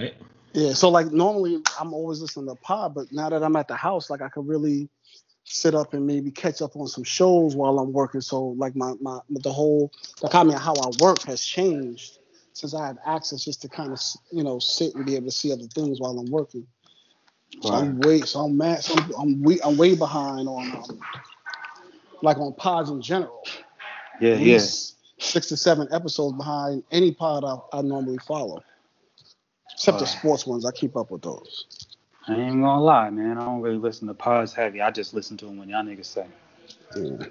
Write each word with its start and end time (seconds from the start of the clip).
right. 0.00 0.14
Yeah, 0.52 0.72
so 0.72 0.88
like 0.88 1.12
normally 1.12 1.62
I'm 1.78 1.94
always 1.94 2.20
listening 2.20 2.48
to 2.48 2.56
pod, 2.56 2.94
but 2.94 3.12
now 3.12 3.28
that 3.28 3.42
I'm 3.42 3.54
at 3.56 3.68
the 3.68 3.76
house, 3.76 4.10
like 4.10 4.22
I 4.22 4.28
could 4.28 4.48
really 4.48 4.88
sit 5.44 5.74
up 5.74 5.94
and 5.94 6.06
maybe 6.06 6.30
catch 6.30 6.62
up 6.62 6.76
on 6.76 6.86
some 6.86 7.04
shows 7.04 7.56
while 7.56 7.78
I'm 7.78 7.92
working. 7.92 8.20
So 8.20 8.46
like 8.58 8.74
my 8.76 8.94
my 9.00 9.20
the 9.30 9.52
whole 9.52 9.92
like 10.22 10.34
I 10.34 10.42
mean 10.42 10.56
how 10.56 10.74
I 10.74 10.90
work 11.00 11.22
has 11.24 11.42
changed 11.44 12.18
since 12.52 12.74
I 12.74 12.86
have 12.86 12.98
access 13.06 13.44
just 13.44 13.62
to 13.62 13.68
kind 13.68 13.92
of 13.92 14.00
you 14.32 14.42
know 14.42 14.58
sit 14.58 14.94
and 14.94 15.06
be 15.06 15.16
able 15.16 15.26
to 15.26 15.32
see 15.32 15.52
other 15.52 15.66
things 15.74 16.00
while 16.00 16.18
I'm 16.18 16.30
working. 16.30 16.66
So 17.62 17.70
Right. 17.70 17.80
I'm 17.82 18.00
way 18.00 18.20
so 18.22 18.40
I'm 18.40 18.56
mad 18.56 18.82
so 18.82 18.94
I'm 18.94 19.12
I'm 19.18 19.42
way, 19.42 19.58
I'm 19.64 19.76
way 19.76 19.94
behind 19.94 20.48
on 20.48 20.72
um, 20.72 21.00
like 22.22 22.38
on 22.38 22.54
pods 22.54 22.90
in 22.90 23.02
general. 23.02 23.42
Yeah, 24.20 24.34
yeah. 24.34 24.58
six 25.18 25.48
to 25.48 25.56
seven 25.56 25.88
episodes 25.92 26.36
behind 26.36 26.82
any 26.90 27.12
pod 27.12 27.44
I, 27.44 27.78
I 27.78 27.82
normally 27.82 28.18
follow. 28.18 28.62
Except 29.80 29.98
the 29.98 30.04
oh, 30.04 30.08
sports 30.08 30.46
ones, 30.46 30.66
I 30.66 30.72
keep 30.72 30.94
up 30.94 31.10
with 31.10 31.22
those. 31.22 31.64
I 32.28 32.34
ain't 32.34 32.60
gonna 32.60 32.82
lie, 32.82 33.08
man. 33.08 33.38
I 33.38 33.46
don't 33.46 33.62
really 33.62 33.78
listen 33.78 34.08
to 34.08 34.14
pods 34.14 34.52
heavy. 34.52 34.82
I 34.82 34.90
just 34.90 35.14
listen 35.14 35.38
to 35.38 35.46
them 35.46 35.56
when 35.56 35.70
y'all 35.70 35.82
niggas 35.82 36.04
say. 36.04 36.26
Yeah. 36.94 37.26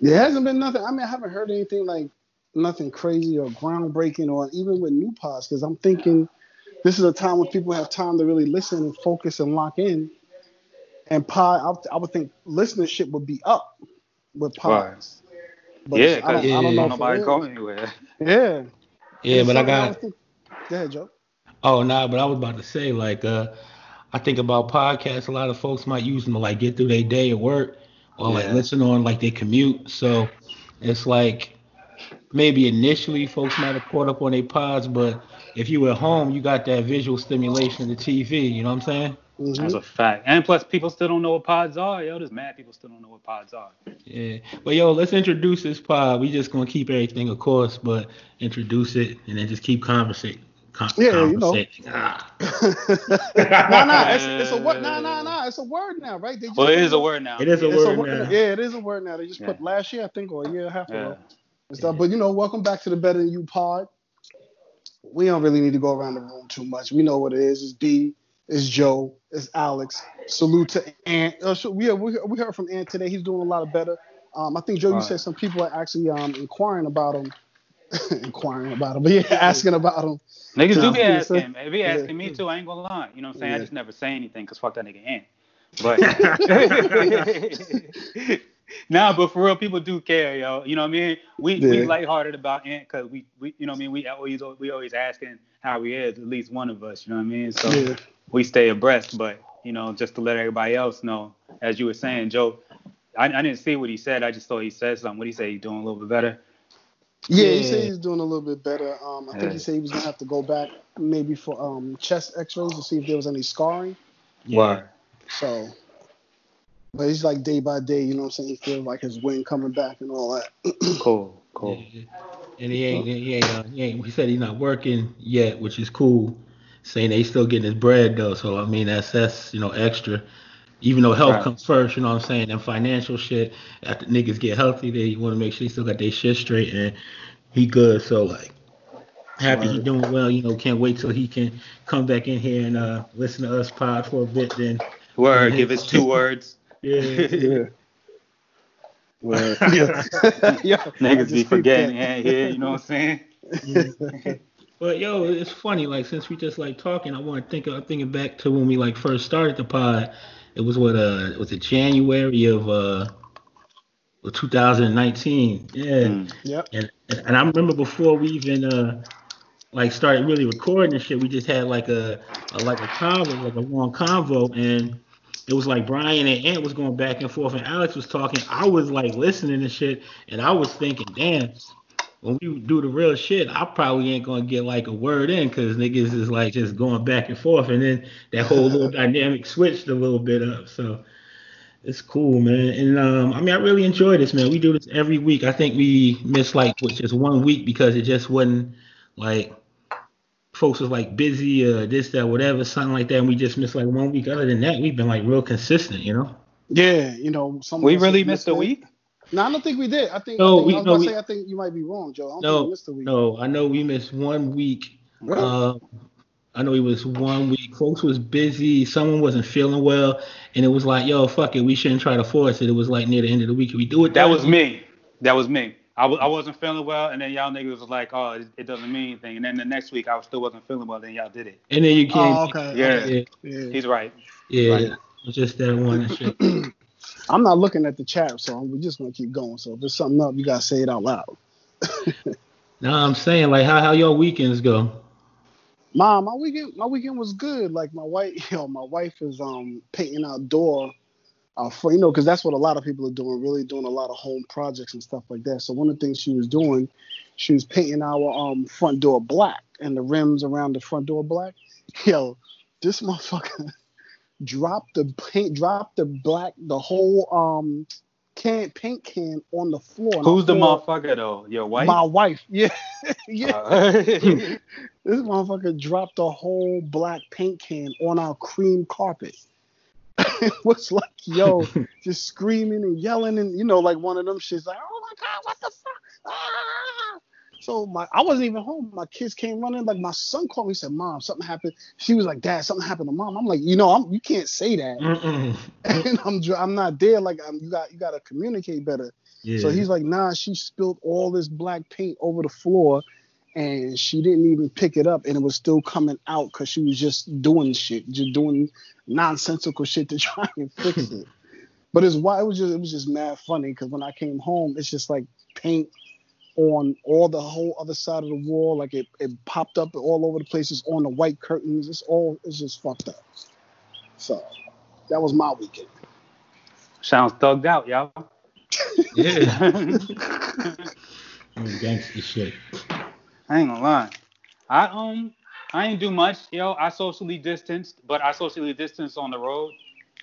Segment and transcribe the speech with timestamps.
[0.00, 0.82] There hasn't been nothing.
[0.82, 2.08] I mean, I haven't heard anything like
[2.54, 6.30] nothing crazy or groundbreaking, or even with new pods, because I'm thinking
[6.82, 9.78] this is a time when people have time to really listen and focus and lock
[9.78, 10.10] in.
[11.08, 13.76] And pod, I, I would think listenership would be up
[14.34, 15.22] with pods.
[15.86, 16.88] But yeah, I because don't, I don't know.
[16.88, 17.26] nobody it is.
[17.26, 17.92] go anywhere.
[18.18, 18.62] Yeah.
[19.22, 20.12] Yeah, It's but I got Go
[20.70, 21.10] ahead, Joe.
[21.64, 23.48] Oh no, but I was about to say like uh
[24.12, 26.88] I think about podcasts, a lot of folks might use them to like get through
[26.88, 27.78] their day at work
[28.16, 29.90] or like listen on like they commute.
[29.90, 30.28] So
[30.80, 31.58] it's like
[32.32, 35.20] maybe initially folks might have caught up on their pods, but
[35.56, 38.68] if you were at home, you got that visual stimulation of the TV, you know
[38.68, 39.16] what I'm saying?
[39.40, 39.56] Mhm.
[39.56, 40.22] That's a fact.
[40.26, 42.04] And plus, people still don't know what pods are.
[42.04, 43.70] Yo, there's mad people still don't know what pods are.
[44.04, 44.38] Yeah.
[44.62, 46.20] But yo, let's introduce this pod.
[46.20, 50.42] We just gonna keep everything of course, but introduce it and then just keep conversating.
[50.74, 51.64] Con- Yeah, you know.
[51.88, 52.32] Ah.
[53.68, 54.82] nah, nah, it's, it's a word.
[54.82, 56.40] Nah, nah, nah, it's a word now, right?
[56.40, 57.40] They just Well, it put is a word now.
[57.40, 58.30] It is a word a word now.
[58.30, 59.16] Yeah, it is a word now.
[59.18, 60.94] They just put last year, I think, or a year and a half Yeah.
[60.94, 61.18] ago.
[61.70, 61.96] And stuff.
[61.98, 63.88] But you know, welcome back to the Better Than You pod.
[65.02, 66.92] We don't really need to go around the room too much.
[66.92, 67.62] We know what it is.
[67.62, 68.14] It's D,
[68.48, 70.02] it's Joe, it's Alex.
[70.28, 71.42] Salute to Ant.
[71.42, 73.08] Uh, so we, we we heard from Ant today.
[73.10, 73.96] He's doing a lot of better.
[74.36, 75.02] Um, I think Joe, you Right.
[75.02, 77.32] said some people are actually um inquiring about him,
[78.10, 80.20] inquiring about him, but yeah, asking about him.
[80.56, 81.18] Niggas do be Yeah.
[81.18, 81.52] asking.
[81.54, 82.16] They be asking Yeah.
[82.16, 82.48] me too.
[82.48, 83.10] I ain't gonna lie.
[83.14, 83.52] You know what I'm saying?
[83.54, 85.24] I just never say anything because fuck that nigga Ant.
[85.82, 86.00] But
[88.90, 90.64] nah, but for real, people do care, yo.
[90.64, 91.16] You know what I mean?
[91.38, 91.84] We we Yeah.
[91.84, 93.92] lighthearted about Ant because we, we you know what I mean.
[93.92, 96.18] We always we always asking how he is.
[96.18, 97.06] At least one of us.
[97.06, 97.52] You know what I mean?
[97.52, 97.94] So Yeah.
[98.30, 99.18] we stay abreast.
[99.18, 102.58] But you know, just to let everybody else know, as you were saying, Joe.
[103.18, 104.22] I, I didn't see what he said.
[104.22, 105.18] I just thought he said something.
[105.18, 105.52] What he say?
[105.52, 106.40] He doing a little bit better.
[107.28, 108.96] Yeah, he said he's doing a little bit better.
[109.02, 110.68] Um, I think he said he was gonna have to go back
[110.98, 113.96] maybe for um chest X-rays to see if there was any scarring.
[114.44, 114.82] Yeah.
[115.28, 115.68] So,
[116.92, 118.48] but he's like day by day, you know what I'm saying?
[118.50, 120.74] He feels like his wind coming back and all that.
[121.00, 121.42] Cool.
[121.54, 121.84] Cool.
[121.92, 122.02] Yeah.
[122.58, 125.78] And he ain't, he ain't, uh, he ain't, he said he's not working yet, which
[125.78, 126.38] is cool.
[126.82, 130.22] Saying they still getting his bread though, so I mean that's that's you know extra.
[130.84, 131.42] Even though health Right.
[131.42, 133.52] comes first, you know what I'm saying, and financial shit.
[133.84, 136.74] After niggas get healthy, they want to make sure he still got their shit straight,
[136.74, 136.94] and
[137.52, 138.02] he good.
[138.02, 138.52] So like,
[139.38, 140.30] happy he doing well.
[140.30, 143.58] You know, can't wait till he can come back in here and uh listen to
[143.58, 144.54] us pod for a bit.
[144.56, 144.78] Then
[145.16, 145.54] Word.
[145.54, 146.56] Give us two words.
[146.82, 147.64] yeah, yeah.
[149.22, 150.02] Well, yeah.
[150.62, 150.76] yeah.
[151.00, 151.96] Niggas be forgetting.
[151.96, 152.24] that.
[152.24, 152.48] Yeah, yeah.
[152.48, 153.20] You know what I'm saying?
[154.80, 155.86] But yo, it's funny.
[155.86, 157.66] Like since we just like talking, I want to think.
[157.68, 160.12] Of, I'm thinking back to when we like first started the pod.
[160.54, 163.08] It was what uh, was it January of uh,
[164.32, 165.68] 2019?
[165.72, 165.84] Yeah.
[165.84, 166.32] Mm.
[166.44, 166.68] Yep.
[166.72, 166.90] And
[167.26, 169.02] and I remember before we even uh
[169.72, 172.20] like started really recording and shit, we just had like a,
[172.52, 174.98] a like a convo, like a long convo, and
[175.48, 178.42] it was like Brian and Ant was going back and forth, and Alex was talking.
[178.48, 181.52] I was like listening and shit, and I was thinking, damn,
[182.24, 185.48] when we do the real shit, I probably ain't gonna get like a word in
[185.48, 189.44] because niggas is like just going back and forth, and then that whole little dynamic
[189.44, 190.66] switched a little bit up.
[190.66, 191.04] So
[191.82, 192.68] it's cool, man.
[192.70, 194.48] And um, I mean, I really enjoy this, man.
[194.48, 195.44] We do this every week.
[195.44, 198.74] I think we missed like what, just one week because it just wasn't
[199.16, 199.54] like
[200.54, 203.18] folks was like busy, uh, this, that, whatever, something like that.
[203.18, 204.28] And we just missed like one week.
[204.28, 206.34] Other than that, we've been like real consistent, you know.
[206.70, 208.56] Yeah, you know, some We really missed a it.
[208.56, 208.84] week.
[209.34, 210.08] No, I don't think we did.
[210.10, 211.48] I think, No, I, think we- I was no, about we- to say I think
[211.48, 212.26] you might be wrong, Joe.
[212.26, 213.04] I don't think No, we missed a week.
[213.06, 214.98] no, I know we missed one week.
[215.20, 215.42] Really?
[215.42, 215.74] Uh,
[216.56, 217.74] I know it was one week.
[217.76, 218.84] Folks was busy.
[218.84, 220.20] Someone wasn't feeling well,
[220.54, 222.68] and it was like, yo, fuck it, we shouldn't try to force it.
[222.68, 223.70] It was like near the end of the week.
[223.70, 224.14] Can we do it?
[224.14, 224.30] That then?
[224.30, 224.84] was me.
[225.20, 225.74] That was me.
[225.96, 228.66] I w- I wasn't feeling well, and then y'all niggas was like, oh, it, it
[228.66, 229.36] doesn't mean anything.
[229.36, 231.60] And then the next week, I was still wasn't feeling well, then y'all did it.
[231.70, 232.36] And then you can't.
[232.38, 232.76] Oh, okay.
[232.76, 232.86] Yeah.
[232.86, 233.26] okay.
[233.42, 233.70] Yeah, Yeah.
[233.72, 234.12] He's right.
[234.50, 234.72] yeah.
[234.74, 234.92] Right.
[235.26, 236.36] It just that one and shit.
[237.28, 239.58] I'm not looking at the chat, so we're just gonna keep going.
[239.58, 241.36] So if there's something up, you gotta say it out loud.
[242.80, 244.92] No, I'm saying like how how your weekends go.
[245.94, 247.72] Mom, my weekend my weekend was good.
[247.72, 250.92] Like my wife, you know, my wife is um painting our door
[251.56, 253.86] uh, for you know, because that's what a lot of people are doing, really doing
[253.86, 255.60] a lot of home projects and stuff like that.
[255.60, 256.88] So one of the things she was doing,
[257.36, 261.24] she was painting our um front door black and the rims around the front door
[261.24, 261.54] black.
[262.04, 262.36] Yo,
[262.82, 263.70] this motherfucker
[264.42, 267.86] dropped the paint, drop the black, the whole um
[268.34, 270.22] can paint can on the floor.
[270.22, 271.46] Who's the motherfucker though?
[271.48, 271.86] Your wife?
[271.86, 272.40] My wife.
[272.48, 272.68] Yeah,
[273.28, 273.52] yeah.
[273.56, 273.92] Uh,
[275.04, 279.36] This motherfucker dropped a whole black paint can on our cream carpet.
[280.18, 281.66] it was like, yo,
[282.02, 285.12] just screaming and yelling and you know, like one of them shits like, oh my
[285.20, 286.00] god, what the fuck?
[286.26, 286.73] Ah!
[287.64, 288.90] So my I wasn't even home.
[288.92, 289.84] My kids came running.
[289.84, 291.72] Like my son called me, he said, Mom, something happened.
[291.96, 293.38] She was like, Dad, something happened to mom.
[293.38, 294.98] I'm like, you know, I'm you can't say that.
[294.98, 295.56] Mm-mm.
[295.84, 297.20] and I'm I'm not there.
[297.20, 299.12] Like I'm, you got you gotta communicate better.
[299.42, 299.60] Yeah.
[299.60, 303.02] So he's like, nah, she spilled all this black paint over the floor
[303.56, 306.82] and she didn't even pick it up and it was still coming out because she
[306.82, 308.70] was just doing shit, just doing
[309.06, 311.26] nonsensical shit to try and fix it.
[311.94, 314.40] But it's why it was just it was just mad funny because when I came
[314.40, 315.88] home, it's just like paint
[316.56, 320.24] on all the whole other side of the wall, like it, it popped up all
[320.26, 321.88] over the places on the white curtains.
[321.88, 323.22] It's all it's just fucked up.
[324.16, 324.42] So
[325.08, 325.88] that was my weekend.
[327.00, 328.12] Sounds thugged out, y'all.
[329.14, 329.70] yeah.
[331.80, 332.54] Gangster shit.
[333.48, 334.10] I ain't gonna lie.
[334.68, 335.32] I um
[335.72, 336.74] I ain't do much, yo.
[336.74, 339.74] I socially distanced, but I socially distanced on the road.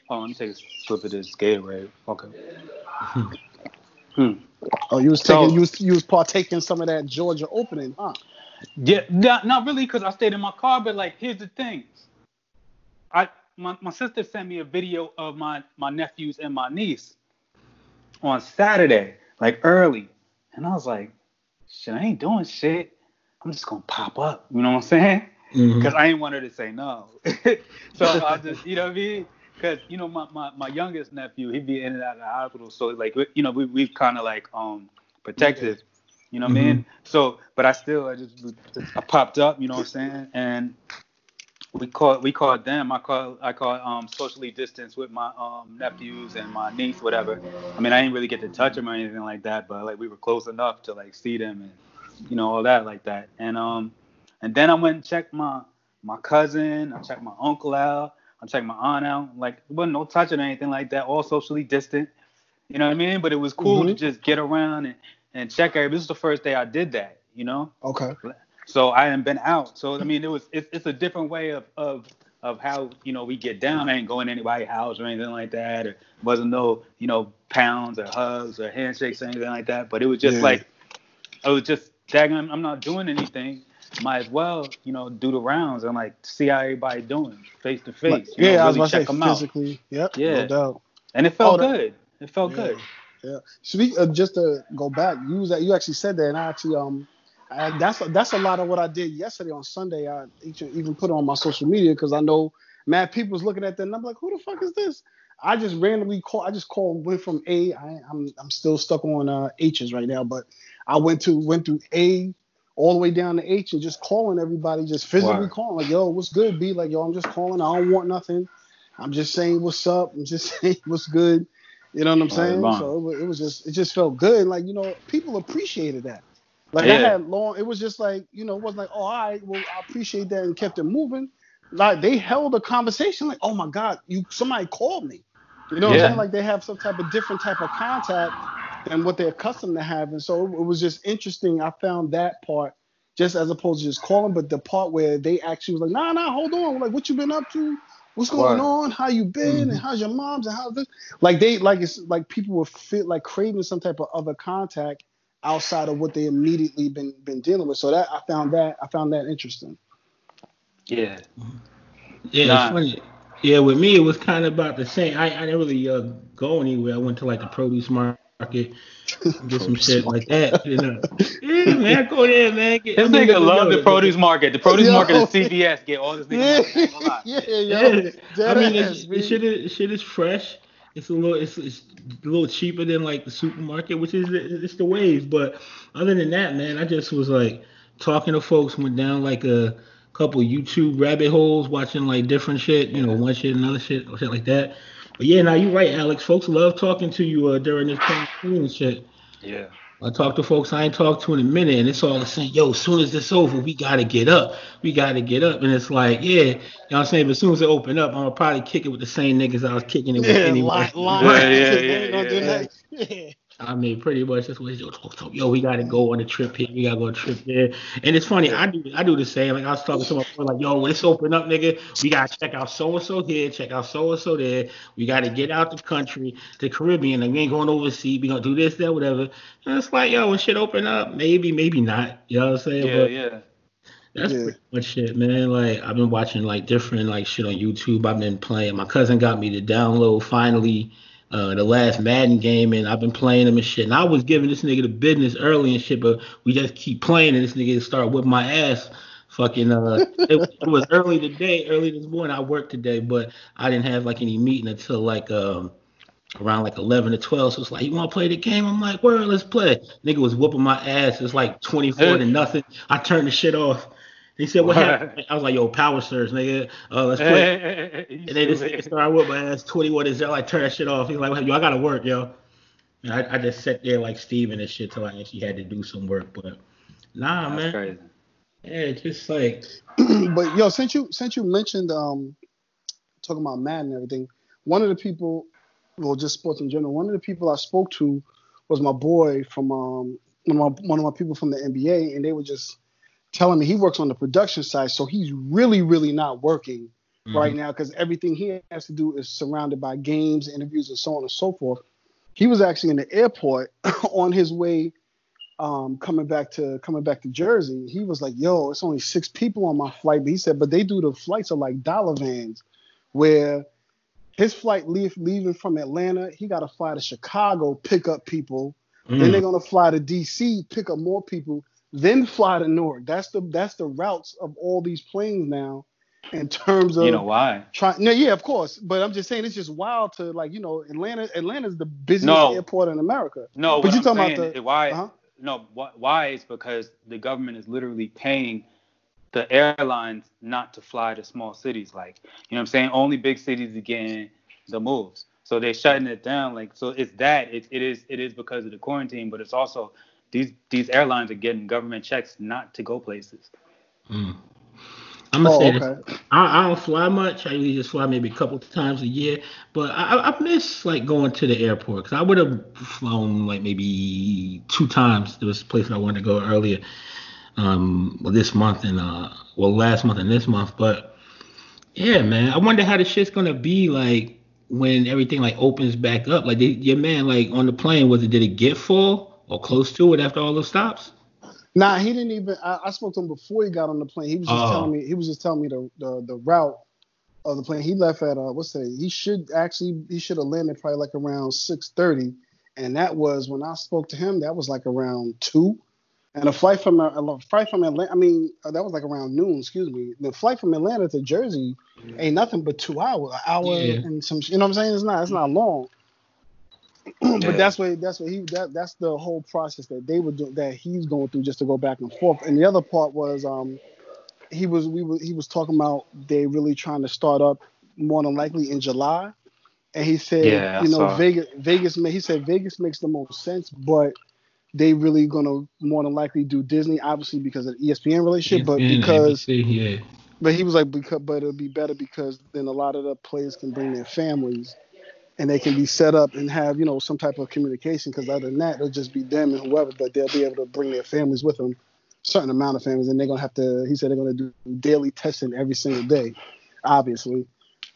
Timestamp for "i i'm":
107.74-108.30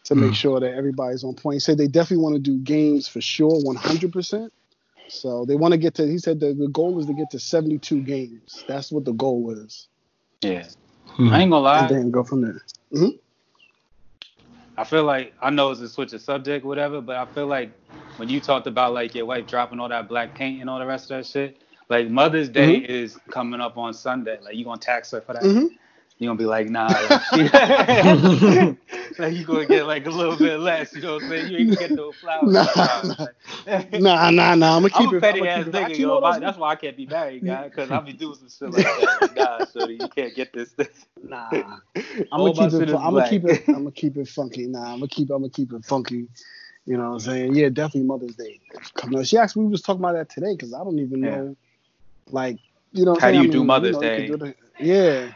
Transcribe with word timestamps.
to 0.05 0.15
make 0.15 0.33
Mm. 0.33 0.35
sure 0.35 0.59
that 0.59 0.73
everybody's 0.73 1.23
on 1.23 1.35
point. 1.35 1.55
He 1.55 1.59
said 1.61 1.77
they 1.77 1.87
definitely 1.87 2.23
want 2.23 2.35
to 2.35 2.41
do 2.41 2.57
games 2.59 3.07
for 3.07 3.21
sure, 3.21 3.61
100 3.61 4.11
percent. 4.11 4.51
So 5.07 5.45
they 5.45 5.55
want 5.55 5.73
to 5.73 5.77
get 5.77 5.95
to. 5.95 6.07
He 6.07 6.17
said 6.17 6.39
the, 6.39 6.53
the 6.53 6.69
goal 6.69 6.99
is 6.99 7.05
to 7.07 7.13
get 7.13 7.29
to 7.31 7.39
72 7.39 8.01
games. 8.01 8.65
That's 8.67 8.91
what 8.91 9.05
the 9.05 9.13
goal 9.13 9.51
is, 9.51 9.87
Yeah. 10.41 10.67
Hmm. 11.05 11.29
I 11.29 11.41
ain't 11.41 11.51
gonna 11.51 11.63
lie. 11.63 11.87
and 11.87 11.89
then 11.89 12.11
go 12.11 12.23
from 12.23 12.41
there. 12.41 12.61
I 14.77 14.83
feel 14.85 15.03
like 15.03 15.33
I 15.41 15.49
know 15.51 15.71
it's 15.71 15.81
a 15.81 15.89
switch 15.89 16.13
of 16.13 16.21
subject, 16.21 16.65
whatever, 16.65 17.01
but 17.01 17.17
I 17.17 17.25
feel 17.27 17.47
like 17.47 17.73
when 18.17 18.29
you 18.29 18.41
talked 18.41 18.67
about 18.67 18.93
like 18.93 19.15
your 19.15 19.25
wife 19.25 19.47
dropping 19.47 19.79
all 19.79 19.89
that 19.89 20.09
black 20.09 20.35
paint 20.35 20.61
and 20.61 20.69
all 20.69 20.79
the 20.79 20.85
rest 20.85 21.11
of 21.11 21.17
that 21.17 21.27
shit, 21.27 21.61
like 21.89 22.09
Mother's 22.09 22.49
Day 22.49 22.75
is 22.75 23.19
coming 23.29 23.61
up 23.61 23.77
on 23.77 23.93
Sunday. 23.93 24.39
Like 24.41 24.55
you 24.55 24.65
gonna 24.65 24.79
tax 24.79 25.11
her 25.11 25.21
for 25.21 25.33
that? 25.33 25.43
Mhm. 25.43 25.69
You 26.17 26.29
gonna 26.29 26.37
be 26.39 26.45
like, 26.45 26.69
nah, 26.69 26.87
like, 29.19 29.33
you 29.33 29.43
gonna 29.45 29.65
get 29.65 29.85
like 29.85 30.05
a 30.05 30.09
little 30.09 30.37
bit 30.37 30.59
less. 30.59 30.93
You 30.95 31.01
know 31.01 31.15
what 31.15 31.23
I'm 31.23 31.29
saying? 31.29 31.51
You 31.51 31.57
ain't 31.57 31.67
gonna 31.75 31.87
get 31.89 31.97
no 31.97 32.11
flowers. 32.13 32.53
Nah, 32.53 32.65
Like- 33.67 33.91
Nah, 34.01 34.29
nah, 34.31 34.55
nah. 34.55 34.77
I'm 34.77 34.83
gonna 34.83 34.89
keep 34.91 35.07
I'm 35.09 35.13
a 35.13 35.17
it. 35.17 35.21
petty 35.21 35.41
I'ma 35.41 35.49
ass 35.49 35.65
keep 35.65 35.67
it- 35.67 35.77
nigga, 35.77 35.89
yo. 35.89 35.95
you 36.15 36.21
those- 36.21 36.39
That's 36.39 36.57
why 36.57 36.71
I 36.71 36.75
can't 36.75 36.95
be 36.95 37.05
married, 37.05 37.45
guy, 37.45 37.65
because 37.67 37.91
I'll 37.91 38.01
be 38.01 38.13
doing 38.13 38.35
some 38.35 38.47
shit 38.49 38.71
like 38.73 38.85
that. 38.85 39.33
nah, 39.35 39.65
so 39.65 39.89
you 39.89 40.07
can't 40.07 40.33
get 40.33 40.53
this 40.53 40.69
thing. 40.71 40.87
Nah, 41.27 41.49
I'm 42.31 42.53
gonna 42.53 42.53
keep 42.53 42.73
it. 42.81 42.89
it. 42.89 42.95
I'm 42.95 43.13
gonna 43.13 43.29
keep 43.29 43.45
it. 43.45 43.63
I'm 43.67 43.73
gonna 43.75 43.91
keep 43.91 44.17
it 44.17 44.27
funky. 44.29 44.67
Nah, 44.67 44.83
I'm 44.93 44.99
gonna 44.99 45.07
keep. 45.09 45.29
I'm 45.31 45.39
gonna 45.41 45.49
keep 45.49 45.73
it 45.73 45.83
funky. 45.83 46.27
You 46.85 46.97
know 46.97 47.07
what 47.09 47.13
I'm 47.15 47.19
saying? 47.19 47.55
Yeah, 47.55 47.69
definitely 47.69 48.03
Mother's 48.03 48.35
Day 48.35 48.59
coming 48.93 49.19
up. 49.19 49.25
She 49.25 49.37
actually 49.37 49.65
we 49.65 49.71
was 49.71 49.81
talking 49.81 50.01
about 50.01 50.13
that 50.13 50.29
today 50.29 50.53
because 50.53 50.73
I 50.73 50.77
don't 50.83 50.99
even 50.99 51.23
Yeah. 51.23 51.29
know 51.35 51.55
like 52.31 52.59
you 52.93 53.03
know. 53.05 53.17
How 53.19 53.31
do 53.31 53.37
you 53.37 53.43
I 53.43 53.47
do 53.47 53.57
mean, 53.59 53.67
Mother's 53.67 53.95
know, 53.95 54.01
Day? 54.01 54.27
do 54.27 54.37
the- 54.37 54.55
yeah. 54.79 55.31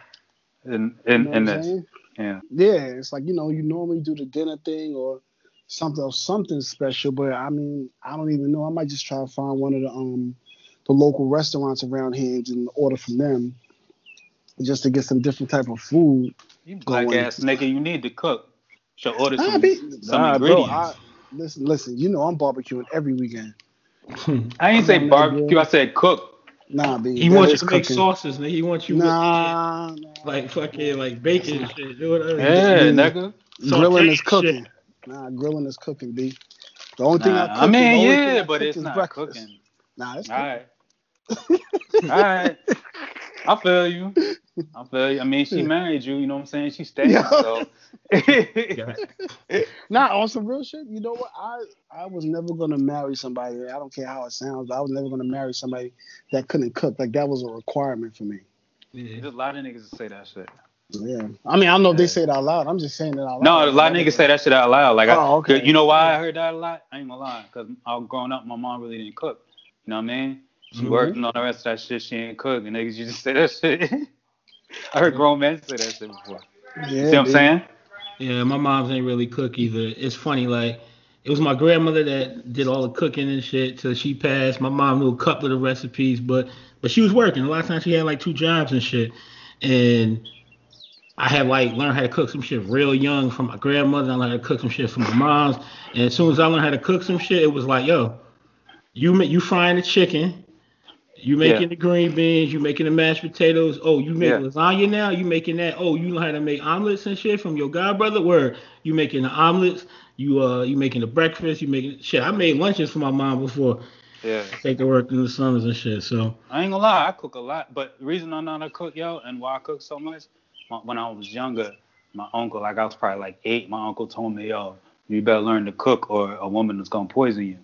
And 0.65 0.95
You 1.07 1.13
and 1.13 1.25
know 1.25 1.31
and 1.33 1.47
this. 1.47 1.65
saying? 1.65 1.85
Yeah. 2.17 2.41
Yeah, 2.51 2.85
it's 2.97 3.13
like 3.13 3.23
you 3.25 3.33
know 3.33 3.49
you 3.49 3.63
normally 3.63 4.01
do 4.01 4.15
the 4.15 4.25
dinner 4.25 4.57
thing 4.57 4.95
or 4.95 5.21
something 5.67 6.03
or 6.03 6.13
something 6.13 6.61
special, 6.61 7.11
but 7.11 7.33
I 7.33 7.49
mean 7.49 7.89
I 8.03 8.17
don't 8.17 8.31
even 8.31 8.51
know. 8.51 8.65
I 8.65 8.69
might 8.69 8.87
just 8.87 9.05
try 9.05 9.19
to 9.19 9.27
find 9.27 9.59
one 9.59 9.73
of 9.73 9.81
the 9.81 9.89
um 9.89 10.35
the 10.87 10.93
local 10.93 11.27
restaurants 11.27 11.83
around 11.83 12.13
here 12.15 12.41
and 12.47 12.69
order 12.75 12.97
from 12.97 13.17
them 13.17 13.55
just 14.61 14.83
to 14.83 14.89
get 14.89 15.03
some 15.05 15.21
different 15.21 15.49
type 15.49 15.67
of 15.69 15.79
food. 15.79 16.33
You 16.65 16.77
black 16.77 17.05
Going- 17.07 17.19
ass 17.19 17.39
nigga, 17.39 17.67
you 17.69 17.79
need 17.79 18.03
to 18.03 18.09
cook. 18.09 18.49
So 18.97 19.11
order 19.11 19.37
Nah, 19.37 19.43
some, 19.45 19.61
be, 19.61 19.75
some 20.01 20.21
nah, 20.21 20.37
bro, 20.39 20.63
ingredients. 20.63 20.71
I, 20.71 20.93
listen, 21.31 21.65
listen. 21.65 21.97
You 21.97 22.09
know 22.09 22.21
I'm 22.23 22.37
barbecuing 22.37 22.85
every 22.93 23.13
weekend. 23.13 23.53
I 24.59 24.71
ain't 24.71 24.85
say 24.85 24.95
I'm 24.97 25.07
not 25.07 25.17
barbecue. 25.17 25.57
I 25.59 25.63
said 25.63 25.93
cook. 25.95 26.28
Nah, 26.69 26.97
be 26.99 27.11
He 27.15 27.29
wants 27.29 27.53
you 27.53 27.59
is 27.59 27.61
to 27.61 27.65
make 27.67 27.85
sauces, 27.85 28.39
nigga. 28.39 28.49
He 28.49 28.61
wants 28.63 28.89
you 28.89 28.97
with, 28.99 29.17
Nah, 29.17 29.95
nah. 29.95 30.09
like 30.23 30.51
fucking 30.51 30.97
like 30.97 31.21
bacon 31.23 31.57
and 31.57 31.69
shit. 31.69 31.99
Do 31.99 32.11
whatever. 32.11 32.41
Yeah, 32.41 32.91
Mm. 32.91 32.91
nigga. 32.91 33.33
grilling 33.69 34.09
is 34.09 34.21
cooking. 34.21 34.65
shit. 34.65 34.67
Nah, 35.05 35.29
grilling 35.31 35.67
is 35.67 35.77
cooking, 35.77 36.13
B. 36.13 36.37
The 36.97 37.05
only 37.05 37.19
thing 37.19 37.37
I 37.37 37.47
cook, 37.49 37.57
I 37.61 37.67
mean, 37.67 37.89
the 37.89 37.97
only 37.97 38.17
thing 38.17 38.35
yeah, 38.35 38.43
but 38.43 38.61
it's 38.63 38.81
not 38.81 38.93
breakfast. 38.93 39.09
cooking. 39.09 39.59
Nah, 39.97 40.17
it's 40.17 40.29
All 40.29 40.35
cooking. 40.35 40.47
right. 40.47 40.67
All 42.09 42.15
right. 42.17 42.57
I 43.49 43.55
feel 43.61 43.87
you. 43.87 44.13
I 44.75 44.83
feel 44.85 45.11
you. 45.13 45.21
I 45.21 45.23
mean, 45.23 45.45
she 45.45 45.61
married 45.63 46.03
you, 46.03 46.15
you 46.17 46.27
know 46.27 46.35
what 46.35 46.41
I'm 46.41 46.45
saying? 46.47 46.71
She 46.71 46.83
stayed. 46.83 47.11
Yeah. 47.11 47.29
So. 47.29 47.65
Yeah. 48.27 48.95
Nah, 49.89 50.15
on 50.19 50.27
some 50.27 50.45
real 50.45 50.63
shit. 50.63 50.85
You 50.87 50.99
know 50.99 51.13
what? 51.13 51.31
I 51.35 51.63
I 51.91 52.05
was 52.05 52.23
never 52.25 52.53
gonna 52.53 52.77
marry 52.77 53.15
somebody. 53.15 53.55
I 53.67 53.79
don't 53.79 53.93
care 53.93 54.05
how 54.05 54.25
it 54.25 54.31
sounds. 54.31 54.67
But 54.69 54.77
I 54.77 54.81
was 54.81 54.91
never 54.91 55.09
gonna 55.09 55.23
marry 55.23 55.53
somebody 55.53 55.91
that 56.31 56.47
couldn't 56.47 56.75
cook. 56.75 56.99
Like 56.99 57.11
that 57.13 57.27
was 57.27 57.41
a 57.43 57.47
requirement 57.47 58.15
for 58.15 58.23
me. 58.25 58.39
Yeah. 58.91 59.21
There's 59.21 59.33
a 59.33 59.37
lot 59.37 59.55
of 59.57 59.65
niggas 59.65 59.89
that 59.89 59.97
say 59.97 60.07
that 60.09 60.27
shit. 60.27 60.47
Yeah. 60.91 61.27
I 61.45 61.57
mean, 61.57 61.69
I 61.69 61.73
don't 61.73 61.83
know 61.83 61.91
if 61.91 61.97
they 61.97 62.07
say 62.07 62.23
it 62.23 62.29
out 62.29 62.43
loud. 62.43 62.67
I'm 62.67 62.77
just 62.79 62.95
saying 62.97 63.13
it 63.15 63.19
out 63.21 63.41
loud. 63.41 63.43
No, 63.43 63.69
a 63.69 63.71
lot 63.71 63.91
of 63.91 63.97
niggas 63.97 64.13
say 64.13 64.27
that 64.27 64.41
shit 64.41 64.53
out 64.53 64.69
loud. 64.69 64.95
Like, 64.95 65.09
I, 65.09 65.15
Oh, 65.15 65.37
okay. 65.37 65.63
you 65.63 65.73
know 65.73 65.85
why 65.85 66.15
I 66.15 66.17
heard 66.19 66.35
that 66.35 66.53
a 66.53 66.57
lot? 66.57 66.83
I 66.91 66.99
ain't 66.99 67.07
gonna 67.09 67.19
lie, 67.21 67.45
cause 67.51 67.67
I 67.85 67.95
was 67.95 68.07
growing 68.07 68.31
up, 68.31 68.45
my 68.45 68.55
mom 68.55 68.81
really 68.81 68.97
didn't 68.97 69.15
cook. 69.15 69.45
You 69.85 69.91
know 69.91 69.97
what 69.97 70.03
I 70.03 70.05
mean? 70.05 70.41
She 70.73 70.85
Mhm. 70.85 70.89
worked 70.89 71.15
and 71.15 71.25
all 71.25 71.33
the 71.33 71.41
rest 71.41 71.59
of 71.59 71.63
that 71.65 71.79
shit. 71.81 72.01
She 72.01 72.15
ain't 72.17 72.37
cook, 72.37 72.65
and 72.65 72.75
niggas 72.75 72.95
used 72.95 73.15
to 73.15 73.21
say 73.21 73.33
that 73.33 73.51
shit. 73.51 73.91
I 74.93 74.99
heard 74.99 75.15
grown 75.15 75.39
men 75.39 75.61
say 75.63 75.77
that 75.77 75.95
shit 75.95 76.09
before. 76.09 76.41
Yeah, 76.89 77.03
See 77.05 77.17
what 77.17 77.21
I'm 77.23 77.27
saying? 77.27 77.61
Yeah, 78.19 78.43
my 78.43 78.57
mom's 78.57 78.91
ain't 78.91 79.05
really 79.05 79.27
cook 79.27 79.57
either. 79.59 79.93
It's 79.97 80.15
funny, 80.15 80.47
like 80.47 80.81
it 81.23 81.29
was 81.29 81.41
my 81.41 81.55
grandmother 81.55 82.03
that 82.03 82.53
did 82.53 82.67
all 82.67 82.83
the 82.83 82.89
cooking 82.89 83.29
and 83.29 83.43
shit 83.43 83.79
till 83.79 83.93
she 83.93 84.13
passed. 84.13 84.61
My 84.61 84.69
mom 84.69 84.99
knew 84.99 85.09
a 85.09 85.17
couple 85.17 85.45
of 85.45 85.51
the 85.51 85.57
recipes, 85.57 86.19
but 86.19 86.49
but 86.81 86.91
she 86.91 87.01
was 87.01 87.13
working. 87.13 87.43
A 87.43 87.47
lot 87.47 87.61
of 87.61 87.67
times 87.67 87.83
she 87.83 87.93
had 87.93 88.05
like 88.05 88.19
two 88.19 88.33
jobs 88.33 88.71
and 88.71 88.83
shit. 88.83 89.11
And 89.61 90.21
I 91.17 91.29
had 91.29 91.47
like 91.47 91.73
learned 91.73 91.95
how 91.95 92.01
to 92.01 92.09
cook 92.09 92.29
some 92.29 92.41
shit 92.41 92.63
real 92.65 92.95
young 92.95 93.31
from 93.31 93.47
my 93.47 93.57
grandmother. 93.57 94.11
I 94.11 94.15
learned 94.15 94.31
how 94.33 94.37
to 94.37 94.43
cook 94.43 94.61
some 94.61 94.69
shit 94.69 94.89
from 94.89 95.03
my 95.03 95.13
mom's. 95.13 95.57
And 95.93 96.03
as 96.03 96.15
soon 96.15 96.31
as 96.31 96.39
I 96.39 96.47
learned 96.47 96.63
how 96.65 96.71
to 96.71 96.79
cook 96.79 97.03
some 97.03 97.19
shit, 97.19 97.43
it 97.43 97.53
was 97.53 97.65
like, 97.65 97.85
yo, 97.85 98.19
you 98.93 99.13
ma- 99.13 99.23
you 99.25 99.39
frying 99.39 99.77
the 99.77 99.81
chicken, 99.83 100.45
you 101.23 101.37
making 101.37 101.63
Yeah. 101.63 101.67
the 101.69 101.75
green 101.75 102.15
beans, 102.15 102.53
you 102.53 102.59
making 102.59 102.85
the 102.85 102.91
mashed 102.91 103.21
potatoes. 103.21 103.79
Oh, 103.83 103.99
you 103.99 104.13
make 104.13 104.29
Yeah. 104.31 104.37
lasagna 104.37 104.89
now? 104.89 105.09
You 105.09 105.25
making 105.25 105.57
that? 105.57 105.75
Oh, 105.77 105.95
you 105.95 106.09
know 106.09 106.19
how 106.19 106.31
to 106.31 106.39
make 106.39 106.63
omelets 106.65 107.05
and 107.05 107.17
shit 107.17 107.41
from 107.41 107.57
your 107.57 107.69
godbrother? 107.69 108.23
Where 108.23 108.55
you 108.83 108.93
making 108.93 109.23
the 109.23 109.29
omelets? 109.29 109.85
You 110.17 110.43
uh 110.43 110.63
you 110.63 110.77
making 110.77 111.01
the 111.01 111.07
breakfast? 111.07 111.61
You 111.61 111.67
making 111.67 111.99
shit? 112.01 112.23
I 112.23 112.31
made 112.31 112.57
lunches 112.57 112.91
for 112.91 112.99
my 112.99 113.11
mom 113.11 113.41
before 113.41 113.79
Yeah. 114.23 114.43
take 114.61 114.77
to 114.79 114.85
work 114.87 115.11
in 115.11 115.23
the 115.23 115.29
summers 115.29 115.65
and 115.65 115.75
shit. 115.75 116.03
So 116.03 116.35
I 116.49 116.63
ain't 116.63 116.71
gonna 116.71 116.83
lie, 116.83 117.07
I 117.07 117.11
cook 117.11 117.35
a 117.35 117.39
lot. 117.39 117.73
But 117.73 117.97
the 117.99 118.05
reason 118.05 118.33
I 118.33 118.41
know 118.41 118.51
how 118.51 118.57
to 118.59 118.69
cook, 118.69 118.95
yo, 118.95 119.19
and 119.19 119.39
why 119.39 119.55
I 119.55 119.59
cook 119.59 119.81
so 119.81 119.99
much, 119.99 120.25
my, 120.69 120.77
when 120.77 120.97
I 120.97 121.09
was 121.09 121.33
younger, 121.33 121.73
my 122.13 122.27
uncle, 122.33 122.61
like 122.61 122.77
I 122.77 122.85
was 122.85 122.95
probably 122.95 123.21
like 123.21 123.39
eight, 123.45 123.69
my 123.69 123.87
uncle 123.87 124.07
told 124.07 124.35
me, 124.35 124.49
yo, 124.49 124.77
you 125.07 125.21
better 125.21 125.39
learn 125.41 125.65
to 125.65 125.71
cook 125.71 126.09
or 126.09 126.35
a 126.35 126.47
woman 126.47 126.79
is 126.79 126.89
gonna 126.89 127.07
poison 127.07 127.45
you. 127.45 127.57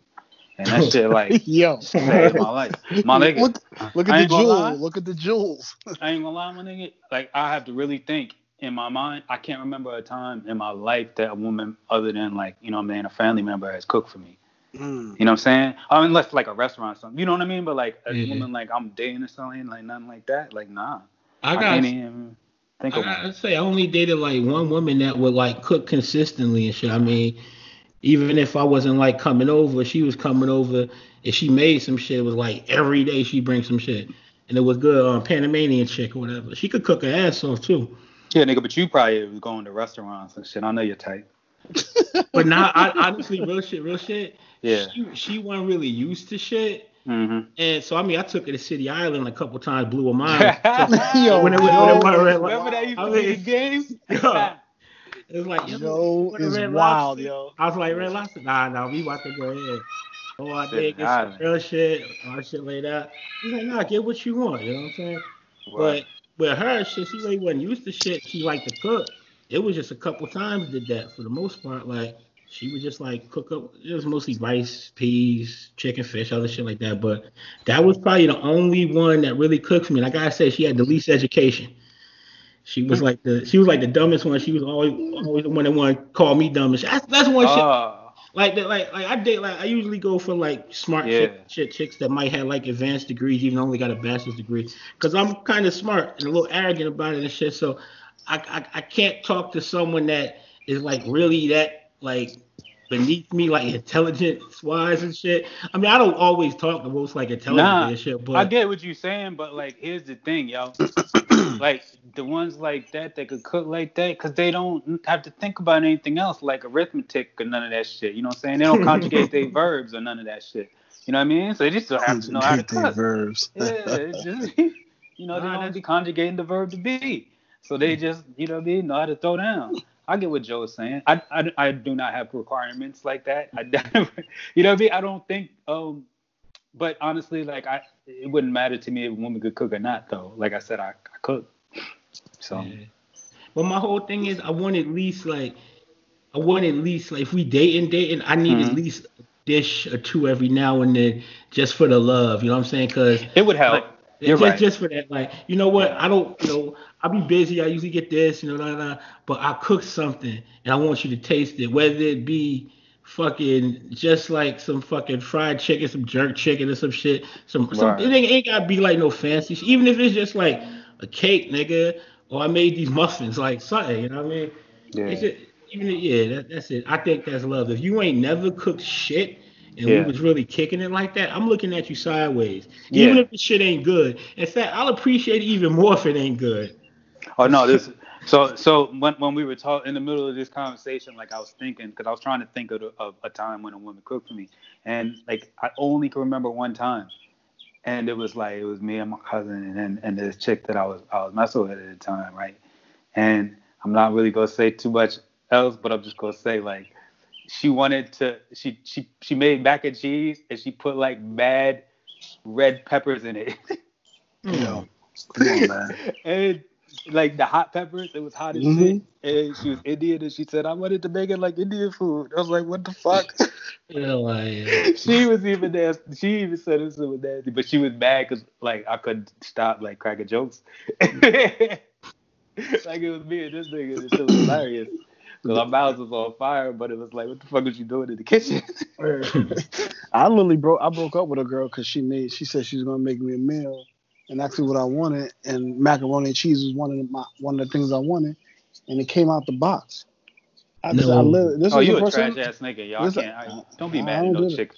And 0.57 0.67
that 0.67 0.91
shit 0.91 1.09
like 1.09 1.41
Yo, 1.47 1.79
saved 1.79 2.35
my 2.35 2.49
life. 2.49 2.73
My 3.03 3.19
nigga, 3.19 3.39
look, 3.39 3.59
look 3.95 4.09
at 4.09 4.17
the 4.17 4.25
gonna 4.27 4.43
jewel. 4.43 4.79
Look 4.79 4.97
at 4.97 5.05
the 5.05 5.13
jewels. 5.13 5.75
I 6.01 6.11
ain't 6.11 6.23
gonna 6.23 6.35
lie, 6.35 6.51
my 6.51 6.63
nigga. 6.63 6.93
Like 7.11 7.29
I 7.33 7.53
have 7.53 7.65
to 7.65 7.73
really 7.73 7.97
think 7.97 8.35
in 8.59 8.73
my 8.73 8.89
mind. 8.89 9.23
I 9.29 9.37
can't 9.37 9.59
remember 9.59 9.95
a 9.95 10.01
time 10.01 10.43
in 10.47 10.57
my 10.57 10.69
life 10.71 11.15
that 11.15 11.31
a 11.31 11.35
woman 11.35 11.77
other 11.89 12.11
than 12.11 12.35
like, 12.35 12.55
you 12.61 12.71
know 12.71 12.77
what 12.77 12.83
I 12.91 12.95
mean, 12.95 13.05
a 13.05 13.09
family 13.09 13.41
member 13.41 13.71
has 13.71 13.85
cooked 13.85 14.09
for 14.09 14.19
me. 14.19 14.37
Mm. 14.75 15.17
You 15.19 15.25
know 15.25 15.31
what 15.31 15.33
I'm 15.33 15.37
saying? 15.37 15.75
I 15.89 15.99
mean, 15.99 16.07
unless 16.07 16.33
like 16.33 16.47
a 16.47 16.53
restaurant 16.53 16.97
or 16.97 16.99
something. 16.99 17.19
You 17.19 17.25
know 17.25 17.33
what 17.33 17.41
I 17.41 17.45
mean? 17.45 17.65
But 17.65 17.75
like 17.75 17.99
a 18.05 18.13
Yeah. 18.13 18.29
woman 18.29 18.51
like 18.51 18.69
I'm 18.73 18.89
dating 18.89 19.23
or 19.23 19.27
something, 19.27 19.67
like 19.67 19.83
nothing 19.83 20.07
like 20.07 20.25
that. 20.27 20.53
Like 20.53 20.69
nah. 20.69 21.01
I 21.43 21.51
I, 21.51 21.55
got 21.55 21.61
can't 21.63 21.85
even 21.85 22.35
think 22.81 22.95
I 22.95 22.99
of 22.99 23.05
one. 23.05 23.15
gotta 23.15 23.33
say 23.33 23.55
I 23.55 23.59
only 23.59 23.87
dated 23.87 24.17
like 24.19 24.43
one 24.43 24.69
woman 24.69 24.99
that 24.99 25.17
would 25.17 25.33
like 25.33 25.61
cook 25.61 25.87
consistently 25.87 26.65
and 26.67 26.75
shit. 26.75 26.91
I 26.91 26.97
mean, 26.97 27.37
even 28.01 28.37
if 28.37 28.55
I 28.55 28.63
wasn't 28.63 28.97
like 28.97 29.19
coming 29.19 29.49
over, 29.49 29.83
she 29.83 30.03
was 30.03 30.15
coming 30.15 30.49
over. 30.49 30.87
If 31.23 31.33
she 31.35 31.49
made 31.49 31.79
some 31.79 31.97
shit, 31.97 32.19
it 32.19 32.21
was 32.21 32.35
like 32.35 32.69
every 32.69 33.03
day 33.03 33.23
she 33.23 33.39
bring 33.39 33.63
some 33.63 33.79
shit, 33.79 34.07
and 34.49 34.57
it 34.57 34.61
was 34.61 34.77
good. 34.77 35.05
Um, 35.05 35.23
Panamanian 35.23 35.87
chick 35.87 36.15
or 36.15 36.19
whatever. 36.19 36.55
She 36.55 36.69
could 36.69 36.83
cook 36.83 37.01
her 37.03 37.11
ass 37.11 37.43
off 37.43 37.61
too. 37.61 37.95
Yeah, 38.33 38.43
nigga, 38.43 38.61
but 38.61 38.75
you 38.75 38.87
probably 38.89 39.25
was 39.27 39.39
going 39.39 39.65
to 39.65 39.71
restaurants 39.71 40.35
and 40.37 40.45
shit. 40.45 40.63
I 40.63 40.71
know 40.71 40.81
you're 40.81 40.95
tight. 40.95 41.25
But 42.31 42.47
now, 42.47 42.71
I, 42.75 42.91
honestly, 42.91 43.39
real 43.41 43.61
shit, 43.61 43.81
real 43.81 43.97
shit. 43.97 44.37
Yeah. 44.61 44.87
She, 44.93 45.07
she 45.13 45.37
wasn't 45.39 45.67
really 45.67 45.87
used 45.87 46.29
to 46.29 46.37
shit, 46.37 46.89
Mm-hmm. 47.07 47.49
and 47.59 47.83
so 47.83 47.95
I 47.97 48.01
mean, 48.01 48.19
I 48.19 48.23
took 48.23 48.47
her 48.47 48.51
to 48.51 48.57
City 48.57 48.89
Island 48.89 49.27
a 49.27 49.31
couple 49.31 49.59
times, 49.59 49.89
blew 49.89 50.07
her 50.07 50.13
mind. 50.13 50.41
Yo, 51.15 51.41
when 51.43 51.53
it, 51.53 51.59
when 51.61 51.69
it, 51.69 52.03
when 52.03 52.13
it, 52.15 52.39
Remember 52.41 52.71
that 52.71 52.87
used 52.87 52.99
I 52.99 53.05
to 53.05 53.11
be 53.11 53.21
the 53.21 53.35
mean, 53.35 53.43
game? 53.43 53.99
Yeah. 54.09 54.55
It 55.29 55.37
was 55.37 55.47
like, 55.47 55.67
yo, 55.67 55.77
Yo 55.77 56.11
what 56.31 56.41
is 56.41 56.55
red 56.55 56.73
wild, 56.73 57.19
lobster. 57.19 57.23
yo. 57.23 57.51
I 57.57 57.67
was 57.67 57.75
like, 57.77 57.95
Red 57.95 58.11
Lobster? 58.11 58.41
Nah, 58.41 58.69
nah, 58.69 58.87
we 58.87 59.01
about 59.01 59.23
to 59.23 59.35
go 59.35 59.49
ahead. 59.51 59.81
Oh, 60.37 60.51
I 60.51 60.65
Shit, 60.67 60.73
did 60.79 60.97
get 60.97 61.07
some 61.07 61.37
real 61.39 61.59
shit, 61.59 62.01
all 62.27 62.35
that 62.35 62.45
shit 62.45 62.63
laid 62.63 62.85
out. 62.85 63.09
He's 63.41 63.53
like, 63.53 63.63
nah, 63.63 63.83
get 63.83 64.03
what 64.03 64.25
you 64.25 64.35
want, 64.35 64.63
you 64.63 64.73
know 64.73 64.79
what 64.81 64.85
I'm 64.87 64.93
saying? 64.93 65.21
Right. 65.75 66.05
But 66.37 66.49
with 66.49 66.57
her, 66.57 66.83
shit, 66.83 67.07
she 67.07 67.17
really 67.17 67.39
wasn't 67.39 67.61
used 67.61 67.85
to 67.85 67.91
shit. 67.91 68.21
She 68.27 68.43
liked 68.43 68.67
to 68.67 68.75
cook. 68.81 69.07
It 69.49 69.59
was 69.59 69.75
just 69.75 69.91
a 69.91 69.95
couple 69.95 70.27
times 70.27 70.69
did 70.69 70.87
that 70.87 71.15
for 71.15 71.23
the 71.23 71.29
most 71.29 71.63
part. 71.63 71.87
Like, 71.87 72.17
she 72.49 72.71
would 72.71 72.81
just 72.81 72.99
like 72.99 73.29
cook 73.29 73.51
up, 73.51 73.73
it 73.83 73.93
was 73.93 74.05
mostly 74.05 74.37
rice, 74.37 74.91
peas, 74.95 75.71
chicken, 75.77 76.03
fish, 76.03 76.31
other 76.31 76.47
shit 76.47 76.65
like 76.65 76.79
that. 76.79 77.01
But 77.01 77.25
that 77.65 77.83
was 77.83 77.97
probably 77.97 78.27
the 78.27 78.39
only 78.41 78.85
one 78.93 79.21
that 79.21 79.35
really 79.35 79.59
cooked 79.59 79.87
for 79.87 79.93
me. 79.93 79.99
And 80.01 80.07
I 80.07 80.09
gotta 80.09 80.31
say, 80.31 80.49
she 80.49 80.63
had 80.63 80.77
the 80.77 80.83
least 80.83 81.09
education. 81.09 81.73
She 82.65 82.81
was 82.83 82.99
like 83.01 83.21
the 83.23 83.45
she 83.45 83.59
was 83.59 83.67
like 83.67 83.79
the 83.79 83.87
dumbest 83.87 84.25
one. 84.25 84.39
She 84.39 84.51
was 84.51 84.63
always 84.63 84.91
always 84.91 85.43
the 85.43 85.49
one 85.49 85.65
that 85.65 85.71
wanted 85.71 85.97
to 85.97 86.01
call 86.13 86.33
me 86.33 86.49
dumb 86.49 86.71
and 86.71 86.79
shit. 86.79 86.89
That's, 86.89 87.05
that's 87.05 87.29
one 87.29 87.47
shit 87.47 87.59
Oh, 87.59 88.09
like 88.33 88.55
that, 88.55 88.67
like 88.67 88.91
like 88.91 89.05
I 89.05 89.15
date 89.15 89.39
like 89.39 89.59
I 89.59 89.65
usually 89.65 89.99
go 89.99 90.17
for 90.17 90.33
like 90.33 90.73
smart 90.73 91.05
Yeah. 91.05 91.19
chick, 91.19 91.47
chick 91.47 91.71
chicks 91.71 91.97
that 91.97 92.09
might 92.09 92.31
have 92.31 92.47
like 92.47 92.65
advanced 92.65 93.07
degrees, 93.07 93.43
even 93.43 93.59
only 93.59 93.77
got 93.77 93.91
a 93.91 93.95
bachelor's 93.95 94.35
degree, 94.35 94.67
because 94.97 95.13
I'm 95.13 95.35
kind 95.43 95.67
of 95.67 95.73
smart 95.75 96.15
and 96.17 96.27
a 96.27 96.31
little 96.31 96.47
arrogant 96.49 96.87
about 96.87 97.13
it 97.13 97.19
and 97.21 97.31
shit. 97.31 97.53
So 97.53 97.79
I, 98.27 98.37
I 98.37 98.79
I 98.79 98.81
can't 98.81 99.23
talk 99.23 99.51
to 99.51 99.61
someone 99.61 100.07
that 100.07 100.37
is 100.65 100.81
like 100.81 101.03
really 101.05 101.49
that 101.49 101.91
like 102.01 102.39
beneath 102.89 103.31
me, 103.31 103.49
like 103.49 103.73
intelligence 103.73 104.61
wise 104.63 105.03
and 105.03 105.15
shit. 105.15 105.47
I 105.73 105.77
mean, 105.77 105.91
I 105.91 105.97
don't 105.97 106.15
always 106.15 106.55
talk 106.55 106.83
the 106.83 106.89
most 106.89 107.15
like 107.15 107.29
intelligent 107.29 107.67
Nah, 107.67 107.87
and 107.89 107.99
shit, 107.99 108.23
but 108.25 108.35
I 108.35 108.45
get 108.45 108.67
what 108.67 108.83
you're 108.83 108.93
saying, 108.95 109.35
but 109.35 109.53
like, 109.53 109.77
here's 109.79 110.03
the 110.03 110.15
thing, 110.15 110.49
yo. 110.49 110.73
like 111.59 111.83
the 112.15 112.23
ones 112.23 112.57
like 112.57 112.91
that 112.91 113.15
that 113.15 113.27
could 113.27 113.43
cook 113.43 113.67
like 113.67 113.95
that, 113.95 114.17
cause 114.19 114.33
they 114.33 114.51
don't 114.51 115.05
have 115.05 115.21
to 115.23 115.31
think 115.31 115.59
about 115.59 115.83
anything 115.83 116.17
else, 116.17 116.41
like 116.41 116.65
arithmetic 116.65 117.39
or 117.39 117.45
none 117.45 117.63
of 117.63 117.71
that 117.71 117.85
shit. 117.85 118.15
You 118.15 118.21
know 118.21 118.29
what 118.29 118.37
I'm 118.37 118.41
saying? 118.41 118.59
They 118.59 118.65
don't 118.65 118.83
conjugate 118.83 119.31
their 119.31 119.49
verbs 119.61 119.93
or 119.93 120.01
none 120.01 120.19
of 120.19 120.25
that 120.25 120.43
shit. 120.43 120.71
You 121.05 121.11
know 121.11 121.19
what 121.19 121.25
I 121.25 121.25
mean? 121.25 121.53
So 121.55 121.63
they 121.65 121.69
just 121.69 121.89
don't 121.89 122.01
have 122.03 122.21
to 122.21 122.31
know 122.31 122.39
how 122.41 122.55
to 122.55 122.63
Conjugate 122.63 122.83
cook. 122.85 122.95
verbs. 122.95 123.49
Yeah, 123.55 123.63
it's 123.95 124.23
just 124.23 124.57
you 124.57 125.27
know 125.27 125.39
they 125.39 125.45
Nah, 125.45 125.53
don't 125.53 125.59
that's- 125.61 125.73
be 125.73 125.81
conjugating 125.81 126.35
the 126.35 126.43
verb 126.43 126.71
to 126.71 126.77
be. 126.77 127.27
So 127.61 127.77
they 127.77 127.95
just 127.95 128.23
you 128.37 128.47
know 128.47 128.55
what 128.55 128.61
I 128.61 128.65
mean 128.65 128.87
know 128.87 128.95
how 128.95 129.05
to 129.05 129.15
throw 129.15 129.37
down. 129.37 129.75
I 130.07 130.17
get 130.17 130.29
what 130.29 130.43
Joe 130.43 130.61
is 130.63 130.73
saying. 130.75 131.01
I, 131.07 131.19
I, 131.31 131.51
I 131.57 131.71
do 131.71 131.95
not 131.95 132.13
have 132.13 132.31
requirements 132.31 133.03
like 133.03 133.25
that. 133.25 133.49
I 133.57 133.61
you 134.53 134.61
know 134.63 134.69
what 134.69 134.77
I 134.79 134.83
mean. 134.83 134.91
I 134.91 135.01
don't 135.01 135.27
think 135.27 135.49
um, 135.67 136.05
but 136.75 136.95
honestly, 137.01 137.43
like 137.43 137.65
I 137.67 137.81
it 138.05 138.29
wouldn't 138.29 138.53
matter 138.53 138.77
to 138.77 138.91
me 138.91 139.05
if 139.05 139.11
a 139.11 139.15
woman 139.15 139.41
could 139.41 139.55
cook 139.55 139.73
or 139.73 139.79
not 139.79 140.09
though. 140.09 140.33
Like 140.37 140.53
I 140.53 140.59
said, 140.59 140.79
I, 140.79 140.89
I 140.89 141.17
cook. 141.21 141.51
So 142.45 142.61
Yeah. 142.61 142.85
But 143.55 143.63
my 143.63 143.79
whole 143.79 144.01
thing 144.01 144.25
is 144.27 144.39
I 144.39 144.51
want 144.51 144.75
at 144.75 144.87
least 144.87 145.25
like 145.25 145.55
I 146.33 146.39
want 146.39 146.65
at 146.65 146.75
least 146.75 147.11
like 147.11 147.21
if 147.21 147.33
we 147.33 147.43
dating 147.43 147.89
dating 147.89 148.21
I 148.25 148.35
need 148.35 148.57
Mhm. 148.57 148.69
at 148.69 148.75
least 148.75 149.05
a 149.19 149.23
dish 149.45 149.87
or 149.87 149.97
two 149.97 150.27
every 150.27 150.49
now 150.49 150.81
and 150.81 150.95
then 150.95 151.23
just 151.51 151.75
for 151.75 151.87
the 151.87 151.99
love. 151.99 152.43
You 152.43 152.49
know 152.49 152.55
what 152.57 152.65
I'm 152.65 152.69
saying? 152.69 152.87
Because 152.89 153.23
it 153.35 153.45
would 153.45 153.55
help. 153.55 153.73
Like, 153.73 153.85
You're 154.21 154.37
just, 154.37 154.41
right. 154.49 154.59
just 154.59 154.77
for 154.79 154.87
that, 154.89 155.11
like, 155.11 155.31
you 155.47 155.55
know 155.55 155.67
what? 155.69 155.91
I 155.91 156.07
don't, 156.07 156.41
you 156.41 156.47
know, 156.47 156.75
I'll 157.03 157.11
be 157.11 157.21
busy. 157.21 157.61
I 157.61 157.67
usually 157.67 157.91
get 157.91 158.09
this, 158.09 158.41
you 158.43 158.49
know, 158.49 158.57
nah, 158.63 158.75
nah, 158.75 158.97
but 159.25 159.39
I 159.39 159.53
cook 159.61 159.83
something 159.83 160.41
and 160.63 160.73
I 160.73 160.75
want 160.75 161.03
you 161.03 161.09
to 161.15 161.21
taste 161.21 161.59
it, 161.59 161.67
whether 161.67 161.95
it 161.95 162.25
be 162.25 162.71
fucking 163.03 163.87
just 163.91 164.29
like 164.29 164.59
some 164.59 164.81
fucking 164.81 165.19
fried 165.21 165.59
chicken, 165.59 165.87
some 165.87 166.05
jerk 166.05 166.35
chicken 166.35 166.69
or 166.69 166.75
some 166.75 166.91
shit. 166.91 167.23
Some, 167.45 167.73
some 167.73 167.99
it 167.99 168.11
ain't, 168.11 168.31
ain't 168.31 168.45
gotta 168.47 168.65
be 168.65 168.77
like 168.77 168.97
no 168.97 169.09
fancy. 169.11 169.53
shit. 169.55 169.67
Even 169.67 169.87
if 169.87 169.99
it's 169.99 170.15
just 170.15 170.33
like 170.33 170.61
a 171.01 171.07
cake, 171.07 171.51
nigga, 171.51 171.99
or 172.29 172.41
I 172.41 172.47
made 172.47 172.75
these 172.75 172.89
muffins, 172.89 173.37
like 173.37 173.61
something. 173.61 174.01
You 174.03 174.09
know 174.09 174.17
what 174.23 174.25
I 174.25 174.29
mean? 174.29 174.51
Yeah. 174.91 175.05
It's 175.05 175.21
just, 175.21 175.35
even 175.71 175.87
yeah, 175.87 176.35
that, 176.35 176.49
that's 176.49 176.71
it. 176.71 176.83
I 176.87 176.97
think 176.97 177.25
that's 177.25 177.43
love. 177.43 177.69
If 177.69 177.79
you 177.79 178.01
ain't 178.01 178.17
never 178.17 178.51
cooked 178.51 178.81
shit 178.81 179.39
and 179.77 179.89
Yeah. 179.89 179.99
we 180.01 180.05
was 180.05 180.19
really 180.21 180.45
kicking 180.45 180.81
it 180.81 180.91
like 180.91 181.13
that, 181.15 181.35
I'm 181.35 181.47
looking 181.47 181.73
at 181.75 181.89
you 181.89 181.95
sideways. 181.95 182.67
Yeah. 182.89 183.05
Even 183.05 183.17
if 183.17 183.29
the 183.29 183.37
shit 183.37 183.61
ain't 183.61 183.83
good. 183.83 184.19
In 184.37 184.47
fact, 184.47 184.73
I'll 184.75 184.89
appreciate 184.89 185.41
it 185.41 185.45
even 185.45 185.73
more 185.73 185.93
if 185.93 186.05
it 186.05 186.15
ain't 186.15 186.37
good. 186.37 186.79
Oh 187.37 187.47
no, 187.47 187.67
this. 187.67 187.89
So 188.25 188.55
so 188.55 188.85
when 188.99 189.13
when 189.15 189.35
we 189.35 189.43
were 189.43 189.55
talking 189.55 189.89
in 189.89 189.93
the 189.93 189.99
middle 189.99 190.27
of 190.27 190.35
this 190.35 190.49
conversation, 190.49 191.15
like 191.15 191.31
I 191.31 191.39
was 191.39 191.53
thinking, 191.59 191.89
because 191.89 192.07
I 192.07 192.11
was 192.11 192.19
trying 192.19 192.39
to 192.39 192.47
think 192.47 192.71
of, 192.71 192.81
the- 192.81 192.93
of 192.97 193.15
a 193.23 193.29
time 193.29 193.61
when 193.61 193.73
a 193.73 193.77
woman 193.77 194.01
cooked 194.05 194.27
for 194.29 194.33
me, 194.33 194.49
and 194.85 195.17
like 195.27 195.51
I 195.61 195.69
only 195.77 196.09
can 196.09 196.21
remember 196.21 196.49
one 196.49 196.73
time, 196.73 197.07
and 197.85 198.09
it 198.09 198.17
was 198.17 198.35
like 198.35 198.55
it 198.55 198.65
was 198.65 198.81
me 198.81 198.97
and 198.99 199.11
my 199.11 199.17
cousin 199.29 199.77
and 199.79 199.99
and 200.03 200.19
this 200.19 200.37
chick 200.37 200.67
that 200.67 200.77
I 200.77 200.85
was 200.87 201.01
I 201.11 201.25
was 201.25 201.33
messing 201.35 201.61
with 201.63 201.71
at 201.71 201.89
the 201.89 201.95
time, 201.97 202.35
right? 202.35 202.57
And 203.15 203.57
I'm 203.83 203.93
not 203.93 204.13
really 204.13 204.31
gonna 204.31 204.47
say 204.47 204.71
too 204.71 204.91
much 204.91 205.17
else, 205.51 205.77
but 205.81 205.91
I'm 205.91 206.03
just 206.03 206.17
gonna 206.17 206.33
say 206.33 206.59
like 206.61 206.87
she 207.47 207.69
wanted 207.69 208.13
to 208.13 208.39
she 208.53 208.79
she 208.83 209.09
she 209.21 209.35
made 209.35 209.63
mac 209.63 209.85
and 209.85 209.97
cheese 209.97 210.41
and 210.49 210.59
she 210.59 210.71
put 210.71 210.97
like 210.97 211.21
mad 211.21 211.83
red 212.45 212.85
peppers 212.85 213.25
in 213.25 213.35
it. 213.37 213.57
Yo. 214.51 214.87
Come 215.33 215.49
on, 215.49 215.67
man. 215.67 215.99
and 216.25 216.63
like 217.07 217.37
the 217.37 217.45
hot 217.45 217.73
peppers, 217.73 218.11
it 218.15 218.21
was 218.21 218.33
hot 218.33 218.57
as 218.57 218.63
Mhm. 218.63 218.77
shit. 218.77 219.01
And 219.23 219.57
she 219.57 219.69
was 219.71 219.79
Indian, 219.85 220.23
and 220.23 220.33
she 220.33 220.45
said, 220.49 220.65
"I 220.65 220.73
wanted 220.73 221.03
to 221.03 221.09
make 221.09 221.29
it 221.31 221.37
like 221.39 221.57
Indian 221.59 221.91
food." 221.91 222.31
I 222.35 222.39
was 222.41 222.49
like, 222.49 222.65
"What 222.65 222.85
the 222.85 222.93
fuck?" 222.93 223.35
You 223.89 224.01
know, 224.01 224.21
like, 224.21 224.97
she 224.97 225.25
was 225.25 225.45
even 225.45 225.73
nasty. 225.73 226.15
She 226.15 226.41
even 226.41 226.57
said 226.57 226.81
it 226.81 226.85
was 226.85 226.97
nasty, 226.99 227.51
but 227.51 227.67
she 227.67 227.77
was 227.77 227.93
mad 227.93 228.27
because 228.29 228.45
like 228.61 228.85
I 228.87 228.97
couldn't 228.97 229.33
stop 229.41 229.81
like 229.81 229.99
cracking 229.99 230.27
jokes. 230.27 230.63
like 231.01 231.11
it 232.57 233.11
was 233.11 233.25
me 233.25 233.45
and 233.45 233.53
this 233.55 233.67
nigga. 233.67 234.01
This 234.01 234.13
shit 234.13 234.25
was 234.25 234.35
hilarious. 234.37 234.89
Cause 235.45 235.57
our 235.57 235.67
mouths 235.67 235.99
was 235.99 236.11
on 236.11 236.33
fire, 236.39 236.73
but 236.73 236.91
it 236.91 236.97
was 236.97 237.13
like, 237.13 237.27
what 237.27 237.39
the 237.39 237.47
fuck 237.47 237.65
was 237.65 237.79
you 237.79 237.85
doing 237.85 238.09
in 238.11 238.17
the 238.17 238.23
kitchen? 238.23 238.61
I 240.13 240.27
literally 240.27 240.57
broke. 240.57 240.79
I 240.81 240.89
broke 240.89 241.15
up 241.15 241.27
with 241.27 241.39
a 241.39 241.43
girl 241.45 241.67
because 241.69 241.87
she 241.87 242.01
made. 242.01 242.33
She 242.33 242.45
said 242.45 242.65
she 242.65 242.77
was 242.77 242.85
gonna 242.85 242.99
make 242.99 243.21
me 243.21 243.35
a 243.35 243.37
meal, 243.37 243.87
and 244.29 244.41
actually 244.41 244.67
what 244.67 244.77
I 244.77 244.83
wanted, 244.83 245.33
and 245.43 245.77
macaroni 245.79 246.27
and 246.27 246.35
cheese 246.35 246.63
was 246.63 246.73
one 246.73 246.91
of 246.91 246.97
the, 246.97 247.07
my 247.11 247.23
one 247.39 247.59
of 247.59 247.67
the 247.67 247.71
things 247.71 247.91
I 247.91 247.97
wanted, 247.97 248.35
and 248.87 248.99
it 248.99 249.07
came 249.07 249.29
out 249.29 249.45
the 249.45 249.51
box. 249.53 250.05
I 250.83 250.93
just, 250.93 251.09
I 251.09 251.15
No. 251.15 251.23
literally, 251.23 251.57
this 251.57 251.73
oh, 251.73 251.79
was 251.79 251.87
you 251.87 251.93
the 251.93 251.97
a 251.97 252.01
first 252.01 252.15
trash 252.15 252.35
time- 252.35 252.43
ass 252.43 252.59
nigga, 252.59 252.89
y'all 252.89 253.03
Listen, 253.03 253.23
can't. 253.23 253.35
I, 253.35 253.63
don't 253.77 253.91
be 253.91 254.01
I 254.01 254.05
mad 254.05 254.19
at 254.19 254.23
don't 254.25 254.33
no 254.33 254.39
do 254.41 254.49
that. 254.49 254.55
chick. 254.55 254.71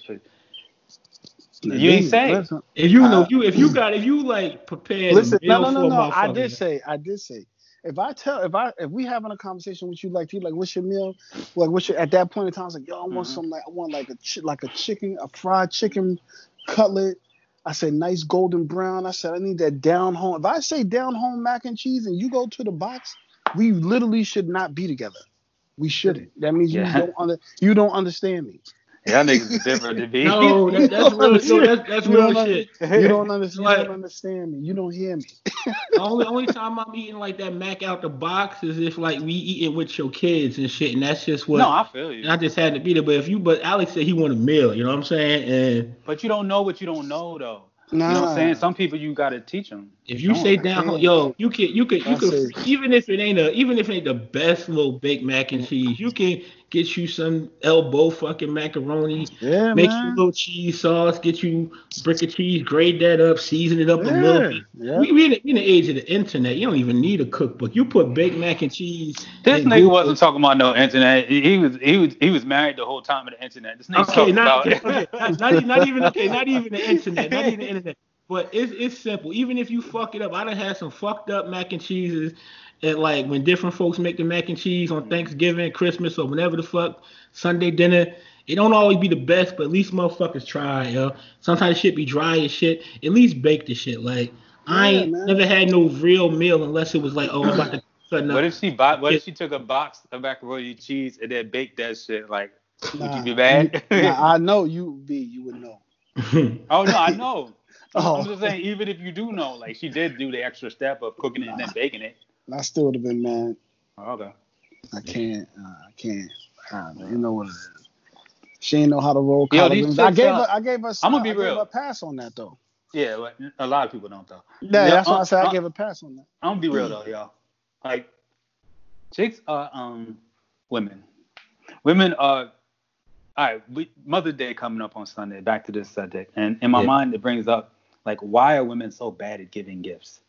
You 1.63 1.91
ain't 1.91 2.09
say. 2.09 2.33
Listen, 2.35 2.61
if 2.75 2.91
you 2.91 3.01
know, 3.01 3.21
Uh, 3.21 3.23
if 3.23 3.31
you 3.31 3.43
if 3.43 3.55
you 3.55 3.73
got 3.73 3.93
if 3.93 4.03
you 4.03 4.21
like 4.23 4.65
prepared 4.67 5.13
listen 5.15 5.39
no, 5.43 5.61
no, 5.61 5.71
no, 5.71 5.87
no. 5.89 6.11
I 6.13 6.31
did 6.31 6.51
say, 6.51 6.81
I 6.85 6.97
did 6.97 7.19
say, 7.19 7.45
if 7.83 7.97
I 7.99 8.13
tell, 8.13 8.41
if 8.43 8.53
I, 8.53 8.71
if 8.77 8.89
we 8.91 9.05
having 9.05 9.31
a 9.31 9.37
conversation 9.37 9.89
with 9.89 10.03
you, 10.03 10.09
like 10.09 10.31
you, 10.33 10.39
like, 10.39 10.53
what's 10.53 10.75
your 10.75 10.85
meal? 10.85 11.15
Like, 11.55 11.69
what's 11.69 11.89
your? 11.89 11.97
At 11.97 12.11
that 12.11 12.31
point 12.31 12.47
in 12.47 12.53
time, 12.53 12.63
I 12.63 12.65
was 12.65 12.73
like, 12.75 12.87
yo, 12.87 13.01
I 13.03 13.07
want 13.07 13.27
Mhm. 13.27 13.33
some, 13.33 13.49
like, 13.49 13.63
I 13.67 13.71
want 13.71 13.91
like 13.91 14.09
a, 14.09 14.15
chi- 14.15 14.41
like 14.43 14.63
a 14.63 14.67
chicken, 14.69 15.17
a 15.21 15.27
fried 15.29 15.71
chicken 15.71 16.19
cutlet. 16.67 17.17
I 17.67 17.73
said 17.73 17.93
nice 17.93 18.23
golden 18.23 18.65
brown. 18.65 19.05
I 19.05 19.11
said 19.11 19.33
I 19.33 19.39
need 19.39 19.57
that 19.57 19.81
down 19.81 20.15
home. 20.15 20.39
If 20.39 20.45
I 20.45 20.59
say 20.61 20.83
down 20.83 21.13
home 21.15 21.43
mac 21.43 21.65
and 21.65 21.77
cheese, 21.77 22.05
and 22.05 22.17
you 22.19 22.29
go 22.29 22.47
to 22.47 22.63
the 22.63 22.71
box, 22.71 23.13
we 23.57 23.73
literally 23.73 24.23
should 24.23 24.47
not 24.47 24.73
be 24.73 24.87
together. 24.87 25.19
We 25.77 25.89
shouldn't. 25.89 26.31
That 26.39 26.53
means 26.53 26.73
Yeah. 26.73 26.87
you 26.87 26.99
don't 27.01 27.13
under, 27.17 27.37
you 27.59 27.73
don't 27.73 27.91
understand 27.91 28.47
me. 28.47 28.61
Y'all 29.07 29.23
niggas 29.23 29.51
is 29.51 29.63
different 29.63 29.97
than 29.99 30.11
me. 30.11 30.23
no, 30.25 30.69
that, 30.69 30.89
that's 30.89 31.13
real. 31.13 31.31
No, 31.31 31.65
that's 31.75 31.89
that's 31.89 32.05
You 32.07 32.15
real 32.15 32.33
don't 32.33 32.45
shit. 32.45 32.69
You 32.81 33.07
don't 33.07 33.31
understand. 33.31 33.65
Like- 33.65 33.77
you 33.79 33.83
don't 33.85 33.93
understand 33.93 34.51
me. 34.51 34.59
You 34.59 34.73
don't 34.73 34.91
hear 34.93 35.17
me. 35.17 35.23
The 35.65 35.99
only 36.01 36.25
only 36.25 36.45
time 36.47 36.79
I'm 36.79 36.93
eating 36.95 37.17
like 37.17 37.37
that 37.39 37.53
mac 37.53 37.83
out 37.83 38.01
the 38.01 38.09
box 38.09 38.63
is 38.63 38.77
if 38.79 38.97
like 38.97 39.19
we 39.19 39.33
eating 39.33 39.75
with 39.75 39.97
your 39.97 40.09
kids 40.09 40.57
and 40.57 40.69
shit, 40.69 40.93
and 40.93 41.03
that's 41.03 41.25
just 41.25 41.47
what. 41.47 41.59
no, 41.59 41.69
I 41.69 41.85
feel 41.91 42.11
you. 42.13 42.23
and 42.23 42.31
I 42.31 42.37
just 42.37 42.55
had 42.55 42.73
to 42.73 42.79
be 42.79 42.93
there. 42.93 43.03
But 43.03 43.15
if 43.15 43.27
you, 43.27 43.39
but 43.39 43.61
Alex 43.61 43.93
said 43.93 44.03
he 44.03 44.13
want 44.13 44.33
a 44.33 44.35
meal. 44.35 44.73
You 44.75 44.83
know 44.83 44.89
what 44.89 44.97
I'm 44.97 45.03
saying? 45.03 45.49
And 45.49 45.95
But 46.05 46.23
you 46.23 46.29
don't 46.29 46.47
know 46.47 46.61
what 46.61 46.79
you 46.81 46.87
don't 46.87 47.07
know, 47.07 47.37
though. 47.37 47.63
Nah. 47.91 48.07
You 48.09 48.13
know 48.15 48.21
what 48.21 48.29
I'm 48.31 48.35
saying? 48.35 48.55
Some 48.55 48.73
people 48.73 48.99
you 48.99 49.13
gotta 49.13 49.39
teach 49.39 49.69
them. 49.69 49.89
if 50.07 50.19
you 50.19 50.29
No, 50.29 50.43
say 50.43 50.53
I 50.53 50.61
down, 50.61 50.83
can't. 50.89 51.01
yo, 51.01 51.33
you 51.37 51.49
can 51.49 51.67
you 51.67 51.85
can 51.85 51.99
you 51.99 52.17
can 52.17 52.51
even 52.65 52.91
if 52.91 53.07
it 53.09 53.19
ain't 53.21 53.39
a 53.39 53.49
even 53.53 53.77
if 53.77 53.89
it 53.89 53.93
ain't 53.93 54.05
the 54.05 54.13
best 54.13 54.67
little 54.67 54.91
baked 54.99 55.23
mac 55.23 55.53
and 55.53 55.65
cheese, 55.65 55.97
you 55.97 56.11
can 56.11 56.41
get 56.69 56.97
you 56.97 57.07
some 57.07 57.49
elbow 57.63 58.09
fucking 58.09 58.53
macaroni, 58.53 59.25
Yeah, 59.39 59.73
make 59.73 59.89
man. 59.89 60.03
you 60.05 60.09
a 60.09 60.15
little 60.15 60.31
cheese 60.31 60.79
sauce, 60.81 61.17
get 61.19 61.41
you 61.43 61.71
brick 62.03 62.21
of 62.21 62.33
cheese, 62.33 62.63
grade 62.63 62.99
that 63.01 63.21
up, 63.21 63.39
season 63.39 63.79
it 63.79 63.89
up 63.89 64.01
a 64.01 64.03
little 64.03 64.41
bit. 64.49 64.63
yeah. 64.77 64.99
We, 64.99 65.11
we, 65.11 65.25
in 65.25 65.31
the, 65.31 65.41
we 65.43 65.49
in 65.51 65.55
the 65.57 65.63
age 65.63 65.87
of 65.89 65.95
the 65.95 66.11
internet. 66.11 66.57
You 66.57 66.67
don't 66.67 66.77
even 66.77 66.99
need 66.99 67.21
a 67.21 67.25
cookbook. 67.25 67.75
You 67.75 67.85
put 67.85 68.13
baked 68.13 68.37
mac 68.37 68.61
and 68.61 68.71
cheese. 68.73 69.15
This 69.43 69.63
in 69.63 69.69
nigga 69.69 69.75
Google. 69.81 69.91
wasn't 69.91 70.17
talking 70.17 70.41
about 70.41 70.57
no 70.57 70.75
internet. 70.75 71.29
He 71.29 71.41
he 71.41 71.57
was 71.57 71.77
he 71.77 71.97
was 71.97 72.15
he 72.19 72.29
was 72.29 72.45
married 72.45 72.77
the 72.77 72.85
whole 72.85 73.01
time 73.01 73.27
of 73.27 73.33
the 73.33 73.43
internet. 73.43 73.77
This 73.77 73.87
nigga 73.87 74.01
Okay, 74.01 74.13
talking 74.13 74.35
not, 74.35 74.67
about 74.67 74.83
okay, 74.83 75.07
not, 75.13 75.39
not, 75.39 75.53
even- 75.53 75.67
not 75.67 75.83
even 75.87 76.03
okay, 76.05 76.27
not 76.27 76.47
even 76.47 76.73
the 76.73 76.89
internet, 76.89 77.31
not 77.31 77.45
even 77.45 77.59
the 77.59 77.67
internet. 77.67 77.97
But 78.29 78.49
it's 78.51 78.73
it's 78.77 78.97
simple. 78.97 79.33
Even 79.33 79.57
if 79.57 79.71
you 79.71 79.81
fuck 79.81 80.13
it 80.13 80.21
up, 80.21 80.33
I 80.33 80.43
done 80.43 80.57
had 80.57 80.75
some 80.75 80.91
fucked 80.91 81.29
up 81.29 81.47
mac 81.47 81.71
and 81.71 81.81
cheeses, 81.81 82.33
and 82.83 82.97
like 82.99 83.25
when 83.27 83.43
different 83.43 83.75
folks 83.75 83.97
make 83.99 84.17
the 84.17 84.23
mac 84.23 84.49
and 84.49 84.57
cheese 84.57 84.91
on 84.91 85.09
Thanksgiving, 85.09 85.71
Christmas, 85.71 86.17
or 86.17 86.27
whenever 86.27 86.55
the 86.55 86.63
fuck 86.63 87.03
Sunday 87.31 87.71
dinner. 87.71 88.07
It 88.47 88.55
don't 88.55 88.71
always 88.71 88.97
be 88.97 89.09
the 89.09 89.15
best, 89.17 89.57
but 89.57 89.63
at 89.63 89.71
least 89.71 89.91
motherfuckers 89.91 90.45
try, 90.45 90.87
yo. 90.87 91.11
Sometimes 91.41 91.77
shit 91.77 91.97
be 91.97 92.05
dry 92.05 92.37
as 92.39 92.49
shit. 92.51 92.81
At 93.03 93.11
least 93.11 93.41
bake 93.41 93.65
the 93.65 93.73
shit. 93.73 94.01
Like 94.01 94.31
I 94.67 94.87
ain't 94.89 95.11
man. 95.11 95.25
never 95.25 95.45
had 95.45 95.69
no 95.69 95.89
real 95.89 96.31
meal 96.31 96.63
unless 96.63 96.95
it 96.95 97.01
was 97.01 97.13
like, 97.13 97.29
oh, 97.33 97.43
I'm 97.43 97.49
about 97.59 97.71
to 97.73 97.81
cut 98.09 98.25
What 98.25 98.37
up. 98.37 98.43
if 98.45 98.57
she 98.57 98.69
bought? 98.69 99.01
What 99.01 99.13
if 99.13 99.23
she 99.23 99.33
took 99.33 99.51
a 99.51 99.59
box 99.59 100.01
of 100.13 100.21
macaroni 100.21 100.71
and 100.71 100.81
cheese 100.81 101.19
and 101.21 101.29
then 101.29 101.49
baked 101.49 101.75
that 101.77 101.97
shit? 101.97 102.29
Like, 102.29 102.51
would 102.93 103.13
you 103.15 103.23
be 103.23 103.35
mad? 103.35 103.83
you- 103.91 104.03
nah, 104.03 104.33
I 104.35 104.37
know 104.39 104.63
you 104.63 104.91
would 104.91 105.05
be. 105.05 105.17
You 105.17 105.43
would 105.43 105.55
know. 105.61 105.79
oh 106.69 106.83
no, 106.83 106.97
I 106.97 107.09
know. 107.17 107.53
Oh. 107.95 108.17
I'm 108.17 108.25
just 108.25 108.41
saying, 108.41 108.61
even 108.61 108.87
if 108.89 108.99
you 108.99 109.11
do 109.11 109.31
know, 109.31 109.55
like 109.55 109.75
she 109.75 109.89
did 109.89 110.17
do 110.19 110.29
the 110.31 110.43
extra 110.43 110.69
step 110.69 111.01
of 111.01 111.17
cooking 111.17 111.41
it 111.43 111.47
and 111.47 111.57
then 111.59 111.69
baking 111.73 112.01
it. 112.01 112.17
I 112.53 112.61
still 112.61 112.85
would 112.85 112.95
have 112.95 113.03
been 113.03 113.21
mad. 113.21 113.55
Okay. 113.99 114.31
I 114.95 115.01
can't. 115.01 115.47
Uh, 115.59 115.67
I 115.87 115.91
can't. 115.97 116.31
Uh, 116.71 116.91
you 117.09 117.17
know 117.17 117.33
what 117.33 117.47
it 117.47 117.51
is. 117.51 117.69
She 118.59 118.77
ain't 118.77 118.89
know 118.89 118.99
how 118.99 119.13
to 119.13 119.19
roll 119.19 119.47
Yo, 119.51 119.63
collard 119.63 119.71
these 119.71 119.85
greens. 119.85 119.99
I 119.99 120.11
gave 120.11 120.29
her. 120.35 120.47
I 120.49 120.59
gave 120.59 120.81
her. 120.81 120.93
I'ma 121.03 121.19
be 121.19 121.29
I 121.29 121.33
gave 121.33 121.41
real. 121.41 121.55
her 121.55 121.61
a 121.61 121.65
pass 121.65 122.03
on 122.03 122.15
that 122.17 122.35
though. 122.35 122.57
Yeah, 122.93 123.17
but 123.17 123.37
a 123.59 123.67
lot 123.67 123.85
of 123.85 123.91
people 123.91 124.09
don't 124.09 124.27
though. 124.27 124.43
Yeah, 124.61 124.85
Yeah, 124.87 124.95
that's 124.95 125.09
why 125.09 125.17
uh, 125.17 125.19
I 125.19 125.23
said 125.23 125.39
I 125.39 125.45
uh, 125.45 125.51
gave 125.51 125.63
a 125.65 125.69
pass 125.69 126.03
on 126.03 126.15
that. 126.15 126.25
I'm 126.41 126.51
gonna 126.51 126.61
be 126.61 126.69
real 126.69 126.89
though, 126.89 127.05
y'all. 127.05 127.33
Like, 127.83 128.07
chicks 129.13 129.41
are 129.47 129.69
um 129.73 130.17
women. 130.69 131.03
Women 131.83 132.13
are. 132.15 132.51
All 133.37 133.45
right, 133.45 133.69
we, 133.69 133.91
Mother's 134.03 134.33
Day 134.33 134.53
coming 134.55 134.81
up 134.81 134.97
on 134.97 135.05
Sunday. 135.05 135.41
Back 135.41 135.65
to 135.65 135.71
this 135.71 135.89
subject, 135.91 136.31
and 136.35 136.57
in 136.61 136.71
my 136.71 136.81
Yeah. 136.81 136.87
mind, 136.87 137.13
it 137.13 137.21
brings 137.21 137.47
up 137.47 137.73
like, 138.05 138.19
why 138.21 138.57
are 138.57 138.63
women 138.63 138.89
so 138.91 139.11
bad 139.11 139.41
at 139.41 139.51
giving 139.51 139.81
gifts? 139.81 140.21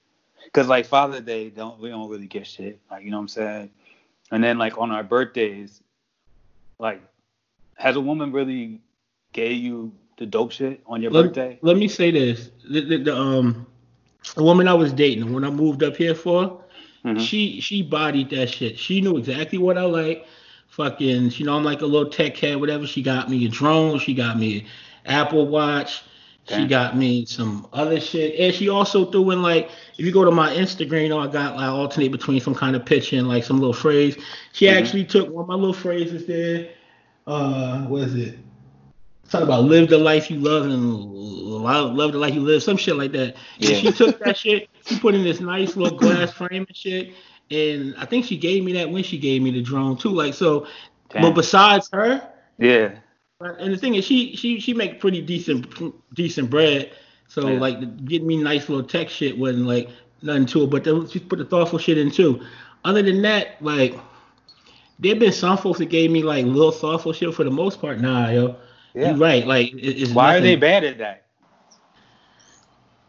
Because 0.45 0.69
like 0.69 0.87
Father's 0.87 1.23
Day, 1.23 1.51
don't 1.51 1.81
we 1.81 1.89
don't 1.89 2.09
really 2.09 2.27
get 2.27 2.47
shit. 2.47 2.81
Like 2.91 3.05
you 3.05 3.11
know 3.11 3.19
what 3.19 3.23
I'm 3.23 3.29
saying? 3.29 3.71
And 4.31 4.43
then 4.43 4.59
like 4.59 4.79
on 4.79 4.91
our 4.91 5.03
birthdays, 5.03 5.83
like, 6.79 7.03
has 7.77 7.97
a 7.97 8.01
woman 8.01 8.33
really 8.33 8.81
gave 9.33 9.57
you 9.59 9.93
the 10.17 10.27
dope 10.27 10.53
shit 10.53 10.81
on 10.87 11.01
your 11.03 11.11
let, 11.11 11.27
birthday? 11.27 11.59
Let 11.63 11.77
me 11.77 11.89
say 11.89 12.11
this: 12.11 12.51
the, 12.69 12.81
the, 12.81 12.97
the 12.99 13.17
um, 13.17 13.67
the 14.37 14.43
woman 14.43 14.69
I 14.69 14.75
was 14.75 14.93
dating 14.93 15.33
when 15.33 15.45
I 15.45 15.51
moved 15.51 15.83
up 15.83 15.97
here 15.97 16.15
for, 16.15 16.63
Mhm. 17.05 17.21
she 17.21 17.61
she 17.61 17.83
bodied 17.83 18.31
that 18.31 18.51
shit. 18.51 18.79
She 18.79 19.01
knew 19.01 19.17
exactly 19.17 19.59
what 19.59 19.79
I 19.79 19.85
like. 19.85 20.27
Fucking, 20.69 21.31
you 21.33 21.47
know, 21.47 21.57
I'm 21.57 21.65
like 21.65 21.81
a 21.81 21.87
little 21.87 22.11
tech 22.11 22.37
head, 22.37 22.61
whatever. 22.61 22.87
She 22.87 23.03
got 23.03 23.31
me 23.31 23.47
a 23.47 23.49
drone. 23.49 23.99
She 23.99 24.15
got 24.15 24.39
me 24.39 24.61
an 24.61 24.67
Apple 25.07 25.47
Watch. 25.47 26.03
She 26.49 26.67
got 26.67 26.97
me 26.97 27.27
some 27.27 27.67
other 27.73 28.01
shit, 28.01 28.39
and 28.41 28.55
she 28.55 28.69
also 28.69 29.11
threw 29.11 29.31
in 29.33 29.43
like, 29.43 29.71
if 29.99 30.05
you 30.07 30.13
go 30.13 30.25
to 30.25 30.31
my 30.31 30.51
Instagram, 30.55 31.03
you 31.03 31.09
know, 31.11 31.19
I 31.21 31.27
got 31.27 31.57
like 31.57 31.69
alternate 31.69 32.11
between 32.11 32.41
some 32.41 32.55
kind 32.55 32.75
of 32.75 32.87
picture 32.87 33.17
and 33.17 33.29
like 33.29 33.45
some 33.45 33.59
little 33.59 33.75
phrase. 33.75 34.17
She 34.53 34.67
Mhm. 34.67 34.73
actually 34.81 35.05
took 35.05 35.29
one 35.29 35.43
of 35.43 35.49
my 35.49 35.55
little 35.55 35.73
phrases 35.75 36.27
there. 36.27 36.69
Uh, 37.27 37.81
what 37.83 38.03
is 38.05 38.15
it? 38.15 38.39
Talk 39.29 39.43
about 39.43 39.65
live 39.65 39.91
the 39.91 39.99
life 39.99 40.31
you 40.31 40.39
love 40.41 40.65
and 40.65 41.05
love, 41.05 42.13
the 42.13 42.19
life 42.19 42.35
you 42.35 42.41
live, 42.41 42.63
some 42.63 42.79
shit 42.79 42.97
like 42.97 43.13
that. 43.13 43.37
And 43.61 43.69
Yeah. 43.69 43.75
she 43.75 43.93
took 43.93 44.19
that 44.21 44.37
shit, 44.39 44.71
she 44.87 44.99
put 44.99 45.15
in 45.15 45.23
this 45.23 45.41
nice 45.41 45.77
little 45.77 45.99
glass 45.99 46.33
frame 46.33 46.65
and 46.67 46.77
shit. 46.77 47.13
And 47.51 47.95
I 47.99 48.07
think 48.07 48.25
she 48.25 48.37
gave 48.39 48.65
me 48.65 48.73
that 48.75 48.91
when 48.91 49.03
she 49.03 49.19
gave 49.19 49.43
me 49.43 49.51
the 49.51 49.61
drone 49.61 49.99
too. 49.99 50.11
Like 50.11 50.33
so, 50.33 50.67
Damn. 51.11 51.23
but 51.23 51.33
besides 51.33 51.91
her, 51.93 52.23
yeah. 52.59 52.93
And 53.41 53.73
the 53.73 53.77
thing 53.77 53.95
is, 53.95 54.05
she 54.05 54.35
she 54.35 54.59
she 54.59 54.75
make 54.75 55.01
pretty 55.01 55.23
decent 55.23 55.67
decent 56.15 56.51
bread. 56.51 56.91
So 57.29 57.49
Yeah. 57.49 57.61
like 57.61 58.05
getting 58.07 58.27
me 58.27 58.37
nice 58.37 58.69
little 58.69 58.85
tech 58.87 59.09
shit 59.09 59.39
wasn't 59.39 59.67
like 59.67 59.89
nothing 60.23 60.47
to 60.47 60.65
it. 60.65 60.71
But 60.71 60.85
then 60.85 61.07
she 61.09 61.21
put 61.21 61.39
the 61.39 61.45
thoughtful 61.45 61.79
shit 61.79 61.99
in 61.99 62.11
too. 62.11 62.41
Other 62.85 63.03
than 63.03 63.23
that, 63.23 63.63
like 63.63 63.95
there 64.99 65.15
been 65.15 65.33
some 65.33 65.57
folks 65.57 65.79
that 65.79 65.87
gave 65.87 66.11
me 66.11 66.23
like 66.23 66.45
little 66.47 66.73
thoughtful 66.73 67.13
shit. 67.13 67.33
For 67.35 67.45
the 67.45 67.51
most 67.51 67.81
part, 67.81 68.01
nah, 68.01 68.29
yo. 68.31 68.57
Yeah. 68.95 69.11
You're 69.11 69.19
right. 69.19 69.47
Like, 69.47 69.73
it, 69.75 70.03
it's 70.03 70.11
Why 70.11 70.37
are 70.37 70.41
they 70.41 70.57
bad 70.57 70.83
at 70.83 70.99
that? 70.99 71.27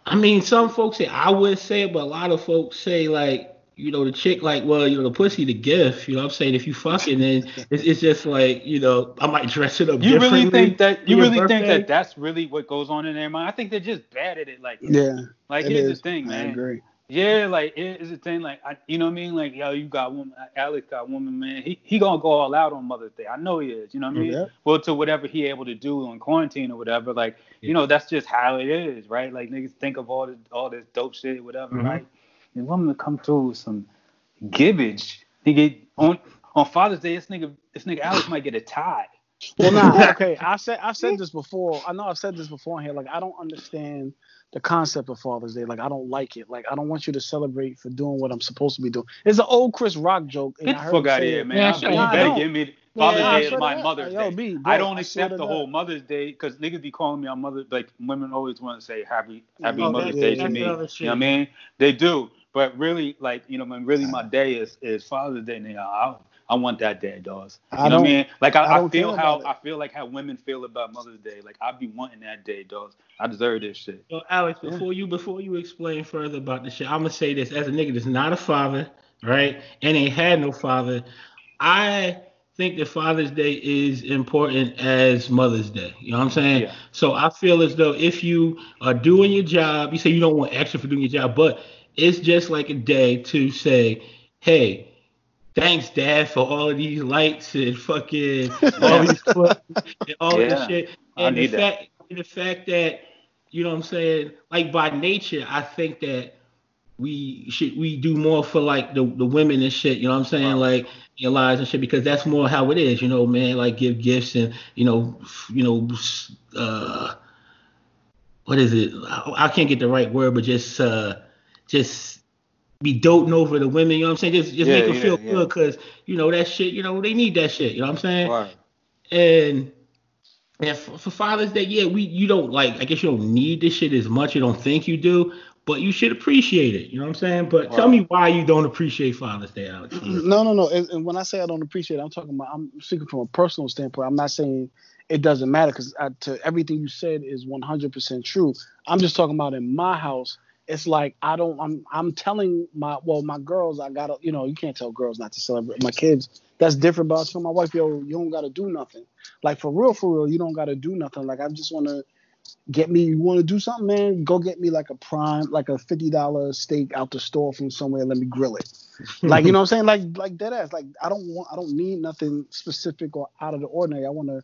I 0.05 0.15
mean, 0.15 0.41
some 0.41 0.69
folks 0.69 0.97
say 0.97 1.07
I 1.07 1.29
would 1.29 1.57
say 1.57 1.83
it, 1.83 1.93
but 1.93 2.03
a 2.03 2.05
lot 2.05 2.31
of 2.31 2.43
folks 2.43 2.79
say 2.79 3.07
like, 3.07 3.55
you 3.79 3.91
know, 3.91 4.03
the 4.03 4.11
chick 4.11 4.41
like, 4.41 4.63
well, 4.65 4.87
you 4.87 4.97
know, 4.97 5.03
the 5.03 5.11
pussy, 5.11 5.45
the 5.45 5.53
gift. 5.53 6.07
You 6.07 6.15
know, 6.15 6.21
what 6.21 6.25
I'm 6.25 6.31
saying 6.31 6.53
if 6.55 6.67
you 6.67 6.73
fucking, 6.73 7.19
then 7.19 7.49
it's, 7.69 7.83
it's 7.83 8.01
just 8.01 8.25
like, 8.25 8.65
you 8.65 8.79
know, 8.79 9.15
I 9.19 9.27
might 9.27 9.47
dress 9.49 9.79
it 9.81 9.89
up. 9.89 10.01
You 10.03 10.19
really 10.19 10.49
think 10.49 10.77
that 10.79 11.07
you 11.07 11.15
your 11.17 11.25
really 11.31 11.47
think 11.47 11.65
that 11.67 11.87
that's 11.87 12.17
really 12.17 12.45
what 12.47 12.67
goes 12.67 12.89
on 12.89 13.05
in 13.05 13.15
their 13.15 13.29
mind? 13.29 13.47
I 13.47 13.51
think 13.51 13.71
they're 13.71 13.79
just 13.79 14.09
bad 14.11 14.37
at 14.37 14.49
it. 14.49 14.61
Like, 14.61 14.79
Yeah. 14.81 15.17
like 15.49 15.65
it 15.65 15.71
here's 15.71 15.91
is. 15.91 16.01
the 16.01 16.03
thing, 16.09 16.25
I 16.25 16.29
man. 16.29 16.49
agree. 16.51 16.81
Yeah, 17.11 17.47
like 17.47 17.73
it 17.75 18.01
is 18.01 18.11
a 18.11 18.17
thing, 18.17 18.41
like 18.41 18.59
I, 18.63 18.77
you 18.85 18.99
know 18.99 19.05
what 19.05 19.11
I 19.11 19.15
mean, 19.15 19.33
like 19.35 19.55
yo, 19.55 19.71
you 19.71 19.87
got 19.87 20.13
woman, 20.13 20.31
Alex 20.55 20.85
got 20.91 21.09
woman, 21.09 21.39
man. 21.39 21.63
He 21.63 21.79
he 21.81 21.97
gonna 21.97 22.21
go 22.21 22.29
all 22.29 22.53
out 22.53 22.71
on 22.71 22.85
Mother's 22.85 23.13
Day. 23.13 23.25
I 23.25 23.35
know 23.35 23.57
he 23.57 23.69
is. 23.69 23.95
You 23.95 23.99
know 23.99 24.09
what 24.09 24.17
I 24.17 24.19
mean? 24.19 24.31
Yeah. 24.33 24.45
Well, 24.63 24.79
to 24.81 24.93
whatever 24.93 25.25
he 25.25 25.47
able 25.47 25.65
to 25.65 25.73
do 25.73 26.05
on 26.05 26.19
quarantine 26.19 26.69
or 26.71 26.77
whatever, 26.77 27.11
like 27.11 27.37
you 27.61 27.73
know 27.73 27.87
that's 27.87 28.07
just 28.11 28.27
how 28.27 28.57
it 28.59 28.69
is, 28.69 29.09
right? 29.09 29.33
Like 29.33 29.49
niggas 29.49 29.71
think 29.71 29.97
of 29.97 30.11
all 30.11 30.27
this 30.27 30.37
all 30.51 30.69
this 30.69 30.85
dope 30.93 31.15
shit, 31.15 31.43
whatever, 31.43 31.77
Mhm. 31.77 31.83
right? 31.83 32.05
And 32.59 32.67
woman 32.67 32.93
come 32.95 33.17
through 33.17 33.47
with 33.49 33.57
some 33.57 33.85
gibbage. 34.49 35.25
Nigga 35.45 35.79
on 35.97 36.19
on 36.55 36.65
Father's 36.65 36.99
Day, 36.99 37.15
this 37.15 37.27
nigga 37.27 37.55
this 37.73 37.85
nigga 37.85 37.99
Alex 38.01 38.27
might 38.27 38.43
get 38.43 38.55
a 38.55 38.61
tie. 38.61 39.05
Well, 39.57 39.71
nah, 39.71 40.09
okay. 40.11 40.37
I 40.39 40.57
said 40.57 40.79
I've 40.83 40.97
said 40.97 41.17
this 41.17 41.29
before. 41.29 41.81
I 41.87 41.93
know 41.93 42.03
I've 42.03 42.17
said 42.17 42.35
this 42.35 42.47
before 42.47 42.81
here. 42.81 42.93
Like 42.93 43.07
I 43.11 43.19
don't 43.19 43.35
understand 43.39 44.13
the 44.51 44.59
concept 44.59 45.09
of 45.09 45.19
Father's 45.19 45.53
Day. 45.55 45.63
Like 45.65 45.79
I 45.79 45.87
don't 45.87 46.09
like 46.09 46.35
it. 46.35 46.49
Like 46.49 46.65
I 46.69 46.75
don't 46.75 46.89
want 46.89 47.07
you 47.07 47.13
to 47.13 47.21
celebrate 47.21 47.79
for 47.79 47.89
doing 47.89 48.19
what 48.19 48.31
I'm 48.31 48.41
supposed 48.41 48.75
to 48.75 48.81
be 48.81 48.89
doing. 48.89 49.05
It's 49.25 49.39
an 49.39 49.45
old 49.47 49.73
Chris 49.73 49.95
Rock 49.95 50.25
joke. 50.25 50.55
and 50.59 50.67
Get 50.67 50.75
I 50.75 50.79
the 50.79 50.83
heard 50.83 50.91
fuck 50.91 51.05
him 51.05 51.09
out 51.11 51.19
of 51.21 51.27
here, 51.27 51.39
it. 51.41 51.47
man. 51.47 51.57
Yeah, 51.57 51.69
I- 51.69 51.71
sure. 51.79 51.89
you 51.89 51.95
Nah, 51.95 52.07
I 52.09 52.11
better 52.11 52.23
don't. 52.29 52.37
give 52.39 52.51
me 52.51 52.75
Father's 52.97 53.21
Yeah, 53.21 53.39
Day 53.39 53.45
is 53.45 53.51
my 53.59 53.75
to 53.75 53.83
Mother's 53.83 54.13
Yo, 54.13 54.29
Day. 54.31 54.35
B, 54.35 54.57
bro, 54.57 54.73
I 54.73 54.77
don't 54.77 54.97
I 54.97 55.01
accept 55.01 55.37
the 55.37 55.47
whole 55.47 55.65
God. 55.67 55.71
Mother's 55.71 56.01
Day 56.01 56.31
because 56.31 56.57
niggas 56.57 56.81
be 56.81 56.91
calling 56.91 57.21
me 57.21 57.27
on 57.27 57.39
Mother 57.39 57.63
like 57.71 57.87
women 57.99 58.33
always 58.33 58.59
want 58.59 58.79
to 58.79 58.85
say 58.85 59.05
happy 59.05 59.43
happy 59.61 59.81
Oh, 59.83 59.91
Mother's 59.91 60.15
that- 60.15 60.21
Day 60.21 60.33
yeah, 60.33 60.43
to 60.43 60.49
me. 60.49 60.59
You 60.59 60.65
know 60.65 60.75
what 60.77 61.01
I 61.09 61.15
mean? 61.15 61.47
They 61.77 61.93
do, 61.93 62.29
but 62.53 62.77
really 62.77 63.15
like 63.19 63.43
you 63.47 63.57
know 63.57 63.65
when 63.65 63.85
really 63.85 64.05
my 64.05 64.23
day 64.23 64.53
is 64.53 64.77
is 64.81 65.03
Father's 65.03 65.45
Day. 65.45 65.59
Nigga, 65.59 65.79
I 65.79 66.15
I 66.49 66.55
want 66.55 66.79
that 66.79 66.99
day, 66.99 67.19
dogs. 67.19 67.59
You 67.71 67.77
I 67.77 67.89
know 67.89 68.01
what 68.01 68.09
I 68.09 68.11
mean? 68.11 68.25
Like 68.41 68.55
I, 68.55 68.63
I 68.63 68.83
I, 68.83 68.89
feel 68.89 69.15
how 69.15 69.41
I 69.45 69.53
feel 69.53 69.77
like 69.77 69.93
how 69.93 70.05
women 70.05 70.35
feel 70.35 70.65
about 70.65 70.93
Mother's 70.93 71.19
Day. 71.19 71.41
Like 71.43 71.57
I 71.61 71.71
be 71.71 71.87
wanting 71.87 72.21
that 72.21 72.43
day, 72.43 72.63
dogs. 72.63 72.95
I 73.19 73.27
deserve 73.27 73.61
this 73.61 73.77
shit. 73.77 74.03
Yo, 74.09 74.21
Alex, 74.29 74.59
before 74.59 74.91
you 74.93 75.05
before 75.05 75.41
you 75.41 75.55
explain 75.55 76.03
further 76.03 76.39
about 76.39 76.63
the 76.63 76.71
shit, 76.71 76.89
I'm 76.89 77.01
gonna 77.01 77.11
say 77.11 77.33
this 77.33 77.51
as 77.51 77.67
a 77.67 77.71
nigga 77.71 77.93
that's 77.93 78.07
not 78.07 78.33
a 78.33 78.37
father, 78.37 78.89
right, 79.21 79.61
and 79.83 79.95
ain't 79.95 80.13
had 80.13 80.41
no 80.41 80.51
father. 80.51 81.03
I 81.59 82.19
think 82.59 82.77
that 82.77 82.87
Father's 82.87 83.31
Day 83.31 83.53
is 83.53 84.03
important 84.03 84.77
as 84.79 85.29
Mother's 85.29 85.69
Day. 85.69 85.93
You 85.99 86.11
know 86.11 86.17
what 86.17 86.25
I'm 86.25 86.29
saying? 86.29 86.63
Yeah. 86.63 86.75
So 86.91 87.13
I 87.13 87.29
feel 87.29 87.61
as 87.61 87.75
though 87.75 87.93
if 87.93 88.21
you 88.21 88.59
are 88.81 88.93
doing 88.93 89.31
your 89.31 89.43
job, 89.43 89.93
you 89.93 89.99
say 89.99 90.09
you 90.09 90.19
don't 90.19 90.35
want 90.35 90.53
extra 90.53 90.77
for 90.77 90.87
doing 90.87 91.01
your 91.01 91.09
job, 91.09 91.35
but 91.35 91.59
it's 91.95 92.19
just 92.19 92.49
like 92.49 92.69
a 92.69 92.73
day 92.75 93.23
to 93.23 93.51
say, 93.51 94.03
hey. 94.39 94.85
Thanks, 95.55 95.89
Dad, 95.89 96.29
for 96.29 96.41
all 96.47 96.69
of 96.69 96.77
these 96.77 97.03
lights 97.03 97.55
and 97.55 97.77
fucking 97.77 98.51
all 98.81 98.99
these 98.99 99.21
clothes 99.21 99.57
and 100.07 100.15
all 100.21 100.39
this 100.39 100.61
shit. 100.61 100.89
I 101.17 101.29
And 101.29 101.37
the 101.37 101.43
need 101.43 101.51
that. 101.53 101.67
fact, 101.71 101.89
the 102.09 102.23
fact 102.23 102.67
that 102.67 103.01
you 103.51 103.63
know 103.63 103.69
what 103.71 103.77
I'm 103.77 103.83
saying? 103.83 104.31
Like 104.51 104.71
by 104.71 104.89
nature, 104.91 105.45
I 105.49 105.61
think 105.61 105.99
that 106.01 106.35
we 106.99 107.49
should 107.49 107.77
we 107.77 107.97
do 107.97 108.15
more 108.17 108.43
for 108.43 108.59
like 108.61 108.93
the, 108.93 109.05
the 109.05 109.25
women 109.25 109.61
and 109.61 109.73
shit, 109.73 109.97
you 109.97 110.07
know 110.07 110.13
what 110.13 110.19
I'm 110.19 110.25
saying? 110.25 110.55
Like 110.57 110.87
your 111.17 111.31
lives 111.31 111.59
and 111.59 111.67
shit, 111.67 111.81
because 111.81 112.03
that's 112.03 112.25
more 112.25 112.49
how 112.49 112.71
it 112.71 112.77
is, 112.77 113.01
you 113.01 113.07
know, 113.07 113.25
man, 113.25 113.57
like 113.57 113.77
give 113.77 114.01
gifts 114.01 114.35
and 114.35 114.53
you 114.75 114.85
know, 114.85 115.19
you 115.49 115.63
know, 115.63 115.89
uh 116.57 117.15
what 118.45 118.59
is 118.59 118.73
it? 118.73 118.93
I, 119.07 119.45
I 119.45 119.47
can't 119.49 119.69
get 119.69 119.79
the 119.79 119.87
right 119.87 120.11
word, 120.11 120.35
but 120.35 120.43
just 120.43 120.79
uh 120.79 121.17
just 121.69 122.19
be 122.81 122.93
doting 122.93 123.33
over 123.33 123.59
the 123.59 123.67
women, 123.67 123.97
you 123.97 124.01
know 124.01 124.07
what 124.07 124.11
I'm 124.11 124.17
saying? 124.17 124.33
Just 124.33 124.55
just 124.55 124.69
Yeah, 124.69 124.79
make 124.79 124.85
them 124.85 124.95
yeah, 124.95 125.01
feel 125.01 125.19
yeah. 125.19 125.31
good 125.31 125.49
because 125.49 125.77
you 126.05 126.17
know 126.17 126.31
that 126.31 126.47
shit, 126.47 126.73
you 126.73 126.83
know, 126.83 127.01
they 127.01 127.13
need 127.13 127.35
that 127.35 127.51
shit, 127.51 127.73
you 127.73 127.81
know 127.81 127.87
what 127.87 127.93
I'm 127.93 127.97
saying? 127.99 128.29
Right. 128.29 128.55
And 129.11 129.71
and 130.61 130.77
for, 130.77 130.97
for 130.97 131.09
Father's 131.09 131.51
Day, 131.51 131.63
yeah, 131.63 131.85
we 131.85 132.01
you 132.01 132.27
don't 132.27 132.51
like. 132.51 132.75
I 132.81 132.85
guess 132.85 133.03
you 133.03 133.11
don't 133.11 133.33
need 133.33 133.61
this 133.61 133.73
shit 133.73 133.93
as 133.93 134.09
much. 134.09 134.35
You 134.35 134.41
don't 134.41 134.59
think 134.59 134.87
you 134.87 134.97
do, 134.97 135.33
but 135.65 135.81
you 135.81 135.91
should 135.91 136.11
appreciate 136.11 136.75
it. 136.75 136.89
You 136.89 136.99
know 136.99 137.05
what 137.05 137.09
I'm 137.09 137.15
saying? 137.15 137.49
But 137.49 137.71
tell 137.71 137.87
me 137.87 138.05
why 138.09 138.27
you 138.29 138.45
don't 138.45 138.65
appreciate 138.65 139.13
Father's 139.13 139.51
Day, 139.51 139.69
Alex. 139.69 139.95
No, 140.01 140.43
no, 140.43 140.53
no. 140.53 140.69
And, 140.69 140.89
and 140.89 141.05
when 141.05 141.15
I 141.15 141.23
say 141.23 141.41
I 141.41 141.45
don't 141.45 141.61
appreciate 141.61 141.97
it, 141.97 142.01
I'm 142.01 142.09
talking 142.09 142.31
about. 142.31 142.49
I'm 142.53 142.71
speaking 142.79 143.07
from 143.07 143.19
a 143.19 143.25
personal 143.27 143.69
standpoint. 143.69 144.07
I'm 144.07 144.15
not 144.15 144.31
saying 144.31 144.69
it 145.09 145.21
doesn't 145.21 145.49
matter 145.49 145.71
because 145.71 145.93
to 146.21 146.39
everything 146.45 146.77
you 146.77 146.87
said 146.87 147.23
is 147.23 147.45
100% 147.45 148.23
true. 148.23 148.53
I'm 148.87 148.99
just 148.99 149.15
talking 149.15 149.35
about 149.35 149.53
in 149.53 149.75
my 149.75 149.97
house. 149.97 150.37
It's 150.69 150.87
like 150.87 151.15
I 151.21 151.35
don't. 151.35 151.59
I'm. 151.59 151.85
I'm 151.91 152.13
telling 152.13 152.67
my 152.75 152.99
well, 153.03 153.23
my 153.23 153.39
girls. 153.39 153.79
I 153.81 153.89
gotta. 153.91 154.17
You 154.21 154.31
know, 154.31 154.45
you 154.45 154.55
can't 154.55 154.77
tell 154.77 154.91
girls 154.91 155.19
not 155.19 155.33
to 155.33 155.41
celebrate. 155.41 155.83
My 155.83 155.91
kids. 155.91 156.29
That's 156.59 156.75
different. 156.75 157.09
But 157.09 157.21
I 157.21 157.25
tell 157.25 157.41
my 157.41 157.51
wife, 157.51 157.73
yo, 157.73 158.01
you 158.03 158.13
don't 158.13 158.31
gotta 158.31 158.49
do 158.51 158.69
nothing. 158.69 159.05
Like 159.43 159.59
for 159.59 159.71
real, 159.71 159.95
for 159.95 160.13
real, 160.13 160.29
you 160.31 160.39
don't 160.39 160.53
gotta 160.53 160.75
do 160.75 160.95
nothing. 160.95 161.25
Like 161.25 161.41
I 161.41 161.49
just 161.49 161.73
wanna 161.73 162.03
get 162.71 162.89
me. 162.91 163.03
You 163.05 163.19
want 163.19 163.39
to 163.39 163.43
do 163.43 163.59
something, 163.59 163.87
man? 163.87 164.23
Go 164.23 164.39
get 164.39 164.59
me 164.61 164.69
like 164.69 164.91
a 164.91 164.95
prime, 164.95 165.51
like 165.51 165.69
a 165.69 165.77
fifty 165.79 166.11
dollar 166.11 166.53
steak 166.53 166.93
out 166.95 167.11
the 167.11 167.19
store 167.19 167.53
from 167.53 167.71
somewhere. 167.71 168.05
Let 168.05 168.19
me 168.19 168.27
grill 168.27 168.55
it 168.57 168.69
like 169.23 169.45
you 169.45 169.51
know 169.51 169.59
what 169.59 169.63
I'm 169.63 169.67
saying? 169.67 169.85
Like 169.85 170.01
like 170.17 170.37
dead 170.37 170.53
ass. 170.53 170.73
Like 170.73 170.85
I 171.01 171.09
don't 171.09 171.27
want 171.27 171.49
I 171.51 171.55
don't 171.55 171.71
need 171.75 171.99
nothing 171.99 172.45
specific 172.49 173.15
or 173.15 173.29
out 173.41 173.53
of 173.53 173.61
the 173.61 173.67
ordinary. 173.67 174.05
I 174.05 174.09
want 174.09 174.29
to 174.29 174.43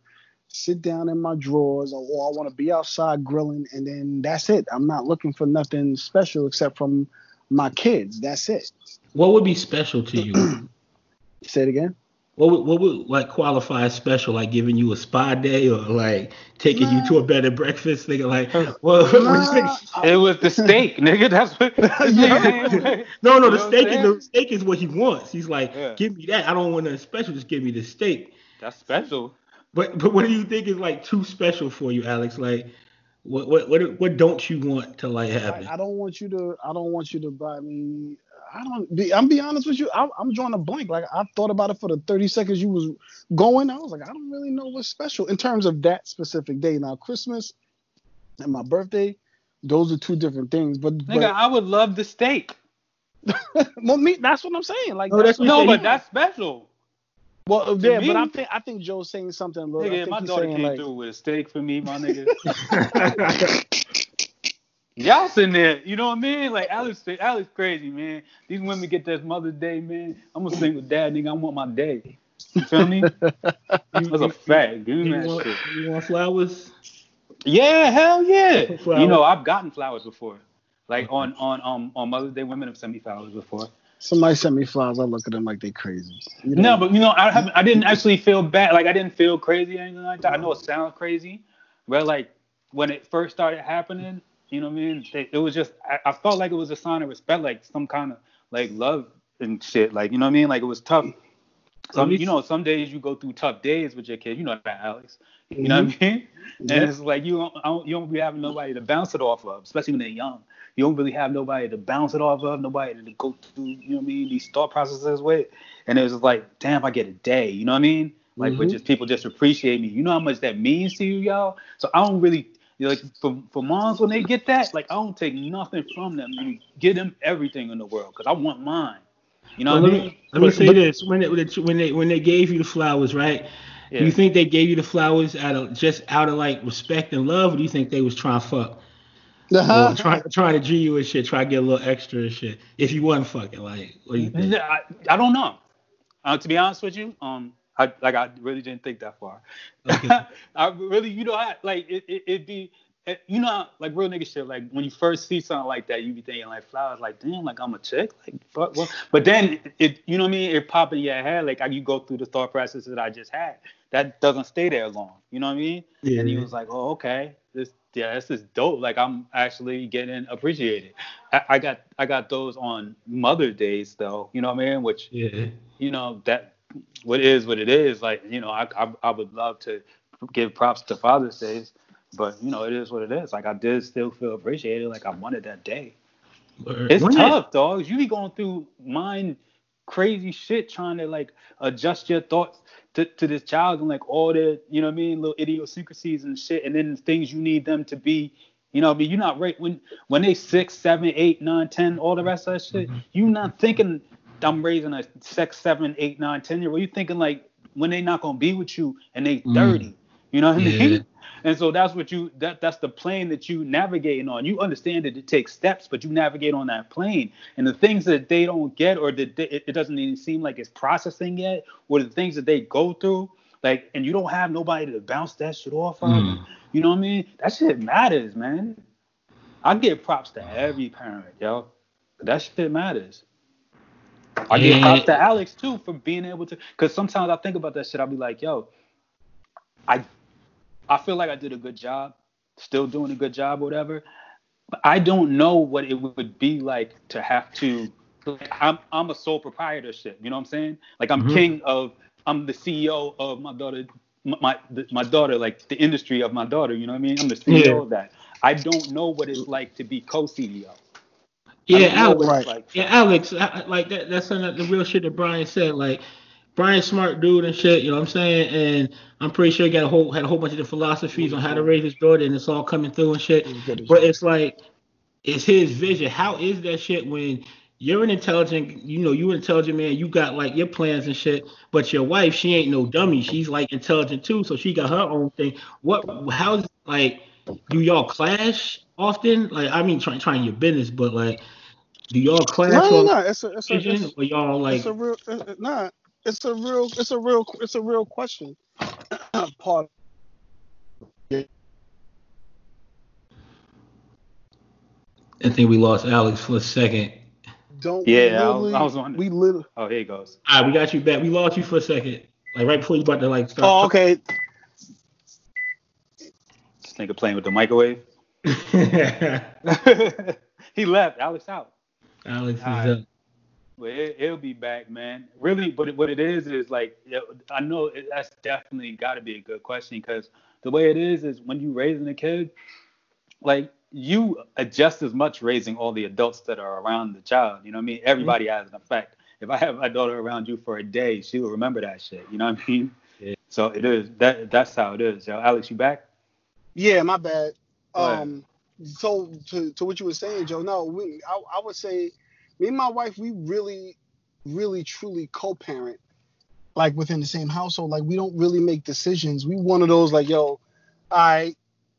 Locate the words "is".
23.93-24.01, 24.51-24.63, 30.67-30.77, 168.29-168.43, 177.19-177.45, 177.69-178.01, 182.73-182.91, 183.11-183.33, 276.37-276.61, 322.59-322.65, 326.19-326.47, 326.47-326.69, 330.97-331.23, 331.23-331.41, 343.83-344.09, 345.01-345.27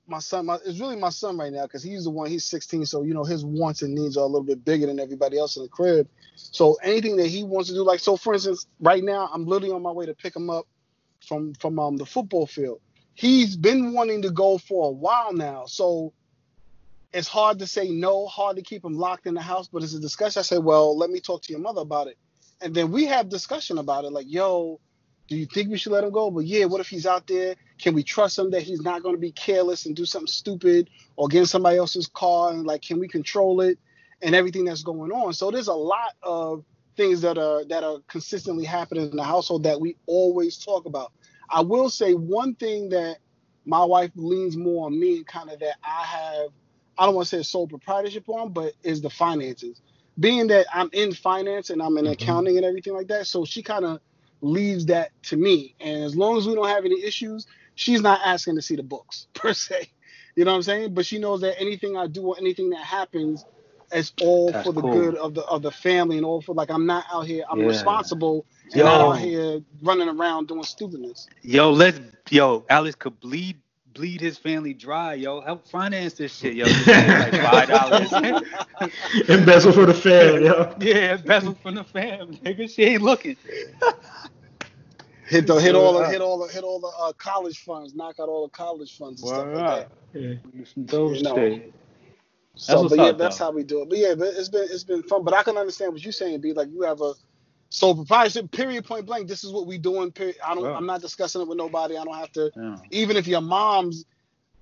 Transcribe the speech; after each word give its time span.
my 0.08 0.18
son, 0.20 0.46
my, 0.46 0.58
it's 0.64 0.78
really 0.78 0.96
my 0.96 1.08
son 1.08 1.36
right 1.36 1.52
now 1.52 1.62
because 1.62 1.82
he's 1.82 2.04
the 2.04 2.10
one. 2.10 2.30
He's 2.30 2.44
16, 2.44 2.86
so 2.86 3.02
you 3.02 3.14
know 3.14 3.24
his 3.24 3.44
wants 3.44 3.82
and 3.82 3.94
needs 3.94 4.16
are 4.16 4.22
a 4.22 4.26
little 4.26 4.44
bit 4.44 4.64
bigger 4.64 4.86
than 4.86 5.00
everybody 5.00 5.38
else 5.38 5.56
in 5.56 5.62
the 5.62 5.68
crib. 5.68 6.08
So 6.36 6.76
anything 6.82 7.16
that 7.16 7.26
he 7.26 7.42
wants 7.42 7.68
to 7.68 7.74
do, 7.74 7.82
like 7.82 8.00
so, 8.00 8.16
for 8.16 8.34
instance, 8.34 8.66
right 8.80 9.02
now 9.02 9.28
I'm 9.32 9.46
literally 9.46 9.74
on 9.74 9.82
my 9.82 9.90
way 9.90 10.06
to 10.06 10.14
pick 10.14 10.34
him 10.34 10.50
up 10.50 10.66
from 11.26 11.54
from 11.54 11.78
um 11.78 11.96
the 11.96 12.06
football 12.06 12.46
field. 12.46 12.80
He's 13.14 13.56
been 13.56 13.92
wanting 13.94 14.22
to 14.22 14.30
go 14.30 14.58
for 14.58 14.88
a 14.88 14.92
while 14.92 15.32
now, 15.32 15.64
so 15.66 16.12
it's 17.12 17.28
hard 17.28 17.58
to 17.60 17.66
say 17.66 17.88
no, 17.88 18.26
hard 18.26 18.56
to 18.56 18.62
keep 18.62 18.84
him 18.84 18.94
locked 18.94 19.26
in 19.26 19.34
the 19.34 19.40
house, 19.40 19.68
but 19.68 19.82
it's 19.82 19.94
a 19.94 20.00
discussion. 20.00 20.40
I 20.40 20.42
say, 20.42 20.58
well, 20.58 20.96
let 20.96 21.10
me 21.10 21.20
talk 21.20 21.42
to 21.42 21.52
your 21.52 21.60
mother 21.60 21.80
about 21.80 22.08
it. 22.08 22.18
And 22.60 22.74
then 22.74 22.90
we 22.90 23.04
have 23.06 23.28
discussion 23.28 23.78
about 23.78 24.04
it, 24.04 24.12
like, 24.12 24.26
yo, 24.28 24.80
do 25.28 25.36
you 25.36 25.46
think 25.46 25.70
we 25.70 25.78
should 25.78 25.92
let 25.92 26.04
him 26.04 26.12
go? 26.12 26.30
But 26.30 26.46
yeah, 26.46 26.66
what 26.66 26.80
if 26.80 26.88
he's 26.88 27.06
out 27.06 27.26
there? 27.26 27.56
Can 27.78 27.94
we 27.94 28.02
trust 28.02 28.38
him 28.38 28.50
that 28.52 28.62
he's 28.62 28.80
not 28.80 29.02
going 29.02 29.14
to 29.14 29.20
be 29.20 29.32
careless 29.32 29.86
and 29.86 29.96
do 29.96 30.04
something 30.04 30.28
stupid 30.28 30.88
or 31.16 31.28
get 31.28 31.40
in 31.40 31.46
somebody 31.46 31.78
else's 31.78 32.06
car? 32.06 32.52
And 32.52 32.64
like, 32.64 32.82
can 32.82 33.00
we 33.00 33.08
control 33.08 33.60
it 33.60 33.78
and 34.22 34.34
everything 34.34 34.64
that's 34.64 34.82
going 34.82 35.10
on? 35.10 35.32
So 35.32 35.50
there's 35.50 35.68
a 35.68 35.74
lot 35.74 36.14
of 36.22 36.64
things 36.96 37.20
that 37.22 37.38
are 37.38 37.64
that 37.64 37.82
are 37.84 37.98
consistently 38.06 38.64
happening 38.64 39.10
in 39.10 39.16
the 39.16 39.24
household 39.24 39.64
that 39.64 39.80
we 39.80 39.96
always 40.06 40.56
talk 40.58 40.86
about. 40.86 41.12
I 41.50 41.60
will 41.60 41.90
say 41.90 42.14
one 42.14 42.54
thing 42.54 42.88
that 42.90 43.18
my 43.64 43.84
wife 43.84 44.12
leans 44.14 44.56
more 44.56 44.86
on 44.86 44.98
me, 44.98 45.16
and 45.16 45.26
kind 45.26 45.50
of 45.50 45.58
that 45.58 45.76
I 45.82 46.04
have 46.04 46.50
I 46.98 47.06
don't 47.06 47.14
want 47.14 47.28
to 47.28 47.36
say 47.38 47.42
sole 47.42 47.68
proprietorship 47.68 48.28
on, 48.28 48.52
but 48.52 48.74
is 48.82 49.02
the 49.02 49.10
finances. 49.10 49.80
Being 50.18 50.48
that 50.48 50.66
I'm 50.72 50.90
in 50.92 51.12
finance 51.12 51.70
and 51.70 51.82
I'm 51.82 51.98
in 51.98 52.06
Mhm. 52.06 52.08
accounting 52.08 52.56
and 52.56 52.66
everything 52.66 52.94
like 52.94 53.08
that, 53.08 53.26
so 53.26 53.44
she 53.44 53.62
kind 53.62 53.84
of 53.84 54.00
leaves 54.42 54.86
that 54.86 55.10
to 55.24 55.36
me. 55.36 55.74
And 55.80 56.04
as 56.04 56.16
long 56.16 56.38
as 56.38 56.46
we 56.46 56.54
don't 56.54 56.68
have 56.68 56.84
any 56.84 57.02
issues, 57.02 57.46
she's 57.74 58.02
not 58.02 58.20
asking 58.24 58.56
to 58.56 58.62
see 58.62 58.76
the 58.76 58.82
books 58.84 59.28
per 59.34 59.52
se. 59.54 59.88
You 60.36 60.44
know 60.44 60.52
what 60.52 60.58
I'm 60.58 60.62
saying? 60.62 60.94
But 60.94 61.06
she 61.06 61.18
knows 61.18 61.40
that 61.42 61.60
anything 61.60 61.96
I 61.96 62.06
do 62.08 62.22
or 62.28 62.36
anything 62.38 62.70
that 62.70 62.84
happens 62.84 63.46
is 63.92 64.12
all 64.20 64.52
That's 64.52 64.62
for 64.62 64.72
the 64.72 64.82
cool. 64.82 64.84
good 64.84 65.16
of 65.16 65.34
the 65.34 65.42
of 65.44 65.62
the 65.62 65.72
family 65.72 66.16
and 66.18 66.26
all 66.26 66.42
for 66.42 66.54
like 66.54 66.70
I'm 66.70 66.86
not 66.86 67.06
out 67.12 67.26
here. 67.26 67.44
I'm 67.50 67.64
Yeah. 67.64 67.66
responsible 67.66 68.46
and 68.72 68.82
Yo. 68.82 68.84
not 68.84 69.00
out 69.00 69.18
here 69.18 69.60
running 69.82 70.08
around 70.08 70.48
doing 70.48 70.64
stupidness. 70.64 71.30
Yo, 71.42 71.70
let's 71.72 72.00
yo, 72.30 72.66
Alex 72.68 72.96
could 72.96 73.18
bleed 73.96 74.06
bleed 74.06 74.20
his 74.20 74.38
family 74.38 74.74
dry, 74.74 75.14
yo. 75.14 75.40
Help 75.40 75.66
finance 75.66 76.14
this 76.14 76.34
shit, 76.34 76.54
yo. 76.54 76.64
Like 76.86 77.34
five 77.34 77.68
dollars. 77.68 78.12
Embezzle 79.28 79.72
for 79.72 79.86
the 79.86 79.94
fam, 79.94 80.42
yo. 80.42 80.74
yeah, 80.80 81.16
embezzle 81.16 81.54
from 81.62 81.76
the 81.76 81.84
fam, 81.84 82.34
nigga. 82.36 82.72
She 82.72 82.84
ain't 82.84 83.02
looking. 83.02 83.36
Hit 85.28 85.48
the 85.48 85.56
hit 85.56 85.74
all 85.74 85.92
the 85.92 86.08
hit 86.08 86.20
all 86.20 86.38
the 86.38 86.52
hit 86.52 86.62
all 86.62 86.78
the 86.78 86.92
uh, 87.00 87.12
college 87.14 87.64
funds, 87.64 87.96
knock 87.96 88.20
out 88.20 88.28
all 88.28 88.46
the 88.46 88.50
college 88.52 88.96
funds 88.96 89.20
and 89.20 89.28
stuff 89.28 89.44
Word 89.44 89.56
like 89.56 89.88
that. 90.12 90.20
Yeah. 90.20 90.64
Some 90.72 90.84
dope 90.84 91.16
You 91.16 91.22
know. 91.24 91.60
So, 92.54 92.82
what's 92.82 92.94
but 92.94 93.02
yeah, 93.02 93.10
up, 93.10 93.18
that's 93.18 93.36
though. 93.36 93.46
how 93.46 93.50
we 93.50 93.64
do 93.64 93.82
it. 93.82 93.88
But 93.88 93.98
yeah, 93.98 94.14
but 94.14 94.28
it's 94.28 94.48
been 94.48 94.68
it's 94.70 94.84
been 94.84 95.02
fun. 95.02 95.24
But 95.24 95.34
I 95.34 95.42
can 95.42 95.56
understand 95.56 95.92
what 95.92 96.04
you're 96.04 96.12
saying, 96.12 96.40
be 96.42 96.52
like 96.52 96.68
you 96.70 96.82
have 96.82 97.00
a 97.00 97.14
sole 97.76 97.94
proprietorship. 97.94 98.50
Period. 98.52 98.84
Point 98.84 99.06
blank. 99.06 99.28
This 99.28 99.44
is 99.44 99.52
what 99.52 99.66
we 99.66 99.78
doing. 99.78 100.10
Period. 100.12 100.36
I 100.46 100.54
don't. 100.54 100.64
Yeah. 100.64 100.76
I'm 100.76 100.86
not 100.86 101.00
discussing 101.02 101.42
it 101.42 101.48
with 101.48 101.58
nobody. 101.58 101.96
I 101.96 102.04
don't 102.04 102.16
have 102.16 102.32
to. 102.32 102.50
Yeah. 102.56 102.76
Even 102.90 103.16
if 103.16 103.26
your 103.26 103.42
mom's 103.42 104.04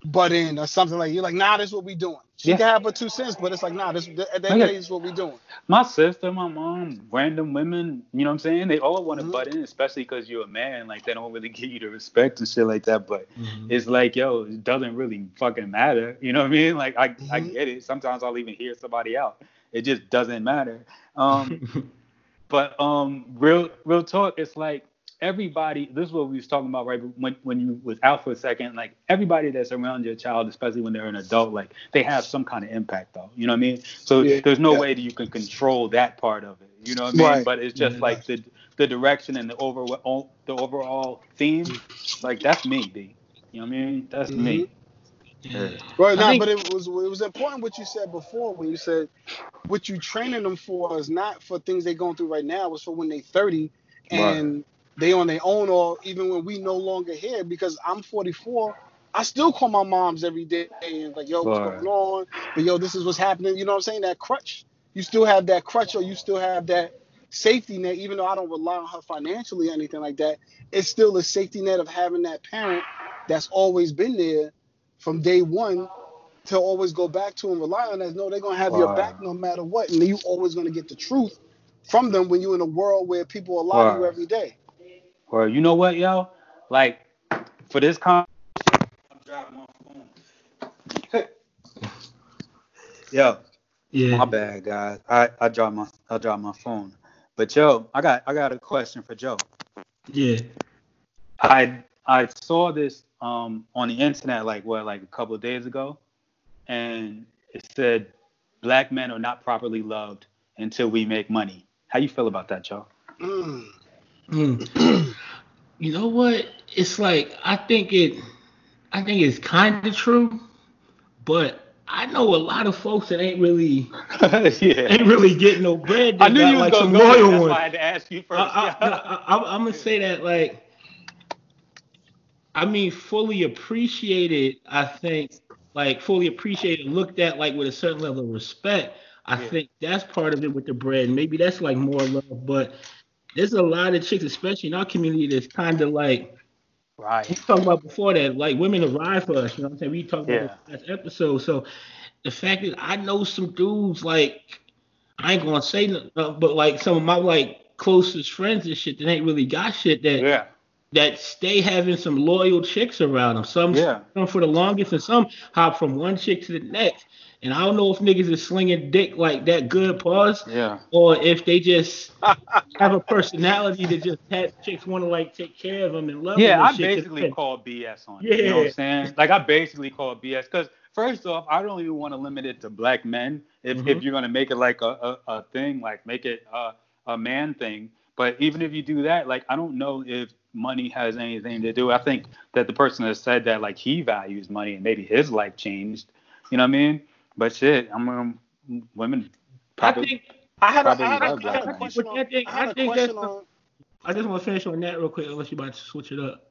butt 0.07 0.33
in 0.33 0.59
or 0.59 0.67
something 0.67 0.99
like 0.99 1.13
you're 1.13 1.23
like, 1.23 1.35
nah, 1.35 1.57
this 1.57 1.69
is 1.71 1.75
what 1.75 1.85
we 1.85 1.95
doing. 1.95 2.19
She 2.37 2.51
Yeah. 2.51 2.57
can 2.59 2.67
have 2.67 2.85
her 2.85 2.93
two 2.93 3.09
cents, 3.09 3.37
but 3.37 3.53
it's 3.53 3.63
like, 3.63 3.73
nah, 3.75 3.93
this 3.93 4.09
at 4.09 4.17
the 4.17 4.23
end 4.35 4.37
of 4.37 4.43
the 4.43 4.55
Okay. 4.65 4.67
day, 4.73 4.77
is 4.77 4.91
what 4.91 5.03
we 5.03 5.13
doing. 5.13 5.39
My 5.69 5.83
sister, 5.83 6.31
my 6.33 6.49
mom, 6.49 7.07
random 7.11 7.55
women, 7.55 8.03
you 8.13 8.25
know 8.25 8.31
what 8.31 8.33
I'm 8.35 8.39
saying? 8.41 8.69
They 8.69 8.81
all 8.81 9.03
want 9.05 9.21
to 9.21 9.27
Mhm. 9.27 9.33
butt 9.33 9.49
in, 9.49 9.59
especially 9.63 10.03
because 10.03 10.29
you're 10.29 10.45
a 10.45 10.49
man. 10.49 10.87
Like, 10.87 11.05
they 11.07 11.15
don't 11.15 11.33
really 11.33 11.49
give 11.61 11.71
you 11.71 11.79
the 11.81 11.89
respect 11.89 12.41
and 12.41 12.49
shit 12.49 12.67
like 12.67 12.85
that. 12.85 13.07
But 13.07 13.29
Mhm. 13.39 13.71
it's 13.71 13.87
like, 13.87 14.17
yo, 14.17 14.43
it 14.43 14.65
doesn't 14.65 14.95
really 14.97 15.27
fucking 15.39 15.71
matter. 15.71 16.19
You 16.21 16.33
know 16.35 16.41
what 16.41 16.47
I 16.49 16.51
mean? 16.51 16.77
Like, 16.85 16.97
I, 16.99 17.17
I 17.31 17.41
Mhm. 17.41 17.53
get 17.53 17.69
it. 17.69 17.85
Sometimes 17.85 18.23
I'll 18.23 18.37
even 18.37 18.55
hear 18.55 18.75
somebody 18.75 19.17
out. 19.17 19.43
It 19.73 19.83
just 19.83 20.11
doesn't 20.11 20.45
matter. 20.45 20.85
Um, 21.17 21.63
but 22.55 22.81
um, 22.81 23.27
real, 23.37 23.71
real 23.85 24.05
talk, 24.05 24.37
it's 24.39 24.57
like 24.57 24.87
everybody. 25.23 25.91
This 25.95 26.09
is 26.09 26.13
what 26.15 26.31
we 26.31 26.37
was 26.37 26.49
talking 26.49 26.71
about, 26.71 26.87
right? 26.87 27.03
When 27.19 27.37
when 27.45 27.61
you 27.61 27.81
was 27.85 27.99
out 28.05 28.25
for 28.25 28.33
a 28.33 28.37
second, 28.37 28.77
like 28.77 28.97
everybody 29.11 29.51
that's 29.53 29.73
around 29.73 30.07
your 30.07 30.17
child, 30.17 30.49
especially 30.49 30.83
when 30.83 30.95
they're 30.95 31.07
an 31.07 31.17
adult, 31.17 31.55
like 31.55 31.75
they 31.93 32.05
have 32.05 32.27
some 32.27 32.45
kind 32.45 32.65
of 32.65 32.71
impact, 32.71 33.15
though. 33.15 33.31
You 33.37 33.49
know 33.49 33.55
what 33.55 33.59
I 33.59 33.61
mean? 33.61 33.83
So 34.05 34.23
Yeah, 34.23 34.41
there's 34.45 34.61
no 34.61 34.75
yeah. 34.75 34.79
way 34.81 34.95
that 34.95 35.03
you 35.03 35.13
can 35.13 35.29
control 35.29 35.89
that 35.91 36.19
part 36.19 36.45
of 36.45 36.63
it. 36.63 36.71
You 36.85 36.97
know 36.97 37.05
what 37.05 37.15
I 37.15 37.19
mean? 37.19 37.27
Right. 37.27 37.45
But 37.45 37.61
it's 37.61 37.75
just 37.75 38.01
Yeah. 38.01 38.03
like 38.03 38.27
the 38.27 38.45
the 38.79 38.87
direction 38.89 39.37
and 39.39 39.51
the 39.51 39.57
overall 39.57 40.35
the 40.47 40.55
overall 40.57 41.25
theme. 41.37 41.83
Like 42.23 42.43
that's 42.43 42.65
me, 42.67 42.89
B. 42.95 43.17
You 43.53 43.63
know 43.63 43.69
what 43.69 43.75
I 43.75 43.79
mean? 43.79 44.09
That's 44.11 44.37
me. 44.37 44.69
Yeah. 45.45 45.71
Right 45.99 46.19
I 46.19 46.25
now, 46.25 46.33
think- 46.33 46.35
but 46.35 46.49
it 46.49 46.59
was 46.59 46.89
it 46.89 46.93
was 46.93 47.23
important 47.23 47.63
what 47.63 47.79
you 47.79 47.85
said 47.87 48.13
before 48.13 48.55
when 48.57 48.69
you 48.69 48.77
said 48.77 49.09
what 49.67 49.89
you 49.89 49.99
training 49.99 50.45
them 50.45 50.57
for 50.57 50.99
is 50.99 51.11
not 51.11 51.43
for 51.43 51.59
things 51.61 51.85
they're 51.85 51.95
going 51.95 52.17
through 52.17 52.33
right 52.33 52.45
now. 52.45 52.75
It's 52.75 52.85
for 52.85 52.95
when 52.95 53.09
they 53.09 53.21
30 53.21 53.73
and 54.11 54.65
they 54.99 55.13
on 55.13 55.29
their 55.29 55.41
own, 55.43 55.71
or 55.71 55.99
even 56.05 56.31
when 56.31 56.45
we 56.45 56.61
no 56.61 56.77
longer 56.77 57.15
here. 57.15 57.45
Because 57.45 57.79
I'm 57.87 58.03
44, 58.03 58.77
I 59.15 59.23
still 59.25 59.53
call 59.53 59.71
my 59.71 59.85
moms 59.85 60.25
every 60.25 60.45
day 60.47 60.69
and 60.83 61.17
like, 61.17 61.29
yo, 61.29 61.45
what's 61.45 61.61
Right. 61.61 61.61
going 61.61 61.87
on? 61.87 62.27
But 62.55 62.65
yo, 62.65 62.79
this 62.79 62.95
is 62.95 63.05
what's 63.05 63.19
happening. 63.19 63.57
You 63.59 63.65
know 63.65 63.73
what 63.73 63.79
I'm 63.79 63.83
saying? 63.83 64.03
That 64.03 64.19
crutch. 64.19 64.67
You 64.95 65.03
still 65.03 65.25
have 65.25 65.47
that 65.47 65.65
crutch, 65.65 65.95
or 65.97 66.03
you 66.03 66.15
still 66.17 66.39
have 66.39 66.67
that 66.69 66.93
safety 67.31 67.79
net. 67.79 67.97
Even 67.97 68.19
though 68.19 68.27
I 68.27 68.35
don't 68.37 68.51
rely 68.51 68.77
on 68.77 68.87
her 68.89 69.03
financially 69.03 69.71
or 69.71 69.75
anything 69.75 70.01
like 70.03 70.19
that, 70.19 70.39
it's 70.73 70.89
still 70.89 71.17
a 71.17 71.23
safety 71.23 71.63
net 71.63 71.81
of 71.81 71.89
having 71.89 72.23
that 72.25 72.43
parent 72.45 72.87
that's 73.29 73.49
always 73.51 73.93
been 73.93 74.17
there 74.19 74.53
from 75.05 75.21
day 75.21 75.43
one 75.43 75.87
to 76.47 76.57
always 76.57 76.93
go 76.93 77.07
back 77.07 77.35
to 77.35 77.53
and 77.53 77.61
rely 77.61 77.87
on 77.87 77.99
that. 77.99 78.17
No, 78.17 78.31
they're 78.31 78.41
gonna 78.41 78.57
have 78.57 78.73
your 78.73 78.95
back 78.97 79.21
no 79.21 79.35
matter 79.35 79.63
what, 79.63 79.91
and 79.91 80.03
you 80.03 80.19
always 80.25 80.55
gonna 80.55 80.71
get 80.71 80.89
the 80.89 80.95
truth 80.95 81.39
from 81.87 82.11
them 82.11 82.31
when 82.31 82.41
you're 82.41 82.55
in 82.55 82.63
a 82.63 82.67
world 82.67 83.07
where 83.07 83.27
people 83.27 83.59
are 83.59 83.65
lying 83.65 83.97
to 83.97 84.01
you 84.01 84.07
every 84.07 84.25
day. 84.25 84.57
Or 85.29 85.47
you 85.47 85.61
know 85.61 85.75
what, 85.75 85.97
yo? 85.97 86.31
Like 86.71 87.01
for 87.69 87.81
this 87.81 87.99
con 87.99 88.25
I'm 89.13 89.19
dropping 89.27 89.59
my 89.59 89.67
phone. 91.13 91.25
yo, 93.13 93.37
Yeah. 93.91 94.17
my 94.17 94.25
bad, 94.25 94.65
guys. 94.65 95.01
I 95.07 95.29
I 95.39 95.51
dropped 95.51 95.77
my 95.77 95.87
I 96.09 96.17
dropped 96.17 96.43
my 96.43 96.53
phone. 96.53 96.95
But 97.37 97.55
yo, 97.55 97.91
I 97.93 98.01
got 98.01 98.23
I 98.27 98.33
got 98.33 98.53
a 98.53 98.59
question 98.59 99.03
for 99.03 99.15
Joe. 99.15 99.37
Yeah. 100.11 100.39
I 101.41 101.85
I 102.07 102.27
saw 102.43 102.73
this 102.73 103.05
um 103.25 103.65
on 103.75 103.89
the 103.89 103.95
internet 103.95 104.45
like 104.45 104.65
what 104.65 104.85
like 104.85 105.03
a 105.03 105.07
couple 105.07 105.35
of 105.35 105.41
days 105.41 105.67
ago, 105.67 105.99
and 106.69 107.25
it 107.55 107.67
said 107.75 108.07
black 108.61 108.93
men 108.93 109.11
are 109.11 109.19
not 109.19 109.43
properly 109.43 109.83
loved 109.83 110.27
until 110.59 110.89
we 110.91 111.05
make 111.07 111.31
money. 111.31 111.67
How 111.89 111.99
you 111.99 112.09
feel 112.09 112.29
about 112.29 112.49
that, 112.49 112.65
Joe? 112.65 112.87
Mm. 113.21 113.65
Mm. 114.31 115.15
you 115.79 115.93
know 115.93 116.07
what? 116.09 116.47
It's 116.75 116.99
like 116.99 117.37
I 117.45 117.57
think 117.57 117.93
it 117.93 118.23
I 118.93 119.03
think 119.03 119.23
it's 119.23 119.39
kind 119.39 119.87
of 119.87 119.97
true, 119.97 120.41
but 121.25 121.75
I 121.89 122.07
know 122.07 122.35
a 122.35 122.37
lot 122.37 122.67
of 122.67 122.77
folks 122.77 123.09
that 123.09 123.21
ain't 123.21 123.41
really 123.41 123.91
yeah. 124.21 124.39
ain't 124.89 125.07
really 125.07 125.35
getting 125.35 125.63
no 125.63 125.77
bread. 125.77 126.19
They 126.19 126.27
I 126.27 126.29
knew 126.29 126.41
got 126.41 126.51
you 126.51 126.59
was 126.59 126.61
like 126.61 126.73
gonna 126.73 126.85
some 126.85 126.93
go 126.93 126.99
loyal 126.99 127.31
That's 127.31 127.41
ones. 127.41 127.51
why 127.51 127.59
I 127.59 127.63
had 127.63 127.73
to 127.73 127.83
ask 127.83 128.11
you 128.11 128.23
first. 128.23 128.41
I, 128.41 129.17
I'm 129.29 129.65
gonna 129.65 129.73
say 129.73 129.99
that 130.01 130.23
like, 130.25 130.64
I 132.55 132.65
mean, 132.65 132.91
fully 132.91 133.43
appreciated. 133.43 134.57
I 134.69 134.85
think 134.85 135.33
like 135.75 136.01
fully 136.01 136.29
appreciated, 136.29 136.87
looked 136.87 137.19
at 137.19 137.39
like 137.39 137.55
with 137.55 137.69
a 137.69 137.73
certain 137.73 137.99
level 137.99 138.21
of 138.25 138.29
respect. 138.31 138.97
I 139.27 139.41
Yeah. 139.41 139.49
think 139.49 139.71
that's 139.81 140.05
part 140.05 140.35
of 140.35 140.45
it 140.45 140.53
with 140.53 140.67
the 140.67 140.75
bread. 140.75 141.11
Maybe 141.11 141.37
that's 141.37 141.61
like 141.61 141.77
more 141.77 142.01
love, 142.01 142.47
but 142.47 142.75
there's 143.35 143.55
a 143.55 143.63
lot 143.63 143.95
of 143.95 144.07
chicks, 144.07 144.25
especially 144.25 144.69
in 144.69 144.75
our 144.75 144.85
community, 144.85 145.27
that's 145.27 145.49
kind 145.49 145.81
of 145.81 145.91
like 145.91 146.37
we 146.99 147.05
right. 147.05 147.25
talked 147.47 147.63
about 147.63 147.83
before 147.83 148.15
that 148.15 148.37
like 148.37 148.59
women 148.59 148.85
arrive 148.85 149.25
for 149.25 149.37
us. 149.37 149.57
You 149.57 149.65
know 149.65 149.69
what 149.71 149.75
I'm 149.75 149.79
saying? 149.79 149.93
We 149.93 150.05
talked 150.05 150.31
about 150.31 150.43
Yeah. 150.43 150.47
that 150.69 150.81
last 150.81 150.91
episode. 150.91 151.39
So 151.39 151.65
the 152.23 152.31
fact 152.31 152.63
that 152.63 152.75
I 152.79 152.97
know 152.97 153.25
some 153.25 153.53
dudes 153.53 154.05
like 154.05 154.61
I 155.19 155.35
ain't 155.35 155.45
gonna 155.45 155.63
say 155.63 155.87
nothing, 155.89 156.11
but 156.39 156.55
like 156.55 156.81
some 156.81 156.97
of 156.97 157.03
my 157.03 157.17
like 157.17 157.77
closest 157.77 158.33
friends 158.33 158.67
and 158.67 158.77
shit 158.77 158.99
that 158.99 159.09
ain't 159.09 159.25
really 159.27 159.47
got 159.47 159.75
shit 159.75 160.03
that 160.05 160.21
Yeah. 160.21 160.45
That 160.95 161.19
stay 161.19 161.61
having 161.61 161.97
some 161.97 162.17
loyal 162.17 162.63
chicks 162.63 163.01
around 163.01 163.37
them. 163.37 163.45
Some 163.45 163.75
Yeah. 163.75 164.01
for 164.27 164.41
the 164.41 164.47
longest, 164.47 164.93
and 164.93 165.03
some 165.03 165.27
hop 165.55 165.79
from 165.79 165.97
one 165.97 166.17
chick 166.17 166.43
to 166.43 166.53
the 166.53 166.61
next. 166.61 167.07
And 167.43 167.53
I 167.53 167.65
don't 167.65 167.77
know 167.77 167.93
if 167.93 167.99
niggas 168.01 168.31
is 168.31 168.47
slinging 168.47 168.91
dick 168.91 169.17
like 169.17 169.47
that 169.47 169.69
good 169.69 169.99
pause, 169.99 170.45
Yeah. 170.47 170.79
or 170.91 171.17
if 171.23 171.45
they 171.45 171.61
just 171.61 172.13
have 172.79 172.93
a 172.93 173.01
personality 173.01 173.87
that 173.87 174.03
just 174.03 174.19
had 174.31 174.53
chicks 174.63 174.87
want 174.87 175.03
to 175.05 175.09
like 175.09 175.35
take 175.35 175.59
care 175.59 175.87
of 175.87 175.93
them 175.93 176.09
and 176.09 176.23
love 176.23 176.43
them. 176.43 176.43
Yeah, 176.43 176.63
I 176.63 176.73
basically 176.73 177.27
call 177.27 177.59
BS 177.59 178.09
on 178.09 178.27
it. 178.27 178.39
You 178.39 178.49
know 178.49 178.57
what 178.57 178.63
Yeah. 178.63 178.69
I'm 178.69 178.69
saying? 178.69 179.15
Like 179.17 179.31
I 179.31 179.39
basically 179.39 179.91
call 179.91 180.15
BS 180.17 180.47
because 180.47 180.69
first 180.93 181.27
off, 181.27 181.47
I 181.51 181.63
don't 181.63 181.81
even 181.81 181.95
want 181.95 182.13
to 182.13 182.17
limit 182.19 182.47
it 182.47 182.61
to 182.63 182.71
black 182.71 183.05
men. 183.05 183.43
If 183.63 183.79
Mhm. 183.79 183.87
if 183.87 184.03
you're 184.03 184.13
gonna 184.13 184.29
make 184.29 184.51
it 184.51 184.57
like 184.57 184.81
a, 184.83 184.87
a, 184.87 185.19
a 185.29 185.43
thing, 185.53 185.81
like 185.81 186.07
make 186.07 186.25
it 186.25 186.45
a, 186.53 186.73
a 187.07 187.19
man 187.19 187.55
thing. 187.55 187.91
But 188.17 188.37
even 188.41 188.63
if 188.63 188.73
you 188.73 188.83
do 188.83 189.03
that, 189.03 189.29
like 189.29 189.45
I 189.49 189.57
don't 189.57 189.79
know 189.79 190.05
if 190.07 190.33
money 190.55 190.89
has 190.91 191.17
anything 191.17 191.61
to 191.63 191.73
do. 191.73 191.91
I 191.91 191.99
think 191.99 192.27
that 192.55 192.67
the 192.67 192.73
person 192.73 193.05
that 193.07 193.17
said 193.17 193.45
that 193.45 193.61
like 193.61 193.77
he 193.77 194.01
values 194.03 194.49
money 194.49 194.75
and 194.75 194.83
maybe 194.85 195.05
his 195.05 195.31
life 195.31 195.57
changed. 195.57 196.07
You 196.51 196.59
know 196.59 196.63
what 196.65 196.69
I 196.69 196.73
mean? 196.73 197.03
But 197.37 197.55
shit, 197.55 197.91
I'm 197.93 198.09
um, 198.09 198.39
women 198.95 199.31
I 199.79 199.93
probably 199.93 200.07
think 200.09 200.23
I 200.63 200.73
had 200.73 200.87
a, 200.87 200.95
Probably 200.95 201.05
I 201.05 201.13
had 201.13 201.23
a, 201.23 201.53
had 201.53 201.69
a 201.69 201.75
question 201.75 202.07
on. 202.07 202.19
I 202.19 202.25
think- 202.25 202.49
I 202.49 202.53
had 202.53 202.69
I 202.69 202.71
a 202.71 202.87
question 202.87 203.17
that's- 203.17 203.31
on. 203.35 203.45
I 204.07 204.13
just 204.13 204.29
want 204.29 204.43
to 204.43 204.45
finish 204.45 204.67
on 204.67 204.79
that 204.81 204.99
real 204.99 205.09
quick, 205.09 205.27
unless 205.29 205.51
you 205.51 205.57
about 205.57 205.73
to 205.73 205.81
switch 205.81 206.13
it 206.13 206.21
up. 206.21 206.47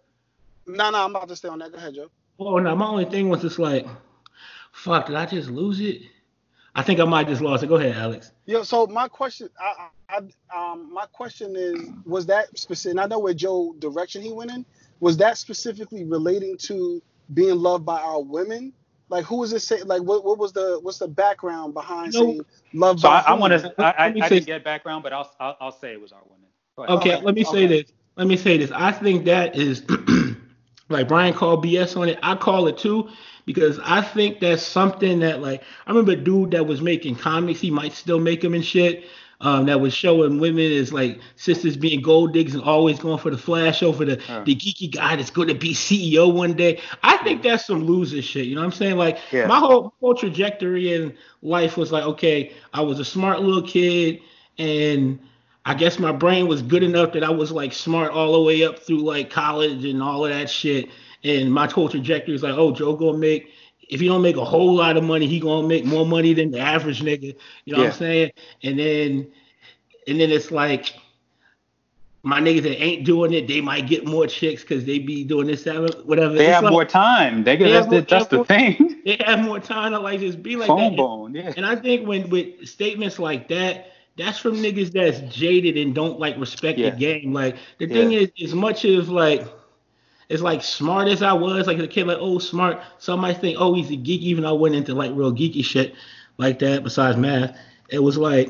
No, 0.65 0.89
no, 0.89 1.05
I'm 1.05 1.15
about 1.15 1.27
to 1.27 1.35
stay 1.35 1.49
on 1.49 1.59
that. 1.59 1.71
Go 1.71 1.77
ahead, 1.77 1.93
Joe. 1.93 2.09
Oh 2.39 2.57
no, 2.57 2.75
my 2.75 2.87
only 2.87 3.05
thing 3.05 3.29
was 3.29 3.41
just 3.41 3.59
like, 3.59 3.85
fuck, 4.71 5.05
did 5.05 5.15
I 5.15 5.25
just 5.27 5.49
lose 5.49 5.79
it? 5.79 6.01
I 6.75 6.83
think 6.83 6.99
I 6.99 7.05
might 7.05 7.27
just 7.27 7.41
lost 7.41 7.63
it. 7.63 7.67
Go 7.67 7.75
ahead, 7.75 7.95
Alex. 7.95 8.31
Yeah. 8.45 8.63
so 8.63 8.87
my 8.87 9.07
question, 9.07 9.49
I, 9.59 9.73
I, 10.09 10.17
I- 10.17 10.19
um, 10.55 10.93
my 10.93 11.05
question 11.13 11.55
is, 11.57 11.89
was 12.05 12.27
that 12.27 12.57
specific? 12.57 12.91
And 12.91 12.99
I 13.01 13.07
know 13.07 13.19
where 13.19 13.33
Joe 13.33 13.75
direction 13.79 14.21
he 14.21 14.31
went 14.33 14.51
in. 14.51 14.65
Was 15.01 15.17
that 15.17 15.37
specifically 15.37 16.05
relating 16.05 16.57
to 16.59 17.01
being 17.33 17.55
loved 17.57 17.85
by 17.85 17.99
our 18.01 18.21
women? 18.21 18.73
Like, 19.09 19.25
who 19.25 19.37
was 19.37 19.53
it 19.53 19.61
say? 19.61 19.81
Like, 19.83 20.03
what, 20.03 20.23
what 20.25 20.37
was 20.39 20.53
the, 20.53 20.79
what's 20.81 20.99
the 20.99 21.07
background 21.07 21.73
behind 21.73 22.13
No. 22.13 22.21
saying 22.25 22.45
loved 22.73 23.01
so 23.01 23.09
by? 23.09 23.19
I, 23.19 23.31
I 23.31 23.33
want 23.33 23.53
to. 23.53 23.75
I, 23.79 23.91
I, 23.91 24.05
Let 24.05 24.15
me 24.15 24.21
I 24.21 24.29
didn't 24.29 24.45
get 24.47 24.63
background, 24.63 25.03
but 25.03 25.13
I'll, 25.13 25.31
I'll 25.39 25.57
I'll 25.61 25.71
say 25.71 25.93
it 25.93 26.01
was 26.01 26.11
our 26.13 26.21
women. 26.25 26.49
Okay, 26.77 26.93
Okay, 26.93 27.21
let 27.21 27.35
me 27.35 27.43
say 27.43 27.65
okay. 27.65 27.67
this. 27.67 27.91
Let 28.17 28.27
me 28.27 28.37
say 28.37 28.57
this. 28.57 28.71
I 28.71 28.91
think 28.91 29.25
that 29.25 29.55
is 29.55 29.83
like 30.89 31.07
Brian 31.07 31.33
called 31.33 31.63
BS 31.63 31.97
on 31.99 32.09
it. 32.09 32.19
I 32.21 32.35
call 32.35 32.67
it 32.67 32.77
too 32.77 33.09
because 33.45 33.79
I 33.83 34.01
think 34.01 34.39
that's 34.39 34.63
something 34.63 35.19
that 35.19 35.41
like 35.41 35.63
I 35.85 35.91
remember 35.91 36.13
a 36.13 36.15
dude 36.17 36.51
that 36.51 36.65
was 36.65 36.81
making 36.81 37.15
comics. 37.15 37.59
He 37.59 37.71
might 37.71 37.93
still 37.93 38.19
make 38.19 38.41
them 38.41 38.53
and 38.53 38.63
shit. 38.65 39.05
Um, 39.41 39.65
that 39.65 39.81
was 39.81 39.93
showing 39.93 40.39
women 40.39 40.71
as 40.71 40.93
like 40.93 41.19
sisters 41.35 41.75
being 41.75 42.01
gold 42.01 42.31
diggers 42.33 42.53
and 42.53 42.63
always 42.63 42.97
going 42.97 43.17
for 43.17 43.29
the 43.29 43.37
flash 43.37 43.83
over 43.83 44.05
the, 44.05 44.15
the 44.45 44.55
geeky 44.55 44.89
guy 44.89 45.17
that's 45.17 45.31
going 45.31 45.49
to 45.49 45.53
be 45.53 45.73
CEO 45.73 46.33
one 46.33 46.53
day. 46.53 46.79
I 47.01 47.17
think 47.17 47.43
that's 47.43 47.65
some 47.65 47.83
loser 47.83 48.21
shit. 48.21 48.45
You 48.45 48.55
know 48.55 48.61
what 48.61 48.67
I'm 48.67 48.71
saying? 48.71 48.95
Like 48.95 49.17
Yeah. 49.33 49.47
my 49.47 49.59
whole 49.59 49.93
whole 49.99 50.15
trajectory 50.15 50.93
in 50.93 51.13
life 51.41 51.75
was 51.75 51.91
like, 51.91 52.05
okay, 52.05 52.53
I 52.73 52.81
was 52.81 52.99
a 52.99 53.05
smart 53.05 53.41
little 53.41 53.63
kid 53.63 54.21
and 54.57 55.19
I 55.65 55.73
guess 55.73 55.97
my 55.97 56.11
brain 56.11 56.47
was 56.47 56.61
good 56.61 56.83
enough 56.83 57.13
that 57.13 57.23
I 57.23 57.29
was 57.29 57.51
like 57.51 57.71
smart 57.73 58.11
all 58.11 58.33
the 58.33 58.41
way 58.41 58.63
up 58.65 58.79
through 58.79 58.99
like 59.03 59.29
college 59.29 59.85
and 59.85 60.01
all 60.03 60.25
of 60.25 60.31
that 60.31 60.49
shit. 60.49 60.89
And 61.23 61.51
my 61.53 61.67
whole 61.69 61.87
trajectory 61.87 62.35
is 62.35 62.43
like, 62.43 62.55
oh, 62.55 62.71
Joe 62.73 62.95
gonna 62.95 63.17
make 63.17 63.49
if 63.89 63.99
he 63.99 64.07
don't 64.07 64.21
make 64.21 64.37
a 64.37 64.43
whole 64.45 64.73
lot 64.75 64.97
of 64.97 65.03
money, 65.03 65.27
he 65.27 65.39
gonna 65.39 65.67
make 65.67 65.85
more 65.85 66.05
money 66.05 66.33
than 66.33 66.51
the 66.51 66.59
average 66.59 67.01
nigga. 67.01 67.35
You 67.65 67.73
know 67.75 67.79
what 67.83 67.87
I'm 67.93 67.97
saying? 67.97 68.31
And 68.63 68.77
then 68.79 69.31
and 70.07 70.19
then 70.19 70.31
it's 70.31 70.51
like 70.51 70.93
my 72.23 72.39
niggas 72.39 72.63
that 72.63 72.81
ain't 72.81 73.05
doing 73.05 73.33
it, 73.33 73.47
they 73.47 73.59
might 73.61 73.87
get 73.87 74.05
more 74.05 74.27
chicks 74.27 74.61
because 74.61 74.85
they 74.85 74.97
be 74.97 75.25
doing 75.25 75.45
this, 75.47 75.63
that, 75.63 76.05
whatever. 76.05 76.33
They 76.35 76.45
It's 76.45 76.53
have 76.55 76.63
like, 76.63 76.71
more 76.71 76.85
time. 76.85 77.43
They, 77.43 77.57
They 77.57 77.65
that's 77.71 77.85
have 77.85 77.91
more- 77.91 78.01
the, 78.01 78.07
that's 78.07 78.27
the 78.27 78.37
have 78.37 78.47
thing. 78.47 79.01
They 79.05 79.17
have 79.25 79.39
more 79.43 79.59
time 79.59 79.91
to 79.91 79.99
like 79.99 80.21
just 80.21 80.41
be 80.41 80.55
like 80.55 80.67
Phone 80.67 80.91
that. 80.91 80.97
bone, 80.97 81.35
yeah. 81.35 81.53
And 81.57 81.65
I 81.65 81.75
think 81.75 82.07
when 82.07 82.29
with 82.29 82.65
statements 82.67 83.19
like 83.19 83.49
that, 83.49 83.87
that's 84.17 84.37
from 84.37 84.55
niggas 84.55 84.91
that's 84.91 85.19
jaded 85.35 85.77
and 85.77 85.95
don't 85.95 86.19
like 86.19 86.37
respect 86.37 86.77
Yeah. 86.77 86.91
the 86.91 86.97
game. 86.97 87.33
Like 87.33 87.57
the 87.79 87.87
thing 87.87 88.11
is, 88.11 88.29
as 88.43 88.53
much 88.53 88.85
as 88.85 89.09
like 89.09 89.47
as 90.29 90.41
like 90.41 90.63
smart 90.63 91.07
as 91.07 91.21
I 91.21 91.33
was, 91.33 91.67
like 91.67 91.79
a 91.79 91.87
kid 91.87 92.07
like 92.07 92.17
oh 92.19 92.39
smart, 92.39 92.81
some 92.99 93.19
might 93.21 93.39
think 93.39 93.57
oh 93.59 93.73
he's 93.73 93.91
a 93.91 93.95
geek, 93.95 94.21
even 94.21 94.43
though 94.43 94.49
I 94.55 94.59
went 94.59 94.75
into 94.75 94.93
like 94.93 95.11
real 95.13 95.33
geeky 95.33 95.63
shit 95.63 95.95
like 96.37 96.59
that 96.59 96.83
besides 96.83 97.17
math. 97.17 97.57
It 97.89 97.99
was 97.99 98.17
like 98.17 98.49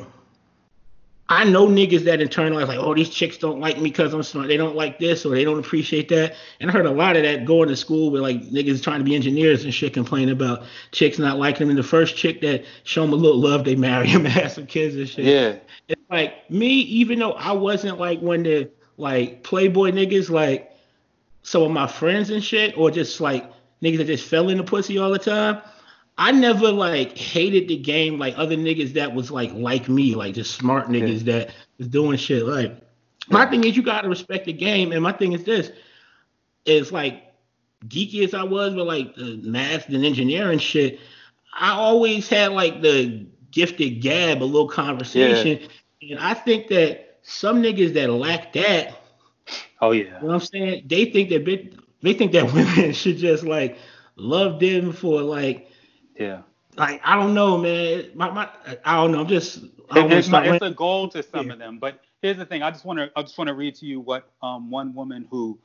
I 1.30 1.46
know 1.46 1.68
niggas 1.68 2.04
that 2.04 2.20
internalize 2.20 2.68
like, 2.68 2.80
oh, 2.80 2.94
these 2.94 3.10
chicks 3.10 3.38
don't 3.38 3.60
like 3.60 3.78
me 3.78 3.84
because 3.84 4.14
I'm 4.14 4.24
smart. 4.24 4.48
They 4.48 4.58
don't 4.58 4.76
like 4.76 5.00
this 5.00 5.26
or 5.26 5.34
they 5.34 5.46
don't 5.46 5.58
appreciate 5.58 6.10
that. 6.10 6.36
And 6.60 6.70
I 6.70 6.74
heard 6.74 6.86
a 6.86 6.92
lot 6.92 7.16
of 7.16 7.24
that 7.24 7.46
going 7.46 7.70
to 7.70 7.78
school 7.78 8.12
with 8.12 8.22
like 8.22 8.42
niggas 8.50 8.84
trying 8.84 9.00
to 9.00 9.06
be 9.06 9.16
engineers 9.16 9.64
and 9.64 9.74
shit 9.74 9.94
complaining 9.94 10.32
about 10.32 10.64
chicks 10.92 11.18
not 11.18 11.40
liking 11.40 11.60
them. 11.62 11.70
And 11.70 11.80
the 11.80 11.84
first 11.84 12.18
chick 12.18 12.42
that 12.42 12.66
show 12.84 13.04
them 13.04 13.14
a 13.14 13.16
little 13.16 13.40
love, 13.40 13.64
they 13.64 13.76
marry 13.76 14.08
him 14.08 14.26
and 14.26 14.34
have 14.34 14.52
some 14.52 14.66
kids 14.66 14.96
and 14.96 15.08
shit. 15.08 15.26
Yeah. 15.26 15.56
It's 15.88 16.02
like 16.10 16.50
me, 16.52 16.68
even 16.68 17.20
though 17.20 17.34
I 17.34 17.54
wasn't 17.54 18.00
like 18.00 18.20
one 18.20 18.40
of 18.40 18.44
the 18.44 18.70
like 18.98 19.44
playboy 19.44 19.92
niggas, 19.92 20.30
like 20.30 20.72
some 21.44 21.64
of 21.64 21.72
my 21.72 21.88
friends 21.88 22.32
and 22.32 22.44
shit, 22.44 22.78
or 22.78 22.92
just 22.92 23.22
like 23.22 23.50
niggas 23.82 23.98
that 23.98 24.08
just 24.08 24.28
fell 24.28 24.50
in 24.50 24.58
the 24.58 24.64
pussy 24.64 24.98
all 24.98 25.10
the 25.10 25.20
time. 25.20 25.62
I 26.18 26.32
never 26.32 26.72
like 26.72 27.18
hated 27.18 27.68
the 27.68 27.78
game 27.78 28.20
like 28.20 28.36
other 28.38 28.56
niggas 28.56 28.94
that 28.94 29.14
was 29.14 29.32
like 29.32 29.52
like 29.54 29.90
me, 29.90 30.16
like 30.16 30.36
just 30.36 30.56
smart 30.56 30.88
niggas 30.88 31.22
that 31.22 31.52
was 31.78 31.88
doing 31.88 32.18
shit. 32.18 32.46
Like 32.46 32.80
my 33.30 33.46
thing 33.46 33.64
is 33.64 33.76
you 33.76 33.84
gotta 33.84 34.10
respect 34.10 34.46
the 34.46 34.54
game, 34.54 34.92
and 34.92 35.02
my 35.02 35.12
thing 35.12 35.34
is 35.34 35.44
this: 35.44 35.72
is 36.66 36.92
like 36.92 37.24
geeky 37.88 38.24
as 38.24 38.34
I 38.34 38.44
was 38.44 38.76
with 38.76 38.88
like 38.88 39.16
the 39.16 39.40
math 39.44 39.90
and 39.90 40.06
engineering 40.06 40.60
shit. 40.60 41.00
I 41.60 41.72
always 41.72 42.30
had 42.30 42.52
like 42.52 42.82
the 42.82 43.26
gifted 43.52 44.02
gab, 44.02 44.42
a 44.42 44.46
little 44.46 44.68
conversation, 44.68 45.68
and 46.02 46.20
I 46.20 46.34
think 46.34 46.68
that 46.70 47.18
some 47.24 47.62
niggas 47.62 47.94
that 47.94 48.10
lack 48.10 48.54
that 48.54 49.00
Oh 49.82 49.92
yeah, 49.92 50.04
you 50.04 50.06
yeah. 50.06 50.20
know 50.20 50.28
what 50.28 50.34
I'm 50.36 50.40
saying? 50.40 50.84
They 50.88 51.06
think 51.06 51.30
that 51.30 51.44
bit, 51.46 51.76
they 52.02 52.14
think 52.14 52.32
that 52.34 52.54
women 52.54 52.94
should 52.94 53.18
just 53.18 53.44
like 53.44 53.78
love 54.16 54.60
them 54.60 54.94
for 54.94 55.22
like 55.22 55.70
Yeah. 56.16 56.42
like 56.78 57.02
I 57.04 57.16
don't 57.16 57.34
know, 57.34 57.58
man. 57.58 58.12
My, 58.16 58.30
my 58.32 58.50
I 58.86 58.96
don't 59.02 59.12
know. 59.12 59.22
I'm 59.22 59.28
just 59.28 59.64
I 59.92 60.06
It- 60.06 60.12
it's, 60.12 60.28
my, 60.30 60.46
it's 60.48 60.64
a 60.66 60.72
goal 60.72 61.08
to 61.10 61.24
some 61.24 61.48
Yeah. 61.48 61.54
of 61.54 61.60
them. 61.60 61.78
But 61.80 62.00
here's 62.22 62.38
the 62.38 62.46
thing. 62.46 62.64
I 62.64 62.72
just 62.72 62.86
want 62.86 63.00
to 63.00 63.12
I 63.16 63.22
just 63.22 63.38
want 63.38 63.48
to 63.50 63.54
read 63.54 63.76
to 63.76 63.86
you 63.86 64.00
what 64.00 64.30
um 64.42 64.70
one 64.70 64.94
woman 64.94 65.28
who 65.30 65.60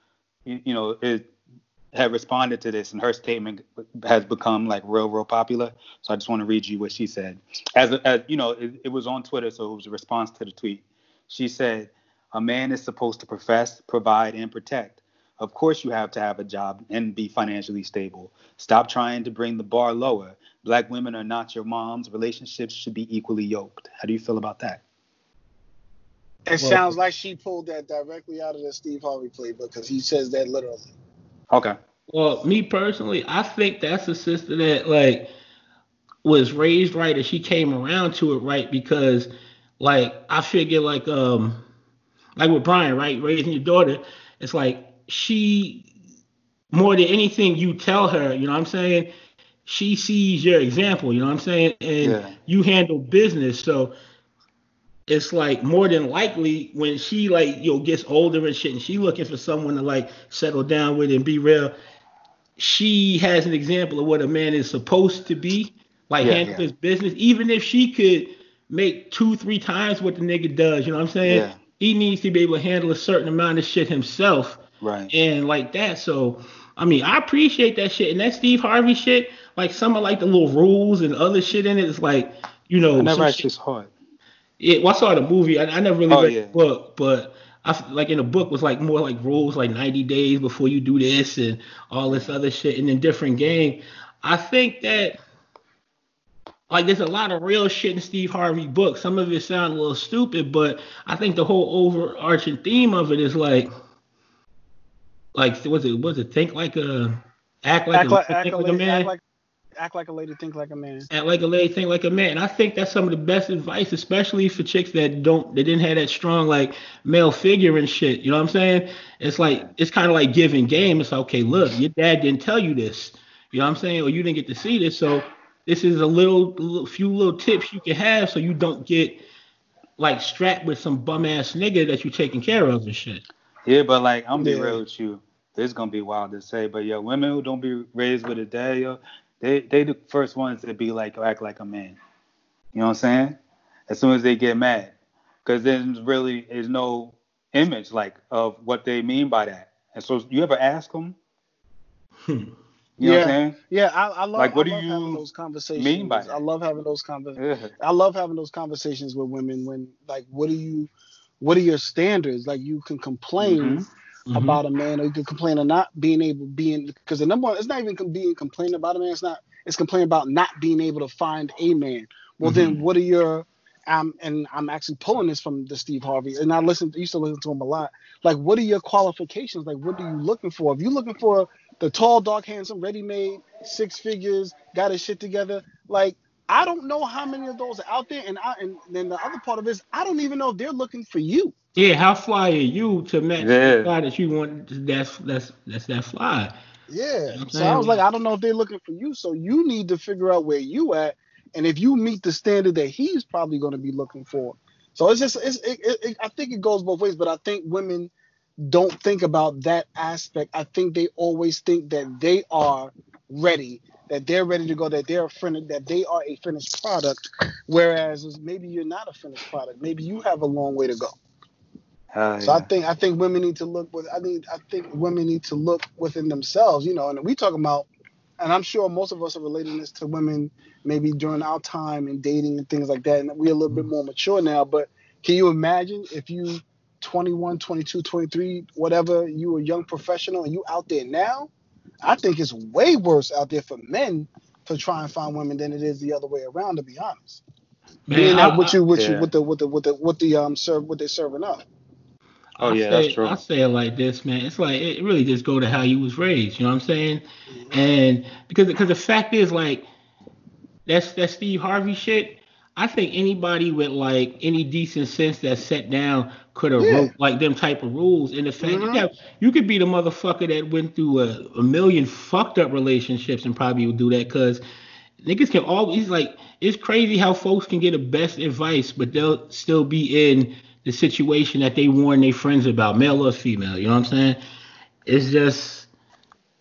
you, 0.44 0.60
you 0.64 0.74
know 0.74 0.96
is 1.02 1.22
had 1.94 2.12
responded 2.12 2.60
to 2.60 2.70
this 2.70 2.92
and 2.92 3.00
her 3.00 3.14
statement 3.14 3.64
has 4.04 4.22
become 4.24 4.66
like 4.68 4.82
real 4.86 5.08
real 5.08 5.24
popular. 5.24 5.72
So 6.02 6.12
I 6.12 6.16
just 6.16 6.28
want 6.28 6.40
to 6.40 6.46
read 6.46 6.66
you 6.66 6.78
what 6.78 6.92
she 6.92 7.06
said. 7.06 7.38
As, 7.74 7.92
as 8.04 8.22
you 8.28 8.36
know, 8.36 8.50
it, 8.50 8.74
it 8.84 8.88
was 8.90 9.06
on 9.06 9.22
Twitter, 9.22 9.50
so 9.50 9.72
it 9.72 9.76
was 9.76 9.86
a 9.86 9.90
response 9.90 10.30
to 10.32 10.44
the 10.44 10.50
tweet. 10.52 10.84
She 11.28 11.48
said, 11.48 11.90
"A 12.34 12.40
man 12.40 12.72
is 12.72 12.82
supposed 12.82 13.20
to 13.20 13.26
profess, 13.26 13.80
provide, 13.86 14.34
and 14.34 14.52
protect." 14.52 15.00
Of 15.40 15.54
course, 15.54 15.84
you 15.84 15.90
have 15.90 16.10
to 16.12 16.20
have 16.20 16.40
a 16.40 16.44
job 16.44 16.84
and 16.90 17.14
be 17.14 17.28
financially 17.28 17.82
stable. 17.84 18.32
Stop 18.56 18.88
trying 18.88 19.22
to 19.24 19.30
bring 19.30 19.56
the 19.56 19.62
bar 19.62 19.92
lower. 19.92 20.36
Black 20.64 20.90
women 20.90 21.14
are 21.14 21.24
not 21.24 21.54
your 21.54 21.64
moms. 21.64 22.10
Relationships 22.10 22.74
should 22.74 22.94
be 22.94 23.06
equally 23.16 23.44
yoked. 23.44 23.88
How 24.00 24.06
do 24.06 24.12
you 24.12 24.18
feel 24.18 24.38
about 24.38 24.58
that? 24.60 24.82
It 26.46 26.50
Well- 26.50 26.70
sounds 26.70 26.96
like 26.96 27.12
she 27.12 27.36
pulled 27.36 27.66
that 27.66 27.86
directly 27.86 28.40
out 28.40 28.54
of 28.56 28.62
the 28.62 28.72
Steve 28.72 29.02
Harvey 29.02 29.28
playbook 29.28 29.72
because 29.72 29.86
he 29.86 30.00
says 30.00 30.30
that 30.30 30.48
literally. 30.48 30.80
Okay. 31.52 31.76
Well, 32.12 32.44
me 32.44 32.62
personally, 32.62 33.24
I 33.28 33.42
think 33.42 33.80
that's 33.80 34.08
a 34.08 34.14
sister 34.14 34.56
that 34.56 34.88
like 34.88 35.30
was 36.24 36.52
raised 36.52 36.94
right 36.94 37.16
and 37.16 37.24
she 37.24 37.38
came 37.38 37.72
around 37.72 38.12
to 38.14 38.32
it 38.34 38.38
right 38.38 38.70
because 38.70 39.28
like 39.78 40.14
I 40.28 40.40
figure 40.40 40.80
like 40.80 41.06
um 41.06 41.62
like 42.36 42.50
with 42.50 42.64
Brian, 42.64 42.96
right? 42.96 43.20
Raising 43.22 43.52
your 43.52 43.62
daughter, 43.62 43.98
it's 44.40 44.54
like 44.54 44.84
she 45.08 45.84
more 46.70 46.94
than 46.96 47.06
anything 47.06 47.56
you 47.56 47.74
tell 47.74 48.08
her, 48.08 48.34
you 48.34 48.46
know 48.46 48.52
what 48.52 48.58
I'm 48.58 48.66
saying? 48.66 49.12
She 49.64 49.96
sees 49.96 50.44
your 50.44 50.60
example, 50.60 51.12
you 51.12 51.20
know 51.20 51.26
what 51.26 51.32
I'm 51.32 51.38
saying? 51.38 51.74
And 51.80 52.12
Yeah. 52.12 52.30
you 52.46 52.62
handle 52.62 52.98
business. 52.98 53.60
So 53.60 53.94
it's 55.08 55.32
like 55.32 55.62
more 55.62 55.88
than 55.88 56.10
likely 56.10 56.70
when 56.74 56.98
she 56.98 57.28
like 57.28 57.56
you 57.58 57.72
know 57.72 57.78
gets 57.78 58.04
older 58.06 58.46
and 58.46 58.54
shit 58.54 58.72
and 58.72 58.82
she 58.82 58.98
looking 58.98 59.24
for 59.24 59.36
someone 59.36 59.74
to 59.76 59.82
like 59.82 60.10
settle 60.28 60.62
down 60.62 60.96
with 60.98 61.10
and 61.10 61.24
be 61.24 61.38
real 61.38 61.74
she 62.58 63.18
has 63.18 63.46
an 63.46 63.54
example 63.54 63.98
of 64.00 64.06
what 64.06 64.20
a 64.20 64.26
man 64.26 64.52
is 64.52 64.68
supposed 64.70 65.26
to 65.26 65.34
be 65.34 65.72
like 66.10 66.26
Yeah, 66.26 66.34
handle 66.34 66.54
yeah. 66.56 66.62
his 66.62 66.72
business 66.72 67.14
even 67.16 67.50
if 67.50 67.62
she 67.62 67.90
could 67.92 68.28
make 68.68 69.10
two 69.10 69.36
three 69.36 69.58
times 69.58 70.02
what 70.02 70.14
the 70.16 70.20
nigga 70.20 70.54
does 70.54 70.86
you 70.86 70.92
know 70.92 70.98
what 70.98 71.04
i'm 71.04 71.10
saying 71.10 71.52
he 71.80 71.94
needs 71.94 72.20
to 72.22 72.30
be 72.30 72.40
able 72.40 72.56
to 72.56 72.62
handle 72.62 72.90
a 72.90 72.96
certain 72.96 73.28
amount 73.28 73.58
of 73.58 73.64
shit 73.64 73.88
himself 73.88 74.58
Right. 74.80 75.12
and 75.14 75.46
like 75.46 75.72
that. 75.72 75.98
So 75.98 76.42
I 76.76 76.84
mean, 76.84 77.02
I 77.02 77.16
appreciate 77.18 77.76
that 77.76 77.90
shit. 77.90 78.12
And 78.12 78.20
that 78.20 78.34
Steve 78.34 78.60
Harvey 78.60 78.94
shit, 78.94 79.30
like 79.56 79.72
some 79.72 79.96
of 79.96 80.02
like 80.02 80.20
the 80.20 80.26
little 80.26 80.48
rules 80.48 81.00
and 81.00 81.14
other 81.14 81.42
shit 81.42 81.66
in 81.66 81.78
it, 81.78 81.84
it, 81.84 81.90
is 81.90 81.98
like, 82.00 82.32
you 82.68 82.78
know, 82.80 82.98
I 82.98 83.02
never 83.02 83.24
actually 83.24 83.50
saw 83.50 83.80
it. 83.80 83.90
yeah, 84.58 84.78
well, 84.78 84.94
I 84.94 84.98
saw 84.98 85.14
the 85.14 85.22
movie. 85.22 85.58
I, 85.58 85.64
I 85.64 85.80
never 85.80 85.98
really 85.98 86.14
Oh, 86.14 86.22
read 86.22 86.32
yeah. 86.32 86.40
the 86.42 86.46
book, 86.48 86.96
but 86.96 87.34
I 87.64 87.84
like 87.90 88.10
in 88.10 88.18
the 88.18 88.24
book 88.24 88.50
was 88.50 88.62
like 88.62 88.80
more 88.80 89.00
like 89.00 89.16
rules, 89.24 89.56
like 89.56 89.70
90 89.70 90.04
days 90.04 90.38
before 90.38 90.68
you 90.68 90.80
do 90.80 90.98
this 90.98 91.36
and 91.38 91.58
all 91.90 92.10
this 92.10 92.28
other 92.28 92.50
shit, 92.50 92.78
and 92.78 92.88
then 92.88 93.00
different 93.00 93.36
game. 93.38 93.82
I 94.22 94.36
think 94.36 94.80
that 94.82 95.18
like 96.70 96.86
there's 96.86 97.00
a 97.00 97.06
lot 97.06 97.32
of 97.32 97.42
real 97.42 97.66
shit 97.68 97.92
in 97.96 98.00
Steve 98.00 98.30
Harvey 98.30 98.66
book. 98.66 98.96
Some 98.98 99.18
of 99.18 99.32
it 99.32 99.40
sound 99.42 99.72
a 99.72 99.76
little 99.76 99.94
stupid, 99.94 100.52
but 100.52 100.80
I 101.06 101.16
think 101.16 101.34
the 101.34 101.44
whole 101.44 101.86
overarching 101.86 102.58
theme 102.58 102.94
of 102.94 103.10
it 103.10 103.20
is 103.20 103.34
like, 103.34 103.70
like 105.38 105.64
was 105.64 105.84
it 105.84 105.98
was 105.98 106.18
it 106.18 106.32
think 106.32 106.54
like 106.54 106.76
a 106.76 107.22
act 107.64 107.88
like 107.88 108.00
Act 108.00 108.10
a, 108.10 108.14
like, 108.14 108.26
think 108.26 108.38
act, 108.38 108.46
like 108.46 108.54
a 108.54 108.56
like, 108.56 108.78
man 108.78 108.88
act 108.88 109.06
like 109.06 109.20
act 109.78 109.94
like 109.94 110.08
a 110.08 110.12
lady, 110.12 110.34
think 110.34 110.54
like 110.54 110.70
a 110.70 110.76
man. 110.76 111.00
act 111.10 111.26
like 111.26 111.42
a 111.42 111.46
lady, 111.46 111.72
think 111.72 111.88
like 111.88 112.04
a 112.04 112.10
man. 112.10 112.32
And 112.32 112.40
I 112.40 112.46
think 112.46 112.74
that's 112.74 112.92
some 112.92 113.04
of 113.04 113.10
the 113.10 113.16
best 113.16 113.48
advice, 113.50 113.92
especially 113.92 114.48
for 114.48 114.62
chicks 114.62 114.90
that 114.92 115.22
don't, 115.22 115.54
they 115.54 115.62
didn't 115.62 115.80
have 115.80 115.96
that 115.96 116.08
strong 116.08 116.46
like 116.46 116.74
male 117.04 117.30
figure 117.30 117.78
and 117.78 117.88
shit. 117.88 118.20
You 118.20 118.30
know 118.30 118.36
what 118.36 118.42
I'm 118.42 118.48
saying? 118.48 118.90
It's 119.20 119.38
like 119.38 119.68
it's 119.76 119.90
kind 119.90 120.06
of 120.06 120.12
like 120.12 120.32
giving 120.32 120.66
game. 120.66 121.00
It's 121.00 121.12
like, 121.12 121.20
okay, 121.22 121.42
look, 121.42 121.70
your 121.78 121.90
dad 121.90 122.20
didn't 122.20 122.42
tell 122.42 122.58
you 122.58 122.74
this. 122.74 123.12
You 123.50 123.60
know 123.60 123.66
what 123.66 123.70
I'm 123.70 123.76
saying? 123.76 124.02
Or 124.02 124.08
you 124.08 124.22
didn't 124.22 124.36
get 124.36 124.46
to 124.48 124.54
see 124.54 124.78
this. 124.78 124.98
So 124.98 125.22
this 125.66 125.84
is 125.84 126.00
a 126.00 126.06
little, 126.06 126.52
little 126.52 126.86
few 126.86 127.08
little 127.08 127.38
tips 127.38 127.72
you 127.72 127.80
can 127.80 127.96
have 127.96 128.30
so 128.30 128.38
you 128.38 128.54
don't 128.54 128.86
get 128.86 129.20
like 129.96 130.20
strapped 130.20 130.64
with 130.64 130.78
some 130.78 130.98
bum 130.98 131.24
ass 131.24 131.52
nigga 131.52 131.86
that 131.86 132.04
you're 132.04 132.12
taking 132.12 132.40
care 132.40 132.66
of 132.66 132.82
and 132.82 132.94
shit. 132.94 133.22
Yeah, 133.64 133.82
but 133.82 134.02
like 134.02 134.24
I'm 134.24 134.42
gonna 134.42 134.56
be 134.56 134.60
real 134.60 134.80
with 134.80 134.98
you. 134.98 135.20
This 135.58 135.70
is 135.70 135.72
gonna 135.72 135.90
be 135.90 136.02
wild 136.02 136.30
to 136.30 136.40
say, 136.40 136.68
but 136.68 136.84
yo, 136.84 137.00
women 137.00 137.32
who 137.32 137.42
don't 137.42 137.60
be 137.60 137.84
raised 137.92 138.28
with 138.28 138.38
a 138.38 138.44
dad, 138.44 138.78
yo, 138.78 139.00
they 139.40 139.58
they 139.58 139.82
the 139.82 139.96
first 140.06 140.36
ones 140.36 140.60
to 140.62 140.72
be 140.72 140.92
like 140.92 141.18
act 141.18 141.42
like 141.42 141.58
a 141.58 141.64
man. 141.64 141.96
You 142.72 142.78
know 142.78 142.84
what 142.84 142.90
I'm 142.90 142.94
saying? 142.94 143.38
As 143.88 143.98
soon 143.98 144.12
as 144.12 144.22
they 144.22 144.36
get 144.36 144.56
mad, 144.56 144.92
because 145.44 145.64
then 145.64 146.04
really 146.04 146.46
is 146.48 146.68
no 146.68 147.12
image 147.54 147.90
like 147.90 148.14
of 148.30 148.54
what 148.64 148.84
they 148.84 149.02
mean 149.02 149.28
by 149.28 149.46
that. 149.46 149.72
And 149.96 150.04
so 150.04 150.24
you 150.30 150.44
ever 150.44 150.56
ask 150.56 150.92
them? 150.92 151.16
Hmm. 152.12 152.32
You 152.32 152.38
know 152.38 152.46
what 152.46 153.00
Yeah. 153.00 153.18
I'm 153.22 153.28
saying? 153.28 153.56
Yeah, 153.70 153.90
I, 153.92 154.08
I 154.10 154.24
love, 154.26 154.38
Like, 154.38 154.54
what 154.54 154.66
I 154.66 154.70
do 154.70 154.74
love 154.76 154.84
you 154.84 154.90
having 154.92 155.14
those 155.14 155.32
conversations. 155.32 155.84
mean 155.84 156.06
by 156.06 156.22
that? 156.22 156.30
I 156.30 156.38
love 156.38 156.62
having 156.62 156.84
those 156.84 157.02
conversations. 157.02 157.60
Yeah. 157.62 157.68
I 157.88 157.90
love 157.90 158.14
having 158.14 158.36
those 158.36 158.52
conversations 158.52 159.16
with 159.16 159.28
women 159.28 159.66
when 159.66 159.88
like 160.06 160.24
what 160.30 160.50
do 160.50 160.54
you 160.54 160.88
what 161.40 161.56
are 161.56 161.60
your 161.60 161.78
standards? 161.78 162.46
Like 162.46 162.60
you 162.60 162.80
can 162.82 162.96
complain, 162.98 163.78
Mhm. 163.80 163.86
Mm-hmm. 164.28 164.36
about 164.36 164.66
a 164.66 164.70
man, 164.70 165.00
or 165.00 165.04
you 165.04 165.12
could 165.12 165.26
complain 165.26 165.58
of 165.58 165.66
not 165.66 165.88
being 165.98 166.22
able 166.22 166.46
being 166.46 166.86
because 166.86 167.18
the 167.18 167.26
number 167.26 167.46
one 167.46 167.56
it's 167.56 167.66
not 167.66 167.82
even 167.82 168.12
being 168.12 168.34
complaining 168.34 168.74
about 168.74 168.96
a 168.96 168.98
man. 168.98 169.12
It's 169.12 169.22
not. 169.22 169.40
It's 169.66 169.76
complaining 169.76 170.06
about 170.06 170.28
not 170.28 170.48
being 170.60 170.80
able 170.80 171.06
to 171.06 171.14
find 171.14 171.52
a 171.58 171.74
man. 171.74 172.06
Well, 172.38 172.50
mm-hmm. 172.50 172.58
then 172.58 172.80
what 172.80 172.96
are 172.96 173.00
your 173.00 173.46
um, 173.88 174.14
and 174.20 174.46
I'm 174.52 174.68
actually 174.68 174.96
pulling 174.96 175.28
this 175.28 175.40
from 175.40 175.64
the 175.66 175.76
Steve 175.76 176.02
Harvey, 176.02 176.36
and 176.36 176.52
I 176.52 176.60
listen, 176.60 176.92
used 176.94 177.12
to 177.12 177.18
listen 177.18 177.40
to 177.40 177.50
him 177.50 177.60
a 177.60 177.64
lot. 177.64 177.90
Like, 178.22 178.36
what 178.36 178.58
are 178.58 178.62
your 178.62 178.80
qualifications? 178.80 179.66
Like, 179.66 179.78
what 179.78 179.98
are 179.98 180.10
you 180.10 180.16
looking 180.16 180.50
for? 180.50 180.74
If 180.74 180.80
you're 180.80 180.90
looking 180.90 181.18
for 181.18 181.48
the 181.80 181.90
tall, 181.90 182.20
dark, 182.20 182.44
handsome, 182.44 182.80
ready-made, 182.80 183.40
six 183.62 183.98
figures, 183.98 184.52
got 184.76 184.90
his 184.90 185.02
shit 185.02 185.20
together, 185.20 185.62
like 185.88 186.16
I 186.48 186.64
don't 186.64 186.86
know 186.86 187.04
how 187.04 187.26
many 187.26 187.46
of 187.48 187.58
those 187.58 187.80
are 187.80 187.86
out 187.88 188.08
there, 188.08 188.22
and 188.26 188.38
I 188.38 188.54
and 188.60 188.76
then 188.90 189.08
the 189.08 189.16
other 189.24 189.40
part 189.44 189.58
of 189.58 189.66
it 189.66 189.70
is 189.70 189.82
I 189.92 190.04
don't 190.04 190.20
even 190.20 190.38
know 190.38 190.50
if 190.50 190.58
they're 190.58 190.70
looking 190.70 191.04
for 191.04 191.18
you. 191.18 191.54
Yeah, 191.78 191.94
how 191.94 192.16
fly 192.16 192.50
are 192.50 192.54
you 192.54 193.02
to 193.02 193.20
match 193.20 193.44
yeah. 193.44 193.76
the 193.76 193.82
guy 193.84 194.00
that 194.00 194.18
you 194.18 194.30
want? 194.30 194.84
That's 194.84 195.16
that's 195.18 195.52
that's 195.64 195.86
that 195.86 196.04
fly. 196.04 196.52
Yeah. 196.88 197.34
You 197.34 197.38
know 197.38 197.46
so 197.50 197.64
I 197.64 197.76
was 197.76 197.86
like, 197.86 198.00
I 198.00 198.10
don't 198.10 198.24
know 198.24 198.34
if 198.34 198.40
they're 198.40 198.52
looking 198.52 198.80
for 198.84 198.90
you. 198.90 199.14
So 199.14 199.32
you 199.32 199.64
need 199.64 199.86
to 199.90 199.96
figure 199.96 200.32
out 200.32 200.44
where 200.44 200.58
you 200.58 200.94
at, 200.94 201.14
and 201.54 201.64
if 201.64 201.78
you 201.78 201.94
meet 201.94 202.24
the 202.24 202.32
standard 202.32 202.74
that 202.74 202.88
he's 202.88 203.24
probably 203.24 203.60
going 203.60 203.74
to 203.74 203.78
be 203.78 203.92
looking 203.92 204.24
for. 204.24 204.56
So 204.94 205.08
it's 205.08 205.20
just 205.20 205.36
it's 205.36 205.58
it, 205.58 205.78
it, 205.84 205.98
it, 206.02 206.16
I 206.20 206.26
think 206.30 206.52
it 206.52 206.60
goes 206.60 206.82
both 206.82 206.98
ways, 206.98 207.14
but 207.14 207.28
I 207.28 207.36
think 207.44 207.62
women 207.64 208.10
don't 208.68 209.00
think 209.00 209.22
about 209.22 209.62
that 209.62 209.86
aspect. 209.94 210.50
I 210.54 210.64
think 210.64 210.96
they 210.96 211.06
always 211.14 211.60
think 211.60 211.90
that 211.90 212.18
they 212.18 212.42
are 212.50 212.92
ready 213.30 213.82
that 214.08 214.26
they're 214.26 214.44
ready 214.44 214.66
to 214.66 214.74
go, 214.74 214.88
that 214.88 215.06
they're 215.06 215.26
a 215.26 215.30
finished, 215.30 215.68
that 215.68 215.86
they 215.86 216.04
are 216.06 216.22
a 216.26 216.34
finished 216.42 216.82
product, 216.82 217.28
whereas 217.66 218.40
maybe 218.40 218.66
you're 218.66 218.84
not 218.84 219.06
a 219.06 219.12
finished 219.12 219.48
product. 219.48 219.80
Maybe 219.80 220.02
you 220.02 220.20
have 220.22 220.40
a 220.40 220.46
long 220.46 220.74
way 220.74 220.88
to 220.88 220.96
go. 220.96 221.08
Uh, 222.14 222.40
so 222.40 222.52
yeah. 222.52 222.58
I 222.58 222.60
think 222.62 222.84
I 222.86 222.94
think 222.94 223.20
women 223.20 223.42
need 223.42 223.56
to 223.56 223.66
look 223.66 223.92
with 223.92 224.06
I 224.14 224.18
mean 224.18 224.44
I 224.52 224.58
think 224.70 224.88
women 224.94 225.26
need 225.26 225.44
to 225.44 225.54
look 225.54 225.82
within 225.96 226.28
themselves, 226.28 226.86
you 226.86 226.94
know, 226.94 227.10
and 227.10 227.22
we 227.24 227.34
talk 227.34 227.54
about 227.54 227.86
and 228.38 228.52
I'm 228.52 228.62
sure 228.62 228.88
most 228.88 229.12
of 229.12 229.22
us 229.22 229.36
are 229.36 229.40
relating 229.40 229.78
this 229.78 229.92
to 229.92 230.06
women 230.06 230.50
maybe 230.84 231.10
during 231.12 231.42
our 231.42 231.60
time 231.60 232.08
in 232.08 232.20
dating 232.20 232.58
and 232.58 232.68
things 232.68 232.88
like 232.88 233.02
that. 233.04 233.20
And 233.20 233.30
we're 233.36 233.52
a 233.52 233.54
little 233.54 233.74
bit 233.74 233.86
more 233.86 234.04
mature 234.04 234.40
now. 234.40 234.64
But 234.64 234.88
can 235.22 235.34
you 235.34 235.48
imagine 235.48 236.04
if 236.12 236.30
you 236.30 236.60
21, 237.00 237.58
22, 237.58 238.02
23, 238.02 238.66
whatever, 238.74 239.28
you 239.28 239.58
a 239.58 239.62
young 239.62 239.84
professional 239.84 240.44
and 240.44 240.52
you 240.52 240.64
out 240.68 240.88
there 240.88 241.04
now? 241.04 241.50
I 242.02 242.14
think 242.14 242.38
it's 242.38 242.52
way 242.52 242.96
worse 242.96 243.32
out 243.32 243.50
there 243.50 243.62
for 243.62 243.78
men 243.82 244.28
to 244.66 244.76
try 244.76 245.02
and 245.02 245.10
find 245.10 245.34
women 245.36 245.56
than 245.56 245.72
it 245.72 245.82
is 245.82 246.00
the 246.00 246.12
other 246.12 246.26
way 246.26 246.42
around. 246.42 246.76
To 246.76 246.82
be 246.82 246.98
honest, 246.98 247.42
Man, 248.06 248.18
being 248.18 248.36
that 248.36 248.56
what 248.56 248.72
you 248.72 248.84
what 248.84 249.00
yeah. 249.00 249.12
you 249.12 249.20
with 249.20 249.32
the 249.32 249.42
with 249.42 249.58
the 249.58 249.66
with 249.66 249.84
the 249.84 249.94
what 249.94 250.18
the 250.18 250.36
um 250.36 250.54
serve 250.54 250.84
what 250.84 250.98
they're 250.98 251.08
serving 251.08 251.42
up. 251.42 251.62
Oh 252.60 252.72
yeah, 252.72 252.90
say, 252.90 253.02
that's 253.02 253.14
true. 253.14 253.26
I 253.28 253.34
say 253.36 253.60
it 253.60 253.68
like 253.68 253.96
this, 253.96 254.24
man. 254.24 254.44
It's 254.44 254.58
like 254.58 254.80
it 254.80 255.02
really 255.02 255.24
just 255.24 255.44
go 255.44 255.60
to 255.60 255.68
how 255.68 255.82
you 255.82 256.00
was 256.00 256.18
raised. 256.18 256.58
You 256.58 256.66
know 256.66 256.74
what 256.74 256.82
I'm 256.82 256.86
saying? 256.86 257.22
And 257.72 258.26
because 258.48 258.66
because 258.66 258.88
the 258.88 258.94
fact 258.94 259.32
is 259.34 259.52
like 259.52 259.84
that's 260.86 261.12
that 261.12 261.30
Steve 261.30 261.60
Harvey 261.60 261.94
shit. 261.94 262.34
I 262.76 262.86
think 262.86 263.10
anybody 263.12 263.72
with 263.72 263.88
like 263.88 264.36
any 264.40 264.62
decent 264.62 265.08
sense 265.08 265.40
that 265.40 265.58
sat 265.58 265.90
down 265.90 266.32
could 266.54 266.70
have 266.70 266.82
yeah. 266.82 266.92
wrote 266.92 267.12
like 267.18 267.40
them 267.40 267.54
type 267.54 267.82
of 267.82 267.92
rules. 267.92 268.32
And 268.32 268.46
the 268.46 268.52
fact 268.52 268.74
mm-hmm. 268.74 268.94
you, 268.94 269.08
you 269.40 269.52
could 269.52 269.66
be 269.66 269.78
the 269.78 269.84
motherfucker 269.84 270.46
that 270.46 270.70
went 270.70 270.94
through 270.94 271.20
a, 271.20 271.26
a 271.58 271.62
million 271.62 272.06
fucked 272.06 272.58
up 272.58 272.72
relationships 272.72 273.44
and 273.44 273.54
probably 273.54 273.86
would 273.86 273.96
do 273.96 274.10
that 274.10 274.28
because 274.28 274.60
niggas 275.24 275.50
can 275.50 275.64
always 275.64 276.08
like 276.08 276.36
it's 276.60 276.76
crazy 276.76 277.16
how 277.16 277.34
folks 277.34 277.66
can 277.66 277.80
get 277.80 277.92
the 277.92 277.98
best 277.98 278.38
advice, 278.38 278.92
but 278.92 279.12
they'll 279.12 279.48
still 279.50 279.84
be 279.84 280.30
in 280.30 280.56
the 280.88 280.92
situation 280.92 281.60
that 281.60 281.74
they 281.74 281.86
warn 281.86 282.22
their 282.22 282.32
friends 282.32 282.64
about, 282.64 282.96
male 282.96 283.26
or 283.26 283.30
female. 283.30 283.76
You 283.76 283.88
know 283.88 283.92
what 283.92 283.98
I'm 283.98 284.04
saying? 284.06 284.36
It's 285.04 285.28
just 285.28 285.86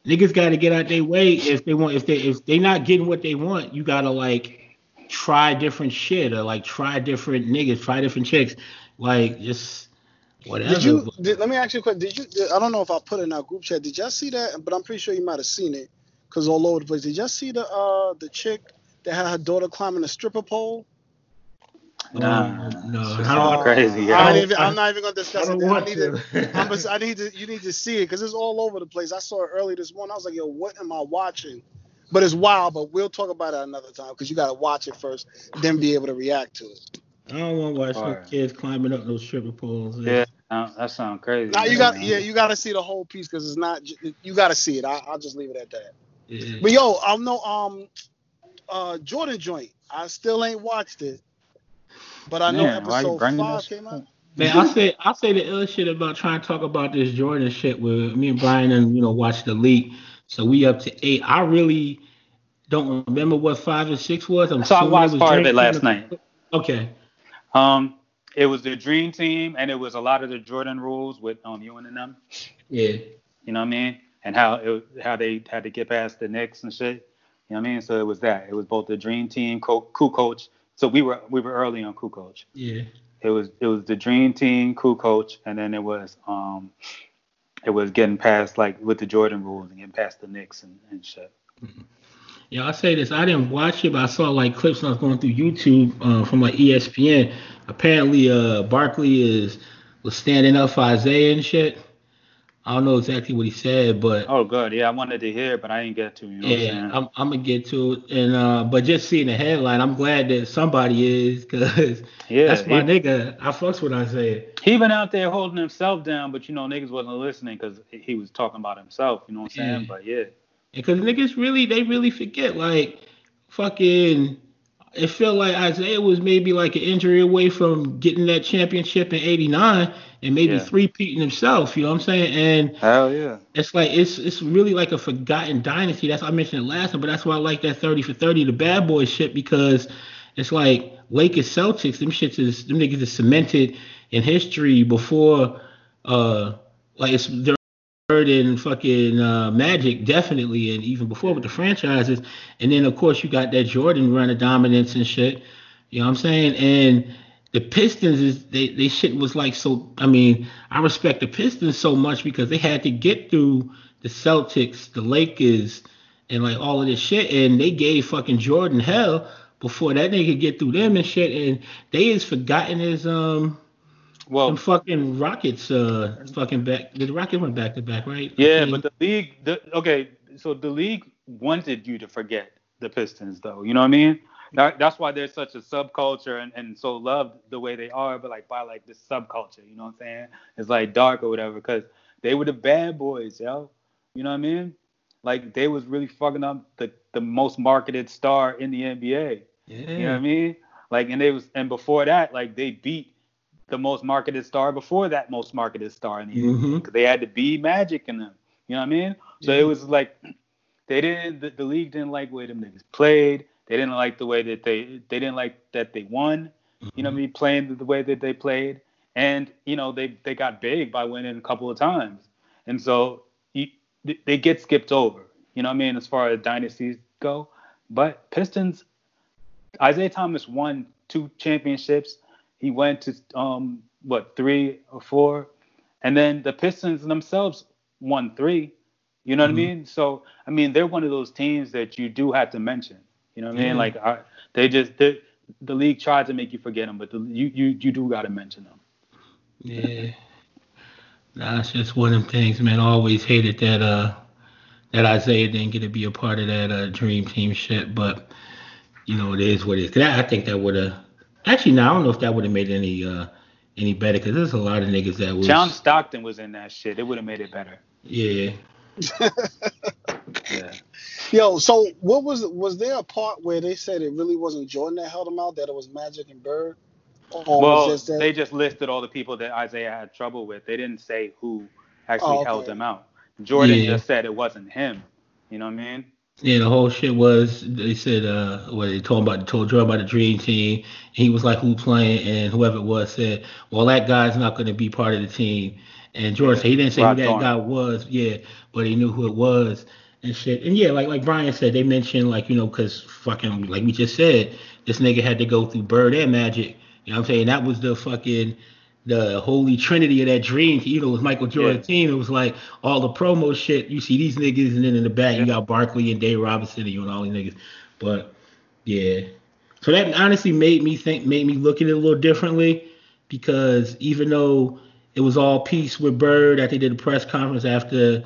niggas 0.06 0.34
got 0.34 0.50
to 0.50 0.58
get 0.58 0.74
out 0.74 0.90
their 0.90 1.06
way 1.06 1.36
if 1.36 1.64
they 1.64 1.74
want. 1.74 1.96
If 1.96 2.06
they 2.06 2.18
if 2.18 2.46
they 2.46 2.60
not 2.60 2.84
getting 2.84 3.08
what 3.08 3.22
they 3.22 3.36
want, 3.36 3.74
you 3.74 3.84
gotta 3.84 4.10
like 4.10 4.78
try 5.08 5.54
different 5.54 5.94
shit 5.94 6.34
or 6.34 6.44
like 6.44 6.66
try 6.66 7.00
different 7.00 7.48
niggas, 7.48 7.82
try 7.82 8.02
different 8.02 8.28
chicks, 8.28 8.58
like 8.98 9.40
just 9.40 9.88
whatever. 10.46 10.74
Did 10.74 10.84
you? 10.84 11.08
Did, 11.22 11.40
let 11.40 11.48
me 11.48 11.56
ask 11.56 11.74
you 11.74 11.80
a 11.80 11.84
question. 11.84 12.00
Did 12.00 12.18
you? 12.18 12.26
Did, 12.26 12.52
I 12.52 12.60
don't 12.60 12.74
know 12.74 12.82
if 12.82 12.92
I 12.92 13.00
put 13.00 13.22
it 13.22 13.24
in 13.24 13.32
our 13.32 13.44
group 13.44 13.62
chat. 13.62 13.82
Did 13.82 13.98
y'all 13.98 14.12
see 14.12 14.30
that? 14.32 14.62
But 14.62 14.74
I'm 14.74 14.84
pretty 14.84 15.00
sure 15.00 15.14
you 15.14 15.24
might 15.24 15.40
have 15.40 15.46
seen 15.46 15.74
it 15.74 15.88
because 16.30 16.50
all 16.50 16.68
over 16.68 16.82
the 16.82 16.86
place. 16.86 17.04
Did 17.04 17.16
y'all 17.16 17.30
see 17.30 17.54
the 17.54 17.66
uh 17.66 18.14
the 18.20 18.28
chick 18.28 18.74
that 19.06 19.14
had 19.14 19.26
her 19.26 19.38
daughter 19.38 19.70
climbing 19.70 20.04
a 20.04 20.08
stripper 20.10 20.42
pole? 20.42 20.86
Nah, 22.14 22.70
no, 22.86 23.02
uh, 23.20 23.64
crazy. 23.64 24.04
Yeah. 24.04 24.20
I'm, 24.20 24.36
even, 24.38 24.58
I'm, 24.58 24.76
not 24.76 24.92
even 24.92 25.04
gonna 25.04 25.16
discuss 25.16 25.50
I 25.50 25.54
it. 25.54 25.64
I 25.64 25.80
need 25.84 25.96
to. 25.96 26.12
to 26.12 26.88
I 26.92 26.98
need 26.98 27.18
to. 27.18 27.32
You 27.36 27.48
need 27.48 27.62
to 27.64 27.74
see 27.74 27.98
it 27.98 28.06
because 28.06 28.22
it's 28.22 28.34
all 28.34 28.62
over 28.62 28.80
the 28.80 28.86
place. 28.86 29.12
I 29.12 29.20
saw 29.20 29.44
it 29.44 29.50
early 29.54 29.76
this 29.76 29.94
morning. 29.94 30.12
I 30.12 30.16
was 30.16 30.26
like, 30.26 30.34
yo, 30.34 30.46
what 30.46 30.80
am 30.80 30.92
I 30.92 31.02
watching? 31.02 31.62
But 32.12 32.24
it's 32.24 32.34
wild. 32.34 32.74
But 32.74 32.92
we'll 32.92 33.10
talk 33.10 33.30
about 33.30 33.54
it 33.54 33.60
another 33.60 33.92
time 33.92 34.10
because 34.10 34.30
you 34.30 34.36
got 34.36 34.48
to 34.48 34.54
watch 34.54 34.88
it 34.88 34.96
first, 34.96 35.28
then 35.62 35.80
be 35.80 35.94
able 35.94 36.08
to 36.08 36.14
react 36.14 36.56
to 36.56 36.66
it. 36.66 37.00
I 37.30 37.40
don't 37.40 37.58
want 37.58 37.76
to 37.76 37.80
watch 37.80 37.96
no 37.96 38.24
kids 38.30 38.54
climbing 38.54 38.94
up 38.94 39.06
those 39.06 39.22
stripper 39.22 39.52
poles. 39.52 40.00
Yeah, 40.00 40.26
yeah 40.50 40.70
that 40.78 40.92
sounds 40.92 41.22
crazy. 41.22 41.52
Now 41.52 41.66
you 41.66 41.78
got 41.78 42.02
yeah, 42.02 42.18
you 42.18 42.34
got 42.34 42.48
to 42.48 42.56
see 42.56 42.72
the 42.72 42.82
whole 42.82 43.06
piece 43.06 43.28
because 43.28 43.48
it's 43.48 43.58
not. 43.58 43.82
You 44.22 44.34
got 44.34 44.48
to 44.50 44.56
see 44.56 44.78
it. 44.78 44.86
I, 44.86 45.02
will 45.08 45.20
just 45.20 45.36
leave 45.36 45.50
it 45.50 45.58
at 45.58 45.70
that. 45.72 45.92
Yeah. 46.28 46.60
But 46.62 46.72
yo, 46.72 46.98
I 47.06 47.18
know 47.18 47.40
um, 47.40 47.88
uh, 48.70 48.98
Jordan 49.00 49.38
joint. 49.38 49.72
I 49.90 50.08
still 50.08 50.44
ain't 50.44 50.62
watched 50.62 51.02
it, 51.02 51.22
but 52.30 52.42
I 52.42 52.52
know 52.52 52.64
Man, 52.64 52.82
episode 52.84 53.20
five 53.20 53.66
came 53.66 53.88
out. 53.88 54.04
Man, 54.36 54.56
I 54.56 54.72
say 54.74 54.96
I 55.00 55.14
say 55.14 55.34
the 55.34 55.48
ill 55.48 55.66
shit 55.66 55.88
about 55.88 56.16
trying 56.16 56.42
to 56.42 56.48
talk 56.48 56.62
about 56.62 56.94
this 56.94 57.12
Jordan 57.12 57.50
shit 57.50 57.80
with 57.80 58.16
me 58.16 58.30
and 58.30 58.40
Brian 58.40 58.72
and 58.72 58.96
you 58.96 59.02
know 59.02 59.12
watch 59.12 59.44
the 59.44 59.54
leak. 59.54 59.94
So 60.28 60.46
we 60.46 60.66
up 60.66 60.80
to 60.82 61.06
eight. 61.08 61.24
I 61.26 61.42
really 61.42 62.00
don't 62.70 63.06
remember 63.08 63.36
what 63.36 63.58
five 63.58 63.88
and 63.88 64.00
six 64.00 64.30
was. 64.30 64.52
I'm 64.52 64.64
so 64.64 64.76
I 64.76 64.84
watched 64.84 65.18
part 65.18 65.40
of 65.40 65.46
it 65.46 65.56
last 65.56 65.84
night. 65.84 66.20
Okay. 66.54 66.90
Um, 67.54 67.96
it 68.36 68.46
was 68.46 68.62
the 68.62 68.76
dream 68.76 69.12
team, 69.12 69.56
and 69.58 69.72
it 69.72 69.76
was 69.76 69.96
a 69.96 70.00
lot 70.00 70.24
of 70.24 70.30
the 70.30 70.38
Jordan 70.38 70.80
rules 70.80 71.20
with 71.20 71.38
um 71.44 71.62
you 71.62 71.78
and 71.78 71.98
them. 71.98 72.18
Yeah. 72.70 72.98
You 73.44 73.54
know 73.54 73.62
what 73.62 73.68
I 73.68 73.70
mean? 73.70 74.02
And 74.24 74.36
how 74.36 74.56
it 74.56 74.86
how 75.02 75.16
they 75.16 75.44
had 75.50 75.64
to 75.64 75.70
get 75.70 75.90
past 75.90 76.20
the 76.20 76.28
Knicks 76.28 76.64
and 76.64 76.74
shit. 76.74 77.10
You 77.50 77.56
know 77.56 77.62
what 77.62 77.68
I 77.68 77.72
mean? 77.72 77.82
So 77.82 78.00
it 78.00 78.06
was 78.06 78.20
that. 78.20 78.48
It 78.50 78.54
was 78.54 78.66
both 78.66 78.88
the 78.88 78.98
dream 78.98 79.30
team, 79.30 79.62
co- 79.62 79.90
Kukoc. 79.94 80.50
So 80.78 80.88
we 80.88 81.02
were 81.02 81.20
we 81.30 81.42
were 81.42 81.54
early 81.54 81.84
on 81.84 81.94
Kukoc. 81.96 82.46
Yeah. 82.54 82.84
It 83.22 83.32
was 83.32 83.50
it 83.60 83.66
was 83.66 83.84
the 83.84 83.96
dream 83.96 84.32
team, 84.34 84.76
Kukoc, 84.76 85.38
and 85.46 85.58
then 85.58 85.74
it 85.74 85.84
was 85.84 86.16
um 86.28 86.72
it 87.66 87.72
was 87.72 87.92
getting 87.92 88.18
past 88.18 88.58
like 88.58 88.80
with 88.80 89.00
the 89.00 89.06
Jordan 89.08 89.44
rules 89.44 89.70
and 89.70 89.80
getting 89.80 89.92
past 89.92 90.22
the 90.22 90.28
Knicks 90.28 90.64
and, 90.64 90.78
and 90.92 91.04
shit. 91.04 91.32
Mm-hmm. 91.66 91.82
Yeah, 92.52 92.66
I 92.68 92.72
say 92.72 92.96
this. 92.96 93.12
I 93.12 93.26
didn't 93.26 93.50
watch 93.50 93.84
it, 93.84 93.92
but 93.92 94.04
I 94.04 94.06
saw 94.06 94.30
like 94.30 94.56
clips 94.56 94.82
when 94.82 94.90
I 94.90 94.92
was 94.92 95.00
going 95.00 95.18
through 95.18 95.34
YouTube 95.34 95.94
uh, 96.00 96.24
from 96.24 96.42
like 96.42 96.54
ESPN. 96.54 97.34
Apparently, 97.68 98.30
uh, 98.32 98.64
Barkley 98.64 99.44
is 99.44 99.58
was 100.04 100.16
standing 100.16 100.56
up 100.56 100.70
for 100.70 100.82
Isaiah 100.82 101.34
and 101.34 101.44
shit. 101.44 101.80
I 102.68 102.74
don't 102.74 102.84
know 102.84 102.98
exactly 102.98 103.34
what 103.34 103.46
he 103.46 103.52
said, 103.52 104.02
but 104.02 104.26
oh, 104.28 104.44
good. 104.44 104.74
Yeah, 104.74 104.90
I 104.90 104.92
wanted 104.92 105.22
to 105.22 105.32
hear, 105.32 105.58
but 105.58 105.72
I 105.72 105.86
didn't 105.86 105.96
get 105.96 106.18
to. 106.18 106.28
You 106.28 106.42
know 106.42 106.48
yeah, 106.50 106.90
I'm, 106.92 107.08
I'm, 107.16 107.30
gonna 107.30 107.38
get 107.38 107.66
to 107.68 107.94
it, 107.94 108.12
and 108.12 108.36
uh, 108.36 108.66
but 108.66 108.84
just 108.84 109.08
seeing 109.08 109.28
the 109.28 109.38
headline, 109.38 109.80
I'm 109.80 109.96
glad 109.96 110.28
that 110.28 110.50
somebody 110.50 111.30
is, 111.30 111.46
cause 111.46 112.04
yeah, 112.30 112.48
that's 112.48 112.68
my 112.68 112.82
he, 112.82 113.00
nigga. 113.00 113.38
I 113.40 113.54
fucks 113.54 113.82
with 113.82 113.94
Isaiah. 113.94 114.44
He 114.62 114.78
been 114.78 114.92
out 114.92 115.14
there 115.14 115.32
holding 115.32 115.56
himself 115.56 116.04
down, 116.04 116.34
but 116.34 116.50
you 116.50 116.56
know 116.56 116.68
niggas 116.68 116.90
wasn't 116.90 117.16
listening 117.16 117.58
because 117.58 117.80
he 117.90 118.16
was 118.16 118.30
talking 118.32 118.60
about 118.60 118.78
himself. 118.78 119.24
You 119.30 119.36
know 119.36 119.44
what 119.44 119.52
I'm 119.54 119.56
saying? 119.56 119.82
Yeah. 119.82 119.88
But 119.88 120.06
yeah. 120.06 120.24
Because 120.74 121.00
niggas 121.00 121.38
really, 121.38 121.66
they 121.66 121.84
really 121.84 122.12
forget. 122.12 122.58
Like, 122.58 123.00
fucking, 123.48 124.42
it 124.94 125.08
felt 125.08 125.36
like 125.36 125.56
Isaiah 125.56 126.02
was 126.02 126.22
maybe 126.22 126.54
like 126.54 126.76
an 126.76 126.82
injury 126.82 127.22
away 127.22 127.50
from 127.50 128.00
getting 128.00 128.26
that 128.28 128.44
championship 128.44 129.14
in 129.14 129.20
'89 129.20 129.94
and 130.24 130.36
maybe 130.36 130.54
yeah. 130.54 130.60
three-peating 130.60 131.20
himself. 131.20 131.78
You 131.78 131.84
know 131.84 131.90
what 131.90 131.96
I'm 131.96 132.02
saying? 132.02 132.34
And 132.36 132.78
hell 132.78 133.12
yeah, 133.14 133.38
it's 133.54 133.74
like 133.74 133.92
it's 133.92 134.18
it's 134.18 134.42
really 134.42 134.74
like 134.74 134.92
a 134.92 134.98
forgotten 134.98 135.62
dynasty. 135.62 136.08
That's 136.08 136.24
I 136.24 136.32
mentioned 136.32 136.64
it 136.64 136.68
last 136.68 136.92
time, 136.92 137.02
but 137.02 137.08
that's 137.08 137.26
why 137.26 137.36
I 137.36 137.40
like 137.40 137.62
that 137.62 137.78
30 137.78 138.02
for 138.02 138.14
30, 138.14 138.46
the 138.46 138.54
bad 138.54 138.88
boy 138.88 139.06
shit, 139.06 139.34
because 139.34 139.88
it's 140.36 140.52
like 140.52 140.94
Lakers 141.10 141.48
Celtics. 141.48 142.00
Them 142.00 142.12
shits 142.12 142.40
is 142.40 142.66
them 142.66 142.80
niggas 142.80 143.02
is 143.02 143.12
cemented 143.12 143.78
in 144.12 144.24
history 144.24 144.84
before 144.84 145.62
uh 146.06 146.54
like 146.98 147.12
it's 147.12 147.28
they're 147.28 147.57
in 148.10 148.56
fucking 148.56 149.20
uh, 149.20 149.52
Magic, 149.52 150.06
definitely, 150.06 150.74
and 150.74 150.82
even 150.82 151.10
before 151.10 151.34
with 151.34 151.44
the 151.44 151.50
franchises. 151.50 152.22
And 152.62 152.72
then, 152.72 152.86
of 152.86 152.96
course, 152.96 153.22
you 153.22 153.30
got 153.30 153.52
that 153.52 153.66
Jordan 153.66 154.14
run 154.14 154.30
of 154.30 154.38
dominance 154.38 154.96
and 154.96 155.06
shit. 155.06 155.44
You 155.90 156.00
know 156.00 156.06
what 156.06 156.12
I'm 156.12 156.16
saying? 156.16 156.56
And 156.56 157.14
the 157.52 157.60
Pistons 157.60 158.22
is 158.22 158.46
they 158.46 158.70
they 158.70 158.88
shit 158.88 159.18
was 159.18 159.36
like 159.36 159.56
so. 159.56 159.92
I 159.98 160.06
mean, 160.06 160.48
I 160.72 160.80
respect 160.80 161.20
the 161.20 161.28
Pistons 161.28 161.78
so 161.78 161.98
much 161.98 162.24
because 162.24 162.50
they 162.50 162.56
had 162.56 162.82
to 162.84 162.92
get 162.92 163.30
through 163.30 163.72
the 164.00 164.08
Celtics, 164.08 164.90
the 164.94 165.02
Lakers, 165.02 165.84
and 166.30 166.44
like 166.44 166.58
all 166.58 166.80
of 166.80 166.88
this 166.88 167.02
shit, 167.02 167.30
and 167.30 167.60
they 167.60 167.72
gave 167.72 168.06
fucking 168.06 168.38
Jordan 168.38 168.80
hell 168.80 169.30
before 169.60 169.94
that 169.94 170.12
nigga 170.12 170.32
could 170.32 170.40
get 170.40 170.60
through 170.60 170.72
them 170.72 170.96
and 170.96 171.06
shit. 171.06 171.50
And 171.50 171.60
they 171.92 172.08
is 172.08 172.24
forgotten 172.24 172.80
as 172.80 173.06
um 173.06 173.58
Well, 174.30 174.52
the 174.52 174.58
fucking 174.58 175.20
Rockets, 175.20 175.72
uh, 175.72 176.26
fucking 176.34 176.64
back. 176.64 176.94
The 176.94 177.10
Rockets 177.12 177.42
went 177.42 177.56
back 177.56 177.76
to 177.76 177.82
back, 177.82 178.06
right? 178.08 178.32
Yeah, 178.38 178.62
Okay. 178.64 178.72
but 178.72 178.82
the 178.84 178.92
league, 179.00 179.44
the, 179.44 179.62
okay, 179.74 180.10
so 180.36 180.54
the 180.54 180.70
league 180.70 181.06
wanted 181.28 181.88
you 181.88 181.98
to 182.00 182.08
forget 182.08 182.52
the 182.80 182.90
Pistons, 182.90 183.40
though. 183.42 183.64
You 183.64 183.74
know 183.74 183.80
what 183.82 183.86
I 183.86 183.90
mean? 183.90 184.20
That, 184.54 184.80
that's 184.80 184.98
why 185.00 185.12
they're 185.12 185.28
such 185.28 185.56
a 185.56 185.60
subculture 185.60 186.42
and, 186.42 186.52
and 186.56 186.78
so 186.78 186.96
loved 186.98 187.40
the 187.50 187.60
way 187.60 187.76
they 187.76 187.90
are, 187.90 188.18
but 188.18 188.30
like 188.32 188.48
by 188.48 188.62
like 188.62 188.86
this 188.86 189.00
subculture. 189.10 189.68
You 189.68 189.76
know 189.76 189.84
what 189.86 189.96
I'm 189.96 190.00
saying? 190.00 190.28
It's 190.58 190.70
like 190.70 190.94
dark 190.94 191.24
or 191.24 191.30
whatever, 191.30 191.56
because 191.56 191.84
they 192.22 192.34
were 192.34 192.46
the 192.46 192.54
bad 192.54 192.98
boys, 192.98 193.40
yo. 193.40 193.70
You 194.16 194.24
know 194.24 194.30
what 194.30 194.36
I 194.36 194.38
mean? 194.38 194.74
Like 195.24 195.54
they 195.54 195.68
was 195.68 195.86
really 195.86 196.08
fucking 196.08 196.44
up 196.44 196.66
the 196.78 196.92
the 197.14 197.20
most 197.22 197.60
marketed 197.60 198.10
star 198.10 198.54
in 198.54 198.72
the 198.72 198.82
NBA. 198.84 199.42
yeah. 199.66 199.78
You 199.78 199.98
know 200.06 200.12
what 200.12 200.18
I 200.18 200.20
mean? 200.20 200.56
Like, 200.92 201.10
and 201.10 201.20
they 201.20 201.32
was, 201.32 201.50
and 201.56 201.68
before 201.68 202.06
that, 202.06 202.34
like 202.34 202.56
they 202.56 202.72
beat 202.72 203.14
the 203.68 203.78
most 203.78 204.04
marketed 204.04 204.46
star 204.46 204.72
before 204.72 205.10
that 205.10 205.30
most 205.30 205.54
marketed 205.54 205.92
star 205.92 206.22
in 206.22 206.30
the 206.30 206.36
NBA. 206.36 206.58
Mhm. 206.78 206.84
'Cause 206.84 206.94
They 206.94 207.04
had 207.04 207.22
to 207.22 207.28
be 207.28 207.58
magic 207.58 208.06
in 208.08 208.18
them. 208.18 208.34
You 208.68 208.76
know 208.76 208.82
what 208.82 208.88
I 208.88 208.90
mean? 208.90 209.16
So 209.42 209.52
it 209.54 209.64
was 209.64 209.88
like 209.88 210.16
they 210.88 211.02
didn't. 211.02 211.42
The, 211.42 211.50
the 211.52 211.64
league 211.64 211.92
didn't 211.92 212.12
like 212.12 212.30
the 212.30 212.36
way 212.36 212.46
them 212.46 212.62
niggas 212.62 212.84
played. 212.92 213.46
They 213.68 213.76
didn't 213.76 213.96
like 213.96 214.18
the 214.18 214.26
way 214.26 214.42
that 214.44 214.64
they. 214.64 215.02
They 215.10 215.20
didn't 215.20 215.36
like 215.36 215.56
that 215.74 215.94
they 215.94 216.04
won. 216.04 216.52
You 216.96 217.04
know 217.04 217.10
what 217.10 217.16
I 217.16 217.18
mean? 217.18 217.32
Playing 217.34 217.76
the, 217.76 217.84
way 217.86 218.04
that 218.04 218.22
they 218.22 218.34
played, 218.34 218.80
and 219.16 219.52
you 219.66 219.76
know 219.76 219.92
they 219.92 220.08
they 220.24 220.36
got 220.36 220.62
big 220.62 220.92
by 220.92 221.04
winning 221.04 221.38
a 221.38 221.42
couple 221.42 221.70
of 221.70 221.78
times, 221.78 222.30
and 222.68 222.80
so 222.82 223.24
you, 223.54 223.68
they- 224.06 224.20
they 224.26 224.38
get 224.38 224.62
skipped 224.62 224.92
over. 224.92 225.22
You 225.56 225.64
know 225.64 225.70
what 225.70 225.74
I 225.74 225.78
mean? 225.78 225.98
As 225.98 226.06
far 226.08 226.30
as 226.30 226.40
dynasties 226.42 226.98
go, 227.20 227.48
but 227.90 228.30
Pistons 228.32 228.86
Isaiah 229.82 230.10
Thomas 230.10 230.48
won 230.48 230.86
two 231.08 231.30
championships. 231.38 232.18
He 232.60 232.72
went 232.72 233.02
to 233.02 233.16
um 233.36 233.84
what 234.04 234.36
three 234.36 234.80
or 234.92 235.02
four, 235.02 235.50
and 236.04 236.16
then 236.18 236.44
the 236.44 236.54
Pistons 236.54 237.04
themselves 237.04 237.66
won 238.02 238.36
three. 238.36 238.74
You 239.26 239.36
know 239.36 239.44
what 239.44 239.50
Mhm. 239.50 239.52
I 239.52 239.54
mean? 239.54 239.86
So 239.86 240.24
I 240.48 240.52
mean 240.52 240.74
they're 240.74 240.88
one 240.88 241.04
of 241.04 241.10
those 241.12 241.32
teams 241.32 241.72
that 241.74 241.98
you 241.98 242.10
do 242.10 242.32
have 242.32 242.52
to 242.52 242.60
mention. 242.60 242.98
You 243.36 243.44
know 243.44 243.50
what 243.50 243.56
I 243.58 243.64
mean? 243.66 243.78
Like 243.78 243.98
I, 243.98 244.20
they 244.54 244.68
just 244.70 244.98
the 244.98 245.76
league 245.76 246.00
tried 246.00 246.28
to 246.28 246.34
make 246.34 246.54
you 246.54 246.60
forget 246.60 246.88
them, 246.88 246.98
but 246.98 247.12
the, 247.12 247.20
you 247.20 247.52
you 247.54 247.66
you 247.80 247.92
do 247.92 248.10
got 248.10 248.24
to 248.24 248.30
mention 248.30 248.64
them. 248.64 248.80
Yeah. 249.62 250.12
Nah, 251.36 251.60
it's 251.60 251.72
just 251.72 251.96
one 251.96 252.14
of 252.14 252.22
them 252.22 252.30
things, 252.30 252.62
man. 252.62 252.80
I 252.80 252.86
always 252.86 253.24
hated 253.24 253.60
that 253.60 253.82
uh 253.82 254.14
that 254.94 255.06
Isaiah 255.06 255.48
didn't 255.48 255.72
get 255.72 255.82
to 255.82 255.90
be 255.90 256.06
a 256.06 256.12
part 256.12 256.40
of 256.40 256.48
that 256.48 256.72
uh 256.72 256.88
dream 256.88 257.26
team 257.26 257.54
shit, 257.54 257.96
but 257.96 258.32
you 259.06 259.18
know 259.18 259.34
it 259.34 259.42
is 259.42 259.66
what 259.66 259.80
it 259.80 259.98
is. 259.98 260.04
I 260.04 260.24
think 260.24 260.46
that 260.46 260.60
would 260.60 260.76
have 260.76 260.96
actually 261.48 261.74
now 261.74 261.92
I 261.92 261.94
don't 261.96 262.04
know 262.04 262.10
if 262.12 262.20
that 262.20 262.34
would 262.34 262.44
have 262.44 262.54
made 262.54 262.70
any 262.70 263.06
uh 263.06 263.28
any 263.78 263.94
better 263.94 264.18
because 264.20 264.36
there's 264.36 264.54
a 264.54 264.58
lot 264.58 264.82
of 264.84 264.90
niggas 264.90 265.18
that 265.18 265.36
was 265.36 265.48
John 265.48 265.70
Stockton 265.70 266.24
was 266.24 266.40
in 266.40 266.52
that 266.54 266.72
shit. 266.72 267.00
It 267.00 267.04
would 267.04 267.18
have 267.18 267.26
made 267.26 267.42
it 267.42 267.52
better. 267.52 267.80
yeah 268.04 268.52
Yeah. 270.52 270.74
Yo, 271.32 271.58
so 271.60 271.88
what 272.00 272.24
was 272.24 272.46
was 272.46 272.78
there 272.78 272.96
a 272.98 273.04
part 273.04 273.44
where 273.44 273.60
they 273.62 273.76
said 273.76 274.02
it 274.02 274.12
really 274.14 274.36
wasn't 274.36 274.70
Jordan 274.70 274.96
that 274.96 275.10
held 275.10 275.28
him 275.28 275.40
out, 275.40 275.56
that 275.58 275.68
it 275.70 275.76
was 275.76 275.90
Magic 275.90 276.30
and 276.30 276.42
Bird? 276.42 276.78
Or 277.32 277.44
well, 277.62 277.88
was 277.88 277.88
just 277.88 278.08
that, 278.08 278.20
they 278.20 278.32
just 278.32 278.54
listed 278.54 278.88
all 278.90 279.02
the 279.02 279.08
people 279.10 279.36
that 279.38 279.52
Isaiah 279.52 279.92
had 279.92 280.14
trouble 280.14 280.48
with. 280.48 280.66
They 280.66 280.78
didn't 280.78 281.02
say 281.02 281.34
who 281.42 281.68
actually 282.08 282.38
Oh, 282.38 282.44
held 282.46 282.64
okay. 282.64 282.72
him 282.72 282.82
out. 282.82 283.08
Jordan 283.44 283.78
Yeah. 283.80 283.92
just 283.92 284.06
said 284.08 284.24
it 284.26 284.34
wasn't 284.34 284.72
him. 284.72 285.04
You 285.50 285.60
know 285.60 285.66
what 285.66 285.74
I 285.74 285.76
mean? 285.76 286.06
Yeah, 286.42 286.60
the 286.60 286.70
whole 286.70 286.90
shit 286.90 287.16
was 287.16 287.64
they 287.68 287.96
said 287.96 288.24
uh 288.26 288.60
what 288.70 288.88
they 288.88 289.00
told 289.00 289.28
about 289.28 289.48
told 289.48 289.70
Jordan 289.70 289.90
about 289.90 290.00
the 290.00 290.06
dream 290.06 290.38
team. 290.38 290.84
He 291.14 291.30
was 291.32 291.44
like 291.44 291.58
who 291.58 291.74
playing 291.74 292.28
and 292.28 292.54
whoever 292.54 292.78
it 292.78 292.84
was 292.84 293.12
said, 293.12 293.44
Well 293.72 293.88
that 293.88 294.08
guy's 294.08 294.38
not 294.38 294.56
gonna 294.56 294.74
be 294.74 294.90
part 294.90 295.16
of 295.16 295.22
the 295.22 295.28
team. 295.28 295.80
And 296.14 296.36
Jordan 296.36 296.58
said 296.58 296.68
he 296.68 296.76
didn't 296.76 296.94
say 296.94 297.02
who 297.02 297.16
that 297.16 297.26
Thorn. 297.26 297.42
guy 297.42 297.56
was, 297.56 298.06
yeah, 298.08 298.38
but 298.72 298.86
he 298.86 298.96
knew 298.96 299.12
who 299.12 299.26
it 299.26 299.34
was 299.34 299.88
and 300.22 300.36
shit. 300.36 300.64
And 300.64 300.78
yeah, 300.78 300.92
like 300.92 301.08
like 301.08 301.26
Brian 301.26 301.54
said, 301.54 301.74
they 301.74 301.84
mentioned 301.84 302.30
like, 302.30 302.50
you 302.50 302.56
know, 302.56 302.68
cause 302.68 303.02
fucking 303.02 303.64
like 303.64 303.84
we 303.84 303.92
just 303.92 304.16
said, 304.16 304.56
this 304.86 305.00
nigga 305.00 305.24
had 305.24 305.40
to 305.40 305.46
go 305.46 305.66
through 305.66 305.84
Bird 305.84 306.14
and 306.14 306.32
Magic. 306.32 306.76
You 307.06 307.14
know 307.14 307.20
what 307.20 307.30
I'm 307.30 307.36
saying? 307.36 307.48
That 307.48 307.64
was 307.64 307.80
the 307.80 307.96
fucking 307.96 308.56
the 309.08 309.40
holy 309.42 309.78
trinity 309.78 310.22
of 310.22 310.28
that 310.28 310.44
dream. 310.44 310.82
You 310.84 311.02
know, 311.02 311.08
it 311.08 311.12
was 311.12 311.22
Michael 311.22 311.48
Jordan 311.48 311.78
Yeah. 311.78 311.82
team. 311.84 312.10
It 312.10 312.14
was 312.14 312.30
like 312.30 312.56
all 312.84 313.00
the 313.00 313.10
promo 313.10 313.56
shit. 313.56 313.88
You 313.88 314.02
see 314.02 314.18
these 314.18 314.36
niggas, 314.36 314.76
and 314.76 314.84
then 314.84 314.96
in 314.96 315.04
the 315.04 315.10
back 315.10 315.38
you 315.38 315.46
got 315.46 315.66
Barkley 315.66 316.12
and 316.12 316.22
Dave 316.22 316.40
Robinson 316.40 316.82
and 316.82 316.92
you 316.92 317.02
and 317.02 317.10
all 317.10 317.24
these 317.24 317.34
niggas. 317.34 317.56
But 318.00 318.34
yeah, 318.84 319.22
so 319.82 319.92
that 319.92 320.14
honestly 320.14 320.52
made 320.52 320.84
me 320.84 320.98
think, 320.98 321.26
made 321.26 321.48
me 321.48 321.54
look 321.54 321.82
at 321.82 321.88
it 321.88 321.92
a 321.92 321.96
little 321.96 322.20
differently 322.20 322.84
because 323.30 323.96
even 324.00 324.30
though 324.30 324.80
it 325.16 325.22
was 325.22 325.38
all 325.38 325.62
peace 325.62 326.00
with 326.00 326.20
Bird, 326.20 326.60
I 326.60 326.68
think 326.68 326.82
they 326.82 326.90
did 326.90 327.00
a 327.00 327.02
press 327.02 327.26
conference 327.26 327.66
after 327.66 328.24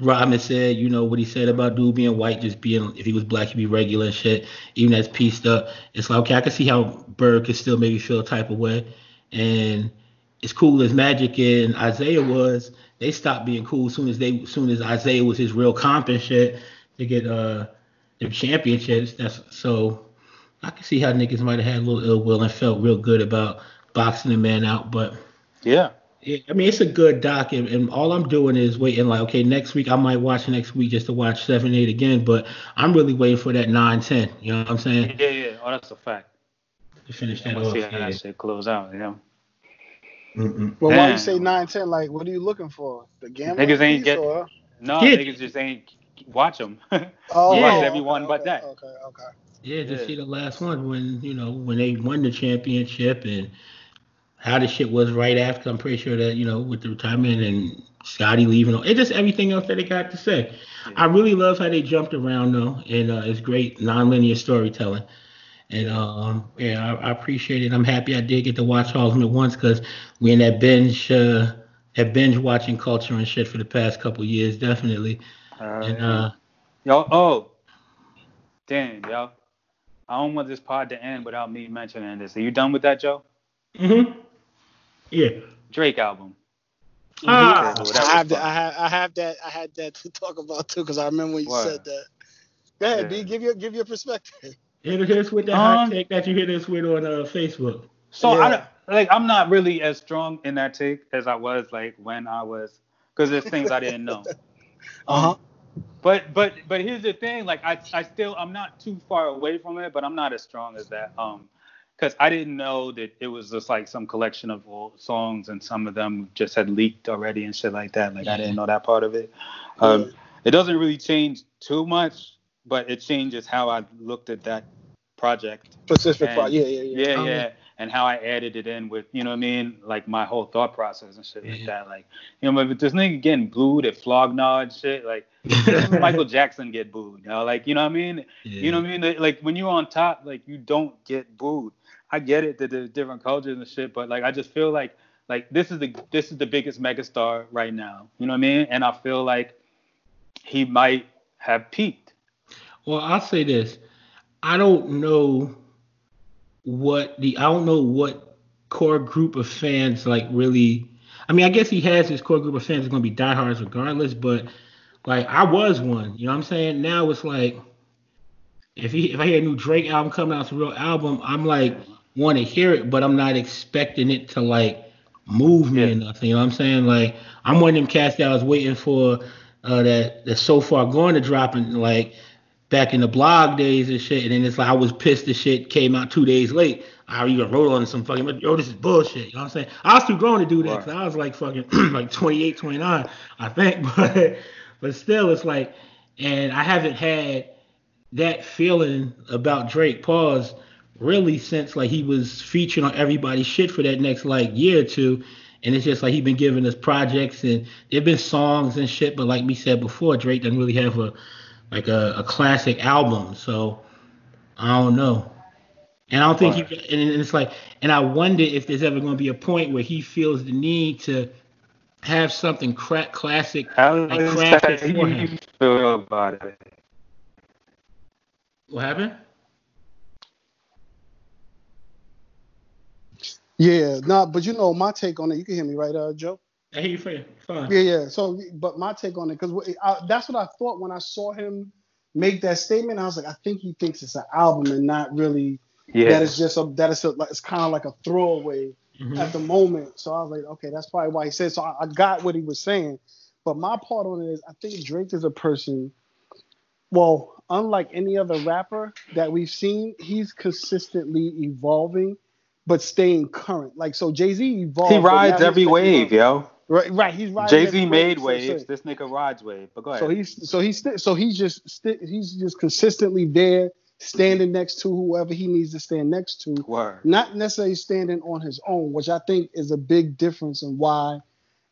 Rodman 0.00 0.40
said, 0.40 0.76
you 0.76 0.90
know, 0.90 1.04
what 1.04 1.18
he 1.20 1.24
said 1.24 1.48
about 1.48 1.76
dude 1.76 1.94
being 1.94 2.16
white, 2.16 2.40
just 2.40 2.60
being 2.60 2.92
if 2.96 3.06
he 3.06 3.12
was 3.12 3.24
black, 3.24 3.48
he'd 3.48 3.56
be 3.56 3.66
regular 3.66 4.06
and 4.06 4.14
shit. 4.14 4.46
Even 4.74 4.92
that's 4.92 5.08
pieced 5.08 5.46
up. 5.46 5.68
It's 5.94 6.10
like 6.10 6.18
okay, 6.20 6.34
I 6.34 6.40
can 6.40 6.50
see 6.50 6.66
how 6.66 7.04
Bird 7.16 7.46
could 7.46 7.56
still 7.56 7.76
maybe 7.76 8.00
feel 8.00 8.20
a 8.20 8.24
type 8.24 8.50
of 8.50 8.58
way, 8.58 8.84
and 9.30 9.90
as 10.44 10.52
cool 10.52 10.82
as 10.82 10.92
Magic 10.92 11.38
and 11.38 11.74
Isaiah 11.76 12.22
was, 12.22 12.70
they 12.98 13.10
stopped 13.10 13.46
being 13.46 13.64
cool 13.64 13.86
as 13.86 13.94
soon 13.94 14.08
as 14.08 14.18
they, 14.18 14.40
as 14.42 14.50
soon 14.50 14.68
as 14.70 14.80
Isaiah 14.80 15.24
was 15.24 15.38
his 15.38 15.52
real 15.52 15.72
comp 15.72 16.08
and 16.08 16.20
shit 16.20 16.60
to 16.98 17.06
get 17.06 17.26
uh 17.26 17.66
their 18.20 18.30
championships. 18.30 19.14
That's 19.14 19.40
so 19.50 20.06
I 20.62 20.70
can 20.70 20.84
see 20.84 21.00
how 21.00 21.12
niggas 21.12 21.40
might 21.40 21.58
have 21.58 21.66
had 21.72 21.82
a 21.82 21.84
little 21.84 22.04
ill 22.08 22.22
will 22.22 22.42
and 22.42 22.52
felt 22.52 22.80
real 22.80 22.96
good 22.98 23.20
about 23.20 23.60
boxing 23.94 24.30
the 24.30 24.36
man 24.36 24.64
out, 24.64 24.90
but 24.90 25.14
Yeah. 25.62 25.90
yeah, 26.22 26.38
I 26.48 26.52
mean 26.52 26.68
it's 26.68 26.80
a 26.80 26.86
good 26.86 27.20
doc, 27.20 27.52
and, 27.52 27.68
and 27.68 27.90
all 27.90 28.12
I'm 28.12 28.28
doing 28.28 28.56
is 28.56 28.78
waiting. 28.78 29.06
Like, 29.06 29.20
okay, 29.22 29.42
next 29.42 29.74
week 29.74 29.88
I 29.90 29.96
might 29.96 30.16
watch 30.20 30.48
next 30.48 30.74
week 30.74 30.90
just 30.90 31.06
to 31.06 31.12
watch 31.12 31.44
seven, 31.44 31.74
eight 31.74 31.88
again, 31.88 32.24
but 32.24 32.46
I'm 32.76 32.92
really 32.92 33.12
waiting 33.14 33.36
for 33.38 33.52
that 33.52 33.68
nine, 33.68 34.00
ten. 34.00 34.30
You 34.40 34.52
know 34.52 34.58
what 34.60 34.70
I'm 34.70 34.78
saying? 34.78 35.16
Yeah, 35.18 35.28
yeah. 35.28 35.50
Oh, 35.62 35.70
that's 35.70 35.90
a 35.90 35.96
fact. 35.96 36.28
To 37.06 37.12
finish 37.12 37.42
that 37.42 37.56
off. 37.56 37.72
see 37.72 37.82
how 37.82 37.90
Yeah. 37.90 38.10
that 38.10 38.18
shit 38.20 38.38
close 38.38 38.66
out. 38.66 38.92
You 38.92 38.98
know, 38.98 39.20
Mm-mm. 40.36 40.76
well, 40.80 40.90
why 40.90 40.96
Damn. 40.96 41.12
you 41.12 41.18
say 41.18 41.38
nine 41.38 41.66
ten? 41.66 41.88
Like, 41.88 42.10
what 42.10 42.26
are 42.26 42.30
you 42.30 42.40
looking 42.40 42.68
for? 42.68 43.06
The 43.20 43.30
gambling 43.30 43.68
Niggas 43.68 43.80
ain't 43.80 44.00
piece 44.00 44.04
get- 44.04 44.18
or? 44.18 44.46
no, 44.80 45.02
Yeah. 45.02 45.16
niggas 45.16 45.38
just 45.38 45.56
ain't 45.56 45.94
watch 46.26 46.58
them. 46.58 46.78
Oh, 47.30 47.54
Yeah. 47.54 47.60
Watch 47.62 47.84
everyone 47.84 48.22
okay, 48.24 48.28
but 48.28 48.40
okay, 48.40 48.50
that. 48.50 48.64
Okay, 48.64 48.94
okay. 49.06 49.22
Yeah, 49.62 49.82
just 49.84 50.02
Yeah. 50.02 50.06
see 50.08 50.16
the 50.16 50.24
last 50.24 50.60
one 50.60 50.88
when 50.88 51.20
you 51.22 51.34
know 51.34 51.50
when 51.52 51.78
they 51.78 51.96
won 51.96 52.22
the 52.22 52.30
championship 52.30 53.24
and 53.24 53.50
how 54.36 54.58
the 54.58 54.66
shit 54.68 54.90
was 54.90 55.10
right 55.12 55.38
after. 55.38 55.70
I'm 55.70 55.78
pretty 55.78 55.96
sure 55.96 56.16
that 56.16 56.34
you 56.36 56.44
know 56.44 56.60
with 56.60 56.82
the 56.82 56.90
retirement 56.90 57.42
and 57.42 57.82
Scottie 58.04 58.46
leaving, 58.46 58.74
and 58.74 58.96
just 58.96 59.12
everything 59.12 59.52
else 59.52 59.66
that 59.68 59.76
they 59.76 59.84
got 59.84 60.10
to 60.10 60.16
say. 60.16 60.52
I 60.96 61.06
really 61.06 61.34
love 61.34 61.58
how 61.58 61.68
they 61.70 61.80
jumped 61.80 62.12
around 62.12 62.52
though, 62.52 62.82
and 62.88 63.10
uh, 63.10 63.22
it's 63.24 63.40
great 63.40 63.78
nonlinear 63.78 64.36
storytelling. 64.36 65.02
And 65.70 65.88
um, 65.90 66.50
yeah, 66.58 66.94
I, 66.94 67.08
I 67.08 67.10
appreciate 67.10 67.62
it. 67.62 67.72
I'm 67.72 67.84
happy 67.84 68.14
I 68.16 68.20
did 68.20 68.42
get 68.44 68.56
to 68.56 68.64
watch 68.64 68.94
all 68.94 69.08
of 69.08 69.14
them 69.14 69.22
at 69.22 69.30
once 69.30 69.54
because 69.54 69.82
we 70.20 70.32
in 70.32 70.38
that 70.40 70.60
binge, 70.60 71.10
uh, 71.10 71.54
that 71.96 72.12
binge 72.12 72.36
watching 72.36 72.78
culture 72.78 73.14
and 73.14 73.26
shit 73.26 73.48
for 73.48 73.58
the 73.58 73.64
past 73.64 74.00
couple 74.00 74.24
years, 74.24 74.56
definitely. 74.56 75.20
And 75.80 76.00
uh, 76.00 76.30
yo, 76.84 77.06
oh, 77.10 77.52
damn, 78.66 79.02
yo. 79.08 79.30
I 80.08 80.18
don't 80.18 80.34
want 80.34 80.48
this 80.48 80.60
pod 80.60 80.90
to 80.90 81.02
end 81.02 81.24
without 81.24 81.50
me 81.50 81.66
mentioning 81.68 82.18
this. 82.18 82.36
Are 82.36 82.40
you 82.40 82.50
done 82.50 82.72
with 82.72 82.82
that, 82.82 83.00
Joe? 83.00 83.24
hmm 83.76 84.02
yeah. 85.10 85.30
Drake 85.72 85.98
album. 85.98 86.34
Ah, 87.26 87.74
Well, 87.78 87.92
I 87.96 88.16
have 88.18 88.28
that. 88.28 88.42
I 88.42 88.52
have, 88.52 88.74
I 88.78 88.88
have 88.88 89.14
that. 89.14 89.36
I 89.44 89.48
had 89.50 89.74
that 89.76 89.94
to 89.94 90.10
talk 90.10 90.38
about 90.38 90.68
too 90.68 90.82
because 90.82 90.98
I 90.98 91.06
remember 91.06 91.34
when 91.34 91.44
you 91.44 91.50
Word. 91.50 91.64
said 91.64 91.84
that. 91.84 92.04
Go 92.80 92.86
ahead, 92.86 93.02
Yeah. 93.02 93.08
B. 93.08 93.24
Give 93.24 93.42
your 93.42 93.54
give 93.54 93.74
your 93.74 93.84
perspective. 93.84 94.54
Hit 94.84 95.10
us 95.10 95.32
with 95.32 95.46
that 95.46 95.56
hot 95.56 95.86
Um, 95.86 95.90
take 95.90 96.08
that 96.10 96.26
you 96.26 96.34
hit 96.34 96.50
us 96.50 96.68
with 96.68 96.84
on 96.84 97.06
uh, 97.06 97.10
Facebook. 97.24 97.88
So 98.10 98.34
I 98.34 98.34
Yeah. 98.34 98.48
don't, 98.50 98.64
like 98.88 99.08
I'm 99.10 99.26
not 99.26 99.48
really 99.48 99.82
as 99.82 99.98
strong 99.98 100.38
in 100.44 100.54
that 100.56 100.74
take 100.74 101.00
as 101.12 101.26
I 101.26 101.34
was 101.34 101.72
like 101.72 101.94
when 101.96 102.26
I 102.28 102.42
was 102.42 102.80
because 103.14 103.30
there's 103.30 103.46
things 103.46 103.70
I 103.70 103.80
didn't 103.80 104.04
know. 104.04 104.24
Uh 105.08 105.20
huh. 105.20 105.34
But 106.02 106.34
but 106.34 106.54
but 106.68 106.82
here's 106.82 107.02
the 107.02 107.12
thing, 107.14 107.46
like 107.46 107.64
I 107.64 107.78
I 107.92 108.02
still 108.02 108.36
I'm 108.38 108.52
not 108.52 108.78
too 108.78 109.00
far 109.08 109.26
away 109.28 109.58
from 109.58 109.78
it, 109.78 109.92
but 109.92 110.04
I'm 110.04 110.14
not 110.14 110.32
as 110.34 110.42
strong 110.42 110.76
as 110.76 110.88
that. 110.88 111.12
Um, 111.18 111.48
because 111.96 112.16
I 112.20 112.28
didn't 112.30 112.56
know 112.56 112.92
that 112.92 113.14
it 113.20 113.28
was 113.28 113.50
just 113.50 113.68
like 113.70 113.88
some 113.88 114.06
collection 114.06 114.50
of 114.50 114.66
old 114.66 115.00
songs 115.00 115.48
and 115.48 115.62
some 115.62 115.86
of 115.86 115.94
them 115.94 116.30
just 116.34 116.54
had 116.54 116.68
leaked 116.70 117.08
already 117.08 117.44
and 117.44 117.54
shit 117.56 117.72
like 117.72 117.92
that. 117.92 118.14
Like 118.14 118.28
I 118.28 118.36
didn't 118.36 118.56
know 118.56 118.66
that 118.66 118.84
part 118.84 119.04
of 119.04 119.14
it. 119.14 119.32
Um, 119.80 120.12
it 120.44 120.50
doesn't 120.50 120.76
really 120.76 120.98
change 120.98 121.42
too 121.60 121.86
much, 121.86 122.33
but 122.66 122.90
it 122.90 123.00
changes 123.00 123.46
how 123.46 123.68
I 123.68 123.84
looked 123.98 124.30
at 124.30 124.42
that 124.44 124.64
project. 125.16 125.76
Specific 125.84 126.28
And- 126.30 126.38
Pro- 126.38 126.46
Yeah, 126.46 126.62
yeah, 126.62 126.82
yeah. 126.82 127.06
Yeah, 127.08 127.14
Oh, 127.14 127.24
yeah. 127.24 127.30
yeah. 127.30 127.50
And 127.76 127.90
how 127.90 128.06
I 128.06 128.16
added 128.18 128.54
it 128.54 128.68
in 128.68 128.88
with, 128.88 129.06
you 129.10 129.24
know 129.24 129.30
what 129.30 129.36
I 129.36 129.40
mean? 129.40 129.78
Like 129.82 130.06
my 130.06 130.24
whole 130.24 130.44
thought 130.44 130.74
process 130.74 131.16
and 131.16 131.26
shit 131.26 131.44
like 131.44 131.54
mm-hmm. 131.54 131.66
that. 131.66 131.88
Like, 131.88 132.06
you 132.40 132.52
know, 132.52 132.64
but 132.64 132.78
this 132.78 132.92
nigga 132.92 133.20
getting 133.20 133.48
booed 133.48 133.84
at 133.84 133.96
Flog 133.96 134.32
Gnaw 134.32 134.60
and 134.60 134.72
shit, 134.72 135.04
like 135.04 135.26
Michael 136.00 136.24
Jackson 136.24 136.70
get 136.70 136.92
booed. 136.92 137.22
You 137.24 137.30
know, 137.30 137.44
like, 137.44 137.66
you 137.66 137.74
know 137.74 137.82
what 137.82 137.90
I 137.90 137.94
mean? 137.94 138.24
You 138.44 138.70
know 138.70 138.80
what 138.80 138.90
I 138.90 138.98
mean? 138.98 139.20
Like 139.20 139.40
when 139.40 139.56
you're 139.56 139.70
on 139.70 139.88
top, 139.88 140.22
like 140.24 140.46
you 140.46 140.56
don't 140.56 141.02
get 141.04 141.36
booed. 141.36 141.72
I 142.12 142.20
get 142.20 142.44
it 142.44 142.58
that 142.58 142.70
there's 142.70 142.90
different 142.90 143.24
cultures 143.24 143.58
and 143.58 143.66
shit, 143.66 143.92
but 143.92 144.08
like 144.08 144.22
I 144.22 144.30
just 144.30 144.50
feel 144.50 144.70
like 144.70 144.96
like 145.28 145.50
this 145.50 145.72
is 145.72 145.80
the 145.80 145.96
this 146.12 146.30
is 146.30 146.38
the 146.38 146.46
biggest 146.46 146.80
megastar 146.80 147.46
right 147.50 147.74
now. 147.74 148.08
You 148.18 148.26
know 148.26 148.34
what 148.34 148.38
I 148.38 148.40
mean? 148.40 148.66
And 148.70 148.84
I 148.84 148.92
feel 148.92 149.24
like 149.24 149.58
he 150.44 150.64
might 150.64 151.06
have 151.38 151.70
peaked. 151.72 152.03
Well, 152.86 153.00
I'll 153.00 153.20
say 153.20 153.44
this. 153.44 153.78
I 154.42 154.56
don't 154.56 155.00
know 155.00 155.54
what 156.64 157.18
the 157.20 157.36
I 157.38 157.42
don't 157.42 157.64
know 157.66 157.82
what 157.82 158.36
core 158.68 158.98
group 158.98 159.36
of 159.36 159.46
fans 159.48 160.06
like 160.06 160.26
really 160.30 160.88
I 161.28 161.32
mean, 161.32 161.44
I 161.46 161.48
guess 161.50 161.68
he 161.70 161.80
has 161.82 162.08
his 162.08 162.20
core 162.20 162.40
group 162.40 162.54
of 162.54 162.64
fans 162.64 162.88
gonna 162.88 163.00
be 163.00 163.10
diehards 163.10 163.60
regardless, 163.60 164.14
but 164.14 164.46
like 165.06 165.26
I 165.28 165.44
was 165.44 165.80
one, 165.80 166.16
you 166.16 166.26
know 166.26 166.32
what 166.32 166.38
I'm 166.38 166.42
saying? 166.42 166.82
Now 166.82 167.10
it's 167.10 167.24
like 167.24 167.56
if 168.76 168.92
he 168.92 169.12
if 169.12 169.20
I 169.20 169.26
hear 169.26 169.38
a 169.38 169.42
new 169.42 169.56
Drake 169.56 169.88
album 169.90 170.12
coming 170.12 170.36
out, 170.36 170.42
it's 170.42 170.52
a 170.52 170.56
real 170.56 170.72
album, 170.72 171.20
I'm 171.22 171.44
like 171.44 171.76
want 172.16 172.38
to 172.38 172.44
hear 172.44 172.72
it, 172.72 172.90
but 172.90 173.02
I'm 173.02 173.16
not 173.16 173.36
expecting 173.36 174.10
it 174.10 174.28
to 174.30 174.40
like 174.40 174.82
move 175.26 175.72
me 175.72 175.84
Yeah. 175.84 175.92
or 175.92 175.94
nothing. 175.94 176.30
You 176.30 176.34
know 176.36 176.40
what 176.40 176.46
I'm 176.46 176.52
saying? 176.52 176.84
Like 176.86 177.16
I'm 177.44 177.60
one 177.60 177.70
of 177.70 177.74
them 177.76 177.86
cats 177.86 178.16
that 178.16 178.28
I 178.28 178.32
was 178.32 178.44
waiting 178.44 178.74
for 178.74 179.18
uh, 179.64 179.82
that 179.82 180.24
that's 180.24 180.40
So 180.40 180.60
Far 180.60 180.86
Gone 180.86 181.14
to 181.14 181.20
drop 181.20 181.54
and 181.54 181.80
like 181.80 182.14
back 182.74 182.92
in 182.92 183.00
the 183.00 183.06
blog 183.06 183.56
days 183.56 183.88
and 183.88 184.00
shit. 184.00 184.24
And 184.24 184.32
then 184.32 184.44
it's 184.44 184.58
like 184.58 184.66
I 184.66 184.72
was 184.72 184.90
pissed 184.90 185.26
the 185.26 185.32
shit 185.32 185.70
came 185.70 185.94
out 185.94 186.10
two 186.10 186.24
days 186.24 186.50
late. 186.50 186.84
I 187.06 187.24
even 187.28 187.48
wrote 187.48 187.70
on 187.70 187.86
some 187.86 188.04
fucking 188.04 188.40
yo, 188.40 188.56
this 188.56 188.66
is 188.66 188.72
bullshit. 188.72 189.28
You 189.28 189.34
know 189.34 189.42
what 189.42 189.44
I'm 189.44 189.50
saying? 189.50 189.66
I 189.84 189.94
was 189.94 190.04
too 190.04 190.18
grown 190.18 190.40
to 190.40 190.44
do 190.44 190.60
that 190.64 190.78
because 190.78 190.92
I 190.92 191.04
was 191.04 191.14
like 191.14 191.36
fucking 191.36 191.66
like 191.92 192.10
28, 192.10 192.56
29, 192.56 193.08
I 193.38 193.48
think. 193.48 193.86
But 193.96 194.38
but 194.80 194.94
still, 194.96 195.30
it's 195.30 195.44
like, 195.44 195.72
and 196.18 196.52
I 196.52 196.64
haven't 196.64 196.94
had 196.94 197.48
that 198.12 198.44
feeling 198.44 199.12
about 199.30 199.70
Drake 199.70 200.02
pause 200.02 200.52
really 200.98 201.38
since 201.38 201.76
like 201.76 201.90
he 201.90 202.02
was 202.02 202.42
featured 202.42 202.82
on 202.82 202.94
everybody's 202.96 203.46
shit 203.46 203.70
for 203.70 203.84
that 203.84 204.00
next 204.00 204.24
like 204.24 204.50
year 204.52 204.80
or 204.80 204.84
two. 204.84 205.22
And 205.62 205.76
it's 205.76 205.84
just 205.84 206.02
like 206.02 206.12
he 206.12 206.20
been 206.20 206.36
giving 206.36 206.66
us 206.66 206.74
projects 206.74 207.44
and 207.44 207.66
there've 207.90 208.04
been 208.04 208.18
songs 208.18 208.76
and 208.76 208.90
shit, 208.90 209.16
but 209.16 209.28
like 209.28 209.44
we 209.44 209.54
said 209.54 209.80
before, 209.80 210.16
Drake 210.16 210.42
doesn't 210.42 210.58
really 210.58 210.74
have 210.74 210.98
a 210.98 211.12
like 211.74 211.88
a, 211.88 212.14
a 212.16 212.22
classic 212.22 212.84
album. 212.84 213.34
So 213.34 213.80
I 214.56 214.78
don't 214.80 214.96
know. 214.96 215.30
And 216.10 216.22
I 216.22 216.26
don't 216.26 216.38
think 216.38 216.54
he 216.54 216.62
and 216.62 217.20
it's 217.20 217.34
like 217.34 217.50
and 217.82 217.90
I 217.90 217.98
wonder 217.98 218.44
if 218.44 218.66
there's 218.66 218.82
ever 218.82 219.00
gonna 219.00 219.16
be 219.16 219.28
a 219.28 219.34
point 219.34 219.72
where 219.72 219.82
he 219.82 220.00
feels 220.00 220.44
the 220.44 220.52
need 220.52 221.00
to 221.00 221.28
have 222.02 222.32
something 222.32 222.74
crack 222.74 223.12
classic 223.12 223.66
How 223.76 224.06
like 224.08 224.20
does 224.20 224.36
crafted 224.36 224.78
that 224.78 224.80
for 224.80 225.08
you 225.08 225.08
him. 225.08 225.38
feel 225.58 225.94
about 225.94 226.42
it? 226.44 226.60
What 228.68 228.84
happened? 228.84 229.14
Yeah, 233.58 234.00
nah, 234.04 234.26
but 234.26 234.44
you 234.46 234.52
know 234.52 234.74
my 234.74 234.92
take 234.92 235.20
on 235.20 235.32
it. 235.32 235.36
You 235.36 235.44
can 235.44 235.54
hear 235.54 235.64
me, 235.64 235.74
right, 235.74 235.94
uh, 235.94 236.12
Joe? 236.12 236.40
I 236.74 236.80
hear 236.80 236.90
you 236.90 236.98
fine. 236.98 237.24
Fine. 237.46 237.70
Yeah, 237.70 237.78
yeah. 237.80 238.08
So, 238.08 238.40
but 238.54 238.78
my 238.78 238.92
take 238.92 239.16
on 239.16 239.30
it, 239.30 239.38
because 239.38 239.74
that's 240.08 240.28
what 240.28 240.36
I 240.42 240.48
thought 240.58 240.80
when 240.80 240.90
I 240.90 240.98
saw 240.98 241.32
him 241.32 241.72
make 242.14 242.40
that 242.42 242.58
statement. 242.58 242.98
I 242.98 243.04
was 243.04 243.16
like, 243.16 243.26
I 243.26 243.34
think 243.44 243.60
he 243.60 243.74
thinks 243.78 244.02
it's 244.02 244.14
an 244.16 244.24
album 244.34 244.72
and 244.72 244.86
not 244.86 245.14
really 245.16 245.58
Yeah. 245.92 246.10
that 246.10 246.22
it's 246.22 246.36
just 246.36 246.56
a 246.56 246.64
that 246.76 246.90
it's 246.90 247.04
a, 247.04 247.10
it's 247.30 247.40
kind 247.40 247.62
of 247.62 247.72
like 247.72 247.84
a 247.84 247.92
throwaway 248.04 248.72
Mhm. 249.00 249.18
at 249.18 249.32
the 249.32 249.40
moment. 249.40 249.98
So 249.98 250.12
I 250.14 250.22
was 250.22 250.30
like, 250.30 250.44
okay, 250.52 250.70
that's 250.72 250.88
probably 250.88 251.10
why 251.12 251.24
he 251.24 251.30
said. 251.32 251.52
So 251.52 251.62
I, 251.62 251.74
I 251.82 251.86
got 251.86 252.22
what 252.22 252.34
he 252.36 252.40
was 252.42 252.60
saying, 252.60 253.00
but 253.44 253.56
my 253.56 253.76
part 253.76 254.06
on 254.06 254.22
it 254.22 254.30
is 254.32 254.42
I 254.48 254.52
think 254.62 254.84
Drake 254.84 255.12
is 255.12 255.24
a 255.24 255.30
person. 255.30 255.90
Well, 256.92 257.34
unlike 257.50 257.90
any 257.92 258.16
other 258.16 258.38
rapper 258.44 258.94
that 259.16 259.32
we've 259.32 259.50
seen, 259.50 259.94
he's 259.98 260.32
consistently 260.32 261.32
evolving, 261.38 262.16
but 262.66 262.82
staying 262.82 263.30
current. 263.30 263.76
Like 263.76 263.96
so, 263.96 264.12
Jay 264.12 264.32
Z 264.34 264.60
evolved. 264.62 264.92
he 264.92 264.98
rides 264.98 265.42
every 265.42 265.66
wave, 265.66 266.10
current. 266.10 266.12
yo. 266.12 266.50
Right, 266.68 266.90
right. 266.92 267.12
He's 267.14 267.30
riding. 267.30 267.50
Jay 267.64 267.70
Z 267.70 267.80
wave, 267.80 267.90
made 267.90 268.16
so- 268.18 268.22
so- 268.22 268.26
waves. 268.26 268.64
This 268.64 268.80
nigga 268.82 269.10
rides 269.10 269.42
wave. 269.42 269.68
But 269.74 269.84
go 269.84 269.90
ahead. 269.90 270.00
so 270.00 270.08
he's 270.08 270.50
so 270.50 270.60
he's 270.60 270.78
sti- 270.78 270.96
so 270.96 271.14
he's 271.14 271.36
just 271.36 271.68
sti- 271.68 271.98
he's 272.06 272.34
just 272.34 272.58
consistently 272.58 273.26
there, 273.26 273.70
standing 273.98 274.52
next 274.52 274.80
to 274.82 274.88
whoever 274.88 275.34
he 275.34 275.46
needs 275.46 275.72
to 275.72 275.80
stand 275.80 276.10
next 276.10 276.40
to, 276.42 276.54
Word. 276.66 277.00
not 277.04 277.36
necessarily 277.36 277.74
standing 277.74 278.20
on 278.22 278.40
his 278.40 278.60
own, 278.66 278.92
which 278.92 279.08
I 279.08 279.18
think 279.26 279.50
is 279.54 279.70
a 279.70 279.76
big 279.76 280.16
difference 280.16 280.62
in 280.62 280.78
why, 280.78 281.18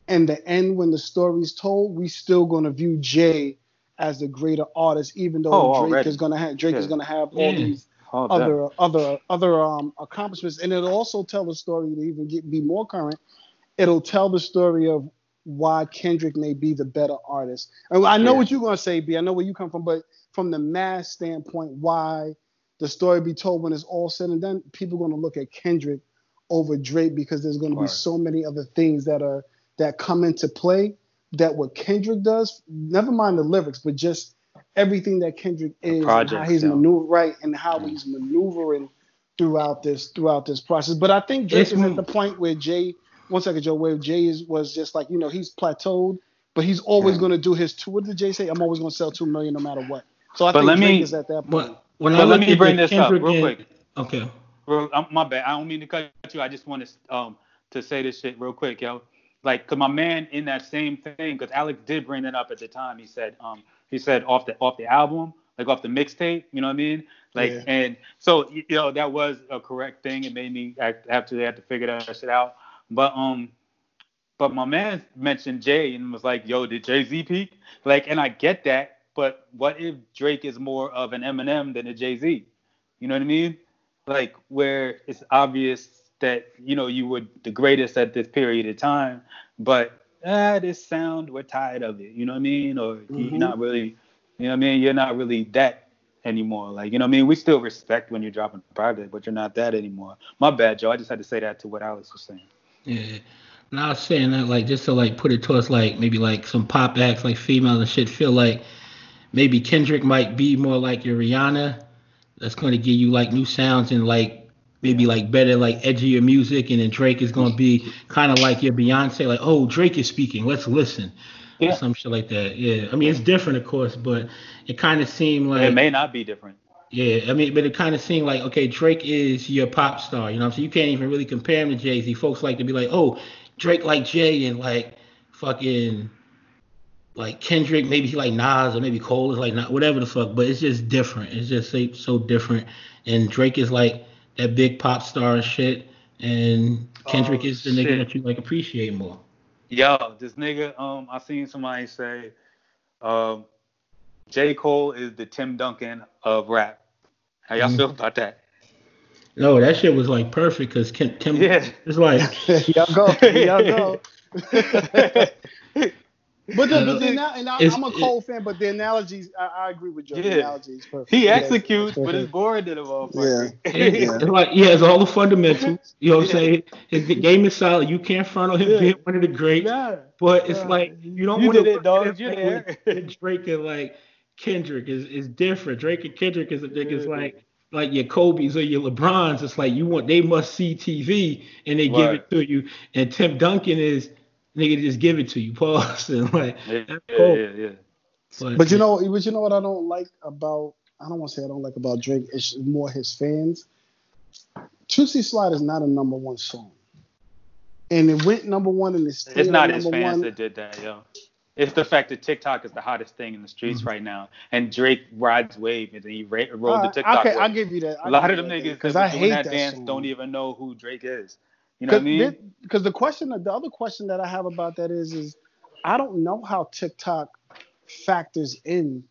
in 0.07 0.25
the 0.27 0.45
end, 0.47 0.77
when 0.77 0.91
the 0.91 0.97
story's 0.99 1.53
told, 1.53 1.95
we 1.95 2.07
still 2.07 2.45
gonna 2.45 2.71
view 2.71 2.97
Jay 2.97 3.57
as 3.99 4.19
the 4.19 4.27
greater 4.27 4.65
artist, 4.75 5.15
even 5.17 5.41
though 5.41 5.51
Oh, 5.53 5.81
Drake 5.81 5.91
already. 5.91 6.09
is 6.09 6.17
gonna 6.17 6.37
have 6.37 6.57
Drake 6.57 6.75
is 6.75 6.87
gonna 6.87 7.03
have 7.03 7.29
all 7.29 7.51
Yeah. 7.51 7.57
these 7.65 7.87
Hold 8.05 8.31
up. 8.31 8.41
other 8.41 8.67
other 8.77 9.19
other 9.29 9.63
um 9.63 9.91
accomplishments, 9.99 10.59
and 10.59 10.71
it'll 10.71 10.93
also 10.93 11.23
tell 11.23 11.45
the 11.45 11.55
story 11.55 11.93
to 11.95 12.01
even 12.01 12.27
get 12.27 12.47
be 12.49 12.61
more 12.61 12.85
current. 12.85 13.19
It'll 13.77 14.01
tell 14.01 14.29
the 14.29 14.39
story 14.39 14.89
of 14.89 15.09
why 15.45 15.85
Kendrick 15.85 16.37
may 16.37 16.53
be 16.53 16.73
the 16.73 16.85
better 16.85 17.15
artist. 17.27 17.69
And 17.91 18.05
I 18.05 18.17
know 18.17 18.31
Yeah. 18.31 18.37
what 18.37 18.51
you're 18.51 18.61
gonna 18.61 18.77
say, 18.77 18.99
B. 18.99 19.17
I 19.17 19.21
know 19.21 19.33
where 19.33 19.45
you 19.45 19.53
come 19.53 19.69
from, 19.69 19.83
but 19.83 20.03
from 20.31 20.51
the 20.51 20.59
mass 20.59 21.11
standpoint, 21.11 21.71
why 21.73 22.35
the 22.79 22.87
story 22.87 23.21
be 23.21 23.33
told 23.33 23.61
when 23.61 23.73
it's 23.73 23.83
all 23.83 24.09
said 24.09 24.29
and 24.29 24.41
done, 24.41 24.63
people 24.71 24.97
gonna 24.97 25.15
look 25.15 25.37
at 25.37 25.51
Kendrick 25.51 25.99
over 26.49 26.77
Drake 26.77 27.15
because 27.15 27.43
there's 27.43 27.57
gonna 27.57 27.79
be 27.79 27.87
so 27.87 28.17
many 28.17 28.45
other 28.45 28.63
things 28.75 29.05
that 29.05 29.21
are 29.21 29.43
that 29.77 29.97
come 29.97 30.23
into 30.23 30.47
play 30.47 30.95
that 31.33 31.55
what 31.55 31.75
Kendrick 31.75 32.21
does, 32.21 32.61
never 32.67 33.11
mind 33.11 33.37
the 33.37 33.43
lyrics, 33.43 33.79
but 33.79 33.95
just 33.95 34.35
everything 34.75 35.19
that 35.19 35.35
Kendrick 35.35 35.73
is, 35.81 36.05
and 36.05 36.29
how 36.29 36.43
he's 36.43 36.63
yeah. 36.63 36.69
maneuver 36.69 37.05
right, 37.05 37.35
and 37.41 37.55
how 37.55 37.79
he's 37.79 38.05
maneuvering 38.05 38.87
throughout 39.37 39.81
this 39.83 40.09
throughout 40.09 40.45
this 40.45 40.61
process. 40.61 40.95
But 40.95 41.11
I 41.11 41.19
think 41.21 41.49
Drake 41.49 41.63
It's 41.63 41.71
is 41.71 41.81
at 41.81 41.95
the 41.95 42.03
point 42.03 42.39
where 42.39 42.53
Jay, 42.55 42.93
one 43.29 43.41
second, 43.41 43.61
Joe, 43.61 43.73
where 43.73 43.97
Jay 43.97 44.25
is 44.25 44.43
was 44.43 44.73
just 44.73 44.95
like 44.95 45.09
you 45.09 45.17
know 45.17 45.29
he's 45.29 45.53
plateaued, 45.53 46.17
but 46.53 46.63
he's 46.65 46.79
always 46.81 47.15
Yeah. 47.15 47.19
going 47.21 47.31
to 47.31 47.37
do 47.37 47.53
his 47.53 47.73
two. 47.73 47.91
What 47.91 48.03
did 48.03 48.17
Jay 48.17 48.31
say? 48.31 48.47
I'm 48.47 48.61
always 48.61 48.79
going 48.79 48.91
to 48.91 48.95
sell 48.95 49.11
two 49.11 49.25
million 49.25 49.53
no 49.53 49.59
matter 49.59 49.81
what. 49.83 50.03
So 50.35 50.45
I 50.45 50.51
But 50.51 50.59
think 50.61 50.67
let 50.67 50.77
Drake 50.77 50.89
me- 50.89 51.01
is 51.01 51.13
at 51.13 51.27
that 51.27 51.43
point. 51.49 51.51
But 51.51 51.83
But 51.99 52.27
let 52.27 52.39
me 52.39 52.55
bring 52.55 52.75
the 52.75 52.83
this 52.83 52.91
up 52.93 53.09
Kendrick 53.09 53.23
real 53.23 53.45
and- 53.45 53.57
quick. 53.57 53.67
Okay. 53.97 54.31
Bro, 54.65 54.89
I'm, 54.93 55.05
my 55.11 55.23
bad. 55.25 55.43
I 55.45 55.51
don't 55.51 55.67
mean 55.67 55.81
to 55.81 55.87
cut 55.87 56.11
you. 56.31 56.41
I 56.41 56.47
just 56.47 56.67
want 56.67 56.85
to 56.85 57.15
um 57.15 57.37
to 57.71 57.81
say 57.81 58.01
this 58.01 58.19
shit 58.19 58.39
real 58.39 58.53
quick, 58.53 58.81
yo. 58.81 59.01
Like, 59.43 59.67
cause 59.67 59.77
my 59.77 59.87
man 59.89 60.27
in 60.31 60.45
that 60.45 60.65
same 60.65 60.95
thing, 60.97 61.37
cause 61.37 61.49
Alex 61.51 61.79
did 61.85 62.05
bring 62.07 62.23
that 62.23 62.33
up 62.33 62.47
at 62.49 62.59
the 62.59 62.67
time. 62.67 62.97
He 62.97 63.05
said, 63.05 63.35
um, 63.41 63.61
he 63.91 63.97
said 63.99 64.23
off 64.23 64.45
the 64.45 64.55
off 64.61 64.77
the 64.77 64.85
album, 64.85 65.33
like 65.57 65.67
off 65.67 65.81
the 65.81 65.89
mixtape. 65.89 66.45
You 66.53 66.61
know 66.61 66.67
what 66.67 66.73
I 66.73 66.77
mean? 66.77 67.03
Like, 67.35 67.51
Yeah. 67.51 67.63
and 67.67 67.97
so 68.19 68.49
you 68.49 68.63
know 68.69 68.89
that 68.91 69.11
was 69.11 69.37
a 69.49 69.59
correct 69.59 70.01
thing. 70.01 70.23
It 70.23 70.33
made 70.33 70.53
me 70.53 70.75
act, 70.79 71.07
have 71.09 71.25
to 71.27 71.37
have 71.39 71.55
to 71.55 71.61
figure 71.63 71.87
that 71.87 72.03
shit 72.15 72.29
out. 72.29 72.55
But 72.91 73.13
um, 73.15 73.49
but 74.37 74.53
my 74.53 74.65
man 74.65 75.03
mentioned 75.15 75.61
Jay 75.61 75.95
and 75.95 76.11
was 76.11 76.23
like, 76.23 76.47
"Yo, 76.47 76.65
did 76.65 76.83
Jay 76.83 77.03
Z 77.03 77.23
peak?" 77.23 77.59
Like, 77.85 78.07
and 78.09 78.19
I 78.19 78.29
get 78.29 78.63
that, 78.65 78.99
but 79.15 79.47
what 79.53 79.79
if 79.79 79.95
Drake 80.15 80.45
is 80.45 80.59
more 80.59 80.91
of 80.91 81.13
an 81.13 81.21
Eminem 81.21 81.73
than 81.73 81.87
a 81.87 81.93
Jay 81.93 82.17
Z? 82.17 82.45
You 82.99 83.07
know 83.07 83.15
what 83.15 83.21
I 83.21 83.25
mean? 83.25 83.57
Like, 84.07 84.35
where 84.49 85.01
it's 85.07 85.23
obvious 85.31 85.89
that 86.19 86.47
you 86.59 86.75
know 86.75 86.87
you 86.87 87.07
were 87.07 87.21
the 87.43 87.51
greatest 87.51 87.97
at 87.97 88.13
this 88.13 88.27
period 88.27 88.65
of 88.67 88.77
time, 88.77 89.21
but 89.59 89.91
ah, 90.25 90.59
this 90.59 90.85
sound 90.85 91.29
we're 91.29 91.43
tired 91.43 91.83
of 91.83 91.99
it. 92.01 92.11
You 92.13 92.25
know 92.25 92.33
what 92.33 92.37
I 92.37 92.41
mean? 92.41 92.77
Or 92.79 92.99
Mhm. 93.09 93.31
you're 93.31 93.39
not 93.39 93.59
really, 93.59 93.97
you 94.37 94.45
know 94.45 94.49
what 94.49 94.53
I 94.53 94.57
mean? 94.57 94.81
You're 94.81 94.93
not 94.93 95.17
really 95.17 95.45
that 95.53 95.89
anymore. 96.25 96.71
Like, 96.71 96.91
you 96.93 96.99
know 96.99 97.05
what 97.05 97.09
I 97.09 97.11
mean? 97.11 97.27
We 97.27 97.35
still 97.35 97.61
respect 97.61 98.11
when 98.11 98.21
you're 98.23 98.31
dropping 98.31 98.61
private, 98.75 99.11
but 99.11 99.25
you're 99.25 99.33
not 99.33 99.55
that 99.55 99.75
anymore. 99.75 100.17
My 100.39 100.51
bad, 100.51 100.79
Joe. 100.79 100.91
I 100.91 100.97
just 100.97 101.09
had 101.09 101.19
to 101.19 101.23
say 101.25 101.39
that 101.41 101.59
to 101.61 101.67
what 101.67 101.81
Alex 101.81 102.11
was 102.13 102.21
saying. 102.23 102.47
Yeah. 102.85 103.17
And 103.71 103.79
I 103.79 103.89
was 103.89 103.99
saying 103.99 104.31
that 104.31 104.47
like 104.47 104.67
just 104.67 104.85
to 104.85 104.93
like 104.93 105.17
put 105.17 105.31
it 105.31 105.41
towards 105.41 105.69
like 105.69 105.97
maybe 105.97 106.17
like 106.19 106.45
some 106.45 106.67
pop 106.67 106.97
acts 106.97 107.23
like 107.23 107.37
females 107.37 107.79
and 107.79 107.89
shit 107.89 108.07
feel 108.07 108.31
like 108.31 108.61
maybe 109.31 109.59
Kendrick 109.59 110.03
might 110.03 110.37
be 110.37 110.55
more 110.55 110.77
like 110.77 111.03
your 111.03 111.17
Rihanna 111.17 111.83
that's 112.37 112.55
going 112.55 112.71
to 112.71 112.77
give 112.77 112.93
you 112.95 113.09
like 113.09 113.31
new 113.31 113.45
sounds 113.45 113.91
and 113.91 114.05
like 114.05 114.47
maybe 114.83 115.05
like 115.05 115.31
better 115.31 115.55
like 115.55 115.81
edgier 115.81 116.21
music 116.21 116.69
and 116.69 116.79
then 116.81 116.89
Drake 116.91 117.21
is 117.21 117.31
going 117.31 117.49
to 117.51 117.57
be 117.57 117.91
kind 118.09 118.31
of 118.31 118.39
like 118.39 118.61
your 118.61 118.73
Beyonce 118.73 119.27
like 119.27 119.39
oh 119.41 119.65
Drake 119.65 119.97
is 119.97 120.07
speaking 120.07 120.45
let's 120.45 120.67
listen 120.67 121.11
Yeah. 121.59 121.73
some 121.73 121.93
shit 121.95 122.11
like 122.11 122.27
that 122.29 122.57
yeah 122.57 122.89
I 122.91 122.95
mean 122.95 123.09
it's 123.09 123.19
different 123.21 123.57
of 123.57 123.65
course 123.65 123.95
but 123.95 124.27
it 124.67 124.77
kind 124.77 125.01
of 125.01 125.09
seemed 125.09 125.47
like 125.49 125.61
it 125.61 125.73
may 125.73 125.89
not 125.89 126.11
be 126.13 126.23
different. 126.23 126.57
Yeah, 126.93 127.21
I 127.27 127.33
mean, 127.33 127.55
but 127.55 127.65
it 127.65 127.73
kind 127.73 127.95
of 127.95 128.01
seemed 128.01 128.27
like 128.27 128.41
okay, 128.41 128.67
Drake 128.67 129.03
is 129.03 129.49
your 129.49 129.65
pop 129.65 129.99
star, 129.99 130.29
you 130.29 130.37
know. 130.37 130.45
what 130.45 130.51
I'm 130.51 130.57
saying 130.57 130.65
you 130.65 130.69
can't 130.69 130.89
even 130.89 131.09
really 131.09 131.25
compare 131.25 131.63
him 131.63 131.69
to 131.69 131.75
Jay 131.75 131.99
Z. 132.01 132.13
Folks 132.13 132.43
like 132.43 132.59
to 132.59 132.63
be 132.63 132.71
like, 132.71 132.89
oh, 132.91 133.19
Drake 133.57 133.83
like 133.83 134.05
Jay 134.05 134.45
and 134.45 134.59
like 134.59 134.95
fucking 135.31 136.07
like 137.15 137.41
Kendrick, 137.41 137.87
maybe 137.87 138.05
he 138.05 138.15
like 138.15 138.33
Nas 138.33 138.75
or 138.75 138.79
maybe 138.79 138.99
Cole 138.99 139.31
is 139.31 139.39
like 139.39 139.55
not 139.55 139.71
whatever 139.71 139.99
the 139.99 140.05
fuck. 140.05 140.35
But 140.35 140.45
it's 140.45 140.59
just 140.59 140.87
different. 140.87 141.33
It's 141.33 141.49
just 141.49 141.71
so, 141.71 141.91
so 141.93 142.19
different. 142.19 142.67
And 143.07 143.27
Drake 143.27 143.57
is 143.57 143.71
like 143.71 144.05
that 144.37 144.53
big 144.53 144.77
pop 144.77 145.01
star 145.01 145.33
and 145.33 145.43
shit, 145.43 145.87
and 146.19 146.87
Kendrick 147.07 147.41
Oh, 147.43 147.47
is 147.47 147.63
the 147.63 147.71
nigga 147.71 147.97
that 147.97 148.13
you 148.13 148.21
like 148.21 148.37
appreciate 148.37 148.93
more. 148.93 149.19
Yo, 149.69 150.15
this 150.19 150.33
nigga, 150.33 150.79
um, 150.79 151.07
I 151.11 151.17
seen 151.17 151.47
somebody 151.47 151.87
say, 151.87 152.33
um, 153.01 153.45
J. 154.29 154.53
Cole 154.53 154.91
is 154.91 155.15
the 155.15 155.25
Tim 155.25 155.57
Duncan 155.57 156.03
of 156.21 156.49
rap. 156.49 156.82
How 157.47 157.55
y'all 157.55 157.69
Mhm. 157.69 157.77
feel 157.77 157.89
about 157.89 158.15
that? 158.15 158.39
No, 159.35 159.59
that 159.59 159.77
shit 159.77 159.93
was 159.93 160.07
like 160.07 160.31
perfect 160.31 160.73
because 160.73 160.91
Kim, 160.91 161.17
Kim 161.17 161.35
Yeah. 161.37 161.65
it's 161.85 161.97
like 161.97 162.21
y'all 162.75 162.85
go, 162.93 163.27
y'all 163.27 163.63
go. 163.63 164.01
But 166.55 166.69
the, 166.69 166.85
but 166.85 166.99
the, 166.99 167.07
Uh, 167.21 167.33
and 167.37 167.49
I, 167.49 167.57
I'm 167.57 167.83
a 167.83 167.91
Cole 167.91 168.21
fan, 168.21 168.43
but 168.43 168.59
the 168.59 168.67
analogies, 168.69 169.31
I, 169.39 169.45
I 169.45 169.69
agree 169.71 169.89
with 169.91 170.09
you. 170.09 170.17
The 170.17 170.27
Yeah. 170.29 170.35
analogy 170.41 170.73
is 170.73 170.85
perfect. 170.85 171.11
He 171.11 171.25
Yeah, 171.25 171.35
executes, 171.35 171.97
but 171.97 172.15
it's 172.15 172.29
perfect. 172.29 172.31
boring 172.31 172.65
to 172.65 172.75
the 172.75 172.81
motherfucker. 172.83 173.53
Yeah. 173.65 173.81
it's 173.85 174.25
like 174.25 174.49
he 174.49 174.61
has 174.61 174.81
all 174.83 174.99
the 174.99 175.05
fundamentals. 175.05 175.95
You 175.99 176.11
know 176.11 176.17
what 176.17 176.25
I'm 176.25 176.31
saying? 176.31 176.63
His 176.89 177.05
game 177.05 177.45
is 177.45 177.55
solid. 177.55 177.89
You 177.89 177.97
can't 177.97 178.27
front 178.27 178.51
on 178.51 178.59
him 178.59 178.69
Yeah. 178.71 178.79
being 178.79 178.95
one 179.03 179.15
of 179.15 179.21
the 179.21 179.27
greats. 179.29 179.67
Yeah. 179.67 179.95
But 180.19 180.49
it's 180.49 180.59
Yeah. 180.59 180.67
like 180.67 180.97
you 181.01 181.25
don't 181.25 181.41
You 181.41 181.47
want 181.47 181.57
to 181.59 181.63
did 181.63 181.77
it, 181.77 181.83
dog. 181.83 182.19
You 182.19 182.27
like 182.27 182.35
there. 182.85 183.07
Drake 183.21 183.47
and 183.47 183.63
like 183.65 183.95
Kendrick 184.37 184.87
is, 184.89 185.05
is 185.05 185.27
different. 185.27 185.79
Drake 185.79 186.05
and 186.05 186.15
Kendrick 186.15 186.51
is 186.51 186.63
is 186.63 186.71
Yeah. 186.73 186.83
Mm-hmm. 186.85 187.09
like 187.09 187.45
like 187.71 187.91
your 187.91 188.03
Kobe's 188.03 188.55
or 188.55 188.61
your 188.61 188.81
LeBrons. 188.89 189.41
It's 189.41 189.57
like 189.57 189.73
you 189.73 189.85
want 189.85 190.07
they 190.07 190.21
must 190.21 190.53
see 190.53 190.75
TV 190.75 191.43
and 191.65 191.79
they 191.79 191.89
give 191.89 192.11
it 192.11 192.29
to 192.29 192.47
you. 192.47 192.67
And 192.93 193.11
Tim 193.11 193.37
Duncan 193.37 193.77
is 193.79 194.09
nigga 194.55 194.79
just 194.81 194.99
give 194.99 195.19
it 195.19 195.29
to 195.29 195.39
you. 195.39 195.53
Pause 195.55 196.09
and 196.09 196.33
like 196.33 196.57
Yeah, 196.67 196.83
that's 196.87 197.01
yeah, 197.09 197.17
cool. 197.17 197.37
yeah, 197.37 197.49
yeah. 197.55 197.69
But, 198.39 198.57
But 198.57 198.71
you 198.71 198.77
know, 198.77 198.97
but 199.11 199.25
you 199.25 199.31
know 199.31 199.41
what 199.41 199.53
I 199.53 199.59
don't 199.59 199.87
like 199.87 200.07
about 200.21 200.73
I 200.99 201.09
don't 201.09 201.19
want 201.19 201.31
to 201.31 201.39
say 201.41 201.45
I 201.45 201.47
don't 201.47 201.61
like 201.61 201.75
about 201.75 202.01
Drake. 202.01 202.23
It's 202.31 202.55
more 202.57 202.89
his 202.89 203.13
fans. 203.15 203.65
Toosie 204.87 205.23
Slide 205.23 205.51
is 205.53 205.61
not 205.61 205.81
a 205.81 205.87
number 205.87 206.15
one 206.15 206.37
song, 206.37 206.71
and 207.89 208.09
it 208.09 208.25
went 208.25 208.45
number 208.45 208.69
one 208.69 208.95
in 208.95 209.03
the 209.03 209.11
still 209.13 209.37
It's 209.37 209.49
not 209.49 209.69
his 209.71 209.87
fans 209.87 210.03
one. 210.03 210.21
that 210.21 210.35
did 210.35 210.55
that, 210.55 210.81
yo. 210.81 210.99
It's 211.55 211.73
the 211.73 211.85
fact 211.85 212.09
that 212.09 212.23
TikTok 212.23 212.65
is 212.65 212.71
the 212.71 212.81
hottest 212.81 213.15
thing 213.15 213.35
in 213.35 213.41
the 213.43 213.47
streets 213.47 213.81
Mm-hmm. 213.81 213.89
right 213.89 214.01
now, 214.03 214.29
and 214.51 214.71
Drake 214.71 215.01
rides 215.13 215.57
wave 215.57 215.93
and 215.93 216.03
he 216.03 216.23
ra- 216.23 216.45
rolled 216.53 216.83
the 216.83 216.89
TikTok. 216.89 217.19
okay, 217.19 217.29
wave. 217.35 217.39
I'll 217.39 217.53
give 217.53 217.71
you 217.71 217.79
that. 217.81 217.97
a 218.03 218.09
lot 218.09 218.31
of 218.31 218.37
them 218.37 218.47
niggas 218.47 218.73
because 218.73 218.93
that 218.95 219.03
I 219.03 219.07
hate 219.09 219.29
that 219.29 219.45
that 219.45 219.51
dance 219.51 219.79
don't 219.79 220.05
even 220.05 220.31
know 220.31 220.53
who 220.53 220.73
Drake 220.73 221.01
is. 221.03 221.37
You 221.79 221.87
know 221.87 221.93
what 221.93 222.01
I 222.01 222.05
mean? 222.05 222.53
Because 222.61 222.81
the 222.83 222.91
question, 222.91 223.29
the 223.29 223.51
other 223.51 223.69
question 223.69 224.07
that 224.07 224.19
I 224.19 224.27
have 224.27 224.45
about 224.45 224.75
that 224.77 224.89
is, 224.89 225.13
is 225.13 225.35
I 225.83 225.97
don't 225.97 226.23
know 226.23 226.41
how 226.43 226.69
TikTok 226.71 227.29
factors 228.05 228.57
in, 228.65 229.03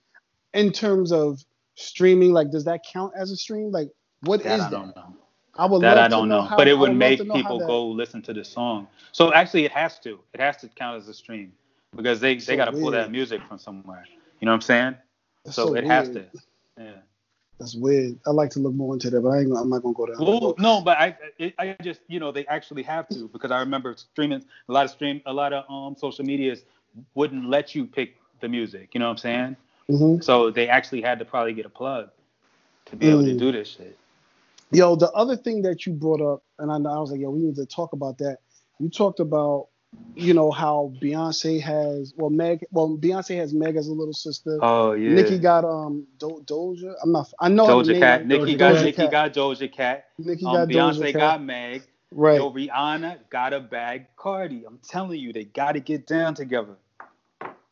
in 0.55 0.73
terms 0.73 1.13
of 1.13 1.45
streaming. 1.77 2.33
Like, 2.33 2.51
does 2.51 2.65
that 2.65 2.81
count 2.91 3.13
as 3.17 3.31
a 3.31 3.37
stream? 3.37 3.71
Like, 3.71 3.91
what 4.23 4.41
is 4.41 4.47
that 4.47 4.57
that? 4.59 4.67
I 4.67 4.71
don't 4.71 4.97
know. 4.97 5.17
I 5.55 5.67
would 5.67 5.83
That 5.83 5.97
love 5.97 6.05
I 6.05 6.09
don't 6.09 6.23
to 6.23 6.29
know, 6.35 6.43
how- 6.43 6.57
but 6.57 6.67
I 6.67 6.71
it 6.71 6.75
would 6.79 6.89
love 6.91 6.97
make 6.97 7.25
know 7.27 7.35
people 7.35 7.59
that- 7.59 7.67
go 7.67 7.87
listen 7.89 8.23
to 8.23 8.33
the 8.33 8.45
song. 8.45 8.89
So 9.13 9.33
actually, 9.35 9.67
it 9.67 9.73
has 9.73 9.99
to. 10.01 10.19
It 10.33 10.41
has 10.41 10.57
to 10.59 10.69
count 10.69 10.97
as 10.97 11.09
a 11.09 11.15
stream 11.15 11.53
because 11.97 12.21
they 12.21 12.39
So 12.39 12.53
they 12.53 12.57
got 12.57 12.67
to 12.67 12.73
pull 12.73 12.91
that 12.93 13.11
music 13.11 13.43
from 13.49 13.59
somewhere. 13.59 14.05
You 14.41 14.47
know 14.47 14.53
what 14.53 14.57
I'm 14.57 14.61
saying? 14.63 14.97
That's 15.45 15.57
So, 15.57 15.69
so 15.69 15.75
it 15.75 15.85
has 15.85 16.09
to. 16.11 16.25
Yeah. 16.79 16.91
That's 17.59 17.77
weird. 17.77 18.19
I 18.27 18.31
like 18.31 18.51
to 18.51 18.59
look 18.59 18.75
more 18.75 18.95
into 18.95 19.09
that, 19.11 19.21
but 19.21 19.29
I 19.29 19.41
ain't, 19.41 19.57
I'm 19.57 19.69
not 19.71 19.83
gonna 19.83 19.95
go 19.95 20.07
down. 20.07 20.17
Well, 20.19 20.55
no, 20.59 20.81
but 20.81 20.99
I, 20.99 21.17
I, 21.39 21.55
I 21.59 21.77
just, 21.83 22.01
you 22.09 22.19
know, 22.19 22.33
they 22.33 22.45
actually 22.47 22.83
have 22.83 23.09
to 23.11 23.29
because 23.29 23.51
I 23.53 23.61
remember 23.61 23.95
streaming 23.97 24.43
a 24.69 24.73
lot 24.73 24.85
of 24.85 24.91
stream, 24.91 25.23
a 25.27 25.33
lot 25.33 25.53
of 25.53 25.65
um 25.71 25.95
social 25.97 26.25
medias 26.25 26.63
wouldn't 27.15 27.49
let 27.49 27.75
you 27.75 27.87
pick 27.87 28.17
the 28.41 28.49
music. 28.49 28.91
You 28.95 28.99
know 29.01 29.07
what 29.07 29.13
I'm 29.13 29.19
saying? 29.19 29.57
Mhm. 29.89 30.25
So 30.25 30.51
they 30.51 30.69
actually 30.69 31.03
had 31.03 31.19
to 31.21 31.25
probably 31.25 31.53
get 31.53 31.65
a 31.65 31.69
plug 31.71 32.11
to 32.87 32.97
be 32.97 33.09
able 33.09 33.23
to 33.23 33.31
Mm. 33.35 33.39
do 33.39 33.53
this 33.53 33.69
shit. 33.69 33.97
Yo, 34.73 34.97
the 34.97 35.11
other 35.13 35.37
thing 35.37 35.63
that 35.63 35.87
you 35.87 35.93
brought 35.93 36.21
up, 36.21 36.43
and 36.59 36.73
I, 36.73 36.77
I 36.77 36.99
was 36.99 37.13
like, 37.13 37.21
yo, 37.21 37.31
we 37.31 37.41
need 37.41 37.57
to 37.57 37.67
talk 37.67 37.93
about 37.93 38.19
that. 38.19 38.39
You 38.81 38.89
talked 38.89 39.21
about, 39.21 39.69
you 40.15 40.35
know, 40.35 40.51
how 40.51 40.93
Beyonce 41.03 41.61
has, 41.61 42.13
well, 42.17 42.31
Meg, 42.31 42.65
well, 42.71 42.97
Beyonce 42.97 43.37
has 43.37 43.53
Meg 43.55 43.77
as 43.77 43.89
a 43.89 43.93
little 43.93 44.13
sister. 44.15 44.59
Oh 44.63 44.93
yeah. 44.93 45.15
Nicki 45.15 45.39
got 45.39 45.65
um 45.65 46.07
Do- 46.19 46.43
Doja. 46.47 46.95
I'm 47.03 47.13
not. 47.13 47.33
I 47.41 47.49
know 47.49 47.67
her 47.67 47.73
Doja 47.73 47.93
name. 47.93 48.01
Cat. 48.01 48.27
Nicki 48.27 48.55
Doja 48.55 48.59
got 48.59 48.75
Cat. 48.75 48.85
Nicki 48.85 49.07
got 49.09 49.33
Doja 49.35 49.73
Cat. 49.73 50.05
Nicki 50.19 50.45
Um, 50.45 50.53
got 50.55 50.69
Beyonce 50.69 50.99
Doja 50.99 51.05
Cat. 51.13 51.15
got 51.15 51.43
Meg. 51.43 51.83
right. 52.11 52.37
Yo, 52.37 52.51
Rihanna 52.53 53.19
got 53.31 53.53
a 53.53 53.61
bag 53.61 54.07
Cardi. 54.17 54.65
I'm 54.67 54.79
telling 54.87 55.19
you, 55.19 55.33
they 55.33 55.45
got 55.45 55.73
to 55.73 55.81
get 55.81 56.07
down 56.07 56.35
together. 56.35 56.77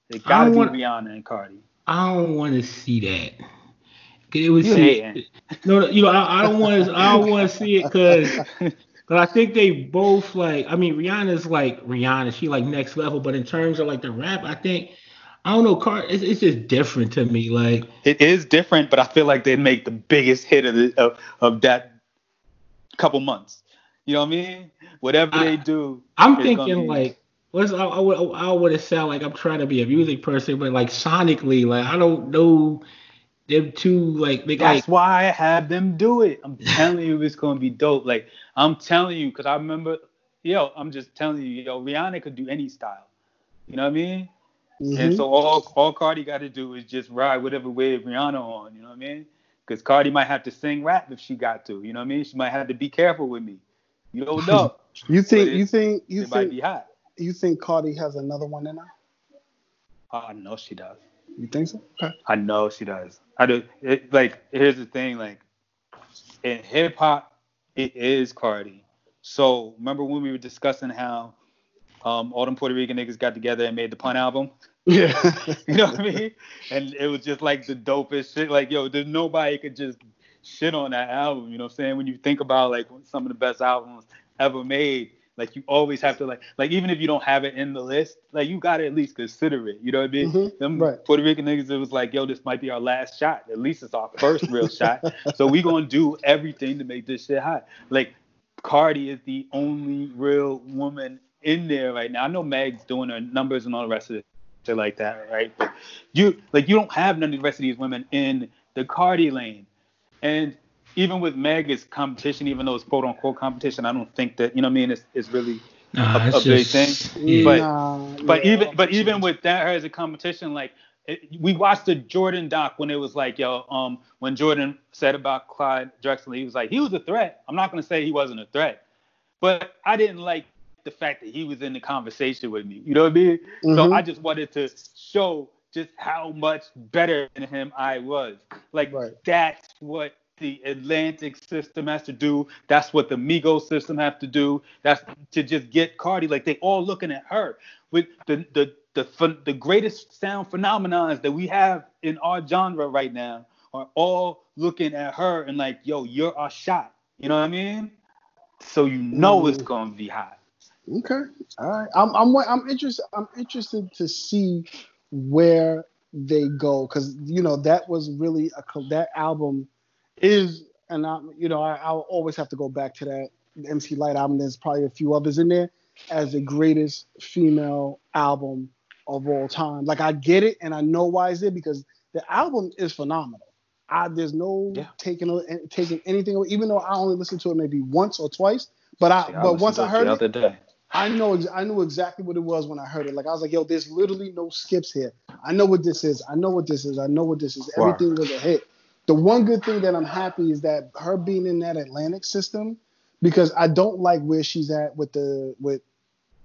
They 0.09 0.18
got 0.18 0.45
to 0.45 0.45
don't 0.47 0.53
be 0.53 0.59
want- 0.59 0.73
Rihanna 0.73 1.12
and 1.12 1.25
Cardi. 1.25 1.59
I 1.87 2.14
don't 2.14 2.35
want 2.37 2.55
to 2.55 2.62
see 2.62 3.01
that. 3.01 3.33
'Cause 4.31 4.43
It 4.43 4.51
was 4.51 4.66
You 4.68 4.75
hating. 4.77 5.25
no, 5.64 5.81
no, 5.81 5.89
you 5.89 6.03
know, 6.03 6.09
I, 6.11 6.39
I 6.39 6.43
don't 6.43 6.61
want 6.61 6.85
to. 6.85 6.97
I 6.97 7.16
don't 7.18 7.29
want 7.31 7.51
to 7.51 7.57
see 7.57 7.77
it 7.79 7.83
because 7.83 8.31
I 9.19 9.27
think 9.27 9.55
they 9.55 9.71
both 9.71 10.35
like. 10.35 10.67
I 10.69 10.77
mean, 10.77 10.95
Rihanna's 10.95 11.47
like 11.47 11.85
Rihanna. 11.85 12.33
She 12.33 12.49
like 12.49 12.65
next 12.65 12.97
level, 12.97 13.19
but 13.21 13.35
in 13.35 13.45
terms 13.45 13.81
of 13.81 13.87
like 13.87 14.03
the 14.03 14.11
rap, 14.11 14.45
I 14.45 14.55
think 14.55 14.93
I 15.45 15.55
don't 15.55 15.65
know. 15.65 15.77
Car, 15.77 16.05
it's, 16.09 16.23
it's 16.23 16.41
just 16.41 16.69
different 16.69 17.13
to 17.15 17.25
me. 17.25 17.51
Like 17.51 17.85
It 18.05 18.21
is 18.21 18.45
different, 18.45 18.89
but 18.91 18.99
I 18.99 19.05
feel 19.05 19.27
like 19.27 19.45
they'd 19.45 19.59
make 19.59 19.85
the 19.85 19.91
biggest 19.91 20.45
hit 20.45 20.65
of 20.65 20.75
the, 20.75 20.95
of, 20.97 21.19
of 21.41 21.61
that 21.63 21.93
couple 22.99 23.21
months. 23.21 23.63
You 24.07 24.15
know 24.15 24.21
what 24.21 24.27
I 24.27 24.31
mean? 24.31 24.71
Whatever 25.01 25.31
I- 25.35 25.45
they 25.45 25.57
do, 25.57 26.03
I'm 26.17 26.37
thinking 26.37 26.87
like. 26.87 27.17
What's 27.53 27.73
I, 27.73 27.85
I 27.85 27.99
would 27.99 28.33
I 28.37 28.53
would 28.53 28.81
sound 28.81 29.09
like 29.09 29.23
I'm 29.25 29.33
trying 29.33 29.59
to 29.59 29.67
be 29.67 29.83
a 29.83 29.87
music 29.87 30.23
person, 30.23 30.57
but 30.61 30.71
like 30.71 30.89
sonically, 30.89 31.67
like 31.67 31.85
I 31.85 31.97
don't 31.97 32.29
know 32.31 32.85
them 33.51 33.73
two 33.73 34.01
like 34.19 34.47
they 34.47 34.57
That's 34.59 34.87
like 34.87 34.89
why 34.89 35.21
I 35.21 35.25
have 35.25 35.69
them 35.69 35.97
do 35.99 36.23
it. 36.23 36.41
I'm 36.45 36.59
telling 36.67 37.07
you, 37.07 37.23
it's 37.23 37.37
gonna 37.37 37.61
be 37.61 37.71
dope. 37.71 38.07
Like 38.07 38.29
I'm 38.57 38.77
telling 38.77 39.19
you, 39.19 39.33
cause 39.33 39.47
I 39.47 39.55
remember, 39.57 39.99
yo, 40.43 40.73
I'm 40.77 40.91
just 40.93 41.15
telling 41.17 41.43
you, 41.43 41.63
yo, 41.63 41.83
Rihanna 41.83 42.23
could 42.23 42.37
do 42.37 42.49
any 42.49 42.69
style. 42.69 43.07
You 43.67 43.77
know 43.77 43.85
what 43.85 43.91
I 43.91 43.93
mean? 43.93 44.29
And 44.97 45.13
Mhm. 45.13 45.17
so 45.17 45.33
all 45.33 45.73
all 45.77 45.93
Cardi 45.93 46.25
got 46.25 46.39
to 46.39 46.49
do 46.49 46.75
is 46.75 46.85
just 46.85 47.11
ride 47.11 47.39
whatever 47.43 47.71
wave 47.71 48.01
Rihanna 48.03 48.41
on. 48.41 48.75
You 48.75 48.83
know 48.83 48.89
what 48.89 48.95
I 48.95 48.99
mean? 48.99 49.27
Because 49.67 49.83
Cardi 49.83 50.11
might 50.11 50.27
have 50.27 50.43
to 50.45 50.51
sing 50.51 50.83
rap 50.85 51.11
if 51.13 51.21
she 51.21 51.37
got 51.37 51.67
to. 51.67 51.83
You 51.83 51.93
know 51.93 52.01
what 52.01 52.05
I 52.07 52.09
mean? 52.09 52.25
She 52.25 52.37
might 52.37 52.51
have 52.51 52.69
to 52.69 52.75
be 52.75 52.89
careful 52.89 53.29
with 53.29 53.43
me. 53.43 53.59
You 54.13 54.25
don't 54.25 54.47
know. 54.47 54.75
you 55.09 55.23
think? 55.23 55.53
You 55.53 55.67
think? 55.67 56.05
You 56.09 56.23
it 56.23 56.29
might 56.29 56.45
think? 56.45 56.51
be 56.51 56.61
hot. 56.61 56.87
You 57.19 57.33
think 57.33 57.61
Cardi 57.61 57.95
has 57.97 58.17
another 58.17 58.47
one 58.47 58.67
in 58.67 58.77
her? 58.79 58.87
Oh, 60.13 60.25
I 60.29 60.33
know 60.33 60.57
she 60.57 60.75
does. 60.75 60.99
You 61.39 61.47
think 61.47 61.68
so? 61.68 61.83
Okay. 62.03 62.14
I 62.26 62.35
know 62.35 62.68
she 62.68 62.85
does. 62.85 63.20
I 63.39 63.47
do. 63.47 63.62
It, 63.83 64.12
like, 64.12 64.43
here's 64.53 64.76
the 64.76 64.87
thing. 64.87 65.18
Like, 65.18 65.41
in 66.43 66.59
hip 66.59 66.97
hop, 66.97 67.33
it 67.74 67.97
is 67.97 68.33
Cardi. 68.33 68.85
So 69.22 69.74
remember 69.78 70.05
when 70.05 70.22
we 70.22 70.31
were 70.31 70.39
discussing 70.39 70.91
how 70.91 71.35
um, 72.05 72.33
all 72.33 72.45
them 72.45 72.57
Puerto 72.57 72.74
Rican 72.74 72.97
niggas 72.97 73.18
got 73.18 73.35
together 73.35 73.64
and 73.64 73.76
made 73.76 73.91
the 73.91 73.97
Pun 73.97 74.16
album? 74.16 74.51
Yeah. 74.87 75.12
You 75.68 75.74
know 75.74 75.87
what 75.87 76.01
I 76.01 76.03
mean? 76.03 76.31
And 76.70 76.95
it 76.95 77.07
was 77.07 77.20
just 77.20 77.43
like 77.43 77.66
the 77.66 77.76
dopest 77.76 78.35
shit. 78.35 78.51
Like, 78.51 78.70
yo, 78.70 78.89
there's 78.89 79.07
nobody 79.07 79.59
could 79.59 79.76
just 79.76 79.99
shit 80.43 80.74
on 80.74 80.93
that 80.93 81.11
album. 81.11 81.53
You 81.53 81.59
know 81.59 81.64
what 81.64 81.72
I'm 81.72 81.76
saying? 81.76 81.97
When 81.99 82.07
you 82.07 82.16
think 82.16 82.41
about 82.41 82.70
like 82.70 82.87
some 83.05 83.24
of 83.24 83.28
the 83.28 83.35
best 83.35 83.61
albums 83.61 84.07
ever 84.41 84.64
made, 84.64 85.12
like 85.41 85.57
you 85.57 85.64
always 85.66 86.03
have 86.03 86.18
to 86.18 86.26
like, 86.26 86.43
like 86.59 86.70
even 86.70 86.91
if 86.91 87.01
you 87.01 87.07
don't 87.07 87.22
have 87.24 87.45
it 87.45 87.55
in 87.55 87.72
the 87.72 87.80
list, 87.80 88.18
like 88.32 88.47
you 88.47 88.59
gotta 88.59 88.84
at 88.84 88.95
least 88.95 89.16
consider 89.16 89.66
it. 89.68 89.78
You 89.82 89.91
know 89.91 90.01
what 90.03 90.11
I 90.11 90.12
mean? 90.12 90.32
Mhm, 90.32 90.59
Them 90.59 90.78
right. 90.78 91.05
Puerto 91.07 91.22
Rican 91.22 91.47
niggas, 91.47 91.70
it 91.70 91.78
was 91.78 91.91
like, 91.93 92.12
yo, 92.12 92.26
this 92.26 92.45
might 92.45 92.61
be 92.61 92.68
our 92.68 92.78
last 92.78 93.18
shot. 93.18 93.45
At 93.51 93.59
least 93.59 93.82
it's 93.82 93.95
our 93.95 94.11
first 94.18 94.49
real 94.51 94.68
shot. 94.80 95.11
So 95.34 95.47
we 95.47 95.62
gonna 95.62 95.86
do 95.86 96.16
everything 96.22 96.78
to 96.78 96.84
make 96.84 97.07
this 97.07 97.24
shit 97.24 97.43
hot. 97.43 97.66
Like 97.88 98.14
Cardi 98.62 99.09
is 99.09 99.18
the 99.24 99.47
only 99.53 100.12
real 100.14 100.59
woman 100.66 101.18
in 101.43 101.68
there 101.68 101.95
right 101.95 102.12
now. 102.12 102.24
I 102.24 102.28
know 102.28 102.43
Meg's 102.43 102.84
doing 102.84 103.09
her 103.09 103.20
numbers 103.20 103.64
and 103.64 103.74
all 103.74 103.82
the 103.82 103.88
rest 103.88 104.11
of 104.11 104.16
it, 104.16 104.26
shit 104.66 104.76
like 104.76 104.99
that, 104.99 105.26
right? 105.32 105.51
But 105.57 105.72
you 106.12 106.36
like 106.53 106.68
you 106.68 106.76
don't 106.76 106.93
have 106.93 107.16
none 107.16 107.32
of 107.32 107.41
the 107.41 107.43
rest 107.43 107.59
of 107.59 107.62
these 107.62 107.78
women 107.78 108.05
in 108.12 108.51
the 108.74 108.84
Cardi 108.84 109.30
lane. 109.30 109.66
And 110.22 110.55
even 110.97 111.20
with 111.20 111.36
Meg, 111.36 111.70
it's 111.70 111.84
competition, 111.84 112.49
even 112.49 112.66
though 112.66 112.74
it's 112.74 112.84
quote 112.84 113.05
unquote 113.05 113.36
competition. 113.36 113.84
I 113.84 113.93
don't 113.93 114.12
think 114.14 114.36
that 114.36 114.55
you 114.57 114.62
know 114.62 114.68
what 114.68 114.72
I 114.72 114.74
mean. 114.74 114.91
It's, 114.91 115.03
it's 115.14 115.28
really 115.30 115.61
nah, 115.93 116.16
a- 116.24 116.28
it's 116.28 116.45
a 116.45 116.49
big 116.49 116.66
thing. 116.66 116.95
yeah. 117.16 117.45
But- 117.45 117.59
Nah, 117.59 118.16
but 118.24 118.45
yeah. 118.45 118.53
even 118.53 118.76
but 118.76 118.91
even 118.91 119.20
with 119.20 119.41
that, 119.43 119.62
her 119.66 119.72
as 119.72 119.84
a 119.84 119.88
competition, 119.88 120.53
like 120.53 120.72
it, 121.07 121.20
we 121.41 121.53
watched 121.55 121.86
the 121.86 121.95
Jordan 121.95 122.49
doc 122.49 122.74
when 122.78 122.91
it 122.91 122.97
was 122.97 123.14
like, 123.14 123.38
yo, 123.38 123.64
um, 123.70 123.99
when 124.18 124.36
Jordan 124.36 124.78
said 124.93 125.14
about 125.14 125.49
Clyde 125.49 125.91
Drexler, 126.03 126.36
he 126.36 126.45
was 126.45 126.55
like, 126.55 126.70
he 126.70 126.80
was 126.80 126.93
a 126.93 127.01
threat. 127.01 127.43
I'm 127.49 127.57
not 127.57 127.70
gonna 127.70 127.82
say 127.82 128.05
he 128.05 128.12
wasn't 128.12 128.41
a 128.41 128.47
threat, 128.47 128.84
but 129.41 129.74
I 129.84 129.97
didn't 129.97 130.18
like 130.18 130.45
the 130.84 130.91
fact 130.91 131.20
that 131.22 131.30
he 131.30 131.45
was 131.45 131.61
in 131.62 131.72
the 131.72 131.80
conversation 131.80 132.51
with 132.51 132.66
me. 132.66 132.82
You 132.84 132.95
know 132.95 133.03
what 133.05 133.12
I 133.12 133.14
mean? 133.14 133.38
So 133.62 133.88
Mhm. 133.88 133.93
I 133.93 134.03
just 134.03 134.20
wanted 134.22 134.51
to 134.53 134.68
show 134.97 135.49
just 135.72 135.91
how 135.97 136.30
much 136.32 136.64
better 136.74 137.28
than 137.34 137.45
him 137.45 137.72
I 137.76 137.99
was. 137.99 138.38
Like 138.72 138.93
Right. 138.93 139.12
that's 139.24 139.74
what 139.80 140.14
the 140.41 140.61
Atlantic 140.64 141.36
system 141.36 141.86
has 141.86 142.03
to 142.05 142.12
do. 142.12 142.49
That's 142.68 142.93
what 142.93 143.09
the 143.09 143.16
Migos 143.16 143.68
system 143.68 143.99
have 143.99 144.18
to 144.20 144.26
do. 144.26 144.62
That's 144.82 145.03
to 145.32 145.45
just 145.45 145.70
get 145.70 145.99
Cardi. 145.99 146.28
Like 146.28 146.45
they 146.45 146.57
all 146.57 146.84
looking 146.84 147.12
at 147.12 147.24
her 147.30 147.59
with 147.93 148.07
the 148.26 148.47
the 148.55 148.74
the 148.95 149.38
the 149.45 149.53
greatest 149.55 150.18
sound 150.18 150.51
phenomenons 150.51 151.22
that 151.22 151.32
we 151.32 151.47
have 151.49 151.86
in 152.03 152.18
our 152.18 152.47
genre 152.47 152.88
right 152.88 153.12
now 153.12 153.47
are 153.72 153.88
all 153.95 154.45
looking 154.57 154.95
at 154.95 155.14
her 155.14 155.45
and 155.45 155.57
like, 155.57 155.80
yo, 155.84 156.05
you're 156.05 156.36
our 156.36 156.51
shot. 156.51 156.95
You 157.18 157.28
know 157.28 157.36
what 157.38 157.45
I 157.45 157.49
mean? 157.49 157.93
So 158.62 158.86
you 158.86 158.99
know 159.03 159.47
it's 159.47 159.62
gonna 159.62 159.93
be 159.93 160.09
hot. 160.09 160.38
Okay. 160.99 161.22
All 161.59 161.70
right. 161.70 161.88
I'm 161.95 162.14
I'm 162.16 162.36
I'm 162.36 162.68
interested 162.68 163.05
I'm 163.14 163.28
interested 163.36 163.93
to 163.95 164.09
see 164.09 164.64
where 165.11 165.84
they 166.12 166.49
go 166.49 166.88
cuz 166.88 167.16
you 167.24 167.43
know 167.43 167.57
that 167.57 167.88
was 167.88 168.11
really 168.12 168.51
a 168.57 168.80
that 168.88 169.11
album 169.14 169.68
is 170.21 170.64
and 170.89 171.07
I, 171.07 171.18
you 171.37 171.49
know, 171.49 171.62
I, 171.62 171.77
I'll 171.77 172.07
always 172.09 172.37
have 172.37 172.49
to 172.51 172.57
go 172.57 172.68
back 172.68 172.95
to 172.97 173.05
that 173.07 173.29
MC 173.68 173.95
Lyte 173.95 174.16
album. 174.16 174.39
There's 174.39 174.57
probably 174.57 174.85
a 174.85 174.91
few 174.91 175.14
others 175.14 175.39
in 175.39 175.49
there 175.49 175.71
as 176.11 176.33
the 176.33 176.41
greatest 176.41 177.07
female 177.21 178.01
album 178.14 178.71
of 179.07 179.27
all 179.29 179.49
time. 179.49 179.85
Like 179.85 180.01
I 180.01 180.12
get 180.12 180.43
it, 180.43 180.57
and 180.61 180.75
I 180.75 180.81
know 180.81 181.07
why 181.07 181.31
it's 181.31 181.41
there 181.41 181.51
because 181.51 181.85
the 182.12 182.23
album 182.33 182.73
is 182.79 182.93
phenomenal. 182.93 183.47
I, 183.89 184.09
there's 184.09 184.33
no 184.35 184.73
Yeah. 184.75 184.87
taking 184.99 185.66
taking 185.71 186.01
anything 186.07 186.37
away, 186.37 186.49
even 186.49 186.68
though 186.68 186.79
I 186.79 186.95
only 186.95 187.16
listened 187.16 187.41
to 187.43 187.51
it 187.51 187.57
maybe 187.57 187.81
once 187.81 188.21
or 188.21 188.29
twice. 188.29 188.68
But 188.99 189.12
I, 189.12 189.31
but 189.43 189.59
once 189.59 189.79
I 189.79 189.89
heard 189.89 190.21
it, 190.23 190.33
day. 190.33 190.57
I 190.93 191.09
know 191.09 191.39
I 191.55 191.64
knew 191.64 191.83
exactly 191.83 192.25
what 192.25 192.37
it 192.37 192.41
was 192.41 192.66
when 192.66 192.79
I 192.79 192.87
heard 192.87 193.07
it. 193.07 193.14
Like 193.14 193.27
I 193.27 193.31
was 193.31 193.43
like, 193.43 193.53
yo, 193.53 193.64
there's 193.64 193.91
literally 193.91 194.33
no 194.33 194.51
skips 194.51 194.93
here. 194.93 195.12
I 195.45 195.53
know 195.53 195.64
what 195.64 195.85
this 195.85 196.05
is. 196.05 196.23
I 196.29 196.35
know 196.35 196.51
what 196.51 196.66
this 196.66 196.85
is. 196.85 196.99
I 196.99 197.07
know 197.07 197.25
what 197.25 197.39
this 197.39 197.57
is. 197.57 197.73
Wow. 197.77 197.89
Everything 197.89 198.14
was 198.16 198.31
a 198.31 198.39
hit. 198.39 198.64
The 199.11 199.15
one 199.15 199.45
good 199.45 199.65
thing 199.65 199.81
that 199.81 199.97
I'm 199.97 200.05
happy 200.05 200.53
is 200.53 200.61
that 200.61 200.93
her 200.95 201.17
being 201.17 201.45
in 201.45 201.59
that 201.59 201.77
Atlantic 201.77 202.25
system, 202.25 202.77
because 203.21 203.53
I 203.57 203.67
don't 203.67 203.99
like 203.99 204.23
where 204.23 204.45
she's 204.45 204.71
at 204.71 204.97
with 204.97 205.13
the 205.13 205.53
with 205.61 205.83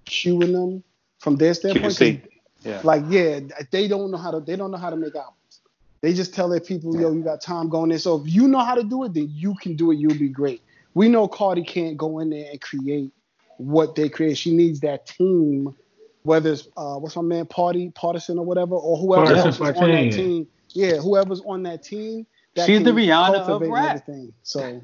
Q 0.05 0.41
and 0.41 0.55
them 0.55 0.83
from 1.19 1.35
their 1.35 1.53
standpoint. 1.53 2.27
Yeah. 2.63 2.81
Like, 2.83 3.03
yeah, 3.07 3.41
they 3.69 3.87
don't 3.87 4.09
know 4.09 4.17
how 4.17 4.31
to 4.31 4.39
they 4.39 4.55
don't 4.55 4.71
know 4.71 4.79
how 4.79 4.89
to 4.89 4.95
make 4.95 5.15
albums. 5.15 5.61
They 6.01 6.11
just 6.11 6.33
tell 6.33 6.49
their 6.49 6.59
people, 6.59 6.99
yo, 6.99 7.11
you 7.11 7.21
got 7.21 7.39
time 7.39 7.69
going 7.69 7.91
in. 7.91 7.99
So 7.99 8.19
if 8.19 8.33
you 8.33 8.47
know 8.47 8.65
how 8.65 8.73
to 8.73 8.83
do 8.83 9.03
it, 9.03 9.13
then 9.13 9.29
you 9.31 9.53
can 9.61 9.75
do 9.75 9.91
it. 9.91 9.99
You'll 9.99 10.17
be 10.17 10.29
great. 10.29 10.63
We 10.95 11.07
know 11.07 11.27
Cardi 11.27 11.63
can't 11.63 11.97
go 11.97 12.17
in 12.17 12.31
there 12.31 12.49
and 12.49 12.59
create 12.59 13.11
what 13.57 13.93
they 13.93 14.09
create. 14.09 14.39
She 14.39 14.57
needs 14.57 14.79
that 14.79 15.05
team, 15.05 15.75
whether 16.23 16.53
it's 16.53 16.67
uh, 16.75 16.95
what's 16.95 17.15
my 17.15 17.21
man, 17.21 17.45
Party, 17.45 17.91
Pardison 17.91 18.39
or 18.39 18.43
whatever, 18.43 18.73
or 18.73 18.97
whoever 18.97 19.27
Pardison 19.27 19.45
else 19.45 19.55
is 19.55 19.61
on 19.61 19.91
that 19.91 20.11
team. 20.13 20.47
Yeah, 20.69 20.95
whoever's 20.95 21.41
on 21.41 21.61
that 21.61 21.83
team. 21.83 22.25
That 22.55 22.65
She's 22.67 22.77
can 22.77 22.83
the 22.83 22.91
Rihanna 22.91 23.41
of 23.47 23.61
rap. 23.61 24.01
Everything. 24.07 24.33
So 24.43 24.81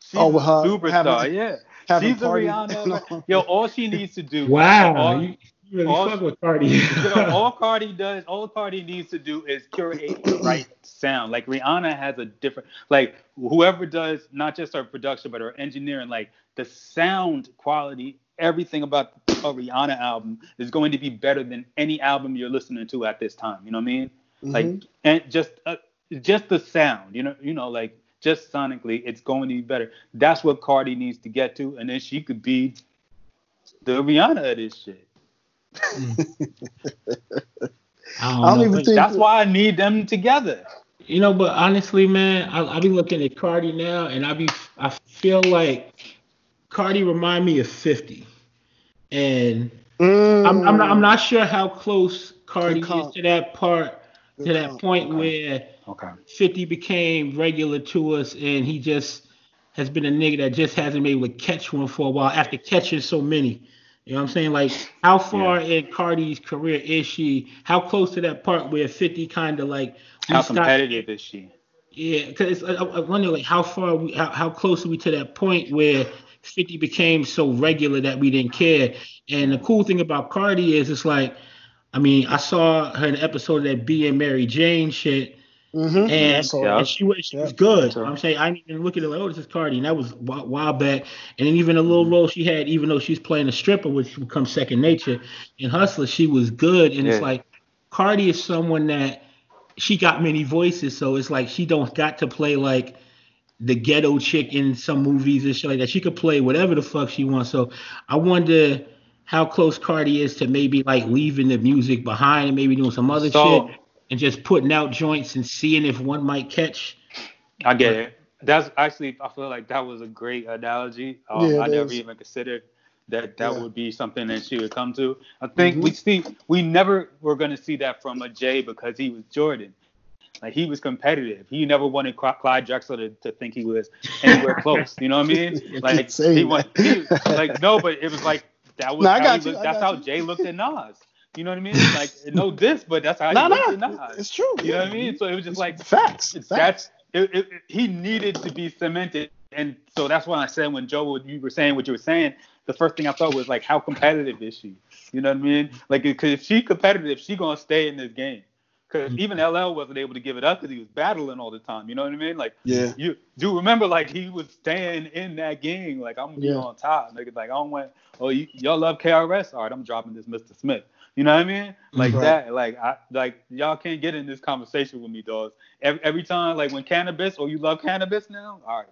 She's 0.00 0.18
Oh, 0.20 0.28
with 0.28 0.42
a 0.42 0.46
her 0.46 0.52
superstar. 0.64 0.90
having- 1.20 1.34
yeah. 1.34 1.56
having 1.88 2.12
She's 2.12 2.20
the 2.20 2.26
Rihanna. 2.28 3.10
of- 3.10 3.24
Yo, 3.28 3.40
all 3.40 3.68
she 3.68 3.88
needs 3.88 4.14
to 4.14 4.22
do. 4.22 4.46
Wow, 4.46 4.96
All, 4.96 5.22
you, 5.22 5.36
you 5.64 5.78
really 5.78 5.86
all- 5.92 6.08
fuck 6.10 6.20
with 6.20 6.40
Cardi. 6.40 6.66
you 6.68 6.80
know, 7.14 7.28
all 7.30 7.52
Cardi 7.52 7.92
does, 7.92 8.24
all 8.24 8.48
Cardi 8.48 8.82
needs 8.82 9.10
to 9.10 9.18
do 9.18 9.44
is 9.46 9.66
curate 9.72 10.22
the 10.24 10.38
right 10.38 10.66
sound. 10.82 11.32
Like 11.32 11.46
Rihanna 11.46 11.96
has 11.96 12.18
a 12.18 12.24
different, 12.26 12.68
like 12.88 13.14
whoever 13.36 13.84
does 13.86 14.28
not 14.32 14.56
just 14.56 14.72
her 14.74 14.84
production 14.84 15.30
but 15.30 15.40
her 15.40 15.52
engineering, 15.58 16.08
like 16.08 16.30
the 16.56 16.64
sound 16.64 17.48
quality, 17.56 18.18
everything 18.38 18.82
about 18.82 19.12
a 19.28 19.32
Rihanna 19.54 19.98
album 20.00 20.38
is 20.58 20.70
going 20.70 20.92
to 20.92 20.98
be 20.98 21.08
better 21.10 21.42
than 21.42 21.64
any 21.76 22.00
album 22.00 22.36
you're 22.36 22.50
listening 22.50 22.86
to 22.88 23.06
at 23.06 23.18
this 23.20 23.34
time. 23.34 23.58
You 23.64 23.70
know 23.72 23.78
what 23.78 23.82
I 23.82 23.84
mean? 23.86 24.10
Like 24.42 24.66
mhm. 24.66 24.86
and 25.04 25.22
just 25.30 25.50
uh, 25.66 25.76
just 26.20 26.48
the 26.48 26.58
sound. 26.58 27.14
You 27.14 27.22
know, 27.22 27.36
you 27.40 27.54
know, 27.54 27.68
like 27.68 27.96
just 28.20 28.52
sonically, 28.52 29.02
it's 29.04 29.20
going 29.20 29.48
to 29.48 29.54
be 29.54 29.60
better. 29.62 29.92
That's 30.14 30.42
what 30.44 30.60
Cardi 30.60 30.94
needs 30.94 31.18
to 31.18 31.28
get 31.28 31.56
to, 31.56 31.76
and 31.78 31.88
then 31.88 32.00
she 32.00 32.20
could 32.22 32.42
be 32.42 32.74
the 33.84 34.02
Rihanna 34.02 34.50
of 34.50 34.56
this 34.56 34.74
shit. 34.76 35.06
I 38.20 38.32
don't, 38.32 38.44
I 38.44 38.48
don't 38.50 38.58
know. 38.58 38.64
even 38.64 38.84
think- 38.84 38.96
That's 38.96 39.16
why 39.16 39.40
I 39.40 39.44
need 39.44 39.76
them 39.76 40.06
together. 40.06 40.64
You 41.06 41.20
know, 41.20 41.32
but 41.32 41.50
honestly, 41.56 42.06
man, 42.06 42.48
I, 42.50 42.76
I 42.76 42.80
be 42.80 42.88
looking 42.88 43.22
at 43.22 43.34
Cardi 43.36 43.72
now, 43.72 44.06
and 44.06 44.24
I 44.24 44.32
be 44.34 44.48
I 44.78 44.90
feel 45.06 45.42
like 45.44 46.16
Cardi 46.68 47.02
remind 47.02 47.44
me 47.44 47.58
of 47.60 47.66
50, 47.68 48.26
and 49.12 49.70
Mm. 49.98 50.46
I'm, 50.48 50.66
I'm 50.66 50.76
not 50.78 50.90
I'm 50.90 51.00
not 51.02 51.16
sure 51.16 51.44
how 51.44 51.68
close 51.68 52.32
Cardi 52.46 52.80
is 52.80 53.12
to 53.12 53.20
that 53.20 53.52
part 53.52 53.99
to 54.44 54.52
that 54.52 54.70
oh, 54.70 54.78
point 54.78 55.08
Okay. 55.10 55.16
where 55.16 55.68
Okay. 55.88 56.08
50 56.36 56.64
became 56.66 57.36
regular 57.38 57.78
to 57.78 58.14
us, 58.14 58.34
and 58.34 58.64
he 58.64 58.78
just 58.78 59.26
has 59.72 59.88
been 59.90 60.04
a 60.04 60.10
nigga 60.10 60.38
that 60.38 60.50
just 60.50 60.74
hasn't 60.74 61.02
been 61.04 61.12
able 61.12 61.26
to 61.28 61.32
catch 61.34 61.72
one 61.72 61.86
for 61.86 62.08
a 62.08 62.10
while 62.10 62.30
after 62.30 62.56
catching 62.56 63.00
so 63.00 63.20
many. 63.20 63.68
You 64.04 64.14
know 64.14 64.22
what 64.22 64.28
I'm 64.28 64.32
saying? 64.32 64.52
Like, 64.52 64.72
how 65.04 65.18
far 65.18 65.60
in 65.60 65.92
Cardi's 65.92 66.40
career 66.40 66.80
is 66.82 67.06
she? 67.06 67.52
How 67.64 67.80
close 67.80 68.12
to 68.14 68.20
that 68.22 68.42
part 68.44 68.70
where 68.70 68.88
50 68.88 69.26
kind 69.28 69.60
of 69.60 69.68
like 69.68 69.96
How 70.26 70.40
stopped- 70.42 70.56
competitive 70.58 71.08
is 71.08 71.20
she? 71.20 71.52
Yeah, 71.92 72.26
because 72.26 72.62
I, 72.62 72.74
I 72.74 73.00
wonder 73.00 73.28
like 73.28 73.44
how 73.44 73.62
far 73.64 73.96
we 73.96 74.12
how, 74.12 74.30
how 74.30 74.48
close 74.48 74.86
are 74.86 74.88
we 74.88 74.96
to 74.98 75.10
that 75.10 75.34
point 75.34 75.72
where 75.72 76.06
50 76.42 76.76
became 76.78 77.24
so 77.24 77.50
regular 77.52 78.00
that 78.00 78.18
we 78.18 78.30
didn't 78.30 78.52
care. 78.52 78.94
And 79.28 79.52
the 79.52 79.58
cool 79.58 79.82
thing 79.82 80.00
about 80.00 80.30
Cardi 80.30 80.76
is 80.76 80.88
it's 80.88 81.04
like, 81.04 81.34
I 81.92 81.98
mean, 81.98 82.26
I 82.26 82.36
saw 82.36 82.94
her 82.94 83.06
in 83.06 83.16
an 83.16 83.20
episode 83.20 83.58
of 83.58 83.64
that 83.64 83.84
Being 83.86 84.16
Mary 84.18 84.46
Jane 84.46 84.90
shit, 84.90 85.36
Mhm. 85.74 86.10
and, 86.10 86.36
I 86.36 86.40
saw 86.40 86.62
Yeah. 86.64 86.78
and 86.78 86.86
she 86.86 87.04
was 87.04 87.18
she 87.26 87.36
was 87.36 87.50
Yeah. 87.50 87.56
good. 87.56 87.92
Sure. 87.92 88.04
I'm 88.06 88.16
saying 88.16 88.38
I 88.38 88.50
didn't 88.50 88.64
even 88.68 88.82
look 88.84 88.96
at 88.96 89.02
it 89.02 89.08
like, 89.08 89.20
oh, 89.20 89.28
this 89.28 89.38
is 89.38 89.46
Cardi, 89.46 89.76
and 89.76 89.86
that 89.86 89.96
was 89.96 90.12
a 90.12 90.16
while, 90.16 90.46
while 90.46 90.72
back. 90.72 91.04
And 91.38 91.46
then 91.48 91.56
even 91.56 91.76
a 91.76 91.82
little 91.82 92.06
role 92.08 92.28
she 92.28 92.44
had, 92.44 92.68
even 92.68 92.88
though 92.88 92.98
she's 92.98 93.18
playing 93.18 93.48
a 93.48 93.52
stripper, 93.52 93.88
which 93.88 94.18
becomes 94.18 94.50
second 94.50 94.80
nature 94.80 95.20
in 95.58 95.70
Hustler, 95.70 96.06
she 96.06 96.26
was 96.26 96.50
good. 96.50 96.92
And 96.92 97.06
it's 97.08 97.20
like 97.22 97.44
Cardi 97.90 98.30
is 98.30 98.42
someone 98.42 98.86
that 98.88 99.22
she 99.76 99.96
got 99.96 100.22
many 100.22 100.42
voices, 100.44 100.96
so 100.96 101.16
it's 101.16 101.30
like 101.30 101.48
she 101.48 101.66
don't 101.66 101.92
got 101.94 102.18
to 102.18 102.26
play 102.26 102.56
like 102.56 102.96
the 103.60 103.74
ghetto 103.74 104.18
chick 104.18 104.54
in 104.54 104.74
some 104.74 105.02
movies 105.02 105.44
and 105.44 105.54
shit 105.56 105.70
like 105.70 105.78
that. 105.80 105.88
She 105.88 106.00
could 106.00 106.16
play 106.16 106.40
whatever 106.40 106.74
the 106.74 106.82
fuck 106.82 107.10
she 107.10 107.24
wants. 107.24 107.50
So 107.50 107.70
I 108.08 108.16
wonder 108.16 108.80
how 109.30 109.44
close 109.44 109.78
Cardi 109.78 110.22
is 110.22 110.34
to 110.38 110.48
maybe 110.48 110.82
like 110.82 111.04
leaving 111.06 111.46
the 111.46 111.56
music 111.56 112.02
behind 112.02 112.48
and 112.48 112.56
maybe 112.56 112.74
doing 112.74 112.90
some 112.90 113.12
other 113.12 113.30
So- 113.30 113.68
shit 113.68 113.76
and 114.10 114.18
just 114.18 114.42
putting 114.42 114.72
out 114.72 114.90
joints 114.90 115.36
and 115.36 115.46
seeing 115.46 115.84
if 115.86 116.00
one 116.00 116.24
might 116.24 116.50
catch. 116.50 116.98
I 117.64 117.74
get 117.74 117.92
it. 117.92 118.18
That's 118.42 118.68
actually 118.76 119.16
I 119.20 119.28
feel 119.28 119.48
like 119.48 119.68
that 119.68 119.86
was 119.86 120.00
a 120.00 120.08
great 120.08 120.48
analogy. 120.48 121.20
Um, 121.30 121.48
Yeah, 121.48 121.58
I 121.60 121.66
it 121.66 121.70
never 121.70 121.84
is. 121.86 121.92
even 122.00 122.16
considered 122.16 122.62
that 123.08 123.36
that 123.36 123.52
Yeah. 123.52 123.62
would 123.62 123.72
be 123.72 123.92
something 123.92 124.26
that 124.26 124.44
she 124.44 124.58
would 124.58 124.72
come 124.72 124.92
to. 124.94 125.16
I 125.40 125.46
think 125.46 125.76
Mhm. 125.76 125.82
we 125.84 125.90
see 125.92 126.24
we 126.48 126.60
never 126.60 127.10
were 127.20 127.36
gonna 127.36 127.56
see 127.56 127.76
that 127.76 128.02
from 128.02 128.22
a 128.22 128.28
Jay 128.28 128.62
because 128.62 128.98
he 128.98 129.10
was 129.10 129.22
Jordan. 129.30 129.72
Like 130.42 130.54
he 130.54 130.66
was 130.66 130.80
competitive. 130.80 131.46
He 131.50 131.64
never 131.66 131.86
wanted 131.86 132.16
Clyde 132.16 132.66
Drexler 132.66 132.96
to, 132.96 133.08
to 133.10 133.30
think 133.30 133.54
he 133.54 133.64
was 133.64 133.90
anywhere 134.24 134.54
close. 134.62 134.96
You 135.00 135.08
know 135.08 135.18
what 135.18 135.26
I 135.30 135.34
mean? 135.34 135.80
Like 135.82 136.10
he 136.10 136.42
went, 136.44 136.66
he, 136.76 137.04
like 137.26 137.62
no, 137.62 137.78
but 137.78 137.98
it 138.02 138.10
was 138.10 138.24
like 138.24 138.42
that 138.80 138.96
was 138.96 139.04
No, 139.04 139.10
how 139.10 139.18
you, 139.18 139.40
looked- 139.42 139.58
I 139.58 139.62
that's 139.62 139.80
how 139.80 139.92
you. 139.94 140.00
Jay 140.02 140.20
looked 140.22 140.44
at 140.44 140.54
Nas. 140.54 140.96
You 141.36 141.44
know 141.44 141.50
what 141.52 141.58
I 141.58 141.62
mean? 141.62 141.92
Like 141.94 142.10
no 142.26 142.50
this, 142.50 142.84
but 142.84 143.02
that's 143.02 143.20
how 143.20 143.30
Nah, 143.32 143.48
he 143.48 143.54
looked 143.54 143.80
nah, 143.80 143.86
at 143.86 144.10
Nas. 144.10 144.18
it's 144.18 144.30
true. 144.30 144.54
You 144.62 144.72
know 144.72 144.78
what 144.80 144.88
I 144.88 144.92
mean? 144.92 145.16
So 145.16 145.26
it 145.26 145.34
was 145.34 145.44
just 145.44 145.58
like 145.58 145.78
facts. 145.82 146.34
it's- 146.34 146.48
facts. 146.48 146.90
that's 146.90 146.90
it, 147.12 147.34
it, 147.34 147.48
he 147.68 147.86
needed 147.88 148.36
to 148.36 148.52
be 148.52 148.68
cemented, 148.68 149.30
and 149.52 149.76
so 149.96 150.06
that's 150.08 150.26
why 150.28 150.38
I 150.42 150.46
said 150.46 150.72
when 150.72 150.86
Joe, 150.86 151.16
you 151.16 151.40
were 151.40 151.50
saying 151.50 151.74
what 151.74 151.86
you 151.88 151.92
were 151.94 151.98
saying, 151.98 152.34
the 152.66 152.72
first 152.72 152.96
thing 152.96 153.08
I 153.08 153.12
thought 153.12 153.34
was 153.34 153.48
like, 153.48 153.64
how 153.64 153.80
competitive 153.80 154.40
is 154.42 154.56
she? 154.56 154.76
You 155.12 155.20
know 155.20 155.30
what 155.30 155.38
I 155.38 155.40
mean? 155.40 155.70
Like, 155.88 156.02
because 156.04 156.30
if 156.30 156.42
she 156.42 156.62
competitive, 156.62 157.18
she 157.18 157.34
gonna 157.36 157.56
stay 157.56 157.88
in 157.88 157.96
this 157.96 158.12
game. 158.12 158.42
Because 158.90 159.14
even 159.16 159.38
mm-hmm. 159.38 159.54
LL 159.54 159.74
wasn't 159.74 159.98
able 159.98 160.14
to 160.14 160.20
give 160.20 160.36
it 160.36 160.44
up 160.44 160.60
because 160.60 160.72
he 160.72 160.78
was 160.80 160.88
battling 160.88 161.38
all 161.38 161.50
the 161.50 161.60
time. 161.60 161.88
You 161.88 161.94
know 161.94 162.02
what 162.04 162.12
I 162.12 162.16
mean? 162.16 162.36
Like, 162.36 162.54
Yeah. 162.64 162.92
you 162.96 163.16
do 163.38 163.56
remember 163.56 163.86
like 163.86 164.10
he 164.10 164.28
was 164.28 164.48
staying 164.50 165.06
in 165.06 165.36
that 165.36 165.62
game. 165.62 166.00
Like 166.00 166.18
I'm 166.18 166.28
gonna 166.30 166.40
be 166.40 166.48
Yeah. 166.48 166.56
on 166.56 166.76
top. 166.76 167.14
Nigga, 167.14 167.34
like 167.34 167.50
I 167.50 167.54
don't 167.54 167.70
want. 167.70 167.90
Oh, 168.20 168.28
you, 168.30 168.48
y'all 168.52 168.78
love 168.78 168.98
KRS? 168.98 169.54
All 169.54 169.62
right, 169.62 169.72
I'm 169.72 169.84
dropping 169.84 170.14
this 170.14 170.26
Mr. 170.26 170.58
Smith. 170.58 170.84
You 171.16 171.24
know 171.24 171.34
what 171.34 171.40
I 171.40 171.44
mean? 171.44 171.74
Like 171.92 172.12
Right. 172.14 172.22
that. 172.22 172.52
Like 172.54 172.78
I 172.78 172.96
like 173.10 173.42
y'all 173.50 173.76
can't 173.76 174.00
get 174.00 174.14
in 174.14 174.26
this 174.26 174.40
conversation 174.40 175.00
with 175.02 175.10
me, 175.10 175.22
dogs. 175.22 175.54
Every, 175.82 176.00
every 176.02 176.22
time 176.22 176.56
like 176.56 176.72
when 176.72 176.84
Canibus 176.84 177.38
or 177.38 177.48
you 177.48 177.58
love 177.58 177.80
Canibus 177.80 178.28
now. 178.30 178.60
All 178.66 178.84
right, 178.84 178.88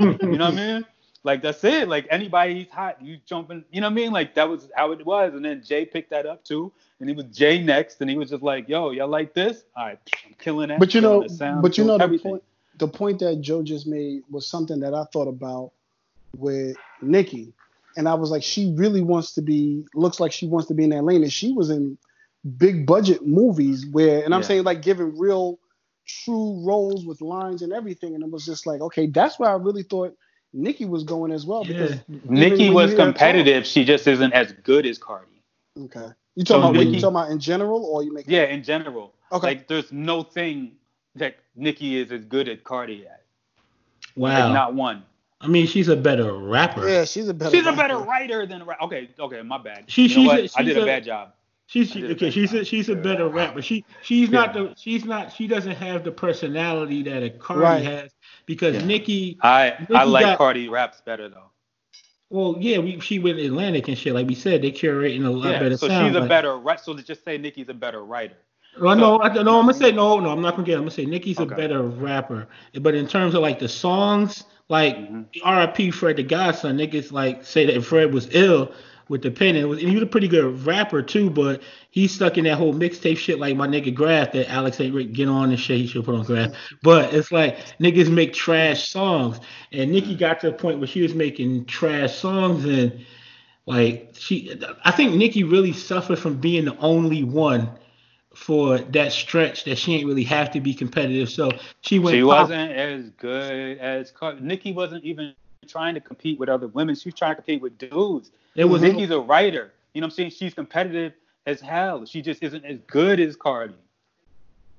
no. 0.00 0.16
you 0.30 0.36
know 0.38 0.46
what 0.46 0.54
I 0.54 0.56
mean? 0.56 0.84
Like 1.24 1.42
that's 1.42 1.62
it. 1.64 1.88
Like 1.88 2.06
anybody's 2.10 2.70
hot, 2.70 3.02
you 3.02 3.18
jumping. 3.26 3.64
You 3.72 3.80
know 3.80 3.88
what 3.88 3.92
I 3.92 3.94
mean? 3.94 4.12
Like 4.12 4.34
that 4.34 4.48
was 4.48 4.68
how 4.76 4.92
it 4.92 5.04
was. 5.04 5.34
And 5.34 5.44
then 5.44 5.62
Jay 5.62 5.84
picked 5.84 6.10
that 6.10 6.24
up 6.24 6.44
too, 6.44 6.72
and 7.00 7.08
he 7.08 7.14
was 7.14 7.26
Jay 7.26 7.62
next, 7.62 8.00
and 8.00 8.08
he 8.10 8.16
was 8.16 8.30
just 8.30 8.42
like, 8.42 8.68
"Yo, 8.68 8.90
y'all 8.90 9.08
like 9.08 9.34
this? 9.34 9.64
All 9.76 9.86
right, 9.86 9.98
I'm 10.26 10.34
killing 10.38 10.68
that." 10.68 10.78
But 10.78 10.94
you 10.94 11.00
know, 11.00 11.22
the 11.22 11.28
sound, 11.28 11.62
but 11.62 11.76
you 11.78 11.84
know 11.84 11.98
killing 11.98 12.12
the 12.12 12.18
point. 12.18 12.42
The 12.78 12.88
point 12.88 13.18
that 13.20 13.40
Joe 13.40 13.62
just 13.62 13.86
made 13.86 14.22
was 14.30 14.46
something 14.46 14.80
that 14.80 14.92
I 14.94 15.04
thought 15.12 15.28
about 15.28 15.72
with 16.36 16.76
Nicki, 17.00 17.52
and 17.96 18.08
I 18.08 18.14
was 18.14 18.30
like, 18.30 18.42
she 18.42 18.72
really 18.76 19.00
wants 19.02 19.32
to 19.34 19.42
be. 19.42 19.84
Looks 19.94 20.20
like 20.20 20.32
she 20.32 20.46
wants 20.46 20.68
to 20.68 20.74
be 20.74 20.84
in 20.84 20.90
that 20.90 21.02
lane, 21.04 21.22
and 21.22 21.32
she 21.32 21.52
was 21.52 21.70
in 21.70 21.96
big 22.58 22.86
budget 22.86 23.26
movies 23.26 23.86
where, 23.86 24.24
and 24.24 24.34
I'm 24.34 24.42
Yeah. 24.42 24.46
saying 24.46 24.64
like 24.64 24.82
giving 24.82 25.18
real, 25.18 25.58
true 26.06 26.62
roles 26.64 27.04
with 27.04 27.20
lines 27.20 27.62
and 27.62 27.72
everything, 27.72 28.14
and 28.14 28.22
it 28.22 28.30
was 28.30 28.44
just 28.46 28.66
like, 28.66 28.80
okay, 28.80 29.06
that's 29.06 29.38
where 29.38 29.50
I 29.50 29.54
really 29.54 29.82
thought 29.82 30.14
Nicki 30.52 30.84
was 30.84 31.02
going 31.04 31.32
as 31.32 31.44
well 31.46 31.64
because 31.64 31.92
Yeah. 32.08 32.18
Nicki 32.28 32.70
was 32.70 32.90
hear 32.90 32.98
talk- 32.98 33.06
competitive. 33.06 33.66
She 33.66 33.84
just 33.84 34.06
isn't 34.06 34.32
as 34.32 34.52
good 34.52 34.86
as 34.86 34.98
Cardi. 34.98 35.42
Okay, 35.80 36.08
you 36.36 36.44
talking 36.44 36.62
So 36.62 36.68
about 36.70 36.76
what 36.76 36.86
you 36.86 36.92
talking 37.00 37.16
about 37.16 37.30
in 37.30 37.40
general, 37.40 37.84
or 37.84 38.02
you 38.04 38.12
make 38.12 38.26
Yeah, 38.28 38.44
in 38.44 38.62
general. 38.62 39.12
Okay. 39.32 39.46
Like 39.48 39.66
there's 39.68 39.90
no 39.90 40.22
thing 40.22 40.72
that 41.16 41.36
Nikki 41.56 41.96
is 41.98 42.12
as 42.12 42.24
good 42.24 42.48
at 42.48 42.62
Cardi 42.62 43.06
at. 43.06 43.24
Wow. 44.14 44.44
Like 44.44 44.52
not 44.54 44.74
one. 44.74 45.02
I 45.40 45.48
mean, 45.48 45.66
she's 45.66 45.88
a 45.88 45.96
better 45.96 46.32
rapper. 46.32 46.88
Yeah, 46.88 47.04
she's 47.04 47.28
a 47.28 47.34
better. 47.34 47.50
She's 47.54 47.66
a 47.66 47.72
better 47.72 47.98
writer 47.98 48.46
than 48.46 48.62
a 48.62 48.64
ra- 48.64 48.76
okay. 48.82 49.10
Okay, 49.18 49.42
my 49.42 49.58
bad. 49.58 49.84
She- 49.88 50.02
you 50.02 50.08
know 50.08 50.14
she's 50.14 50.26
what? 50.26 50.38
a- 50.38 50.42
I 50.42 50.46
she's 50.46 50.66
did 50.66 50.76
a, 50.78 50.82
a- 50.82 50.86
bad 50.86 51.04
job. 51.04 51.32
She's 51.68 51.90
she, 51.90 52.04
okay. 52.06 52.30
She's 52.30 52.52
a, 52.54 52.64
she's 52.64 52.88
a 52.88 52.94
better 52.94 53.28
rapper. 53.28 53.60
She 53.60 53.84
she's 54.02 54.30
not 54.30 54.54
the 54.54 54.72
she's 54.76 55.04
not 55.04 55.32
she 55.32 55.46
doesn't 55.48 55.74
have 55.74 56.04
the 56.04 56.12
personality 56.12 57.02
that 57.02 57.24
a 57.24 57.30
Cardi 57.30 57.60
Right. 57.62 57.84
has 57.84 58.12
because 58.46 58.76
Yeah. 58.76 58.84
Nicki. 58.84 59.36
I 59.42 59.74
I 59.92 60.04
like 60.04 60.24
got- 60.24 60.38
Cardi 60.38 60.68
raps 60.68 61.00
better 61.00 61.28
though. 61.28 61.50
Well, 62.30 62.56
yeah, 62.58 62.78
we 62.78 62.98
she 63.00 63.18
went 63.18 63.38
Atlantic 63.38 63.88
and 63.88 63.96
shit. 63.96 64.12
Like 64.14 64.26
we 64.26 64.34
said, 64.34 64.62
they 64.62 64.72
curating 64.72 65.24
a 65.24 65.30
lot 65.30 65.52
Yeah, 65.52 65.58
better 65.60 65.76
so 65.76 65.86
sound. 65.88 66.08
she's 66.08 66.16
a 66.16 66.20
like- 66.20 66.28
better 66.28 66.56
right. 66.58 66.80
So 66.80 66.94
just 66.94 67.24
say 67.24 67.38
Nicki's 67.38 67.68
a 67.68 67.74
better 67.74 68.04
writer. 68.04 68.34
Well, 68.80 68.94
no, 68.96 69.20
I, 69.22 69.28
no, 69.32 69.40
I'm 69.58 69.62
gonna 69.66 69.74
say 69.74 69.90
no, 69.92 70.18
no. 70.20 70.30
I'm 70.30 70.42
not 70.42 70.52
gonna 70.54 70.64
get. 70.66 70.72
it. 70.72 70.76
I'm 70.76 70.82
gonna 70.82 70.90
say 70.90 71.06
Nicki's 71.06 71.38
Okay. 71.38 71.54
a 71.54 71.56
better 71.56 71.82
rapper, 71.82 72.46
but 72.80 72.94
in 72.94 73.06
terms 73.06 73.34
of 73.34 73.40
like 73.42 73.58
the 73.58 73.68
songs, 73.68 74.44
like 74.68 74.96
Mhm. 74.98 75.24
R.I.P. 75.44 75.92
Fred 75.92 76.16
the 76.16 76.22
Godson, 76.24 76.76
niggas 76.76 77.10
like 77.12 77.44
say 77.44 77.64
that 77.66 77.82
Fred 77.84 78.12
was 78.12 78.28
ill 78.34 78.72
with 79.08 79.22
the 79.22 79.30
pen, 79.30 79.56
and, 79.56 79.68
was, 79.68 79.78
and 79.78 79.88
he 79.88 79.94
was 79.94 80.02
a 80.02 80.06
pretty 80.06 80.28
good 80.28 80.66
rapper 80.66 81.02
too, 81.02 81.30
but 81.30 81.62
he 81.90 82.08
stuck 82.08 82.38
in 82.38 82.44
that 82.44 82.58
whole 82.58 82.74
mixtape 82.74 83.16
shit 83.16 83.38
like 83.38 83.56
my 83.56 83.66
nigga 83.66 83.94
Grafh 83.94 84.32
that 84.32 84.50
Alex 84.50 84.80
ain't 84.80 84.94
Rick 84.94 85.12
get 85.12 85.28
on 85.28 85.50
and 85.50 85.60
shit. 85.60 85.78
He 85.78 85.86
should 85.86 86.04
put 86.04 86.14
on 86.14 86.24
Grafh, 86.24 86.52
but 86.82 87.14
it's 87.14 87.30
like 87.30 87.58
niggas 87.78 88.10
make 88.10 88.32
trash 88.32 88.88
songs, 88.88 89.40
and 89.72 89.92
Nicki 89.92 90.14
got 90.14 90.40
to 90.40 90.48
a 90.48 90.52
point 90.52 90.78
where 90.78 90.88
she 90.88 91.02
was 91.02 91.14
making 91.14 91.66
trash 91.66 92.14
songs 92.14 92.64
and. 92.64 93.04
Like 93.68 94.14
she, 94.16 94.56
I 94.84 94.92
think 94.92 95.16
Nicki 95.16 95.42
really 95.42 95.72
suffered 95.72 96.20
from 96.20 96.36
being 96.36 96.66
the 96.66 96.76
only 96.78 97.24
one 97.24 97.68
for 98.32 98.78
that 98.78 99.12
stretch 99.12 99.64
that 99.64 99.76
she 99.76 99.94
ain't 99.94 100.06
really 100.06 100.24
have 100.24 100.52
to 100.52 100.60
be 100.60 100.74
competitive. 100.74 101.30
So 101.30 101.50
she 101.80 101.98
went. 101.98 102.14
She 102.14 102.20
pop- 102.20 102.48
wasn't 102.48 102.70
as 102.72 103.10
good 103.18 103.78
as 103.78 104.12
Car- 104.12 104.38
Nicki 104.38 104.72
wasn't 104.72 105.02
even 105.04 105.34
trying 105.66 105.94
to 105.94 106.00
compete 106.00 106.38
with 106.38 106.48
other 106.48 106.68
women. 106.68 106.94
She's 106.94 107.14
trying 107.14 107.32
to 107.32 107.36
compete 107.36 107.62
with 107.62 107.78
dudes. 107.78 108.30
It 108.54 108.64
was 108.64 108.82
Nicki's 108.82 109.10
a 109.10 109.20
writer. 109.20 109.72
You 109.92 110.00
know 110.00 110.06
what 110.06 110.12
I'm 110.12 110.16
saying? 110.16 110.30
She's 110.30 110.54
competitive 110.54 111.12
as 111.46 111.60
hell. 111.60 112.04
She 112.06 112.22
just 112.22 112.42
isn't 112.42 112.64
as 112.64 112.78
good 112.86 113.20
as 113.20 113.36
Cardi. 113.36 113.74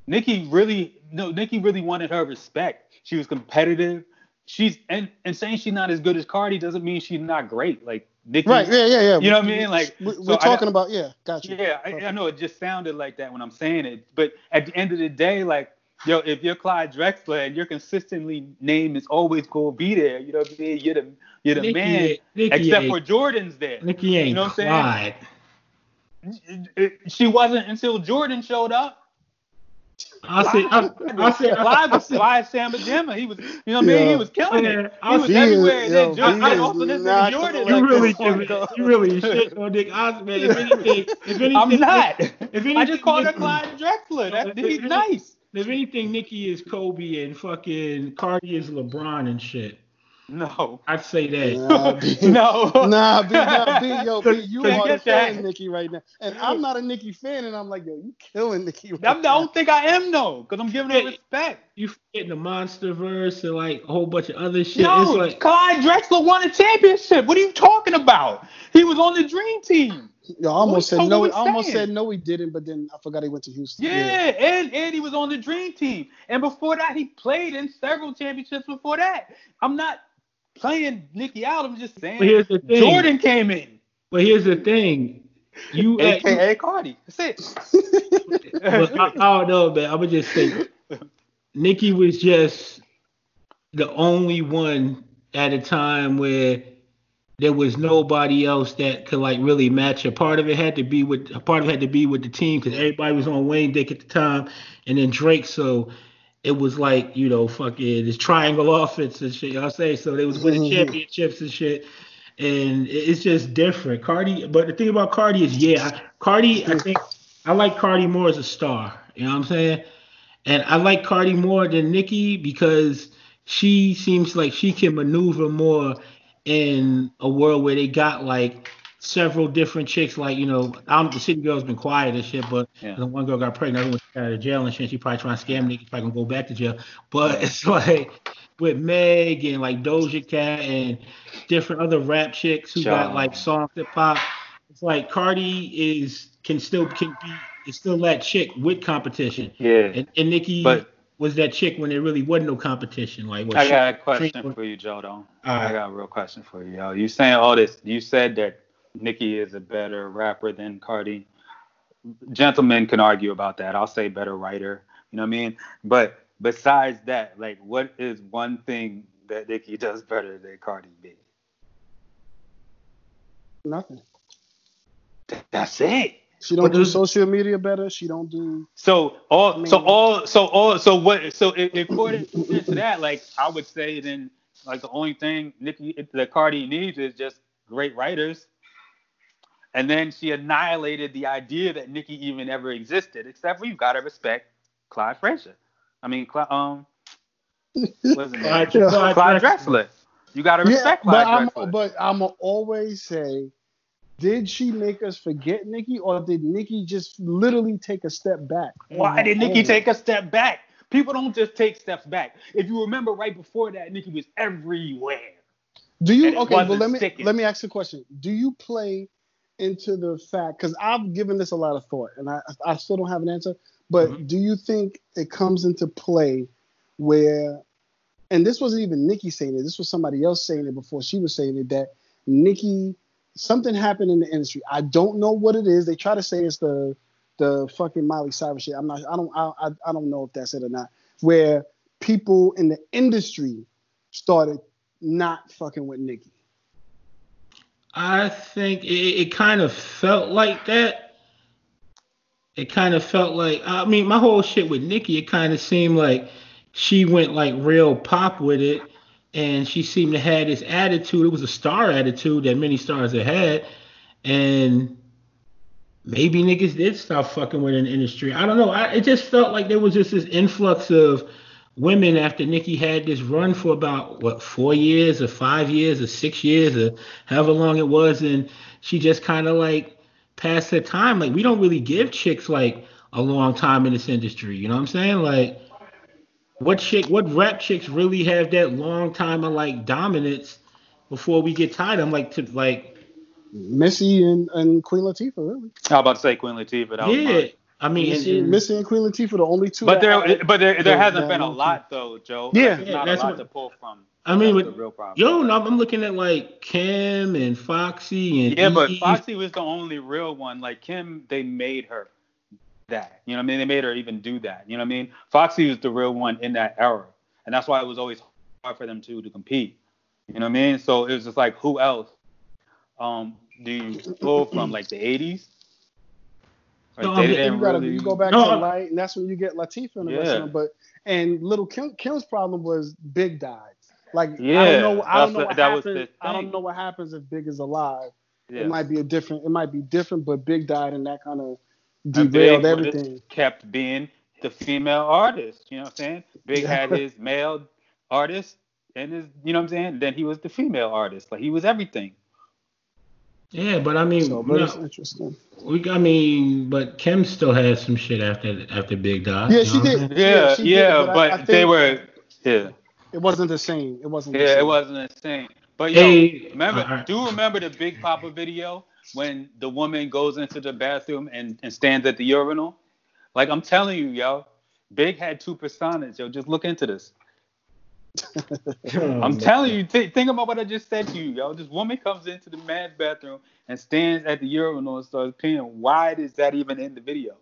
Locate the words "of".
14.92-15.00, 64.30-64.36, 100.40-100.50, 101.62-101.70, 134.34-134.40, 221.76-221.85, 249.62-249.72, 252.96-253.04, 255.54-255.62, 270.90-271.30, 279.48-279.58, 289.44-289.54, 330.38-330.42, 341.42-341.58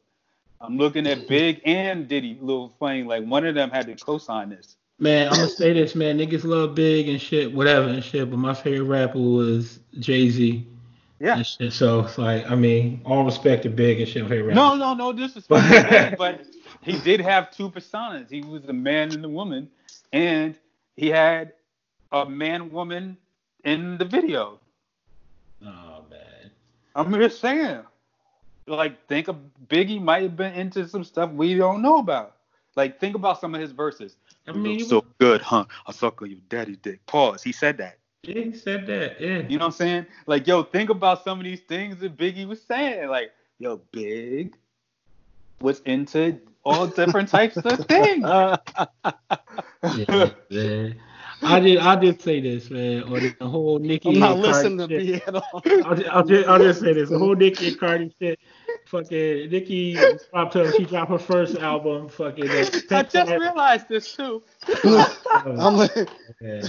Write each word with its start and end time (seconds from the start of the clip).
I'm 0.59 0.77
looking 0.77 1.05
at 1.07 1.27
Big 1.27 1.61
and 1.65 2.07
Diddy, 2.07 2.37
little 2.41 2.69
Flame. 2.79 3.07
Like 3.07 3.23
one 3.25 3.45
of 3.45 3.55
them 3.55 3.69
had 3.69 3.85
to 3.87 3.95
co-sign 3.95 4.49
this. 4.49 4.77
Man, 4.97 5.27
I'm 5.27 5.35
gonna 5.35 5.49
say 5.49 5.73
this, 5.73 5.93
man. 5.93 6.17
Niggas 6.17 6.45
love 6.45 6.73
Big 6.73 7.09
and 7.09 7.21
shit, 7.21 7.53
whatever 7.53 7.89
and 7.89 8.03
shit. 8.03 8.29
But 8.29 8.39
my 8.39 8.53
favorite 8.53 8.87
rapper 8.87 9.19
was 9.19 9.79
Jay 9.99 10.29
Z 10.29 10.65
Yeah. 11.19 11.37
and 11.37 11.45
shit. 11.45 11.73
So 11.73 12.01
it's 12.01 12.17
like, 12.17 12.49
I 12.49 12.55
mean, 12.55 13.01
all 13.05 13.23
respect 13.23 13.63
to 13.63 13.69
Big 13.69 13.99
and 13.99 14.07
shit. 14.09 14.23
my 14.23 14.29
Favorite 14.29 14.53
No, 14.53 14.75
no, 14.75 14.93
no 14.93 15.13
disrespect, 15.13 15.63
to 15.71 16.09
Big, 16.09 16.17
but 16.17 16.45
he 16.81 16.99
did 16.99 17.21
have 17.21 17.51
two 17.51 17.69
personas. 17.69 18.29
He 18.29 18.41
was 18.41 18.63
the 18.63 18.73
man 18.73 19.13
and 19.13 19.23
the 19.23 19.29
woman, 19.29 19.69
and 20.11 20.55
he 20.97 21.07
had 21.09 21.53
a 22.11 22.25
man 22.25 22.71
woman 22.71 23.17
in 23.63 23.97
the 23.97 24.05
video. 24.05 24.59
Oh 25.65 26.03
man. 26.09 26.51
I'm 26.95 27.13
just 27.13 27.39
saying. 27.41 27.81
Like, 28.67 29.05
think 29.07 29.27
of 29.27 29.37
Biggie 29.67 30.01
might 30.01 30.23
have 30.23 30.35
been 30.35 30.53
into 30.53 30.87
some 30.87 31.03
stuff 31.03 31.31
we 31.31 31.53
don't 31.55 31.81
know 31.81 31.99
about. 31.99 32.35
Like, 32.75 32.99
think 32.99 33.15
about 33.15 33.39
some 33.39 33.53
of 33.53 33.61
his 33.61 33.71
verses. 33.71 34.15
I 34.47 34.51
You 34.51 34.57
mean, 34.57 34.79
look 34.79 34.89
so 34.89 35.05
good, 35.19 35.41
huh? 35.41 35.65
I 35.85 35.91
suck 35.91 36.21
on 36.21 36.29
your 36.29 36.39
daddy 36.49 36.75
dick. 36.75 37.05
Pause. 37.05 37.43
He 37.43 37.51
said 37.51 37.77
that. 37.77 37.97
Yeah, 38.27 38.43
he 38.43 38.53
said 38.53 38.85
that. 38.87 39.19
Yeah. 39.19 39.43
You 39.47 39.57
know 39.57 39.65
what 39.65 39.73
I'm 39.73 39.77
saying? 39.77 40.05
Like, 40.27 40.47
yo, 40.47 40.63
think 40.63 40.89
about 40.89 41.23
some 41.23 41.39
of 41.39 41.45
these 41.45 41.61
things 41.61 41.99
that 41.99 42.17
Biggie 42.17 42.47
was 42.47 42.61
saying. 42.61 43.09
Like, 43.09 43.31
yo, 43.59 43.81
Big 43.91 44.55
was 45.61 45.79
into 45.81 46.39
all 46.63 46.87
different 46.87 47.29
types 47.29 47.57
of 47.57 47.63
things. 47.87 48.23
yeah, 48.23 48.57
man. 50.49 50.95
I 51.43 51.59
did. 51.59 51.77
I 51.77 51.95
did 51.95 52.21
say 52.21 52.41
this, 52.41 52.69
man. 52.69 53.03
Or 53.03 53.19
the, 53.19 53.35
the 53.39 53.47
whole 53.47 53.79
Nicki. 53.79 54.09
I'm 54.09 54.19
not 54.19 54.37
and 54.37 54.45
Cardi 54.45 54.69
listening 54.69 54.77
to 54.77 54.87
shit. 54.87 55.05
B 55.05 55.21
at 55.27 55.35
all. 55.35 55.63
I'll 55.83 55.95
just, 55.95 56.09
I'll, 56.09 56.25
just, 56.25 56.47
I'll 56.47 56.59
just 56.59 56.79
say 56.79 56.93
this: 56.93 57.09
the 57.09 57.19
whole 57.19 57.35
Nicki 57.35 57.67
and 57.67 57.79
Cardi 57.79 58.15
shit. 58.19 58.39
Fucking 58.85 59.49
Nicki 59.49 59.97
dropped 60.31 60.53
her. 60.53 60.71
She 60.73 60.85
dropped 60.85 61.09
her 61.11 61.17
first 61.17 61.57
album. 61.57 62.07
Fucking. 62.07 62.49
Uh, 62.49 62.65
I 62.91 63.03
just 63.03 63.31
realized 63.31 63.89
this 63.89 64.15
too. 64.15 64.43
I'm 64.83 65.75
like, 65.75 65.95
yeah. 66.39 66.61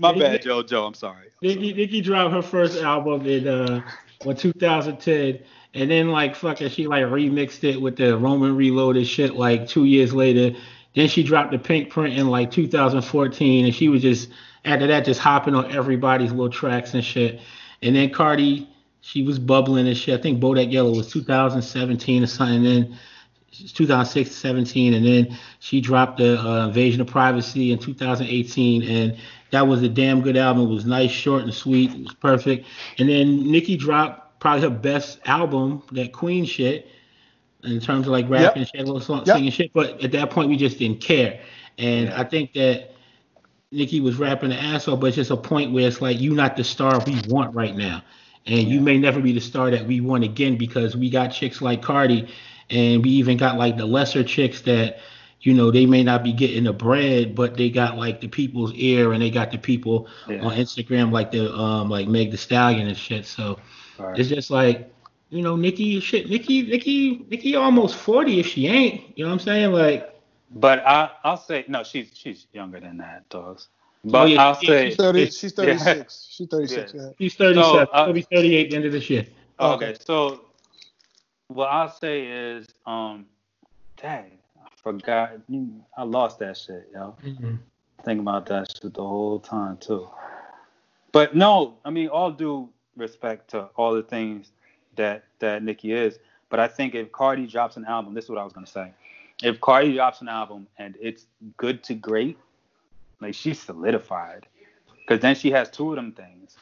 My 0.00 0.12
Yeah, 0.12 0.18
bad, 0.18 0.42
Joe. 0.42 0.62
Joe, 0.62 0.86
I'm 0.86 0.94
sorry. 0.94 1.28
Nicki, 1.40 1.72
Nicki 1.72 2.00
dropped 2.00 2.34
her 2.34 2.42
first 2.42 2.82
album 2.82 3.26
in 3.26 3.46
uh, 3.46 3.80
what 4.24 4.38
2010, 4.38 5.38
and 5.74 5.90
then 5.90 6.08
like 6.10 6.34
fucking 6.34 6.68
she 6.70 6.88
like 6.88 7.04
remixed 7.04 7.62
it 7.62 7.80
with 7.80 7.96
the 7.96 8.18
Roman 8.18 8.56
Reloaded 8.56 9.06
shit 9.06 9.34
like 9.34 9.68
two 9.68 9.84
years 9.84 10.12
later. 10.12 10.58
Then 10.94 11.08
she 11.08 11.22
dropped 11.22 11.52
the 11.52 11.58
Pink 11.58 11.90
Print 11.90 12.18
in 12.18 12.28
like 12.28 12.50
2014, 12.50 13.64
and 13.66 13.74
she 13.74 13.88
was 13.88 14.02
just 14.02 14.30
after 14.64 14.88
that 14.88 15.04
just 15.04 15.20
hopping 15.20 15.54
on 15.54 15.70
everybody's 15.72 16.30
little 16.30 16.50
tracks 16.50 16.94
and 16.94 17.04
shit. 17.04 17.40
And 17.82 17.96
then 17.96 18.10
Cardi, 18.10 18.68
she 19.02 19.22
was 19.22 19.38
bubbling 19.38 19.88
and 19.88 19.96
shit. 19.96 20.18
I 20.18 20.22
think 20.22 20.40
Bodak 20.40 20.72
Yellow 20.72 20.96
was 20.96 21.10
2017 21.10 22.22
or 22.22 22.26
something. 22.26 22.56
And 22.56 22.66
then 22.66 22.98
2006 23.52 24.34
17 24.34 24.94
and 24.94 25.04
then 25.04 25.38
she 25.60 25.78
dropped 25.80 26.16
the 26.16 26.40
uh, 26.40 26.68
invasion 26.68 27.02
of 27.02 27.06
privacy 27.06 27.70
in 27.70 27.78
2018 27.78 28.82
and 28.82 29.18
that 29.50 29.66
was 29.68 29.82
a 29.82 29.90
damn 29.90 30.22
good 30.22 30.38
album 30.38 30.64
it 30.70 30.72
was 30.74 30.86
nice 30.86 31.10
short 31.10 31.42
and 31.42 31.52
sweet 31.52 31.90
it 31.90 32.02
was 32.02 32.14
perfect 32.14 32.66
and 32.96 33.10
then 33.10 33.50
Nicki 33.52 33.76
dropped 33.76 34.40
probably 34.40 34.62
her 34.62 34.70
best 34.70 35.20
album 35.26 35.82
that 35.92 36.14
queen 36.14 36.46
shit 36.46 36.88
in 37.62 37.78
terms 37.78 38.06
of 38.06 38.12
like 38.12 38.26
rapping 38.30 38.64
shit, 38.64 38.86
little 38.86 39.02
song, 39.02 39.22
Yep. 39.26 39.36
singing 39.36 39.50
shit 39.50 39.72
but 39.74 40.02
at 40.02 40.12
that 40.12 40.30
point 40.30 40.48
we 40.48 40.56
just 40.56 40.78
didn't 40.78 41.02
care 41.02 41.38
and 41.76 42.08
i 42.14 42.24
think 42.24 42.54
that 42.54 42.92
Nicki 43.70 44.00
was 44.00 44.16
rapping 44.16 44.50
the 44.50 44.56
ass 44.56 44.86
off, 44.86 45.00
but 45.00 45.06
it's 45.08 45.16
just 45.16 45.30
a 45.30 45.36
point 45.36 45.72
where 45.72 45.88
it's 45.88 46.02
like 46.02 46.20
you 46.20 46.34
not 46.34 46.56
the 46.56 46.64
star 46.64 47.02
we 47.06 47.18
want 47.28 47.54
right 47.54 47.74
now. 47.74 48.02
And 48.46 48.68
you 48.68 48.80
may 48.80 48.98
never 48.98 49.20
be 49.20 49.32
the 49.32 49.40
star 49.40 49.70
that 49.70 49.86
we 49.86 50.00
want 50.00 50.24
again 50.24 50.56
because 50.56 50.96
we 50.96 51.10
got 51.10 51.28
chicks 51.28 51.62
like 51.62 51.82
Cardi 51.82 52.28
and 52.70 53.02
we 53.04 53.10
even 53.10 53.36
got 53.36 53.56
like 53.56 53.76
the 53.76 53.86
lesser 53.86 54.24
chicks 54.24 54.62
that, 54.62 54.98
you 55.42 55.54
know, 55.54 55.70
they 55.70 55.86
may 55.86 56.02
not 56.02 56.24
be 56.24 56.32
getting 56.32 56.64
the 56.64 56.72
bread, 56.72 57.34
but 57.34 57.56
they 57.56 57.70
got 57.70 57.96
like 57.96 58.20
the 58.20 58.28
people's 58.28 58.72
ear 58.74 59.12
and 59.12 59.22
they 59.22 59.30
got 59.30 59.52
the 59.52 59.58
people 59.58 60.08
Yeah. 60.28 60.42
on 60.42 60.56
Instagram 60.56 61.12
like 61.12 61.30
the 61.30 61.52
um 61.54 61.88
like 61.88 62.08
Meg 62.08 62.30
the 62.32 62.36
Stallion 62.36 62.88
and 62.88 62.96
shit. 62.96 63.26
So 63.26 63.58
Alright. 63.98 64.18
it's 64.18 64.28
just 64.28 64.50
like, 64.50 64.92
you 65.30 65.42
know, 65.42 65.56
Nicki 65.56 66.00
shit, 66.00 66.28
Nicki, 66.28 66.62
Nicki, 66.62 67.24
Nicki 67.30 67.54
almost 67.56 67.96
40 67.96 68.40
if 68.40 68.46
she 68.46 68.66
ain't. 68.66 69.16
You 69.16 69.24
know 69.24 69.30
what 69.30 69.34
I'm 69.34 69.40
saying? 69.40 69.72
Like 69.72 70.12
But 70.50 70.80
I, 70.86 71.10
I'll 71.24 71.36
say 71.36 71.64
no. 71.68 71.82
She's 71.84 72.10
she's 72.14 72.46
younger 72.52 72.80
than 72.80 72.98
that, 72.98 73.28
dogs. 73.28 73.68
But 74.04 74.22
Oh, 74.22 74.24
yeah, 74.26 74.42
I'll 74.42 74.58
yeah, 74.62 74.68
say 74.68 74.88
She's 74.88 74.96
thirty. 74.96 75.22
It's- 75.22 75.36
She's 75.38 75.52
thirty 75.52 75.78
six. 75.78 76.28
She's 76.30 76.48
thirty 76.48 76.66
six. 76.66 76.92
Yeah. 76.94 77.02
Yeah. 77.02 77.08
She's 77.18 77.34
37. 77.34 77.62
So, 77.64 77.78
uh, 77.92 78.04
She'll 78.06 78.14
be 78.14 78.22
38 78.22 78.64
at 78.64 78.70
the 78.70 78.76
end 78.76 78.84
of 78.86 78.92
this 78.92 79.08
year. 79.08 79.26
Oh, 79.58 79.74
Okay, 79.74 79.94
so 80.04 80.40
what 81.48 81.66
I'll 81.66 81.90
say 81.90 82.26
is, 82.26 82.66
um, 82.86 83.26
dang, 83.96 84.38
I 84.60 84.68
forgot. 84.76 85.32
I 85.96 86.02
lost 86.02 86.40
that 86.40 86.56
shit, 86.56 86.88
yo. 86.92 87.14
Mhm. 87.22 87.58
Think 88.04 88.20
about 88.20 88.46
that 88.46 88.72
shit 88.72 88.92
the 88.92 89.06
whole 89.06 89.38
time 89.38 89.76
too. 89.76 90.08
But 91.12 91.36
no, 91.36 91.76
I 91.84 91.90
mean, 91.90 92.08
all 92.08 92.32
due 92.32 92.68
respect 92.96 93.50
to 93.50 93.64
all 93.76 93.94
the 93.94 94.02
things 94.02 94.50
that 94.96 95.24
that 95.38 95.62
Nicki 95.62 95.92
is. 95.92 96.18
But 96.48 96.58
I 96.58 96.66
think 96.68 96.94
if 96.94 97.12
Cardi 97.12 97.46
drops 97.46 97.76
an 97.76 97.84
album, 97.84 98.14
this 98.14 98.24
is 98.24 98.30
what 98.30 98.38
I 98.38 98.44
was 98.44 98.52
gonna 98.52 98.66
say. 98.66 98.92
If 99.42 99.60
Cardi 99.60 99.94
drops 99.94 100.20
an 100.22 100.28
album 100.28 100.66
and 100.78 100.96
it's 101.00 101.26
good 101.56 101.82
to 101.84 101.94
great, 101.94 102.36
like 103.22 103.34
she's 103.34 103.60
solidified. 103.60 104.46
Cause 105.08 105.20
then 105.20 105.34
she 105.34 105.50
has 105.50 105.68
two 105.70 105.90
of 105.90 105.96
them 105.96 106.12
things. 106.12 106.56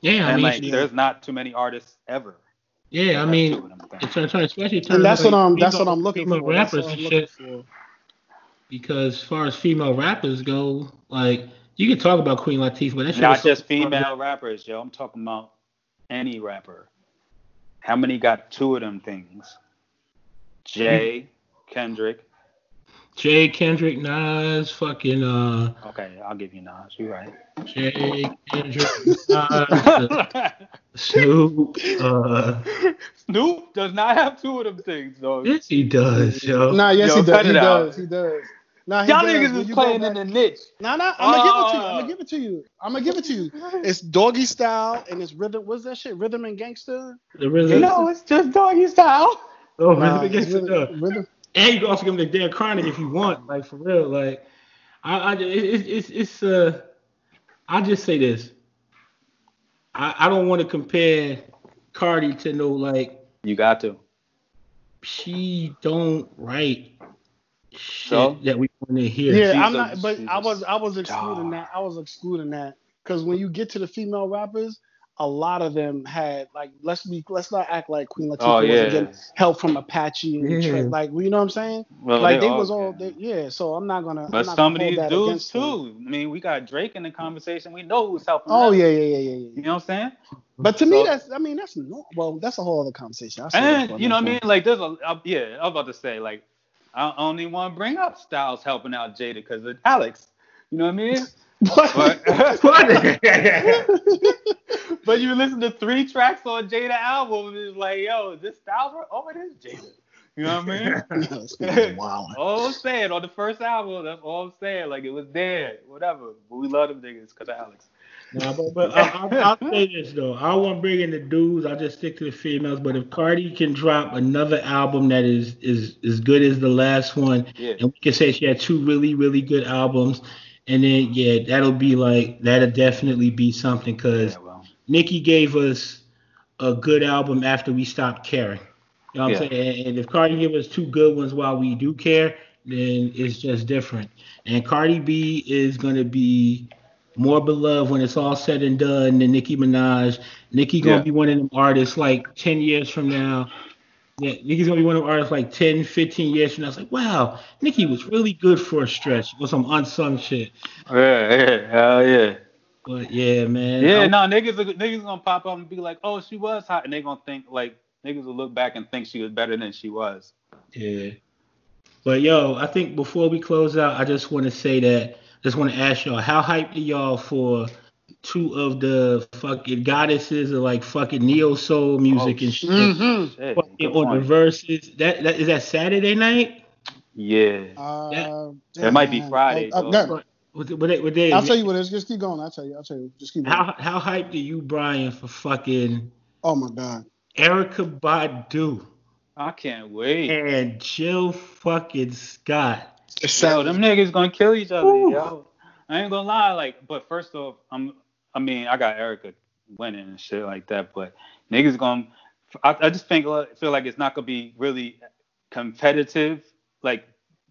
Yeah, 0.00 0.26
I 0.26 0.30
and 0.32 0.36
mean, 0.36 0.42
like 0.42 0.62
she- 0.62 0.70
there's 0.70 0.92
not 0.92 1.22
too 1.22 1.32
many 1.32 1.54
artists 1.54 1.96
ever. 2.08 2.36
yeah, 2.90 3.02
I 3.02 3.06
that 3.06 3.18
have 3.18 3.26
two 3.26 3.30
mean, 3.32 3.52
of 3.54 3.68
them 3.68 3.78
things. 3.90 4.02
in 4.02 4.08
terms, 4.08 4.32
terms- 4.32 4.44
especially 4.46 4.78
in 4.78 4.92
And 4.92 5.04
that's 5.04 5.20
of, 5.20 5.26
what 5.32 5.32
like, 5.38 5.46
I'm. 5.46 5.56
That's 5.58 5.78
what 5.78 5.88
I'm 5.88 6.00
looking 6.00 6.24
female 6.24 6.40
for. 6.40 6.52
That's 6.52 6.72
rappers 6.74 6.84
what 6.86 6.92
I'm 6.92 6.98
and 6.98 7.02
looking 7.04 7.18
shit. 7.20 7.30
for. 7.30 7.64
Because 8.68 9.14
as 9.14 9.22
far 9.22 9.46
as 9.46 9.54
female 9.54 9.94
rappers 9.94 10.42
go, 10.42 10.90
like 11.08 11.48
you 11.76 11.88
can 11.88 11.98
talk 11.98 12.18
about 12.18 12.38
Queen 12.38 12.58
Latifah, 12.60 12.96
but 12.96 13.02
that 13.06 13.12
shit 13.14 13.22
Not 13.22 13.30
was 13.30 13.42
so- 13.42 13.48
just 13.50 13.64
female 13.66 14.16
rappers, 14.16 14.66
yo. 14.66 14.80
I'm 14.80 14.90
talking 14.90 15.22
about 15.22 15.52
any 16.10 16.40
rapper. 16.40 16.88
How 17.80 17.96
many 17.96 18.18
got 18.18 18.50
two 18.50 18.74
of 18.74 18.80
them 18.80 19.00
things? 19.00 19.56
Jay, 20.64 21.28
Kendrick. 21.68 22.24
Jay 23.16 23.48
Kendrick, 23.48 23.98
Nas, 23.98 24.70
fucking 24.70 25.22
uh, 25.22 25.72
Okay, 25.86 26.20
I'll 26.24 26.34
give 26.36 26.52
you 26.54 26.62
Nas. 26.62 26.92
You're 26.98 27.10
right. 27.12 27.32
Jay 27.64 28.36
Kendrick, 28.50 28.88
Nas, 29.28 30.10
Snoop. 30.94 31.76
Uh, 32.00 32.62
Snoop 33.26 33.72
does 33.74 33.92
not 33.92 34.16
have 34.16 34.40
two 34.40 34.58
of 34.58 34.64
them 34.64 34.78
things, 34.78 35.18
though. 35.20 35.44
yes, 35.44 35.68
he 35.68 35.84
does, 35.84 36.42
yo. 36.44 36.72
Nah, 36.72 36.90
yes, 36.90 37.14
Yo, 37.14 37.14
he 37.14 37.22
does. 37.22 37.46
He 37.46 37.50
it 37.50 37.56
out. 37.56 37.86
does. 37.86 37.96
He 37.96 38.06
does. 38.06 38.42
Nah, 38.86 39.02
he 39.04 39.08
Y'all 39.08 39.22
does. 39.22 39.28
niggas 39.28 39.54
When 39.54 39.62
is 39.62 39.68
you 39.68 39.74
go 39.76 39.82
playing 39.82 40.02
in 40.02 40.14
the 40.14 40.24
niche. 40.24 40.58
Nah, 40.80 40.96
nah. 40.96 41.14
I'm 41.18 41.30
gonna 41.30 41.42
give 41.42 41.56
it 41.56 41.68
to 41.68 41.76
you. 41.76 41.82
I'm 41.86 41.94
Oh. 41.94 41.96
gonna 41.96 42.08
give 42.08 42.20
it 42.20 42.28
to 42.28 42.38
you. 42.38 42.64
I'm 42.80 42.92
gonna 42.92 43.04
give 43.04 43.16
it 43.16 43.24
to 43.24 43.32
you. 43.32 43.50
It's 43.82 44.00
doggy 44.00 44.44
style 44.44 45.04
and 45.10 45.22
it's 45.22 45.32
rhythm. 45.32 45.64
What's 45.66 45.84
that 45.84 45.96
shit? 45.96 46.16
Rhythm 46.16 46.44
and 46.44 46.58
gangster. 46.58 47.16
The 47.38 47.48
rhythm, 47.50 47.80
No, 47.80 48.08
it's 48.08 48.22
just 48.22 48.52
doggy 48.52 48.86
style. 48.88 49.40
oh, 49.78 49.94
Nah, 49.94 50.22
rhythm 50.22 50.22
it's 50.22 50.30
against 50.30 50.52
the 50.52 50.60
rhythm, 50.60 51.00
rhythm. 51.00 51.26
And 51.54 51.74
you 51.74 51.80
can 51.80 51.88
also 51.88 52.04
give 52.04 52.14
him 52.14 52.18
the 52.18 52.26
Dan 52.38 52.50
Chronic 52.50 52.84
if 52.86 52.98
you 52.98 53.08
want, 53.08 53.46
like 53.46 53.64
for 53.64 53.76
real. 53.76 54.08
Like, 54.08 54.44
I, 55.04 55.18
I 55.18 55.32
it, 55.34 55.40
it, 55.42 55.86
it's 55.86 56.10
it's 56.10 56.42
uh, 56.42 56.80
I'll 57.68 57.84
just 57.84 58.04
say 58.04 58.18
this. 58.18 58.50
I, 59.94 60.14
I 60.18 60.28
don't 60.28 60.48
want 60.48 60.60
to 60.62 60.66
compare 60.68 61.38
Cardi 61.92 62.34
to 62.36 62.52
no 62.52 62.70
like 62.70 63.24
You 63.44 63.54
got 63.54 63.80
to. 63.80 63.96
she 65.02 65.76
don't 65.80 66.28
write 66.36 66.92
shit 67.70 68.08
So? 68.10 68.38
that 68.44 68.58
we 68.58 68.68
want 68.80 68.98
to 69.00 69.08
hear. 69.08 69.34
Yeah, 69.34 69.52
She's 69.52 69.62
I'm 69.62 69.74
a- 69.74 69.78
not- 69.78 70.02
but 70.02 70.16
she's 70.16 70.26
I 70.28 70.38
a 70.38 70.40
was- 70.40 70.62
I 70.64 70.74
was 70.76 70.96
excluding 70.98 71.44
dog. 71.44 71.52
that. 71.52 71.70
I 71.74 71.78
was 71.80 71.98
excluding 71.98 72.50
that 72.50 72.74
because 73.04 73.22
when 73.22 73.38
you 73.38 73.48
get 73.48 73.70
to 73.70 73.78
the 73.78 73.86
female 73.86 74.28
rappers, 74.28 74.80
a 75.18 75.26
lot 75.26 75.62
of 75.62 75.74
them 75.74 76.04
had 76.04 76.48
like 76.54 76.70
let's 76.82 77.04
be 77.06 77.24
let's 77.28 77.52
not 77.52 77.66
act 77.70 77.88
like 77.88 78.08
Queen 78.08 78.30
Latifah 78.30 78.36
Oh 78.40 78.54
wasn't 78.54 78.70
yeah. 78.70 78.88
getting 78.90 79.14
help 79.36 79.60
from 79.60 79.76
Apache 79.76 80.40
and 80.40 80.50
Yeah. 80.50 80.70
Trey, 80.70 80.82
like 80.82 81.10
you 81.12 81.30
know 81.30 81.36
what 81.36 81.42
I'm 81.44 81.50
saying? 81.50 81.86
Well, 82.02 82.20
like 82.20 82.40
they 82.40 82.48
all 82.48 82.58
was 82.58 82.70
all 82.70 82.92
can. 82.92 82.98
they, 82.98 83.14
yeah. 83.16 83.48
So 83.48 83.74
I'm 83.74 83.86
not 83.86 84.02
gonna. 84.02 84.28
But 84.28 84.40
I'm 84.40 84.46
not 84.46 84.56
some 84.56 84.74
of 84.74 84.80
gonna 84.80 84.90
these 84.90 84.98
dudes 85.08 85.28
against 85.28 85.52
them. 85.52 85.62
too. 85.62 86.02
I 86.06 86.10
mean, 86.10 86.30
we 86.30 86.40
got 86.40 86.66
Drake 86.66 86.96
in 86.96 87.04
the 87.04 87.10
conversation. 87.10 87.72
We 87.72 87.82
know 87.82 88.10
who's 88.10 88.26
helping. 88.26 88.52
Oh 88.52 88.70
them. 88.70 88.80
yeah, 88.80 88.86
yeah, 88.88 89.00
yeah, 89.04 89.18
yeah, 89.18 89.30
yeah. 89.36 89.48
You 89.54 89.62
know 89.62 89.74
what 89.74 89.82
I'm 89.82 89.86
saying? 89.86 90.12
But 90.58 90.76
to 90.78 90.86
me, 90.86 91.02
that's 91.04 91.30
I 91.30 91.38
mean 91.38 91.56
that's 91.56 91.76
no, 91.76 92.04
well 92.16 92.38
that's 92.40 92.58
a 92.58 92.64
whole 92.64 92.80
other 92.82 92.92
conversation. 92.92 93.44
I'll 93.44 93.50
say 93.50 93.60
that 93.60 93.86
for 93.88 93.92
And 93.94 94.00
you 94.02 94.08
know 94.08 94.16
what 94.16 94.24
I 94.24 94.30
mean? 94.30 94.40
Like 94.42 94.64
there's 94.64 94.80
a 94.80 94.96
uh, 95.06 95.20
yeah. 95.24 95.58
I 95.60 95.64
was 95.64 95.70
about 95.70 95.86
to 95.86 95.94
say 95.94 96.18
like 96.20 96.42
I 96.94 97.12
only 97.16 97.46
want 97.46 97.74
to 97.74 97.76
bring 97.76 97.98
up 97.98 98.18
Styles 98.18 98.62
helping 98.64 98.94
out 98.94 99.16
Jada 99.16 99.34
because 99.34 99.64
of 99.64 99.76
Alex. 99.84 100.28
You 100.70 100.78
know 100.78 100.84
what 100.86 100.90
I 100.94 100.96
mean? 100.96 101.26
time. 101.64 102.18
But, 102.26 103.20
but 105.04 105.20
you 105.20 105.34
listen 105.34 105.60
to 105.60 105.70
three 105.70 106.06
tracks 106.06 106.42
on 106.46 106.68
Jada 106.68 106.90
album 106.90 107.48
and 107.48 107.56
it's 107.56 107.76
like, 107.76 108.00
yo, 108.00 108.32
is 108.32 108.40
this 108.40 108.56
Styles? 108.58 108.92
or- 108.94 109.06
Oh, 109.10 109.28
it 109.28 109.36
is 109.36 109.54
Jada. 109.56 109.90
You 110.36 110.42
know 110.44 110.56
what 110.62 110.68
I 110.68 110.78
mean? 110.80 111.02
This 111.30 111.56
nigga's 111.58 111.96
wildin'. 111.96 112.34
all 112.36 112.66
I'm 112.66 112.72
saying 112.72 113.12
on 113.12 113.22
the 113.22 113.28
first 113.28 113.60
album, 113.60 114.04
that's 114.04 114.20
all 114.20 114.42
I'm 114.46 114.52
saying. 114.58 114.88
Like 114.90 115.04
it 115.04 115.10
was 115.10 115.26
there, 115.32 115.78
whatever. 115.86 116.32
But 116.50 116.56
we 116.56 116.66
love 116.66 116.88
them 116.88 117.00
niggas 117.00 117.30
because 117.30 117.48
of 117.48 117.56
Alex. 117.56 117.86
Nah, 118.32 118.52
but, 118.52 118.74
but 118.74 118.96
I, 118.96 119.10
I, 119.10 119.28
I'll 119.42 119.70
say 119.70 119.86
this 119.86 120.12
though. 120.12 120.34
I 120.34 120.52
won't 120.56 120.80
bring 120.82 121.02
in 121.02 121.12
the 121.12 121.20
dudes. 121.20 121.66
I'll 121.66 121.78
just 121.78 121.98
stick 121.98 122.16
to 122.18 122.24
the 122.24 122.32
females. 122.32 122.80
But 122.80 122.96
if 122.96 123.08
Cardi 123.10 123.54
can 123.54 123.72
drop 123.74 124.14
another 124.14 124.60
album 124.64 125.06
that 125.10 125.22
is 125.22 125.54
is 125.60 125.98
as 126.04 126.18
good 126.18 126.42
as 126.42 126.58
the 126.58 126.68
last 126.68 127.14
one, 127.16 127.46
Yeah. 127.54 127.74
and 127.78 127.92
we 127.92 127.98
can 128.00 128.12
say 128.12 128.32
she 128.32 128.44
had 128.44 128.58
two 128.58 128.84
really 128.84 129.14
really 129.14 129.40
good 129.40 129.62
albums, 129.68 130.20
and 130.68 130.82
then 130.82 131.08
yeah, 131.12 131.42
that'll 131.46 131.72
be 131.72 131.96
like 131.96 132.40
that'll 132.40 132.70
definitely 132.70 133.30
be 133.30 133.52
something 133.52 133.94
because 133.96 134.34
Yeah. 134.34 134.60
Nicki 134.88 135.20
gave 135.20 135.56
us 135.56 136.02
a 136.60 136.74
good 136.74 137.02
album 137.02 137.42
after 137.44 137.72
we 137.72 137.84
stopped 137.84 138.26
caring. 138.26 138.60
You 139.12 139.20
know 139.20 139.28
what 139.28 139.40
I'm 139.40 139.42
Yeah. 139.42 139.48
saying? 139.50 139.86
And 139.86 139.98
if 139.98 140.06
Cardi 140.06 140.36
give 140.38 140.52
us 140.54 140.66
two 140.68 140.86
good 140.86 141.16
ones 141.16 141.34
while 141.34 141.56
we 141.56 141.74
do 141.74 141.92
care, 141.94 142.36
then 142.64 143.12
it's 143.14 143.38
just 143.38 143.66
different. 143.66 144.10
And 144.46 144.64
Cardi 144.64 144.98
B 145.00 145.44
is 145.46 145.76
gonna 145.76 146.04
be 146.04 146.68
more 147.16 147.44
beloved 147.44 147.90
when 147.90 148.00
it's 148.00 148.16
all 148.16 148.34
said 148.36 148.62
and 148.62 148.78
done 148.78 149.18
than 149.18 149.32
Nicki 149.32 149.56
Minaj. 149.56 150.18
Nicki 150.52 150.80
gonna 150.80 150.98
Yeah. 150.98 151.02
be 151.02 151.10
one 151.10 151.28
of 151.28 151.38
them 151.38 151.48
artists 151.52 151.96
like 151.96 152.34
10 152.34 152.60
years 152.60 152.88
from 152.88 153.08
now. 153.08 153.48
Yeah, 154.18 154.34
Nicki's 154.44 154.68
gonna 154.68 154.80
be 154.80 154.86
one 154.86 154.96
of 154.96 155.04
artists 155.04 155.32
like 155.32 155.50
10, 155.50 155.82
15 155.82 156.34
years 156.34 156.54
from 156.54 156.62
now. 156.62 156.68
It's 156.68 156.76
like, 156.78 156.92
wow, 156.92 157.40
Nicki 157.60 157.84
was 157.84 158.04
really 158.04 158.32
good 158.32 158.60
for 158.60 158.84
a 158.84 158.88
stretch 158.88 159.34
with 159.40 159.50
some 159.50 159.68
unsung 159.70 160.18
shit. 160.18 160.52
Yeah, 160.88 161.34
yeah, 161.34 161.70
hell 161.70 162.06
yeah. 162.06 162.34
But 162.86 163.10
yeah, 163.10 163.46
man. 163.46 163.82
Yeah, 163.82 164.00
I- 164.00 164.06
no, 164.06 164.18
niggas 164.18 164.58
are, 164.58 164.72
niggas 164.72 165.02
gonna 165.02 165.20
pop 165.20 165.46
up 165.46 165.58
and 165.58 165.68
be 165.68 165.76
like, 165.76 165.98
oh, 166.04 166.20
she 166.20 166.36
was 166.36 166.64
hot, 166.66 166.84
and 166.84 166.92
they 166.92 167.02
gonna 167.02 167.20
think 167.26 167.46
like 167.50 167.76
niggas 168.04 168.24
will 168.24 168.36
look 168.36 168.54
back 168.54 168.76
and 168.76 168.88
think 168.88 169.06
she 169.06 169.20
was 169.20 169.32
better 169.32 169.56
than 169.56 169.72
she 169.72 169.88
was. 169.88 170.32
Yeah. 170.72 171.10
But 172.04 172.20
yo, 172.20 172.54
I 172.54 172.66
think 172.66 172.94
before 172.94 173.28
we 173.28 173.40
close 173.40 173.76
out, 173.76 174.00
I 174.00 174.04
just 174.04 174.30
want 174.30 174.44
to 174.44 174.50
say 174.50 174.78
that 174.80 175.16
just 175.42 175.56
want 175.56 175.72
to 175.72 175.76
ask 175.78 176.04
y'all, 176.04 176.18
how 176.20 176.40
hyped 176.40 176.76
are 176.76 176.78
y'all 176.78 177.16
for 177.16 177.66
two 178.22 178.54
of 178.54 178.80
the 178.80 179.26
fucking 179.34 179.82
goddesses 179.82 180.50
of 180.50 180.62
like 180.62 180.82
fucking 180.82 181.24
neo 181.24 181.54
soul 181.54 181.98
music 181.98 182.38
Oh, 182.40 182.44
and 182.44 182.54
shit 182.54 182.70
Mhm. 182.70 183.36
Shit, 183.36 183.56
fucking 183.78 183.92
good 183.92 183.96
on 183.96 184.10
the 184.10 184.20
point. 184.20 184.24
verses? 184.26 184.92
That 184.98 185.22
that 185.24 185.40
is 185.40 185.46
that 185.48 185.62
Saturday 185.62 186.14
night? 186.14 186.64
Yeah. 187.14 187.64
Uh, 187.76 188.52
It 188.76 188.92
might 188.92 189.10
be. 189.10 189.20
Friday, 189.28 189.70
Uh, 189.72 189.80
uh, 189.80 189.90
no, 189.90 190.22
What 190.52 190.70
what 190.70 190.88
they, 190.88 191.00
what 191.00 191.14
they, 191.14 191.32
I'll 191.32 191.42
tell 191.42 191.56
you 191.56 191.64
what 191.64 191.76
it 191.76 191.80
is. 191.80 191.90
Just 191.90 192.08
keep 192.08 192.20
going. 192.20 192.40
I'll 192.40 192.50
tell 192.50 192.64
you. 192.64 192.76
I'll 192.76 192.84
tell 192.84 192.96
you. 192.98 193.12
Just 193.18 193.34
keep 193.34 193.44
going. 193.44 193.56
how 193.56 193.74
how 193.78 194.00
hyped 194.00 194.34
are 194.34 194.36
you, 194.36 194.62
Brian, 194.62 195.10
for 195.12 195.28
fucking 195.28 196.12
Oh 196.42 196.54
my 196.54 196.68
god. 196.70 197.04
Erykah 197.38 198.00
Badu 198.00 198.86
I 199.36 199.50
can't 199.50 199.90
wait. 199.90 200.30
and 200.30 200.80
Jill 200.80 201.32
fucking 201.32 202.12
Scott? 202.12 203.00
It's 203.22 203.42
Yo, 203.42 203.62
them 203.64 203.78
niggas 203.78 204.12
gonna 204.12 204.30
kill 204.30 204.54
each 204.54 204.70
other, 204.70 204.86
Ooh. 204.88 205.10
yo. 205.10 205.46
I 205.88 206.00
ain't 206.00 206.10
gonna 206.10 206.26
lie, 206.26 206.52
like, 206.52 206.86
but 206.86 207.08
first 207.08 207.34
off, 207.34 207.56
I'm, 207.70 207.92
I 208.34 208.38
mean, 208.38 208.66
I 208.66 208.76
got 208.76 208.96
Erykah 208.96 209.34
winning 209.76 210.08
and 210.08 210.20
shit 210.20 210.44
like 210.44 210.66
that, 210.68 210.92
but 210.94 211.14
niggas 211.50 211.76
gonna, 211.76 212.08
I, 212.62 212.76
I 212.80 212.90
just 212.90 213.06
think, 213.06 213.24
feel 213.56 213.70
like 213.70 213.86
it's 213.86 213.98
not 213.98 214.14
gonna 214.14 214.26
be 214.26 214.54
really 214.56 215.00
competitive, 215.50 216.42
like, 216.82 217.06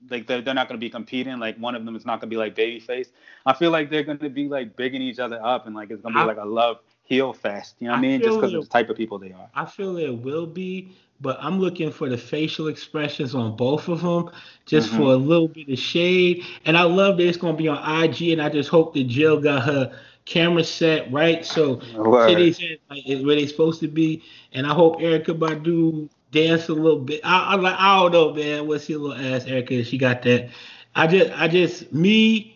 like 0.10 0.28
they're, 0.28 0.42
they're 0.42 0.54
not 0.54 0.68
gonna 0.68 0.80
be 0.80 0.90
competing, 0.90 1.40
like 1.40 1.58
one 1.58 1.76
of 1.76 1.84
them 1.86 1.96
is 1.96 2.06
not 2.06 2.20
gonna 2.20 2.30
be 2.30 2.38
like 2.38 2.56
babyface. 2.56 3.08
I 3.46 3.54
feel 3.54 3.72
like 3.72 3.90
they're 3.90 4.04
gonna 4.04 4.30
be 4.30 4.48
like 4.48 4.76
bigging 4.76 5.02
each 5.02 5.20
other 5.20 5.40
up 5.44 5.66
and 5.66 5.76
like 5.76 5.90
it's 5.92 6.02
gonna 6.02 6.16
be 6.16 6.20
I- 6.20 6.26
like 6.26 6.38
a 6.38 6.46
love 6.46 6.80
heel 7.04 7.34
fest, 7.34 7.76
you 7.80 7.88
know 7.88 7.94
what 7.94 7.98
I 8.00 8.02
mean? 8.02 8.22
Just 8.22 8.38
because 8.38 8.54
of 8.54 8.62
the 8.62 8.70
type 8.70 8.90
of 8.90 8.96
people 8.98 9.18
they 9.20 9.32
are. 9.32 9.50
I 9.56 9.66
feel 9.66 9.98
it 9.98 10.10
will 10.10 10.46
be, 10.46 10.90
but 11.22 11.38
I'm 11.42 11.60
looking 11.60 11.92
for 11.92 12.10
the 12.10 12.18
facial 12.18 12.68
expressions 12.68 13.34
on 13.36 13.56
both 13.56 13.88
of 13.88 14.02
them, 14.02 14.30
just 14.66 14.90
Mhm. 14.90 14.96
for 14.96 15.12
a 15.14 15.16
little 15.16 15.48
bit 15.48 15.70
of 15.70 15.78
shade. 15.80 16.44
And 16.66 16.78
I 16.78 16.84
love 16.84 17.18
that 17.18 17.28
it's 17.28 17.38
gonna 17.38 17.58
be 17.58 17.68
on 17.68 17.78
IG, 18.04 18.32
and 18.34 18.42
I 18.42 18.50
just 18.50 18.70
hope 18.70 18.94
that 18.94 19.06
Jill 19.08 19.40
got 19.40 19.64
her 19.64 19.92
camera 20.26 20.64
set 20.64 21.12
right, 21.12 21.46
so 21.46 21.78
titties 21.78 22.62
in, 22.62 22.78
like 22.90 23.08
is 23.08 23.24
where 23.24 23.36
they 23.36 23.48
supposed 23.48 23.80
to 23.82 23.88
be. 23.88 24.24
And 24.54 24.66
I 24.66 24.74
hope 24.74 25.00
Erykah 25.00 25.38
Badu 25.38 26.10
dance 26.32 26.70
a 26.70 26.74
little 26.74 27.00
bit. 27.00 27.22
I, 27.24 27.54
I 27.54 27.56
like 27.56 27.76
I 27.78 28.00
don't 28.00 28.12
know, 28.12 28.34
man. 28.34 28.68
What's 28.68 28.90
your 28.90 29.00
little 29.00 29.36
ass, 29.36 29.46
Erykah? 29.46 29.86
She 29.86 29.98
got 29.98 30.22
that. 30.24 30.50
I 30.96 31.08
just, 31.08 31.32
I 31.32 31.48
just 31.48 31.92
me, 31.92 32.56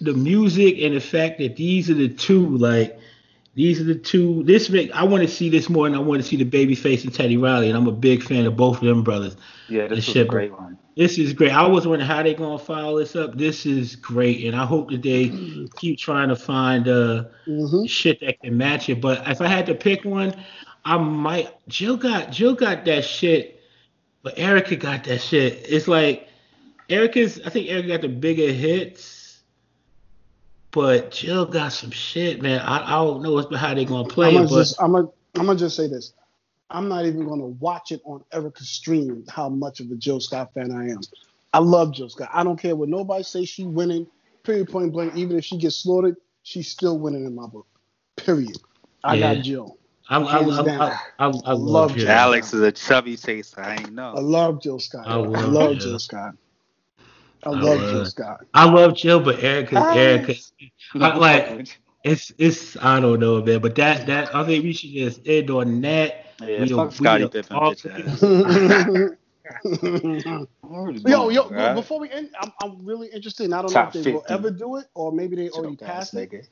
the 0.00 0.12
music 0.12 0.76
and 0.80 0.94
the 0.96 1.00
fact 1.00 1.38
that 1.38 1.56
these 1.56 1.88
are 1.88 1.94
the 1.94 2.08
two 2.08 2.56
like 2.56 2.98
these 3.54 3.80
are 3.80 3.84
the 3.84 3.94
two. 3.94 4.42
This 4.44 4.70
make 4.70 4.90
I 4.92 5.04
want 5.04 5.22
to 5.22 5.28
see 5.28 5.48
this 5.50 5.68
more, 5.68 5.86
and 5.86 5.94
I 5.94 5.98
want 5.98 6.22
to 6.22 6.28
see 6.28 6.36
the 6.36 6.44
babyface 6.44 7.04
and 7.04 7.12
Teddy 7.12 7.36
Riley, 7.36 7.68
and 7.68 7.76
I'm 7.76 7.86
a 7.86 7.92
big 7.92 8.22
fan 8.22 8.46
of 8.46 8.56
both 8.56 8.78
of 8.78 8.84
them 8.84 9.02
brothers. 9.02 9.36
Yeah, 9.68 9.88
this 9.88 9.98
This 9.98 10.08
was 10.08 10.16
a 10.16 10.24
great 10.24 10.52
one. 10.52 10.78
This 10.96 11.18
is 11.18 11.32
great. 11.32 11.52
I 11.52 11.66
was 11.66 11.86
wondering 11.86 12.08
how 12.08 12.22
they 12.22 12.34
gonna 12.34 12.58
follow 12.58 12.98
this 12.98 13.14
up. 13.14 13.36
This 13.36 13.66
is 13.66 13.96
great, 13.96 14.44
and 14.44 14.56
I 14.56 14.64
hope 14.64 14.90
that 14.90 15.02
they 15.02 15.28
keep 15.76 15.98
trying 15.98 16.28
to 16.28 16.36
find 16.36 16.88
uh 16.88 17.24
hmm 17.46 17.84
shit 17.86 18.20
that 18.20 18.40
can 18.40 18.56
match 18.56 18.88
it. 18.88 19.00
But 19.00 19.26
if 19.28 19.40
I 19.40 19.48
had 19.48 19.66
to 19.66 19.74
pick 19.74 20.04
one, 20.04 20.34
I 20.84 20.96
might. 20.96 21.50
Jill 21.68 21.96
got 21.96 22.30
Jill 22.32 22.54
got 22.54 22.84
that 22.86 23.04
shit, 23.04 23.60
but 24.22 24.36
Erykah 24.36 24.78
got 24.78 25.04
that 25.04 25.18
shit. 25.20 25.64
It's 25.68 25.88
like 25.88 26.28
Erykah's. 26.88 27.40
I 27.44 27.50
think 27.50 27.68
Erykah 27.68 27.88
got 27.88 28.00
the 28.02 28.08
bigger 28.08 28.50
hits, 28.52 29.04
but 30.72 31.12
Jill 31.12 31.46
got 31.46 31.70
some 31.72 31.90
shit, 31.92 32.42
man. 32.42 32.60
I, 32.60 32.86
I 32.86 33.04
don't 33.04 33.22
know 33.22 33.32
what's 33.34 33.54
how 33.56 33.74
they're 33.74 33.84
gonna 33.84 34.08
play 34.08 34.28
I'm 34.28 34.34
it, 34.34 34.36
gonna 34.36 34.48
but 34.50 34.68
just 34.68 34.82
I'm 34.82 34.92
gonna 34.92 35.08
I'm 35.36 35.46
gonna 35.46 35.58
just 35.58 35.76
say 35.76 35.88
this. 35.88 36.14
I'm 36.70 36.88
not 36.88 37.06
even 37.06 37.26
gonna 37.28 37.46
watch 37.46 37.92
it 37.92 38.00
on 38.04 38.24
Erykah's 38.32 38.70
stream. 38.70 39.24
How 39.28 39.48
much 39.48 39.80
of 39.80 39.90
a 39.90 39.96
Jill 39.96 40.20
Scott 40.20 40.52
fan 40.54 40.72
I 40.72 40.90
am. 40.90 41.00
I 41.52 41.58
love 41.58 41.94
Jill 41.94 42.08
Scott. 42.08 42.30
I 42.32 42.44
don't 42.44 42.58
care 42.58 42.74
what 42.76 42.88
nobody 42.88 43.22
say. 43.24 43.44
She 43.44 43.64
winning. 43.64 44.06
Period. 44.44 44.70
Point 44.70 44.92
blank. 44.92 45.14
Even 45.16 45.38
if 45.38 45.44
she 45.44 45.58
gets 45.58 45.76
slaughtered, 45.76 46.16
she's 46.42 46.68
still 46.68 46.98
winning 46.98 47.26
in 47.26 47.34
my 47.34 47.46
book. 47.46 47.66
Period. 48.16 48.58
I 49.04 49.16
Yeah. 49.16 49.34
got 49.34 49.42
Jill. 49.42 49.78
I, 50.08 50.18
I, 50.18 50.38
I, 50.38 50.38
hands 50.38 50.58
I, 51.18 51.52
Love 51.52 51.52
love 51.52 51.96
Jill. 51.96 52.06
Jill. 52.06 52.08
Alex 52.08 52.54
is 52.54 52.60
a 52.62 52.72
chubby 52.72 53.16
taster. 53.16 53.60
I 53.62 53.74
ain't 53.76 53.98
I 53.98 54.20
love 54.20 54.62
Jill 54.62 54.78
Scott. 54.80 55.06
I 55.06 55.16
I 55.34 55.42
love 55.42 55.54
love, 55.54 55.78
Jill. 55.78 55.90
Jill 55.90 55.98
Scott. 55.98 56.34
I 57.44 57.48
I 57.48 57.52
love 57.52 57.62
love- 57.62 57.90
Jill 57.90 58.06
Scott. 58.06 58.44
I 58.54 58.64
love 58.70 58.94
Jill, 58.96 59.20
but 59.20 59.36
Erykah. 59.38 59.68
Erykah, 59.70 60.42
I 61.00 61.16
like- 61.16 61.78
it's 62.04 62.32
it's 62.38 62.76
I 62.78 62.98
don't 63.00 63.20
know, 63.20 63.42
man. 63.42 63.60
But 63.60 63.74
that 63.76 64.06
that 64.06 64.34
I 64.34 64.44
think 64.44 64.64
we 64.64 64.72
should 64.72 64.90
just 64.90 65.20
end 65.26 65.50
on 65.50 65.80
that. 65.82 66.26
Yeah, 66.40 66.62
We 66.62 66.68
fuck 66.68 66.92
Scottie 66.92 67.28
Pippen, 67.28 67.56
talk- 67.56 67.76
yo, 71.06 71.28
yo, 71.28 71.48
Right? 71.48 71.74
before 71.74 72.00
we 72.00 72.10
end, 72.10 72.30
I'm, 72.40 72.52
I'm 72.62 72.84
really 72.84 73.08
interested. 73.08 73.44
And 73.44 73.54
I 73.54 73.62
don't 73.62 73.70
Top 73.70 73.94
know 73.94 73.98
if 74.00 74.04
they 74.04 74.12
will 74.12 74.24
ever 74.28 74.50
do 74.50 74.76
it 74.76 74.86
or 74.94 75.12
maybe 75.12 75.36
they 75.36 75.50
already 75.50 75.76
passed 75.76 76.14
it. 76.14 76.30
nigga. 76.30 76.48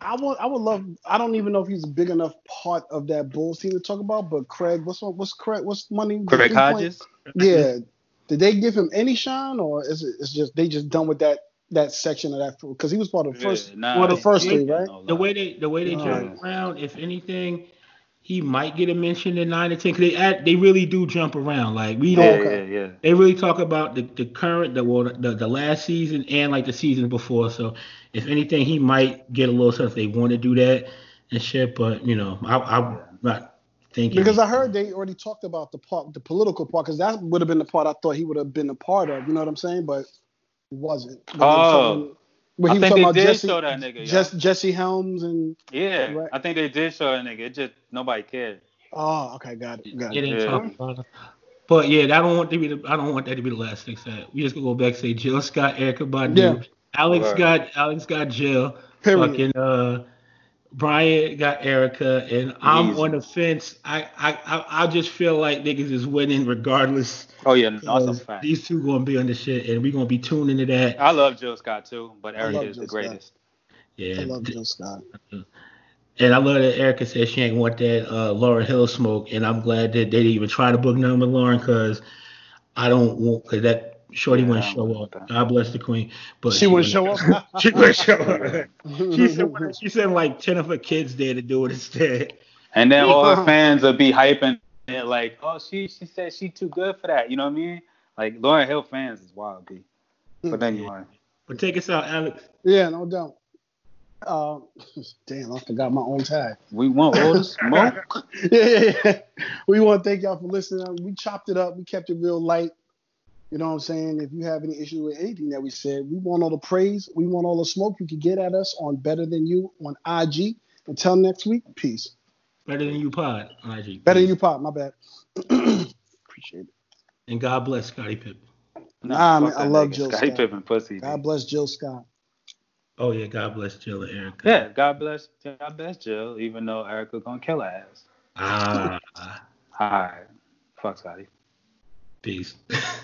I 0.00 0.14
would, 0.14 0.38
I 0.38 0.46
would 0.46 0.60
love. 0.60 0.86
I 1.04 1.18
don't 1.18 1.34
even 1.34 1.52
know 1.52 1.60
if 1.60 1.68
he's 1.68 1.82
a 1.84 1.88
big 1.88 2.08
enough 2.10 2.34
part 2.62 2.84
of 2.90 3.06
that 3.08 3.30
Bulls 3.30 3.58
team 3.58 3.72
to 3.72 3.80
talk 3.80 3.98
about. 4.00 4.30
But 4.30 4.46
Craig, 4.48 4.84
what's 4.84 5.02
what's 5.02 5.32
Craig? 5.32 5.64
What's 5.64 5.90
money? 5.90 6.18
the 6.18 6.24
Craig 6.24 6.50
three 6.50 6.56
point- 6.56 6.74
Hodges. 6.74 7.02
Yeah. 7.34 7.78
Did 8.28 8.40
they 8.40 8.54
give 8.54 8.74
him 8.76 8.90
any 8.92 9.14
shine, 9.14 9.58
or 9.58 9.82
is 9.84 10.02
it? 10.02 10.14
It's 10.20 10.32
just 10.32 10.54
they 10.54 10.68
just 10.68 10.88
done 10.88 11.06
with 11.06 11.18
that 11.20 11.40
that 11.70 11.92
section 11.92 12.32
of 12.32 12.38
that 12.40 12.56
because 12.66 12.90
he 12.90 12.98
was 12.98 13.08
part 13.08 13.26
of 13.26 13.34
the 13.34 13.40
first. 13.40 13.70
Yeah, 13.70 13.76
nah, 13.78 13.98
well, 13.98 14.08
the 14.08 14.16
first 14.16 14.44
he 14.44 14.50
three, 14.50 14.70
right? 14.70 14.88
The 15.06 15.16
way 15.16 15.32
they 15.32 15.54
the 15.54 15.68
way 15.68 15.84
they 15.84 15.94
Oh. 15.94 16.04
jump 16.04 16.42
around, 16.42 16.78
if 16.78 16.96
anything, 16.96 17.66
he 18.20 18.40
might 18.42 18.76
get 18.76 18.90
a 18.90 18.94
mention 18.94 19.38
in 19.38 19.48
nine 19.48 19.72
or 19.72 19.76
ten. 19.76 19.92
Cause 19.92 20.00
they 20.00 20.14
add, 20.16 20.44
they 20.44 20.54
really 20.56 20.86
do 20.86 21.06
jump 21.06 21.34
around. 21.36 21.74
Like 21.74 21.98
we 21.98 22.14
don't. 22.14 22.40
okay. 22.40 22.70
Yeah, 22.70 22.80
yeah, 22.80 22.90
They 23.02 23.14
really 23.14 23.34
talk 23.34 23.58
about 23.58 23.94
the, 23.94 24.02
the 24.02 24.26
current, 24.26 24.74
the, 24.74 24.84
well, 24.84 25.04
the 25.04 25.34
the 25.34 25.48
last 25.48 25.84
season 25.86 26.24
and 26.28 26.52
like 26.52 26.66
the 26.66 26.72
season 26.72 27.08
before. 27.08 27.50
So 27.50 27.74
if 28.12 28.26
anything, 28.26 28.64
he 28.66 28.78
might 28.78 29.32
get 29.32 29.48
a 29.48 29.52
little 29.52 29.72
stuff 29.72 29.88
if 29.88 29.94
they 29.94 30.06
want 30.06 30.32
to 30.32 30.38
do 30.38 30.54
that 30.56 30.88
and 31.30 31.40
shit. 31.42 31.74
But 31.74 32.04
you 32.04 32.16
know, 32.16 32.38
I, 32.44 32.58
I'm 32.58 32.98
not 33.22 33.57
thinking 33.98 34.20
Because 34.20 34.38
I 34.38 34.46
heard 34.46 34.72
they 34.72 34.92
already 34.92 35.14
talked 35.14 35.44
about 35.44 35.72
the 35.72 35.78
part, 35.78 36.12
the 36.14 36.20
political 36.20 36.64
part, 36.66 36.86
because 36.86 36.98
that 36.98 37.20
would 37.22 37.40
have 37.40 37.48
been 37.48 37.58
the 37.58 37.64
part 37.64 37.86
I 37.86 37.94
thought 38.02 38.16
he 38.16 38.24
would 38.24 38.36
have 38.36 38.52
been 38.52 38.70
a 38.70 38.74
part 38.74 39.10
of. 39.10 39.26
You 39.26 39.34
know 39.34 39.40
what 39.40 39.48
I'm 39.48 39.56
saying? 39.56 39.86
But 39.86 40.04
he 40.70 40.76
wasn't. 40.76 41.24
But 41.26 41.34
he 41.34 41.38
was 41.40 41.72
Oh. 41.74 41.94
talking- 41.96 42.14
but 42.60 42.70
I 42.72 42.78
think 42.80 42.94
they 42.96 43.02
about 43.02 43.14
did 43.14 43.26
Jesse, 43.26 43.46
show 43.48 43.60
that 43.60 43.78
nigga, 43.78 43.98
yeah. 44.00 44.04
Jess- 44.04 44.32
Jesse 44.32 44.72
Helms 44.72 45.22
and. 45.22 45.56
yeah. 45.72 46.12
Right. 46.12 46.28
I 46.32 46.38
think 46.40 46.56
they 46.56 46.68
did 46.68 46.92
show 46.92 47.12
that 47.12 47.24
nigga. 47.24 47.40
It 47.40 47.54
just 47.54 47.72
nobody 47.92 48.22
cared. 48.24 48.60
Oh, 48.92 49.34
okay, 49.36 49.54
got 49.54 49.84
it, 49.86 49.96
got 49.96 50.16
It 50.16 50.24
it. 50.24 50.28
ain't 50.28 50.40
Yeah. 50.40 50.56
about. 50.76 51.06
But 51.68 51.88
yeah, 51.88 52.04
I 52.04 52.20
don't 52.22 52.36
want 52.36 52.50
to 52.50 52.58
be 52.58 52.68
the 52.68 52.80
I 52.88 52.96
don't 52.96 53.12
want 53.12 53.26
that 53.26 53.34
to 53.36 53.42
be 53.42 53.50
the 53.50 53.56
last 53.56 53.84
thing 53.84 53.96
said. 53.96 54.26
We 54.32 54.40
just 54.42 54.54
gonna 54.54 54.64
go 54.66 54.74
back 54.74 54.88
and 54.94 54.96
say 54.96 55.14
Jill 55.14 55.40
Scott, 55.42 55.74
Erykah 55.76 56.10
Badu, 56.10 56.36
Yeah. 56.38 56.62
Alex 56.96 57.26
Right. 57.26 57.36
got 57.36 57.68
Alex 57.76 58.06
got 58.06 58.28
Jill, 58.28 58.74
Period. 59.02 59.30
fucking 59.30 59.56
uh 59.56 60.04
Brian 60.72 61.36
got 61.36 61.62
Erykah, 61.62 62.30
and 62.32 62.56
I'm 62.60 62.90
Easy. 62.90 63.00
on 63.00 63.12
the 63.12 63.22
fence. 63.22 63.78
I, 63.84 64.08
I 64.16 64.32
I 64.44 64.64
I 64.68 64.86
just 64.86 65.10
feel 65.10 65.36
like 65.36 65.64
niggas 65.64 65.90
is 65.90 66.06
winning 66.06 66.46
regardless. 66.46 67.28
Oh 67.46 67.54
yeah, 67.54 67.70
no, 67.70 68.04
that's 68.04 68.20
a 68.20 68.24
fact. 68.24 68.42
These 68.42 68.68
two 68.68 68.82
gonna 68.82 69.04
be 69.04 69.16
on 69.16 69.26
the 69.26 69.34
shit, 69.34 69.68
and 69.68 69.82
we 69.82 69.90
gonna 69.90 70.06
be 70.06 70.18
tuning 70.18 70.58
to 70.58 70.66
that. 70.66 71.00
I 71.00 71.10
love 71.10 71.38
Jill 71.38 71.56
Scott 71.56 71.86
too, 71.86 72.12
but 72.20 72.34
Erykah 72.34 72.38
Eric 72.38 72.54
love 72.54 72.64
is 72.66 72.76
the 72.76 72.80
Jill 72.80 72.88
Scott. 72.88 73.02
greatest. 73.02 73.32
Yeah, 73.96 74.20
I 74.20 74.24
love 74.24 74.42
Jill 74.44 74.64
Scott. 74.64 75.02
and 75.32 76.34
I 76.34 76.38
love 76.38 76.56
that 76.62 76.76
Erykah 76.78 77.06
said 77.06 77.28
she 77.28 77.40
ain't 77.42 77.56
want 77.56 77.78
that 77.78 78.06
uh, 78.08 78.34
Lauryn 78.34 78.66
Hill 78.66 78.86
smoke, 78.86 79.32
and 79.32 79.46
I'm 79.46 79.62
glad 79.62 79.92
that 79.94 80.10
they 80.10 80.10
didn't 80.10 80.26
even 80.26 80.48
try 80.48 80.70
to 80.70 80.78
book 80.78 80.96
nothing 80.96 81.20
with 81.20 81.30
Lauryn 81.30 81.60
because 81.60 82.02
I 82.76 82.88
don't 82.90 83.18
want 83.18 83.44
because 83.44 83.62
that 83.62 83.97
shorty 84.12 84.42
Yeah, 84.42 84.48
wouldn't 84.48 84.66
show 84.66 84.86
don't 84.92 85.14
up. 85.14 85.28
God 85.28 85.44
bless 85.48 85.72
the 85.72 85.78
queen, 85.78 86.10
but 86.40 86.52
She 86.54 86.66
wouldn't 86.66 86.90
show 86.92 87.06
up. 87.06 87.48
she 87.60 87.70
wouldn't 87.70 87.96
show 87.96 88.14
up. 88.14 88.68
she 89.14 89.28
said 89.28 89.76
she 89.80 89.88
sent 89.88 90.12
like 90.12 90.40
ten 90.40 90.56
of 90.56 90.66
her 90.68 90.78
kids 90.78 91.16
there 91.16 91.34
to 91.34 91.42
do 91.42 91.64
it 91.66 91.72
instead. 91.72 92.34
And 92.74 92.90
then 92.92 93.04
all 93.04 93.34
her 93.34 93.44
fans 93.46 93.82
would 93.82 93.98
be 93.98 94.12
hyping 94.12 94.60
it 94.86 95.04
like, 95.06 95.38
oh, 95.42 95.58
she 95.58 95.88
she 95.88 96.06
said 96.06 96.32
she 96.32 96.48
too 96.48 96.68
good 96.68 96.96
for 97.00 97.06
that. 97.08 97.30
You 97.30 97.36
know 97.36 97.44
what 97.44 97.52
I 97.52 97.56
mean? 97.56 97.82
Like 98.16 98.40
Lauryn 98.40 98.66
Hill 98.66 98.82
fans 98.82 99.20
is 99.20 99.32
wild, 99.34 99.66
B. 99.66 99.82
But 100.42 100.62
anyway, 100.62 101.02
But 101.46 101.58
take 101.58 101.76
us 101.76 101.90
out, 101.90 102.04
Alex. 102.04 102.42
Yeah, 102.64 102.88
no 102.88 103.06
doubt. 103.06 103.34
Uh, 104.26 104.58
damn, 105.26 105.52
I 105.54 105.60
forgot 105.60 105.92
my 105.92 106.00
own 106.00 106.18
tag. 106.18 106.56
we 106.72 106.88
want 106.88 107.18
all 107.18 107.34
the 107.34 107.44
smoke. 107.44 107.94
yeah, 108.50 108.64
yeah, 108.66 108.92
yeah. 109.04 109.20
We 109.68 109.80
want 109.80 110.02
to 110.02 110.10
thank 110.10 110.22
y'all 110.22 110.38
for 110.38 110.46
listening. 110.46 111.04
We 111.04 111.12
chopped 111.14 111.48
it 111.48 111.56
up. 111.56 111.76
We 111.76 111.84
kept 111.84 112.10
it 112.10 112.16
real 112.20 112.40
light. 112.40 112.70
You 113.50 113.58
know 113.58 113.68
what 113.68 113.72
I'm 113.74 113.80
saying? 113.80 114.20
If 114.20 114.30
you 114.32 114.44
have 114.44 114.62
any 114.62 114.78
issue 114.78 115.04
with 115.04 115.18
anything 115.18 115.48
that 115.50 115.62
we 115.62 115.70
said, 115.70 116.02
we 116.10 116.18
want 116.18 116.42
all 116.42 116.50
the 116.50 116.58
praise. 116.58 117.08
We 117.14 117.26
want 117.26 117.46
all 117.46 117.58
the 117.58 117.64
smoke 117.64 117.96
you 117.98 118.06
can 118.06 118.18
get 118.18 118.38
at 118.38 118.52
us 118.54 118.76
on 118.78 118.96
Better 118.96 119.24
Than 119.24 119.46
You 119.46 119.72
on 119.84 119.94
IG. 120.06 120.56
Until 120.86 121.16
next 121.16 121.46
week, 121.46 121.62
peace. 121.74 122.10
Better 122.66 122.84
than 122.84 122.96
you 122.96 123.10
pod, 123.10 123.50
IG. 123.64 124.04
Better 124.04 124.20
Than 124.20 124.28
You 124.28 124.36
Pop, 124.36 124.60
my 124.60 124.70
bad. 124.70 124.92
Appreciate 125.38 126.60
it. 126.60 126.66
And 127.28 127.40
God 127.40 127.60
bless 127.60 127.86
Scottie 127.86 128.16
Pippen. 128.16 128.40
Nah, 129.02 129.40
man, 129.40 129.52
I 129.56 129.66
love 129.66 129.88
nigga. 129.88 129.94
Jill 129.94 130.12
Scottie 130.12 130.26
Scott. 130.28 130.36
Pippen 130.36 130.62
pussy. 130.62 131.00
God 131.00 131.16
B. 131.16 131.22
bless 131.22 131.44
Jill 131.44 131.66
Scott. 131.66 132.04
Oh 132.98 133.12
yeah, 133.12 133.26
God 133.26 133.54
bless 133.54 133.76
Jill 133.76 134.02
and 134.02 134.10
Erykah. 134.10 134.44
Yeah, 134.44 134.68
God 134.68 134.98
bless, 134.98 135.28
God 135.44 135.76
bless 135.76 135.96
Jill. 135.98 136.38
Even 136.40 136.66
though 136.66 136.84
Erykah 136.84 137.22
gonna 137.22 137.38
kill 137.40 137.60
her 137.60 137.66
ass. 137.66 138.04
Ah, 138.36 138.98
Hi, 139.70 140.22
fuck 140.82 140.98
Scottie. 140.98 141.28
peace. 142.22 142.54